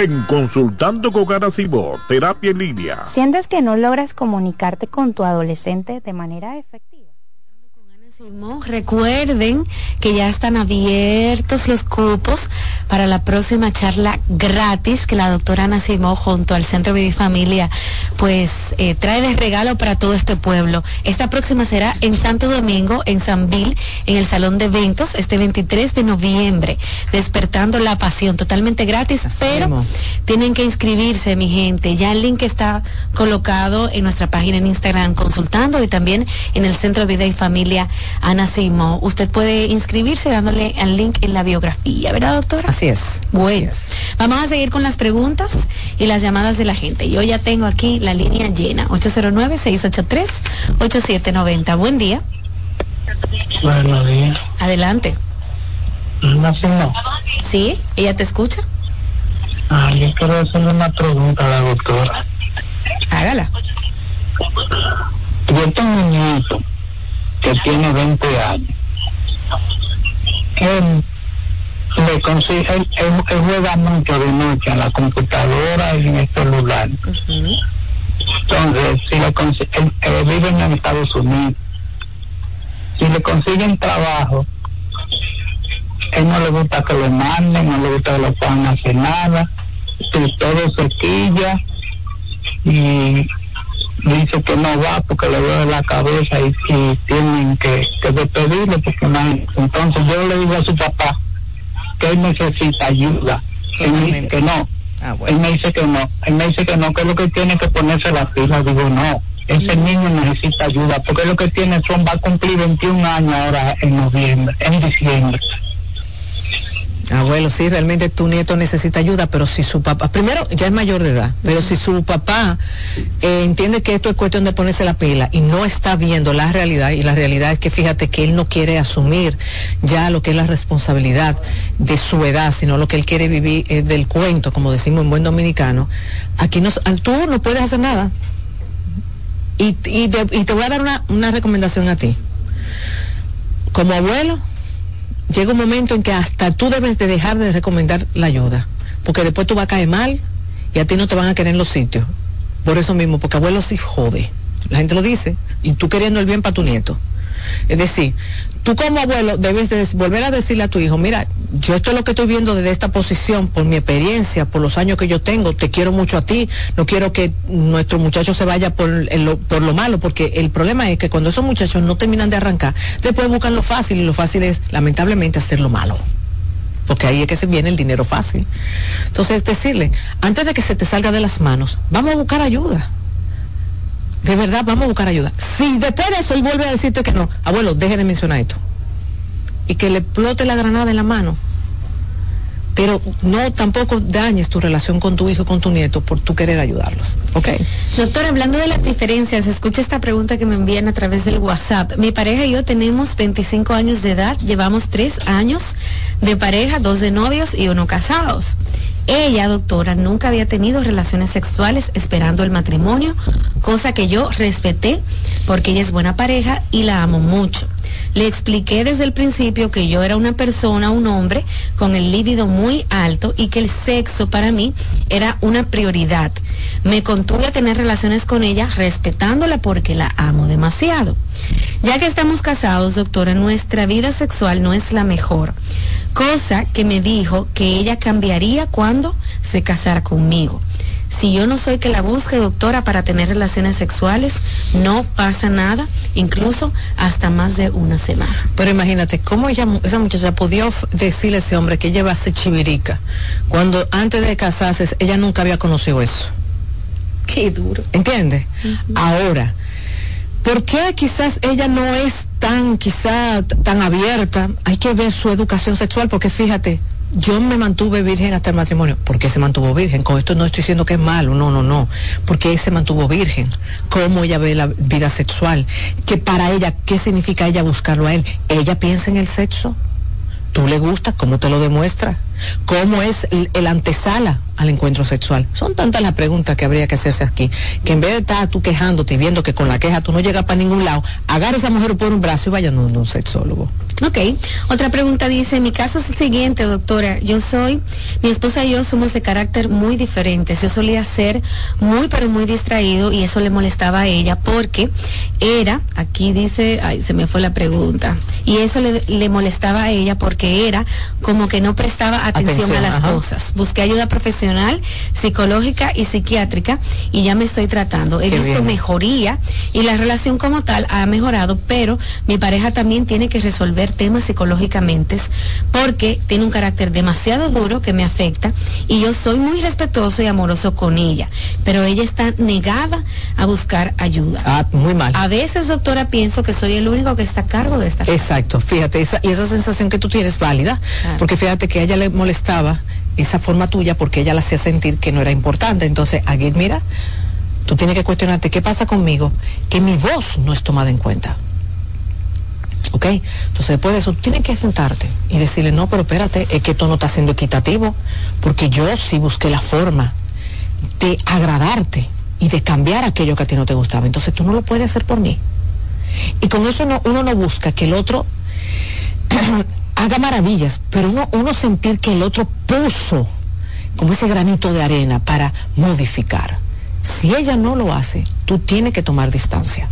En 0.00 0.22
Consultando 0.22 1.12
con 1.12 1.26
Garacimo, 1.26 1.92
Terapia 2.08 2.52
en 2.52 2.56
Línea. 2.56 3.04
¿Sientes 3.04 3.46
que 3.48 3.60
no 3.60 3.76
logras 3.76 4.14
comunicarte 4.14 4.86
con 4.86 5.12
tu 5.12 5.24
adolescente 5.24 6.00
de 6.00 6.12
manera 6.14 6.56
efectiva? 6.56 6.99
Recuerden 8.66 9.66
que 9.98 10.14
ya 10.14 10.28
están 10.28 10.58
abiertos 10.58 11.68
los 11.68 11.84
cupos 11.84 12.50
para 12.86 13.06
la 13.06 13.24
próxima 13.24 13.72
charla 13.72 14.20
gratis 14.28 15.06
que 15.06 15.16
la 15.16 15.30
doctora 15.30 15.64
Ana 15.64 15.80
junto 16.16 16.54
al 16.54 16.64
Centro 16.64 16.92
Vida 16.92 17.06
y 17.06 17.12
Familia 17.12 17.70
pues 18.18 18.74
eh, 18.76 18.94
trae 18.94 19.22
de 19.22 19.34
regalo 19.34 19.78
para 19.78 19.98
todo 19.98 20.12
este 20.12 20.36
pueblo. 20.36 20.84
Esta 21.04 21.30
próxima 21.30 21.64
será 21.64 21.94
en 22.02 22.14
Santo 22.14 22.50
Domingo, 22.50 23.02
en 23.06 23.20
San 23.20 23.48
Bill, 23.48 23.74
en 24.04 24.18
el 24.18 24.26
Salón 24.26 24.58
de 24.58 24.66
Eventos, 24.66 25.14
este 25.14 25.38
23 25.38 25.94
de 25.94 26.02
noviembre, 26.02 26.78
despertando 27.12 27.78
la 27.78 27.96
pasión, 27.96 28.36
totalmente 28.36 28.84
gratis, 28.84 29.26
pero 29.38 29.82
tienen 30.26 30.52
que 30.52 30.64
inscribirse, 30.64 31.36
mi 31.36 31.48
gente. 31.48 31.96
Ya 31.96 32.12
el 32.12 32.20
link 32.20 32.42
está 32.42 32.82
colocado 33.14 33.88
en 33.90 34.04
nuestra 34.04 34.30
página 34.30 34.58
en 34.58 34.66
Instagram 34.66 35.14
consultando 35.14 35.82
y 35.82 35.88
también 35.88 36.26
en 36.52 36.66
el 36.66 36.74
Centro 36.74 37.06
Vida 37.06 37.24
y 37.24 37.32
Familia 37.32 37.88
Ana 38.20 38.46
Simo. 38.46 38.98
Usted 39.02 39.28
puede 39.30 39.64
inscribirse 39.66 40.30
dándole 40.30 40.74
el 40.78 40.96
link 40.96 41.18
en 41.22 41.34
la 41.34 41.42
biografía, 41.42 42.12
¿verdad, 42.12 42.34
doctora? 42.34 42.68
Así 42.68 42.86
es. 42.88 43.20
Bueno, 43.32 43.72
vamos 44.18 44.40
a 44.42 44.48
seguir 44.48 44.70
con 44.70 44.82
las 44.82 44.96
preguntas 44.96 45.50
y 45.98 46.06
las 46.06 46.22
llamadas 46.22 46.56
de 46.58 46.64
la 46.64 46.74
gente. 46.74 47.08
Yo 47.10 47.22
ya 47.22 47.38
tengo 47.38 47.66
aquí 47.66 48.00
la 48.00 48.14
línea 48.14 48.48
llena, 48.48 48.88
809-683-8790. 48.88 51.76
Buen 51.76 51.98
día. 51.98 52.22
Buenos 53.62 54.06
días. 54.06 54.38
Adelante. 54.58 55.14
Ana 56.22 56.54
Simón. 56.54 56.92
Sí, 57.42 57.78
ella 57.96 58.14
te 58.14 58.22
escucha. 58.22 58.62
Ah, 59.70 59.92
yo 59.94 60.12
quiero 60.14 60.38
hacerle 60.40 60.70
una 60.70 60.90
pregunta 60.90 61.44
a 61.44 61.48
la 61.48 61.60
doctora. 61.60 62.24
Hágala. 63.10 63.50
Yo 65.48 65.72
tengo 65.72 65.90
un 65.90 66.10
nieto 66.10 66.62
que 67.40 67.54
tiene 67.62 67.92
20 67.92 68.42
años. 68.42 68.68
Él, 70.56 71.04
le 71.96 72.20
consigue, 72.20 72.66
él, 72.74 72.86
juega 73.26 73.76
mucho 73.76 74.18
de 74.18 74.32
noche 74.32 74.70
en 74.70 74.78
la 74.78 74.90
computadora 74.90 75.96
y 75.96 76.08
en 76.08 76.16
el 76.16 76.28
celular. 76.28 76.88
Entonces, 78.42 79.00
si 79.08 79.18
le 79.18 79.32
consiguen, 79.32 79.92
él, 80.02 80.24
vive 80.24 80.48
en 80.48 80.72
Estados 80.72 81.14
Unidos. 81.14 81.54
Si 82.98 83.08
le 83.08 83.22
consiguen 83.22 83.78
trabajo, 83.78 84.46
él 86.12 86.28
no 86.28 86.38
le 86.38 86.48
gusta 86.50 86.82
que 86.82 86.94
lo 86.94 87.10
manden, 87.10 87.70
no 87.70 87.78
le 87.78 87.94
gusta 87.94 88.16
que 88.16 88.22
lo 88.22 88.32
puedan 88.34 88.66
hacer 88.66 88.94
nada, 88.94 89.50
todo 90.38 90.74
se 90.76 90.88
quilla 90.88 91.56
y 92.64 93.26
dice 94.04 94.42
que 94.42 94.56
no 94.56 94.80
va 94.80 95.00
porque 95.00 95.28
le 95.28 95.40
duele 95.40 95.66
la 95.66 95.82
cabeza 95.82 96.38
y, 96.40 96.52
tienen 97.06 97.56
que, 97.56 97.86
que 98.02 98.12
despedirlo 98.12 98.80
porque 98.80 99.06
no 99.06 99.20
entonces 99.56 100.06
yo 100.06 100.28
le 100.28 100.38
digo 100.38 100.54
a 100.54 100.64
su 100.64 100.74
papá 100.74 101.18
que 101.98 102.10
él 102.10 102.22
necesita 102.22 102.86
ayuda. 102.86 103.42
Él 103.80 103.92
me 103.92 104.06
dice 104.06 104.28
que 104.28 104.40
no. 104.40 104.68
Ah, 105.02 105.16
él 105.26 105.36
me 105.36 105.52
dice 105.52 105.72
que 105.72 105.86
no. 105.86 106.10
Él 106.26 106.34
me 106.34 106.46
dice 106.48 106.64
que 106.64 106.76
no 106.76 106.92
que 106.92 107.02
es 107.02 107.06
lo 107.06 107.14
que 107.14 107.28
tiene 107.28 107.58
que 107.58 107.68
ponerse 107.68 108.10
la 108.12 108.26
pila 108.26 108.62
digo 108.62 108.88
no 108.88 109.22
ese 109.50 109.76
mm. 109.76 109.84
niño 109.84 110.08
necesita 110.10 110.66
ayuda 110.66 111.02
porque 111.04 111.26
lo 111.26 111.34
que 111.34 111.48
tiene 111.48 111.80
son 111.86 112.04
va 112.06 112.12
a 112.12 112.18
cumplir 112.18 112.56
21 112.56 113.04
años 113.04 113.34
ahora 113.34 113.74
en 113.80 113.96
noviembre 113.96 114.54
en 114.60 114.80
diciembre 114.80 115.40
Abuelo, 117.10 117.50
sí, 117.50 117.68
realmente 117.68 118.08
tu 118.08 118.28
nieto 118.28 118.54
necesita 118.54 119.00
ayuda, 119.00 119.26
pero 119.26 119.44
si 119.44 119.64
su 119.64 119.82
papá, 119.82 120.12
primero 120.12 120.48
ya 120.50 120.66
es 120.66 120.72
mayor 120.72 121.02
de 121.02 121.10
edad, 121.10 121.34
pero 121.42 121.60
si 121.60 121.74
su 121.74 122.04
papá 122.04 122.56
eh, 123.20 123.42
entiende 123.44 123.82
que 123.82 123.96
esto 123.96 124.10
es 124.10 124.16
cuestión 124.16 124.44
de 124.44 124.52
ponerse 124.52 124.84
la 124.84 124.94
pila 124.94 125.28
y 125.32 125.40
no 125.40 125.64
está 125.64 125.96
viendo 125.96 126.32
la 126.32 126.52
realidad, 126.52 126.90
y 126.90 127.02
la 127.02 127.16
realidad 127.16 127.50
es 127.50 127.58
que 127.58 127.70
fíjate 127.70 128.10
que 128.10 128.22
él 128.22 128.36
no 128.36 128.48
quiere 128.48 128.78
asumir 128.78 129.36
ya 129.82 130.08
lo 130.10 130.22
que 130.22 130.30
es 130.30 130.36
la 130.36 130.46
responsabilidad 130.46 131.36
de 131.80 131.98
su 131.98 132.24
edad, 132.24 132.54
sino 132.56 132.78
lo 132.78 132.86
que 132.86 132.94
él 132.94 133.04
quiere 133.04 133.26
vivir 133.26 133.66
es 133.68 133.84
del 133.88 134.06
cuento, 134.06 134.52
como 134.52 134.70
decimos 134.70 135.02
en 135.02 135.10
buen 135.10 135.24
dominicano, 135.24 135.88
aquí 136.38 136.60
no, 136.60 136.70
tú 137.02 137.12
no 137.28 137.42
puedes 137.42 137.60
hacer 137.60 137.80
nada. 137.80 138.12
Y, 139.58 139.72
te 139.74 140.52
voy 140.54 140.62
a 140.62 140.68
dar 140.68 141.02
una 141.08 141.30
recomendación 141.32 141.88
a 141.88 141.96
ti. 141.96 142.16
Como 143.72 143.92
abuelo, 143.92 144.38
llega 145.32 145.52
un 145.52 145.58
momento 145.58 145.94
en 145.94 146.02
que 146.02 146.12
hasta 146.12 146.50
tú 146.50 146.70
debes 146.70 146.98
de 146.98 147.06
dejar 147.06 147.38
de 147.38 147.52
recomendar 147.52 148.06
la 148.14 148.26
ayuda, 148.26 148.66
porque 149.04 149.22
después 149.22 149.46
tú 149.46 149.54
vas 149.54 149.64
a 149.64 149.68
caer 149.68 149.88
mal 149.88 150.20
y 150.74 150.78
a 150.78 150.84
ti 150.84 150.96
no 150.96 151.06
te 151.06 151.14
van 151.14 151.26
a 151.26 151.34
querer 151.34 151.52
en 151.52 151.58
los 151.58 151.68
sitios. 151.68 152.04
Por 152.64 152.78
eso 152.78 152.94
mismo, 152.94 153.18
porque 153.18 153.36
abuelo 153.36 153.62
sí 153.62 153.76
jode. 153.76 154.30
La 154.68 154.78
gente 154.78 154.94
lo 154.94 155.02
dice, 155.02 155.36
y 155.62 155.72
tú 155.72 155.88
queriendo 155.88 156.20
el 156.20 156.26
bien 156.26 156.42
para 156.42 156.54
tu 156.54 156.62
nieto. 156.62 156.98
Es 157.68 157.78
decir, 157.78 158.14
tú 158.62 158.76
como 158.76 159.00
abuelo 159.00 159.36
debes 159.36 159.70
de 159.70 159.86
volver 159.94 160.24
a 160.24 160.30
decirle 160.30 160.64
a 160.64 160.68
tu 160.68 160.78
hijo, 160.78 160.98
mira, 160.98 161.26
yo 161.52 161.74
esto 161.74 161.90
es 161.90 161.96
lo 161.96 162.04
que 162.04 162.12
estoy 162.12 162.26
viendo 162.26 162.54
desde 162.54 162.70
esta 162.70 162.88
posición, 162.88 163.48
por 163.48 163.64
mi 163.64 163.76
experiencia, 163.76 164.44
por 164.44 164.62
los 164.62 164.78
años 164.78 164.98
que 164.98 165.08
yo 165.08 165.20
tengo, 165.20 165.54
te 165.54 165.70
quiero 165.70 165.92
mucho 165.92 166.16
a 166.16 166.22
ti, 166.22 166.48
no 166.76 166.86
quiero 166.86 167.12
que 167.12 167.32
nuestro 167.48 167.98
muchacho 167.98 168.34
se 168.34 168.44
vaya 168.44 168.74
por, 168.74 168.88
lo, 168.88 169.38
por 169.38 169.62
lo 169.62 169.74
malo, 169.74 169.98
porque 169.98 170.32
el 170.36 170.50
problema 170.50 170.90
es 170.90 170.98
que 170.98 171.10
cuando 171.10 171.30
esos 171.30 171.44
muchachos 171.44 171.82
no 171.82 171.96
terminan 171.96 172.30
de 172.30 172.36
arrancar, 172.36 172.74
después 173.02 173.28
buscan 173.28 173.54
lo 173.54 173.62
fácil 173.62 173.98
y 173.98 174.04
lo 174.04 174.14
fácil 174.14 174.42
es, 174.42 174.60
lamentablemente, 174.70 175.38
hacer 175.38 175.60
lo 175.60 175.68
malo 175.68 175.98
porque 176.86 177.06
ahí 177.06 177.20
es 177.20 177.28
que 177.28 177.36
se 177.36 177.46
viene 177.46 177.68
el 177.68 177.76
dinero 177.76 178.04
fácil. 178.04 178.44
Entonces, 179.06 179.44
decirle, 179.44 179.92
antes 180.22 180.44
de 180.44 180.52
que 180.52 180.60
se 180.60 180.74
te 180.74 180.84
salga 180.84 181.12
de 181.12 181.20
las 181.20 181.40
manos, 181.40 181.78
vamos 181.88 182.12
a 182.12 182.16
buscar 182.16 182.40
ayuda 182.40 182.90
de 184.22 184.36
verdad 184.36 184.62
vamos 184.64 184.84
a 184.84 184.88
buscar 184.88 185.08
ayuda. 185.08 185.32
Si 185.38 185.78
después 185.78 186.08
de 186.10 186.16
eso 186.16 186.34
él 186.34 186.42
vuelve 186.42 186.66
a 186.66 186.70
decirte 186.70 187.02
que 187.02 187.12
no, 187.12 187.28
abuelo, 187.44 187.74
deje 187.74 187.96
de 187.96 188.04
mencionar 188.04 188.40
esto. 188.40 188.56
Y 189.66 189.76
que 189.76 189.90
le 189.90 189.98
explote 189.98 190.44
la 190.44 190.56
granada 190.56 190.90
en 190.90 190.96
la 190.96 191.02
mano. 191.02 191.36
Pero 192.74 193.00
no 193.22 193.52
tampoco 193.52 194.00
dañes 194.00 194.48
tu 194.48 194.60
relación 194.60 195.00
con 195.00 195.16
tu 195.16 195.28
hijo, 195.28 195.44
con 195.44 195.60
tu 195.60 195.70
nieto, 195.70 196.00
por 196.00 196.20
tu 196.20 196.34
querer 196.34 196.60
ayudarlos. 196.60 197.16
¿Ok? 197.34 197.48
Doctor, 197.96 198.24
hablando 198.24 198.58
de 198.58 198.68
las 198.68 198.82
diferencias, 198.82 199.46
escucha 199.46 199.80
esta 199.80 199.98
pregunta 199.98 200.38
que 200.38 200.46
me 200.46 200.54
envían 200.54 200.88
a 200.88 200.92
través 200.92 201.24
del 201.24 201.38
WhatsApp. 201.38 201.96
Mi 201.98 202.12
pareja 202.12 202.46
y 202.46 202.52
yo 202.52 202.64
tenemos 202.64 203.16
25 203.16 203.74
años 203.74 204.02
de 204.02 204.12
edad, 204.12 204.38
llevamos 204.38 204.88
tres 204.88 205.18
años 205.26 205.74
de 206.20 206.36
pareja, 206.36 206.78
dos 206.78 207.00
de 207.00 207.10
novios 207.10 207.54
y 207.54 207.68
uno 207.68 207.86
casados. 207.86 208.56
Ella, 209.06 209.48
doctora, 209.48 209.94
nunca 209.94 210.28
había 210.28 210.46
tenido 210.46 210.82
relaciones 210.82 211.30
sexuales 211.30 211.90
esperando 211.94 212.42
el 212.42 212.50
matrimonio, 212.50 213.16
cosa 213.60 213.92
que 213.92 214.08
yo 214.08 214.30
respeté 214.30 215.00
porque 215.46 215.72
ella 215.72 215.80
es 215.80 215.90
buena 215.90 216.16
pareja 216.16 216.62
y 216.70 216.84
la 216.84 217.02
amo 217.02 217.18
mucho. 217.18 217.66
Le 218.14 218.26
expliqué 218.26 218.82
desde 218.82 219.04
el 219.04 219.12
principio 219.12 219.70
que 219.70 219.88
yo 219.88 220.02
era 220.02 220.16
una 220.16 220.32
persona, 220.32 220.90
un 220.90 221.06
hombre, 221.06 221.44
con 221.76 221.94
el 221.94 222.10
líbido 222.10 222.46
muy 222.46 222.84
alto 222.90 223.34
y 223.36 223.48
que 223.48 223.60
el 223.60 223.70
sexo 223.70 224.28
para 224.28 224.50
mí 224.50 224.74
era 225.08 225.38
una 225.40 225.64
prioridad. 225.64 226.32
Me 226.82 227.02
contuve 227.02 227.46
a 227.46 227.52
tener 227.52 227.76
relaciones 227.76 228.26
con 228.26 228.42
ella 228.42 228.68
respetándola 228.76 229.58
porque 229.58 229.94
la 229.94 230.12
amo 230.16 230.46
demasiado. 230.46 231.16
Ya 231.82 231.98
que 231.98 232.06
estamos 232.06 232.42
casados, 232.42 232.96
doctora, 232.96 233.34
nuestra 233.34 233.86
vida 233.86 234.12
sexual 234.12 234.62
no 234.62 234.72
es 234.72 234.92
la 234.92 235.04
mejor 235.04 235.54
cosa 236.12 236.64
que 236.64 236.84
me 236.84 237.00
dijo 237.00 237.48
que 237.54 237.64
ella 237.78 237.98
cambiaría 237.98 238.66
cuando 238.66 239.14
se 239.42 239.62
casara 239.62 240.02
conmigo. 240.02 240.60
Si 241.10 241.32
yo 241.32 241.46
no 241.46 241.56
soy 241.58 241.78
que 241.78 241.88
la 241.88 242.02
busque, 242.02 242.36
doctora, 242.36 242.84
para 242.84 243.02
tener 243.02 243.28
relaciones 243.28 243.76
sexuales, 243.76 244.34
no 244.74 245.04
pasa 245.16 245.50
nada, 245.50 245.86
incluso 246.14 246.72
hasta 246.96 247.30
más 247.30 247.56
de 247.56 247.70
una 247.70 247.98
semana. 247.98 248.32
Pero 248.54 248.70
imagínate, 248.70 249.18
¿cómo 249.18 249.48
ella, 249.48 249.66
esa 249.82 249.98
muchacha 249.98 250.34
podía 250.34 250.68
decirle 250.92 251.36
a 251.36 251.38
ese 251.40 251.56
hombre 251.56 251.78
que 251.78 251.88
ella 251.88 252.04
va 252.04 252.12
a 252.12 252.16
ser 252.16 252.32
chivirica, 252.32 253.00
cuando 253.48 253.86
antes 253.90 254.26
de 254.26 254.36
casarse 254.36 254.88
ella 254.98 255.16
nunca 255.16 255.42
había 255.42 255.58
conocido 255.58 256.00
eso? 256.00 256.30
Qué 257.26 257.50
duro. 257.50 257.82
¿Entiendes? 257.92 258.46
Ahora, 258.94 259.54
¿Por 260.42 260.62
qué 260.62 260.94
quizás 260.94 261.38
ella 261.42 261.68
no 261.68 261.84
es 261.94 262.26
tan, 262.38 262.78
quizá, 262.78 263.42
tan 263.42 263.82
abierta? 263.82 264.50
Hay 264.64 264.78
que 264.78 264.94
ver 264.94 265.12
su 265.12 265.30
educación 265.30 265.76
sexual, 265.76 266.08
porque 266.08 266.30
fíjate, 266.30 266.80
yo 267.12 267.40
me 267.40 267.58
mantuve 267.58 268.02
virgen 268.02 268.32
hasta 268.32 268.50
el 268.50 268.56
matrimonio. 268.56 268.96
¿Por 269.04 269.18
qué 269.18 269.28
se 269.28 269.38
mantuvo 269.38 269.74
virgen? 269.74 270.02
Con 270.02 270.16
esto 270.16 270.34
no 270.34 270.46
estoy 270.46 270.62
diciendo 270.62 270.86
que 270.86 270.94
es 270.94 271.00
malo, 271.00 271.34
no, 271.34 271.50
no, 271.50 271.62
no. 271.62 271.88
Porque 272.24 272.56
se 272.56 272.70
mantuvo 272.70 273.06
virgen. 273.06 273.50
¿Cómo 273.90 274.24
ella 274.24 274.38
ve 274.38 274.54
la 274.54 274.66
vida 274.66 275.10
sexual? 275.10 275.66
¿Qué 276.06 276.16
para 276.16 276.52
ella, 276.52 276.74
qué 276.86 276.98
significa 276.98 277.46
ella 277.46 277.62
buscarlo 277.62 278.06
a 278.06 278.14
él? 278.14 278.24
¿Ella 278.48 278.78
piensa 278.78 279.10
en 279.10 279.18
el 279.18 279.26
sexo? 279.26 279.76
¿Tú 280.52 280.66
le 280.66 280.78
gustas? 280.78 281.14
¿Cómo 281.14 281.38
te 281.38 281.50
lo 281.50 281.60
demuestra? 281.60 282.16
¿Cómo 282.66 283.02
es 283.02 283.26
el, 283.30 283.66
antesala 283.66 284.40
al 284.56 284.68
encuentro 284.68 285.04
sexual? 285.04 285.46
Son 285.52 285.74
tantas 285.74 286.02
las 286.02 286.14
preguntas 286.14 286.56
que 286.56 286.64
habría 286.64 286.86
que 286.86 286.94
hacerse 286.94 287.24
aquí, 287.24 287.50
que 287.84 287.92
en 287.92 288.00
vez 288.00 288.12
de 288.12 288.18
estar 288.18 288.48
tú 288.48 288.62
quejándote 288.62 289.14
y 289.14 289.16
viendo 289.16 289.42
que 289.42 289.54
con 289.54 289.68
la 289.68 289.78
queja 289.78 290.00
tú 290.00 290.12
no 290.12 290.20
llegas 290.20 290.44
para 290.44 290.56
ningún 290.56 290.84
lado, 290.84 291.02
agarra 291.26 291.54
a 291.54 291.58
esa 291.58 291.70
mujer 291.70 291.96
por 291.96 292.12
un 292.12 292.20
brazo 292.20 292.50
y 292.50 292.52
vaya 292.52 292.68
a 292.68 292.72
un, 292.72 292.96
un 292.96 293.06
sexólogo. 293.06 293.68
Ok, 294.02 294.16
otra 294.70 294.88
pregunta 294.88 295.28
dice, 295.28 295.60
mi 295.60 295.72
caso 295.72 295.98
es 295.98 296.08
el 296.08 296.16
siguiente, 296.16 296.62
doctora. 296.62 297.18
Yo 297.18 297.38
soy, 297.42 297.82
mi 298.22 298.30
esposa 298.30 298.64
y 298.64 298.70
yo 298.70 298.82
somos 298.82 299.12
de 299.12 299.20
carácter 299.20 299.68
muy 299.68 299.98
diferentes. 299.98 300.62
Yo 300.62 300.70
solía 300.70 301.04
ser 301.04 301.42
muy, 301.80 302.08
pero 302.08 302.30
muy 302.30 302.46
distraído 302.46 303.12
y 303.12 303.24
eso 303.24 303.40
le 303.40 303.50
molestaba 303.50 304.00
a 304.00 304.06
ella 304.06 304.36
porque 304.36 304.88
era, 305.40 305.82
aquí 305.96 306.32
dice, 306.32 306.80
ay, 306.82 307.02
se 307.02 307.12
me 307.12 307.26
fue 307.26 307.42
la 307.42 307.52
pregunta, 307.52 308.16
y 308.46 308.58
eso 308.58 308.80
le, 308.80 309.02
le 309.06 309.28
molestaba 309.28 309.84
a 309.84 309.90
ella 309.90 310.18
porque 310.18 310.66
era 310.66 310.86
como 311.20 311.48
que 311.48 311.60
no 311.60 311.74
prestaba 311.74 312.26
atención, 312.30 312.56
Atención, 312.70 312.84
a 312.84 312.88
las 312.88 312.94
ajá. 313.04 313.12
cosas. 313.12 313.52
Busqué 313.54 313.82
ayuda 313.82 314.06
profesional, 314.08 314.80
psicológica 315.12 315.92
y 315.94 316.04
psiquiátrica 316.04 316.78
y 317.12 317.22
ya 317.24 317.34
me 317.34 317.44
estoy 317.44 317.66
tratando. 317.68 318.20
He 318.20 318.30
Qué 318.30 318.36
visto 318.38 318.52
bien. 318.54 318.66
mejoría 318.66 319.38
y 319.72 319.82
la 319.82 319.96
relación 319.96 320.38
como 320.38 320.62
tal 320.62 320.86
ha 320.90 321.04
mejorado, 321.06 321.58
pero 321.66 321.98
mi 322.26 322.38
pareja 322.38 322.72
también 322.72 323.06
tiene 323.06 323.28
que 323.28 323.40
resolver 323.40 323.90
temas 323.92 324.24
psicológicamente 324.24 325.18
porque 325.72 326.20
tiene 326.26 326.44
un 326.44 326.50
carácter 326.50 326.92
demasiado 326.92 327.50
duro 327.50 327.80
que 327.82 327.92
me 327.92 328.04
afecta 328.04 328.52
y 328.88 329.00
yo 329.00 329.12
soy 329.12 329.36
muy 329.38 329.60
respetuoso 329.60 330.22
y 330.22 330.26
amoroso 330.26 330.74
con 330.74 330.98
ella, 330.98 331.28
pero 331.64 331.84
ella 331.84 332.02
está 332.02 332.32
negada 332.38 333.02
a 333.36 333.46
buscar 333.46 333.94
ayuda. 333.98 334.40
Ah, 334.44 334.66
muy 334.72 334.94
mal. 334.94 335.12
A 335.16 335.28
veces, 335.28 335.68
doctora, 335.68 336.08
pienso 336.08 336.42
que 336.42 336.52
soy 336.52 336.74
el 336.76 336.88
único 336.88 337.16
que 337.16 337.22
está 337.22 337.42
a 337.42 337.46
cargo 337.46 337.78
de 337.78 337.86
esta 337.88 338.04
Exacto, 338.04 338.60
fíjate, 338.60 339.00
esa, 339.00 339.20
y 339.22 339.28
esa 339.28 339.46
sensación 339.46 339.88
que 339.88 339.98
tú 339.98 340.08
tienes 340.08 340.34
es 340.34 340.38
válida, 340.38 340.80
porque 341.18 341.36
fíjate 341.36 341.66
que 341.66 341.80
a 341.80 341.82
ella 341.82 341.96
le 341.96 342.08
molestaba 342.20 342.80
esa 343.16 343.38
forma 343.38 343.66
tuya 343.66 343.96
porque 343.96 344.20
ella 344.20 344.34
la 344.34 344.40
hacía 344.40 344.58
sentir 344.58 344.98
que 344.98 345.10
no 345.10 345.22
era 345.22 345.30
importante. 345.30 345.86
Entonces, 345.86 346.22
aquí, 346.26 346.52
mira, 346.54 346.82
tú 347.64 347.76
tienes 347.76 347.96
que 347.96 348.04
cuestionarte 348.04 348.50
qué 348.50 348.60
pasa 348.60 348.84
conmigo, 348.84 349.32
que 349.70 349.80
mi 349.80 349.96
voz 349.96 350.36
no 350.36 350.52
es 350.52 350.62
tomada 350.62 350.90
en 350.90 350.98
cuenta. 350.98 351.38
¿Ok? 352.92 353.06
Entonces, 353.06 353.68
después 353.68 353.94
de 353.94 354.00
eso, 354.00 354.12
tú 354.12 354.20
tienes 354.20 354.42
que 354.42 354.54
sentarte 354.54 355.06
y 355.30 355.38
decirle, 355.38 355.72
no, 355.72 355.88
pero 355.88 356.02
espérate, 356.02 356.46
es 356.50 356.62
que 356.62 356.72
esto 356.72 356.86
no 356.88 356.94
está 356.94 357.08
siendo 357.08 357.32
equitativo, 357.32 357.94
porque 358.42 358.68
yo 358.68 358.84
sí 358.98 359.18
busqué 359.18 359.48
la 359.48 359.60
forma 359.60 360.12
de 360.98 361.16
agradarte 361.24 362.06
y 362.38 362.48
de 362.48 362.62
cambiar 362.62 363.04
aquello 363.04 363.34
que 363.34 363.44
a 363.44 363.46
ti 363.46 363.56
no 363.56 363.64
te 363.64 363.74
gustaba. 363.74 364.04
Entonces, 364.04 364.34
tú 364.34 364.44
no 364.44 364.52
lo 364.52 364.60
puedes 364.60 364.90
hacer 364.90 365.06
por 365.06 365.20
mí. 365.20 365.38
Y 366.42 366.48
con 366.48 366.66
eso 366.66 366.84
no, 366.84 367.00
uno 367.06 367.22
no 367.22 367.34
busca 367.34 367.72
que 367.72 367.86
el 367.86 367.94
otro 367.94 368.26
haga 370.00 370.18
maravillas, 370.18 370.80
pero 370.90 371.12
uno, 371.32 371.54
sentir 371.54 371.98
que 371.98 372.12
el 372.12 372.22
otro 372.22 372.48
puso 372.66 373.26
como 373.96 374.12
ese 374.14 374.28
granito 374.28 374.72
de 374.72 374.82
arena 374.82 375.18
para 375.18 375.52
modificar. 375.76 376.58
Si 377.02 377.34
ella 377.34 377.56
no 377.56 377.76
lo 377.76 377.92
hace, 377.92 378.24
tú 378.46 378.58
tienes 378.58 378.94
que 378.94 379.02
tomar 379.02 379.30
distancia. 379.30 379.88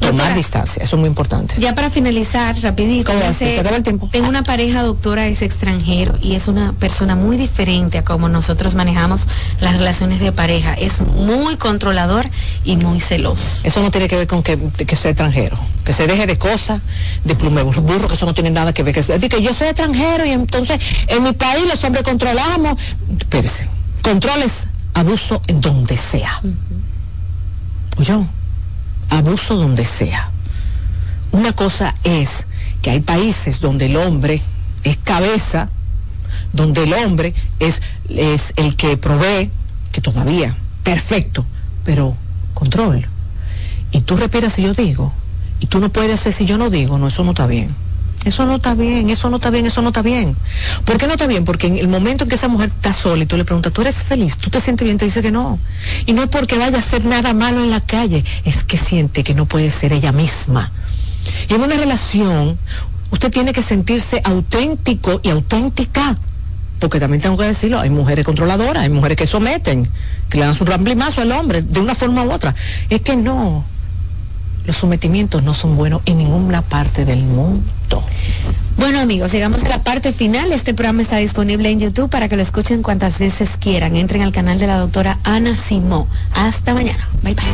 Tomar 0.00 0.16
Doctora, 0.16 0.34
distancia, 0.34 0.82
eso 0.82 0.96
es 0.96 1.00
muy 1.00 1.08
importante. 1.08 1.54
Ya 1.58 1.74
para 1.74 1.90
finalizar, 1.90 2.58
rapidito, 2.60 3.12
¿Cómo 3.12 3.24
dice, 3.26 3.44
así? 3.44 3.54
Se 3.54 3.60
acaba 3.60 3.76
el 3.76 3.82
tiempo. 3.82 4.08
tengo 4.10 4.28
una 4.28 4.42
pareja, 4.42 4.82
doctora, 4.82 5.26
es 5.28 5.42
extranjero 5.42 6.16
y 6.20 6.34
es 6.34 6.48
una 6.48 6.72
persona 6.72 7.14
muy 7.14 7.36
diferente 7.36 7.98
a 7.98 8.04
como 8.04 8.28
nosotros 8.28 8.74
manejamos 8.74 9.22
las 9.60 9.74
relaciones 9.74 10.20
de 10.20 10.32
pareja. 10.32 10.74
Es 10.74 11.00
muy 11.00 11.56
controlador 11.56 12.28
y 12.64 12.76
muy 12.76 13.00
celoso. 13.00 13.60
Eso 13.62 13.80
no 13.80 13.90
tiene 13.90 14.08
que 14.08 14.16
ver 14.16 14.26
con 14.26 14.42
que, 14.42 14.58
que 14.58 14.96
sea 14.96 15.12
extranjero, 15.12 15.58
que 15.84 15.92
se 15.92 16.06
deje 16.06 16.26
de 16.26 16.38
cosas, 16.38 16.80
de 17.24 17.34
plume 17.34 17.62
burro, 17.62 18.08
que 18.08 18.14
eso 18.14 18.26
no 18.26 18.34
tiene 18.34 18.50
nada 18.50 18.72
que 18.72 18.82
ver. 18.82 18.94
Que, 18.94 19.00
es 19.00 19.08
decir, 19.08 19.28
que 19.28 19.42
yo 19.42 19.54
soy 19.54 19.68
extranjero 19.68 20.26
y 20.26 20.30
entonces 20.30 20.80
en 21.08 21.22
mi 21.22 21.32
país 21.32 21.64
los 21.66 21.82
hombres 21.84 22.04
controlamos. 22.04 22.78
Espérese, 23.18 23.68
controles, 24.02 24.66
abuso 24.94 25.40
en 25.46 25.60
donde 25.60 25.96
sea. 25.96 26.40
Oye, 27.98 28.26
abuso 29.18 29.56
donde 29.56 29.84
sea. 29.84 30.30
Una 31.32 31.52
cosa 31.52 31.94
es 32.04 32.46
que 32.80 32.90
hay 32.90 33.00
países 33.00 33.60
donde 33.60 33.86
el 33.86 33.96
hombre 33.96 34.42
es 34.84 34.96
cabeza, 34.96 35.70
donde 36.52 36.84
el 36.84 36.94
hombre 36.94 37.34
es, 37.58 37.82
es 38.08 38.52
el 38.56 38.76
que 38.76 38.96
provee, 38.96 39.50
que 39.92 40.00
todavía, 40.00 40.56
perfecto, 40.82 41.44
pero 41.84 42.16
control. 42.54 43.06
Y 43.92 44.00
tú 44.00 44.16
respiras 44.16 44.54
si 44.54 44.62
yo 44.62 44.74
digo, 44.74 45.12
y 45.60 45.66
tú 45.66 45.78
no 45.78 45.90
puedes 45.90 46.20
hacer 46.20 46.32
si 46.32 46.44
yo 46.44 46.58
no 46.58 46.70
digo, 46.70 46.98
no, 46.98 47.08
eso 47.08 47.22
no 47.24 47.30
está 47.30 47.46
bien. 47.46 47.74
Eso 48.24 48.46
no 48.46 48.56
está 48.56 48.74
bien, 48.74 49.10
eso 49.10 49.28
no 49.30 49.36
está 49.36 49.50
bien, 49.50 49.66
eso 49.66 49.82
no 49.82 49.88
está 49.88 50.02
bien. 50.02 50.36
¿Por 50.84 50.96
qué 50.96 51.06
no 51.06 51.14
está 51.14 51.26
bien? 51.26 51.44
Porque 51.44 51.66
en 51.66 51.78
el 51.78 51.88
momento 51.88 52.24
en 52.24 52.30
que 52.30 52.36
esa 52.36 52.48
mujer 52.48 52.70
está 52.74 52.92
sola 52.92 53.24
y 53.24 53.26
tú 53.26 53.36
le 53.36 53.44
preguntas, 53.44 53.72
¿tú 53.72 53.82
eres 53.82 53.96
feliz? 53.96 54.36
¿Tú 54.36 54.48
te 54.48 54.60
sientes 54.60 54.84
bien? 54.84 54.96
Te 54.96 55.04
dice 55.04 55.22
que 55.22 55.32
no. 55.32 55.58
Y 56.06 56.12
no 56.12 56.22
es 56.22 56.28
porque 56.28 56.56
vaya 56.56 56.76
a 56.76 56.80
hacer 56.80 57.04
nada 57.04 57.32
malo 57.34 57.62
en 57.62 57.70
la 57.70 57.80
calle, 57.80 58.24
es 58.44 58.62
que 58.62 58.76
siente 58.76 59.24
que 59.24 59.34
no 59.34 59.46
puede 59.46 59.70
ser 59.70 59.92
ella 59.92 60.12
misma. 60.12 60.70
Y 61.48 61.54
en 61.54 61.62
una 61.62 61.76
relación, 61.76 62.58
usted 63.10 63.30
tiene 63.30 63.52
que 63.52 63.62
sentirse 63.62 64.20
auténtico 64.24 65.20
y 65.22 65.30
auténtica. 65.30 66.16
Porque 66.78 66.98
también 66.98 67.20
tengo 67.20 67.36
que 67.36 67.44
decirlo, 67.44 67.78
hay 67.78 67.90
mujeres 67.90 68.24
controladoras, 68.24 68.82
hay 68.82 68.90
mujeres 68.90 69.16
que 69.16 69.26
someten, 69.26 69.88
que 70.28 70.38
le 70.38 70.46
dan 70.46 70.54
su 70.54 70.64
ramblimazo 70.64 71.20
al 71.20 71.30
hombre 71.32 71.62
de 71.62 71.80
una 71.80 71.94
forma 71.94 72.24
u 72.24 72.32
otra. 72.32 72.54
Es 72.90 73.02
que 73.02 73.16
no, 73.16 73.64
los 74.64 74.76
sometimientos 74.76 75.42
no 75.42 75.54
son 75.54 75.76
buenos 75.76 76.02
en 76.06 76.18
ninguna 76.18 76.62
parte 76.62 77.04
del 77.04 77.22
mundo. 77.22 78.04
Bueno 78.76 79.00
amigos, 79.00 79.32
llegamos 79.32 79.64
a 79.64 79.68
la 79.68 79.82
parte 79.82 80.12
final. 80.12 80.52
Este 80.52 80.74
programa 80.74 81.02
está 81.02 81.16
disponible 81.16 81.68
en 81.68 81.80
YouTube 81.80 82.10
para 82.10 82.28
que 82.28 82.36
lo 82.36 82.42
escuchen 82.42 82.82
cuantas 82.82 83.18
veces 83.18 83.56
quieran. 83.56 83.96
Entren 83.96 84.22
al 84.22 84.32
canal 84.32 84.58
de 84.58 84.66
la 84.66 84.78
doctora 84.78 85.18
Ana 85.24 85.56
Simó. 85.56 86.08
Hasta 86.34 86.74
mañana. 86.74 87.08
Bye 87.22 87.34
bye. 87.34 87.44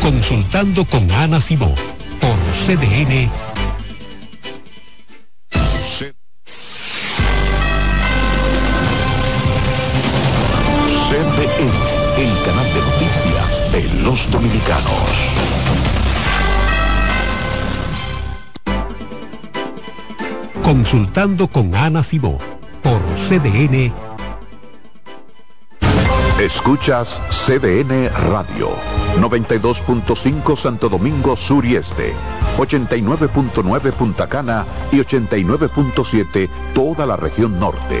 Consultando 0.00 0.84
con 0.84 1.10
Ana 1.10 1.40
Simón 1.40 1.74
por 2.20 2.36
CDN. 2.66 3.30
CDN, 11.14 11.93
el 12.16 12.32
canal 12.44 12.66
de 12.72 12.80
noticias 12.80 13.72
de 13.72 14.02
los 14.04 14.30
dominicanos. 14.30 14.92
Consultando 20.62 21.48
con 21.48 21.74
Ana 21.74 22.04
Simón 22.04 22.38
por 22.82 23.00
CDN. 23.28 23.92
Escuchas 26.38 27.20
CDN 27.30 28.08
Radio, 28.30 28.70
92.5 29.20 30.56
Santo 30.56 30.88
Domingo 30.88 31.36
Sur 31.36 31.64
y 31.64 31.76
Este, 31.76 32.12
89.9 32.58 33.92
Punta 33.92 34.28
Cana 34.28 34.64
y 34.92 34.98
89.7 34.98 36.48
toda 36.74 37.06
la 37.06 37.16
región 37.16 37.58
norte. 37.58 38.00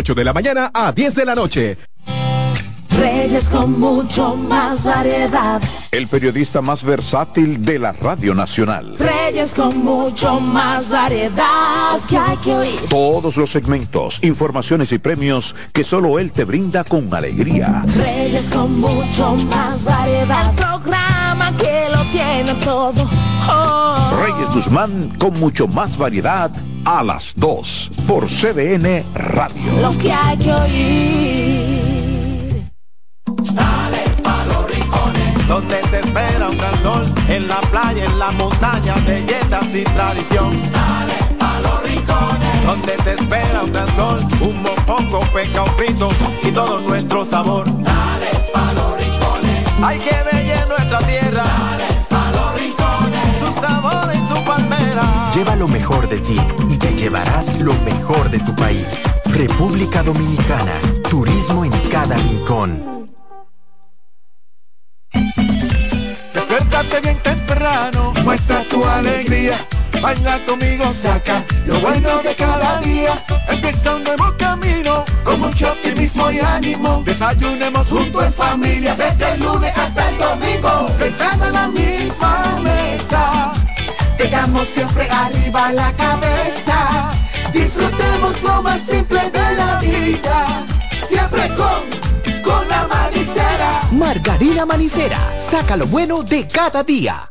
de 0.01 0.23
la 0.23 0.33
mañana 0.33 0.71
a 0.73 0.91
10 0.91 1.13
de 1.13 1.25
la 1.25 1.35
noche. 1.35 1.77
Reyes 2.89 3.49
con 3.49 3.79
mucho 3.79 4.35
más 4.35 4.83
variedad. 4.83 5.61
El 5.91 6.07
periodista 6.07 6.61
más 6.61 6.83
versátil 6.83 7.61
de 7.63 7.77
la 7.77 7.93
Radio 7.93 8.33
Nacional. 8.33 8.97
Reyes 8.97 9.53
con 9.53 9.77
mucho 9.83 10.39
más 10.39 10.89
variedad 10.89 11.99
que 12.09 12.17
hay 12.17 12.37
que 12.37 12.53
oír. 12.53 12.79
Todos 12.89 13.37
los 13.37 13.51
segmentos, 13.51 14.19
informaciones 14.23 14.91
y 14.91 14.97
premios 14.97 15.55
que 15.71 15.83
solo 15.83 16.17
él 16.17 16.31
te 16.31 16.43
brinda 16.43 16.83
con 16.83 17.13
alegría. 17.13 17.85
Reyes 17.95 18.49
con 18.51 18.79
mucho 18.79 19.35
más 19.49 19.83
variedad. 19.83 20.49
El 20.49 20.55
programa 20.55 21.55
que 21.57 21.87
lo 21.91 22.03
tiene 22.11 22.53
todo. 22.65 23.30
Oh. 23.49 24.11
Reyes 24.23 24.53
Guzmán 24.53 25.13
con 25.17 25.33
mucho 25.39 25.67
más 25.67 25.97
variedad 25.97 26.51
a 26.85 27.03
las 27.03 27.33
2 27.35 27.91
por 28.07 28.27
CDN 28.27 29.03
Radio. 29.13 29.81
Lo 29.81 29.97
que 29.97 30.11
hay 30.11 30.37
que 30.37 30.53
oír. 30.53 31.91
Dale 33.53 34.03
pa' 34.23 34.45
los 34.45 34.71
rincones, 34.71 35.47
donde 35.47 35.77
te 35.77 35.99
espera 35.99 36.49
un 36.49 36.57
gran 36.57 36.81
sol, 36.81 37.05
en 37.27 37.47
la 37.47 37.61
playa, 37.61 38.05
en 38.05 38.19
la 38.19 38.31
montaña, 38.31 38.95
belletas 39.05 39.73
y 39.73 39.83
tradición. 39.83 40.51
Dale 40.71 41.17
pa' 41.37 41.59
los 41.59 41.83
rincones, 41.83 42.65
donde 42.65 42.93
te 42.93 43.13
espera 43.13 43.61
un 43.63 43.71
gran 43.71 43.95
sol, 43.95 44.19
un 44.41 44.61
mopongo, 44.61 45.19
peca, 45.33 45.63
un 45.63 45.69
frito 45.75 46.09
y 46.43 46.51
todo 46.51 46.79
nuestro 46.81 47.25
sabor. 47.25 47.65
Dale 47.65 48.31
pa' 48.53 48.73
los 48.73 48.97
rincones, 48.97 49.65
hay 49.83 49.99
que 49.99 50.15
bella 50.31 50.65
nuestra 50.67 50.99
tierra. 50.99 51.43
Dale 51.43 51.70
Lleva 55.33 55.55
lo 55.55 55.67
mejor 55.67 56.09
de 56.09 56.19
ti 56.19 56.37
y 56.67 56.77
te 56.77 56.93
llevarás 56.93 57.61
lo 57.61 57.73
mejor 57.85 58.29
de 58.29 58.39
tu 58.39 58.53
país. 58.55 58.85
República 59.25 60.03
Dominicana. 60.03 60.79
Turismo 61.09 61.63
en 61.63 61.71
cada 61.89 62.15
rincón. 62.17 63.09
Despiértate 66.33 67.01
bien 67.01 67.17
temprano, 67.23 68.13
muestra 68.23 68.63
tu 68.65 68.83
alegría. 68.85 69.57
Baila 70.01 70.39
conmigo, 70.45 70.91
saca 70.91 71.43
lo 71.65 71.79
bueno 71.79 72.21
de 72.23 72.35
cada 72.35 72.81
día. 72.81 73.13
Empieza 73.47 73.95
un 73.95 74.03
nuevo 74.03 74.33
camino, 74.37 75.05
con 75.23 75.39
mucho 75.39 75.71
optimismo 75.71 76.31
y 76.31 76.39
ánimo. 76.39 77.03
Desayunemos 77.05 77.87
junto 77.87 78.23
en 78.23 78.33
familia, 78.33 78.95
desde 78.95 79.33
el 79.33 79.41
lunes 79.41 79.77
hasta 79.77 80.09
el 80.09 80.17
domingo. 80.17 80.87
Sentado 80.97 81.45
en 81.45 81.53
la 81.53 81.67
misma 81.67 82.59
mesa, 82.63 83.53
tengamos 84.21 84.67
siempre 84.67 85.07
arriba 85.09 85.71
la 85.71 85.91
cabeza. 85.93 87.11
Disfrutemos 87.53 88.41
lo 88.43 88.61
más 88.61 88.81
simple 88.81 89.19
de 89.31 89.55
la 89.55 89.79
vida, 89.79 90.65
siempre 91.07 91.47
con, 91.55 92.41
con 92.43 92.67
la 92.67 92.87
manicera. 92.87 93.81
Margarina 93.91 94.65
Manicera, 94.65 95.19
saca 95.37 95.75
lo 95.75 95.87
bueno 95.87 96.23
de 96.23 96.47
cada 96.47 96.83
día. 96.83 97.30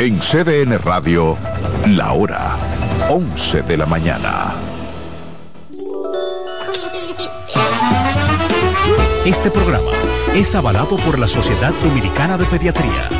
En 0.00 0.18
CDN 0.18 0.78
Radio, 0.78 1.36
la 1.88 2.12
hora 2.12 2.56
11 3.10 3.60
de 3.60 3.76
la 3.76 3.84
mañana. 3.84 4.54
Este 9.26 9.50
programa 9.50 9.92
es 10.34 10.54
avalado 10.54 10.96
por 10.96 11.18
la 11.18 11.28
Sociedad 11.28 11.74
Dominicana 11.82 12.38
de 12.38 12.46
Pediatría. 12.46 13.19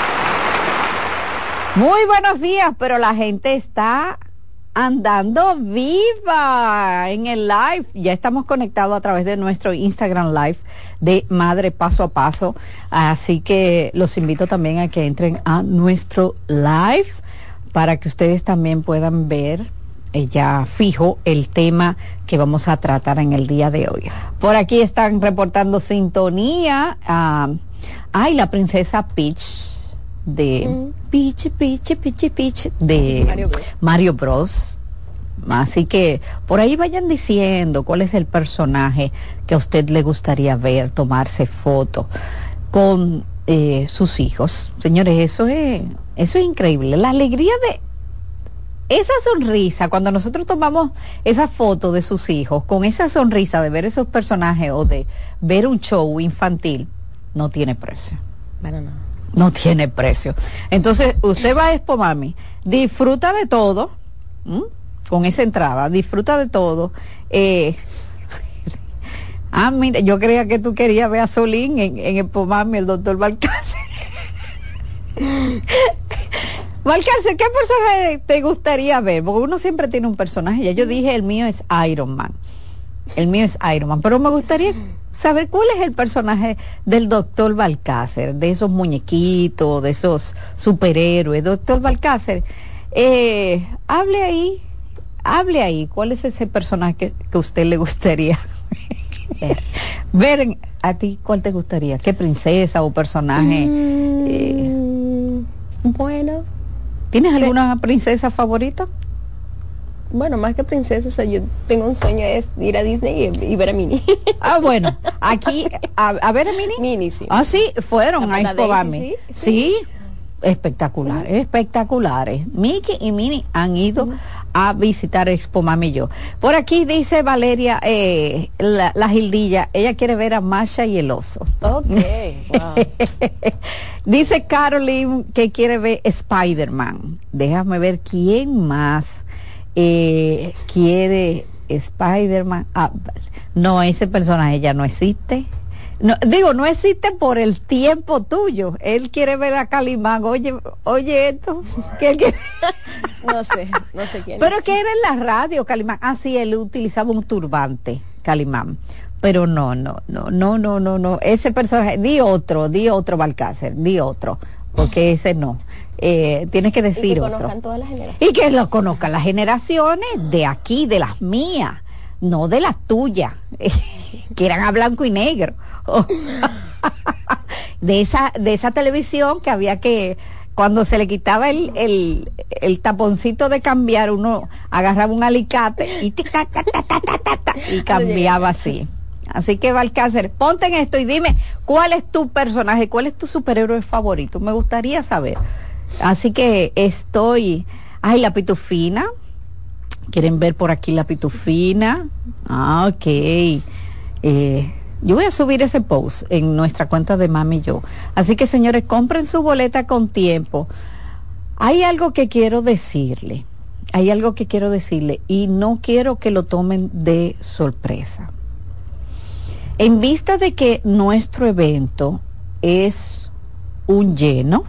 Muy 1.75 2.05
buenos 2.05 2.41
días, 2.41 2.73
pero 2.77 2.97
la 2.97 3.15
gente 3.15 3.55
está 3.55 4.19
andando 4.73 5.55
viva 5.55 7.09
en 7.09 7.27
el 7.27 7.47
live. 7.47 7.85
Ya 7.93 8.11
estamos 8.11 8.43
conectados 8.43 8.97
a 8.97 8.99
través 8.99 9.23
de 9.23 9.37
nuestro 9.37 9.73
Instagram 9.73 10.33
Live 10.33 10.57
de 10.99 11.25
Madre 11.29 11.71
Paso 11.71 12.03
a 12.03 12.07
Paso. 12.09 12.57
Así 12.89 13.39
que 13.39 13.89
los 13.93 14.17
invito 14.17 14.47
también 14.47 14.79
a 14.79 14.89
que 14.89 15.05
entren 15.05 15.39
a 15.45 15.63
nuestro 15.63 16.35
live 16.47 17.07
para 17.71 17.95
que 17.95 18.09
ustedes 18.09 18.43
también 18.43 18.83
puedan 18.83 19.29
ver 19.29 19.71
eh, 20.11 20.25
ya 20.25 20.65
fijo 20.65 21.19
el 21.23 21.47
tema 21.47 21.95
que 22.27 22.37
vamos 22.37 22.67
a 22.67 22.75
tratar 22.75 23.17
en 23.19 23.31
el 23.31 23.47
día 23.47 23.69
de 23.69 23.87
hoy. 23.87 24.11
Por 24.39 24.57
aquí 24.57 24.81
están 24.81 25.21
reportando 25.21 25.79
sintonía. 25.79 26.97
ah, 27.07 27.47
ay, 28.11 28.33
la 28.33 28.49
princesa 28.49 29.07
Peach 29.07 29.70
de 30.25 30.91
Peach, 31.09 31.49
Peach, 31.51 31.95
Peach, 31.97 32.31
Peach 32.31 32.71
de 32.79 33.23
Mario 33.27 33.49
Bros. 33.49 33.63
Mario 33.81 34.13
Bros. 34.13 34.51
Así 35.49 35.85
que 35.85 36.21
por 36.45 36.59
ahí 36.59 36.75
vayan 36.75 37.07
diciendo 37.07 37.83
cuál 37.83 38.01
es 38.01 38.13
el 38.13 38.25
personaje 38.25 39.11
que 39.47 39.55
a 39.55 39.57
usted 39.57 39.89
le 39.89 40.03
gustaría 40.03 40.55
ver, 40.55 40.91
tomarse 40.91 41.45
foto 41.45 42.07
con 42.69 43.25
eh, 43.47 43.87
sus 43.87 44.19
hijos. 44.19 44.71
Señores, 44.79 45.17
eso 45.19 45.47
es, 45.47 45.81
eso 46.15 46.37
es 46.37 46.45
increíble. 46.45 46.95
La 46.97 47.09
alegría 47.09 47.53
de 47.67 47.81
esa 48.95 49.13
sonrisa, 49.23 49.87
cuando 49.87 50.11
nosotros 50.11 50.45
tomamos 50.45 50.91
esa 51.23 51.47
foto 51.47 51.91
de 51.91 52.01
sus 52.01 52.29
hijos, 52.29 52.65
con 52.65 52.83
esa 52.83 53.09
sonrisa 53.09 53.61
de 53.61 53.69
ver 53.69 53.85
esos 53.85 54.05
personajes 54.07 54.71
o 54.71 54.85
de 54.85 55.07
ver 55.39 55.65
un 55.65 55.79
show 55.79 56.19
infantil, 56.19 56.87
no 57.33 57.49
tiene 57.49 57.73
precio. 57.73 58.17
Bueno, 58.61 58.81
no. 58.81 59.10
No 59.33 59.51
tiene 59.51 59.87
precio. 59.87 60.35
Entonces, 60.69 61.15
usted 61.21 61.55
va 61.55 61.67
a 61.67 61.73
Expo 61.73 61.97
Mami, 61.97 62.35
disfruta 62.65 63.33
de 63.33 63.45
todo, 63.47 63.91
con 65.09 65.25
esa 65.25 65.43
entrada, 65.43 65.89
disfruta 65.89 66.37
de 66.37 66.47
todo. 66.47 66.91
Eh, 67.29 67.75
ah, 69.51 69.71
mira, 69.71 69.99
yo 70.01 70.19
creía 70.19 70.47
que 70.47 70.59
tú 70.59 70.73
querías 70.73 71.09
ver 71.09 71.21
a 71.21 71.27
Solín 71.27 71.79
en, 71.79 71.97
en 71.97 72.29
Mami, 72.33 72.79
el 72.79 72.85
doctor 72.85 73.17
Balcácer. 73.17 73.79
Balcácer, 76.83 77.37
¿qué 77.37 77.45
personaje 77.53 78.21
te 78.25 78.41
gustaría 78.41 78.99
ver? 79.01 79.23
Porque 79.23 79.43
uno 79.43 79.59
siempre 79.59 79.87
tiene 79.87 80.07
un 80.07 80.15
personaje. 80.15 80.63
Ya 80.63 80.71
yo 80.71 80.85
dije, 80.85 81.15
el 81.15 81.23
mío 81.23 81.45
es 81.45 81.63
Iron 81.87 82.15
Man. 82.15 82.33
El 83.15 83.27
mío 83.27 83.45
es 83.45 83.57
Iron 83.75 83.89
Man. 83.89 84.01
Pero 84.01 84.19
me 84.19 84.29
gustaría 84.29 84.73
saber 85.21 85.49
cuál 85.49 85.67
es 85.77 85.83
el 85.85 85.93
personaje 85.93 86.57
del 86.85 87.07
doctor 87.07 87.53
Balcácer, 87.53 88.33
de 88.35 88.49
esos 88.49 88.69
muñequitos, 88.69 89.83
de 89.83 89.91
esos 89.91 90.35
superhéroes. 90.55 91.43
Doctor 91.43 91.79
Balcácer, 91.79 92.43
eh, 92.91 93.65
hable 93.87 94.23
ahí, 94.23 94.61
hable 95.23 95.61
ahí. 95.61 95.87
¿Cuál 95.87 96.11
es 96.11 96.25
ese 96.25 96.47
personaje 96.47 96.95
que, 96.95 97.13
que 97.29 97.37
a 97.37 97.39
usted 97.39 97.65
le 97.65 97.77
gustaría 97.77 98.39
ver? 100.13 100.57
A 100.81 100.95
ti, 100.95 101.19
¿cuál 101.21 101.43
te 101.43 101.51
gustaría? 101.51 101.99
¿Qué 101.99 102.13
princesa 102.13 102.81
o 102.81 102.91
personaje? 102.91 103.67
eh, 104.27 105.41
Bueno, 105.83 106.43
¿Tienes 107.11 107.33
alguna 107.35 107.75
princesa 107.79 108.31
favorita? 108.31 108.87
Bueno, 110.11 110.37
más 110.37 110.55
que 110.55 110.63
princesa, 110.63 111.07
o 111.07 111.11
sea, 111.11 111.25
yo 111.25 111.41
tengo 111.67 111.85
un 111.87 111.95
sueño 111.95 112.25
es 112.25 112.47
ir 112.59 112.77
a 112.77 112.83
Disney 112.83 113.29
y, 113.41 113.45
y 113.45 113.55
ver 113.55 113.69
a 113.69 113.73
Minnie. 113.73 114.03
Ah, 114.43 114.59
bueno, 114.59 114.97
aquí, 115.19 115.67
a, 115.95 116.09
a 116.09 116.31
ver, 116.31 116.47
Mini. 116.57 116.73
Minnie, 116.79 117.11
sí. 117.11 117.27
Ah, 117.29 117.43
sí, 117.45 117.61
fueron 117.79 118.27
La 118.29 118.49
a 118.49 118.53
Daisy, 118.55 119.15
sí, 119.33 119.35
Sí, 119.35 119.75
espectaculares, 120.41 121.31
espectaculares. 121.33 122.47
Mickey 122.53 122.97
y 122.99 123.11
Minnie 123.11 123.45
han 123.53 123.77
ido 123.77 124.09
a 124.53 124.73
visitar 124.73 125.29
Expo 125.29 125.61
Mami 125.61 125.87
y 125.89 125.91
yo. 125.91 126.09
Por 126.39 126.55
aquí 126.55 126.85
dice 126.85 127.21
Valeria, 127.21 127.79
eh, 127.83 128.49
la, 128.57 128.91
la 128.95 129.09
Gildilla, 129.09 129.69
ella 129.73 129.95
quiere 129.95 130.15
ver 130.15 130.33
a 130.33 130.41
Masha 130.41 130.85
y 130.85 130.97
el 130.97 131.11
oso. 131.11 131.41
Ok, 131.61 131.85
wow. 132.49 132.85
Dice 134.05 134.45
Caroline 134.45 135.25
que 135.33 135.51
quiere 135.51 135.77
ver 135.77 136.01
Spider-Man. 136.03 137.19
Déjame 137.31 137.77
ver 137.77 137.99
quién 137.99 138.65
más 138.67 139.20
eh, 139.75 140.53
quiere 140.71 141.45
Spider-Man. 141.69 142.65
Ah, 142.73 142.91
no, 143.55 143.81
ese 143.81 144.07
personaje 144.07 144.59
ya 144.59 144.73
no 144.73 144.83
existe. 144.85 145.45
No, 145.99 146.15
digo, 146.25 146.53
no 146.53 146.65
existe 146.65 147.11
por 147.11 147.37
el 147.37 147.59
tiempo 147.61 148.23
tuyo. 148.23 148.75
Él 148.79 149.11
quiere 149.11 149.37
ver 149.37 149.53
a 149.53 149.67
Calimán. 149.67 150.23
Oye, 150.23 150.55
oye 150.83 151.29
esto. 151.29 151.63
que 151.99 152.09
él 152.09 152.17
quiere- 152.17 152.37
No 153.31 153.43
sé, 153.43 153.69
no 153.93 154.03
sé 154.07 154.21
quién 154.23 154.39
Pero 154.39 154.57
es. 154.57 154.63
que 154.63 154.71
era 154.79 154.89
en 155.11 155.19
la 155.19 155.23
radio, 155.23 155.63
Calimán. 155.63 155.99
Ah, 156.01 156.15
sí, 156.15 156.37
él 156.37 156.55
utilizaba 156.55 157.11
un 157.11 157.21
turbante, 157.23 158.01
Calimán. 158.23 158.77
Pero 159.21 159.45
no, 159.45 159.75
no, 159.75 159.97
no, 160.07 160.31
no, 160.31 160.57
no, 160.57 160.79
no, 160.79 160.97
no. 160.97 161.19
Ese 161.21 161.51
personaje, 161.51 161.99
di 161.99 162.19
otro, 162.19 162.67
di 162.69 162.89
otro 162.89 163.15
Balcácer, 163.17 163.75
di 163.75 163.99
otro. 163.99 164.39
Porque 164.75 165.11
ese 165.11 165.33
no. 165.33 165.59
Eh, 165.97 166.47
tienes 166.51 166.73
que 166.73 166.79
Y 166.79 166.83
decir 166.83 167.13
que 167.15 167.21
otro. 167.21 167.37
conozcan 167.37 167.61
todas 167.61 167.79
las 167.79 167.89
generaciones. 167.89 168.21
Y 168.29 168.33
que 168.33 168.51
lo 168.51 168.69
conozcan 168.69 169.11
las 169.11 169.23
generaciones 169.23 170.07
de 170.31 170.45
aquí, 170.45 170.87
de 170.87 170.99
las 170.99 171.21
mías, 171.21 171.73
no 172.21 172.47
de 172.47 172.59
las 172.61 172.83
tuyas, 172.85 173.33
que 174.35 174.45
eran 174.45 174.61
a 174.63 174.71
blanco 174.71 175.05
y 175.05 175.11
negro. 175.11 175.53
de 177.81 178.01
esa, 178.01 178.31
de 178.39 178.53
esa 178.53 178.71
televisión 178.71 179.41
que 179.41 179.49
había 179.49 179.79
que, 179.79 180.17
cuando 180.55 180.85
se 180.85 180.97
le 180.97 181.07
quitaba 181.07 181.49
el, 181.49 181.71
el, 181.75 182.31
el 182.61 182.79
taponcito 182.79 183.49
de 183.49 183.61
cambiar, 183.61 184.11
uno 184.11 184.49
agarraba 184.69 185.13
un 185.13 185.23
alicate 185.23 186.03
y, 186.03 186.11
tac, 186.11 186.49
y 187.71 187.81
cambiaba 187.83 188.49
así. 188.49 188.87
Así 189.33 189.57
que 189.57 189.71
Balcácer, 189.71 190.31
ponte 190.31 190.67
en 190.67 190.73
esto 190.75 190.97
y 190.97 191.05
dime 191.05 191.37
cuál 191.65 191.93
es 191.93 192.07
tu 192.07 192.29
personaje, 192.29 192.89
cuál 192.89 193.07
es 193.07 193.13
tu 193.13 193.27
superhéroe 193.27 193.81
favorito. 193.81 194.39
Me 194.39 194.51
gustaría 194.51 195.03
saber. 195.03 195.37
Así 196.01 196.31
que 196.31 196.71
estoy. 196.75 197.65
Ay, 198.01 198.19
la 198.19 198.33
pitufina. 198.33 199.05
¿Quieren 200.09 200.39
ver 200.39 200.55
por 200.55 200.71
aquí 200.71 200.91
la 200.91 201.05
pitufina? 201.05 202.09
Ah, 202.47 202.89
ok. 202.91 203.05
Eh, 204.23 204.73
yo 205.01 205.15
voy 205.15 205.25
a 205.25 205.31
subir 205.31 205.61
ese 205.61 205.81
post 205.81 206.23
en 206.29 206.55
nuestra 206.55 206.89
cuenta 206.89 207.17
de 207.17 207.27
Mami 207.27 207.57
y 207.57 207.61
Yo. 207.61 207.83
Así 208.15 208.35
que, 208.35 208.47
señores, 208.47 208.83
compren 208.83 209.25
su 209.25 209.41
boleta 209.41 209.87
con 209.87 210.09
tiempo. 210.09 210.67
Hay 211.57 211.83
algo 211.83 212.11
que 212.11 212.27
quiero 212.27 212.61
decirle. 212.61 213.45
Hay 213.93 214.09
algo 214.09 214.35
que 214.35 214.47
quiero 214.47 214.69
decirle 214.69 215.21
y 215.27 215.47
no 215.47 215.79
quiero 215.81 216.17
que 216.17 216.31
lo 216.31 216.43
tomen 216.43 216.89
de 216.93 217.35
sorpresa. 217.39 218.31
En 219.81 219.99
vista 219.99 220.37
de 220.37 220.53
que 220.53 220.79
nuestro 220.83 221.47
evento 221.47 222.19
es 222.61 223.31
un 223.87 224.15
lleno, 224.15 224.65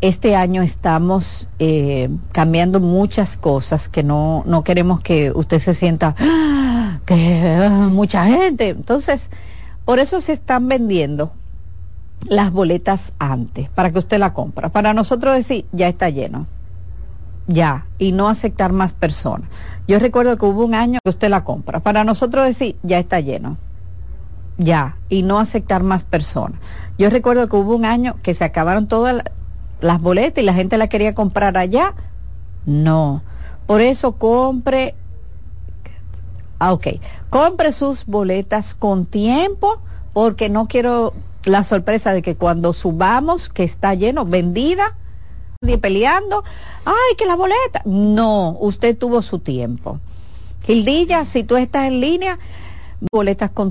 este 0.00 0.34
año 0.34 0.62
estamos 0.62 1.46
eh, 1.58 2.08
cambiando 2.32 2.80
muchas 2.80 3.36
cosas 3.36 3.90
que 3.90 4.02
no, 4.02 4.42
no 4.46 4.64
queremos 4.64 5.02
que 5.02 5.30
usted 5.30 5.58
se 5.58 5.74
sienta 5.74 6.14
"Ah, 6.18 7.00
que 7.04 7.66
ah, 7.66 7.90
mucha 7.92 8.24
gente. 8.24 8.70
Entonces, 8.70 9.28
por 9.84 9.98
eso 9.98 10.22
se 10.22 10.32
están 10.32 10.68
vendiendo 10.68 11.34
las 12.26 12.50
boletas 12.50 13.12
antes, 13.18 13.68
para 13.68 13.92
que 13.92 13.98
usted 13.98 14.18
la 14.18 14.32
compra. 14.32 14.70
Para 14.70 14.94
nosotros 14.94 15.36
decir, 15.36 15.66
ya 15.72 15.88
está 15.88 16.08
lleno. 16.08 16.46
Ya, 17.46 17.84
y 17.98 18.12
no 18.12 18.30
aceptar 18.30 18.72
más 18.72 18.94
personas. 18.94 19.50
Yo 19.86 19.98
recuerdo 19.98 20.38
que 20.38 20.46
hubo 20.46 20.64
un 20.64 20.74
año 20.74 20.98
que 21.04 21.10
usted 21.10 21.28
la 21.28 21.44
compra. 21.44 21.80
Para 21.80 22.04
nosotros 22.04 22.46
decir, 22.46 22.76
ya 22.82 22.98
está 22.98 23.20
lleno 23.20 23.58
ya 24.58 24.96
y 25.08 25.22
no 25.22 25.38
aceptar 25.38 25.82
más 25.82 26.04
personas. 26.04 26.60
Yo 26.98 27.10
recuerdo 27.10 27.48
que 27.48 27.56
hubo 27.56 27.74
un 27.74 27.84
año 27.84 28.16
que 28.22 28.34
se 28.34 28.44
acabaron 28.44 28.86
todas 28.88 29.16
la- 29.16 29.24
las 29.80 30.00
boletas 30.00 30.42
y 30.42 30.46
la 30.46 30.54
gente 30.54 30.78
la 30.78 30.88
quería 30.88 31.14
comprar 31.14 31.56
allá. 31.58 31.94
No. 32.66 33.22
Por 33.66 33.80
eso 33.80 34.12
compre 34.12 34.94
Ah, 36.60 36.72
ok. 36.72 36.86
Compre 37.30 37.72
sus 37.72 38.06
boletas 38.06 38.74
con 38.74 39.06
tiempo 39.06 39.80
porque 40.12 40.48
no 40.48 40.66
quiero 40.66 41.12
la 41.44 41.62
sorpresa 41.64 42.12
de 42.12 42.22
que 42.22 42.36
cuando 42.36 42.72
subamos, 42.72 43.48
que 43.48 43.64
está 43.64 43.92
lleno, 43.94 44.24
vendida, 44.24 44.94
nadie 45.60 45.78
peleando, 45.78 46.42
ay, 46.84 47.16
que 47.18 47.26
la 47.26 47.34
boleta. 47.36 47.82
No, 47.84 48.56
usted 48.60 48.96
tuvo 48.96 49.20
su 49.20 49.40
tiempo. 49.40 49.98
Gildilla, 50.64 51.24
si 51.26 51.44
tú 51.44 51.56
estás 51.56 51.86
en 51.86 52.00
línea, 52.00 52.38
boletas 53.12 53.50
con 53.50 53.70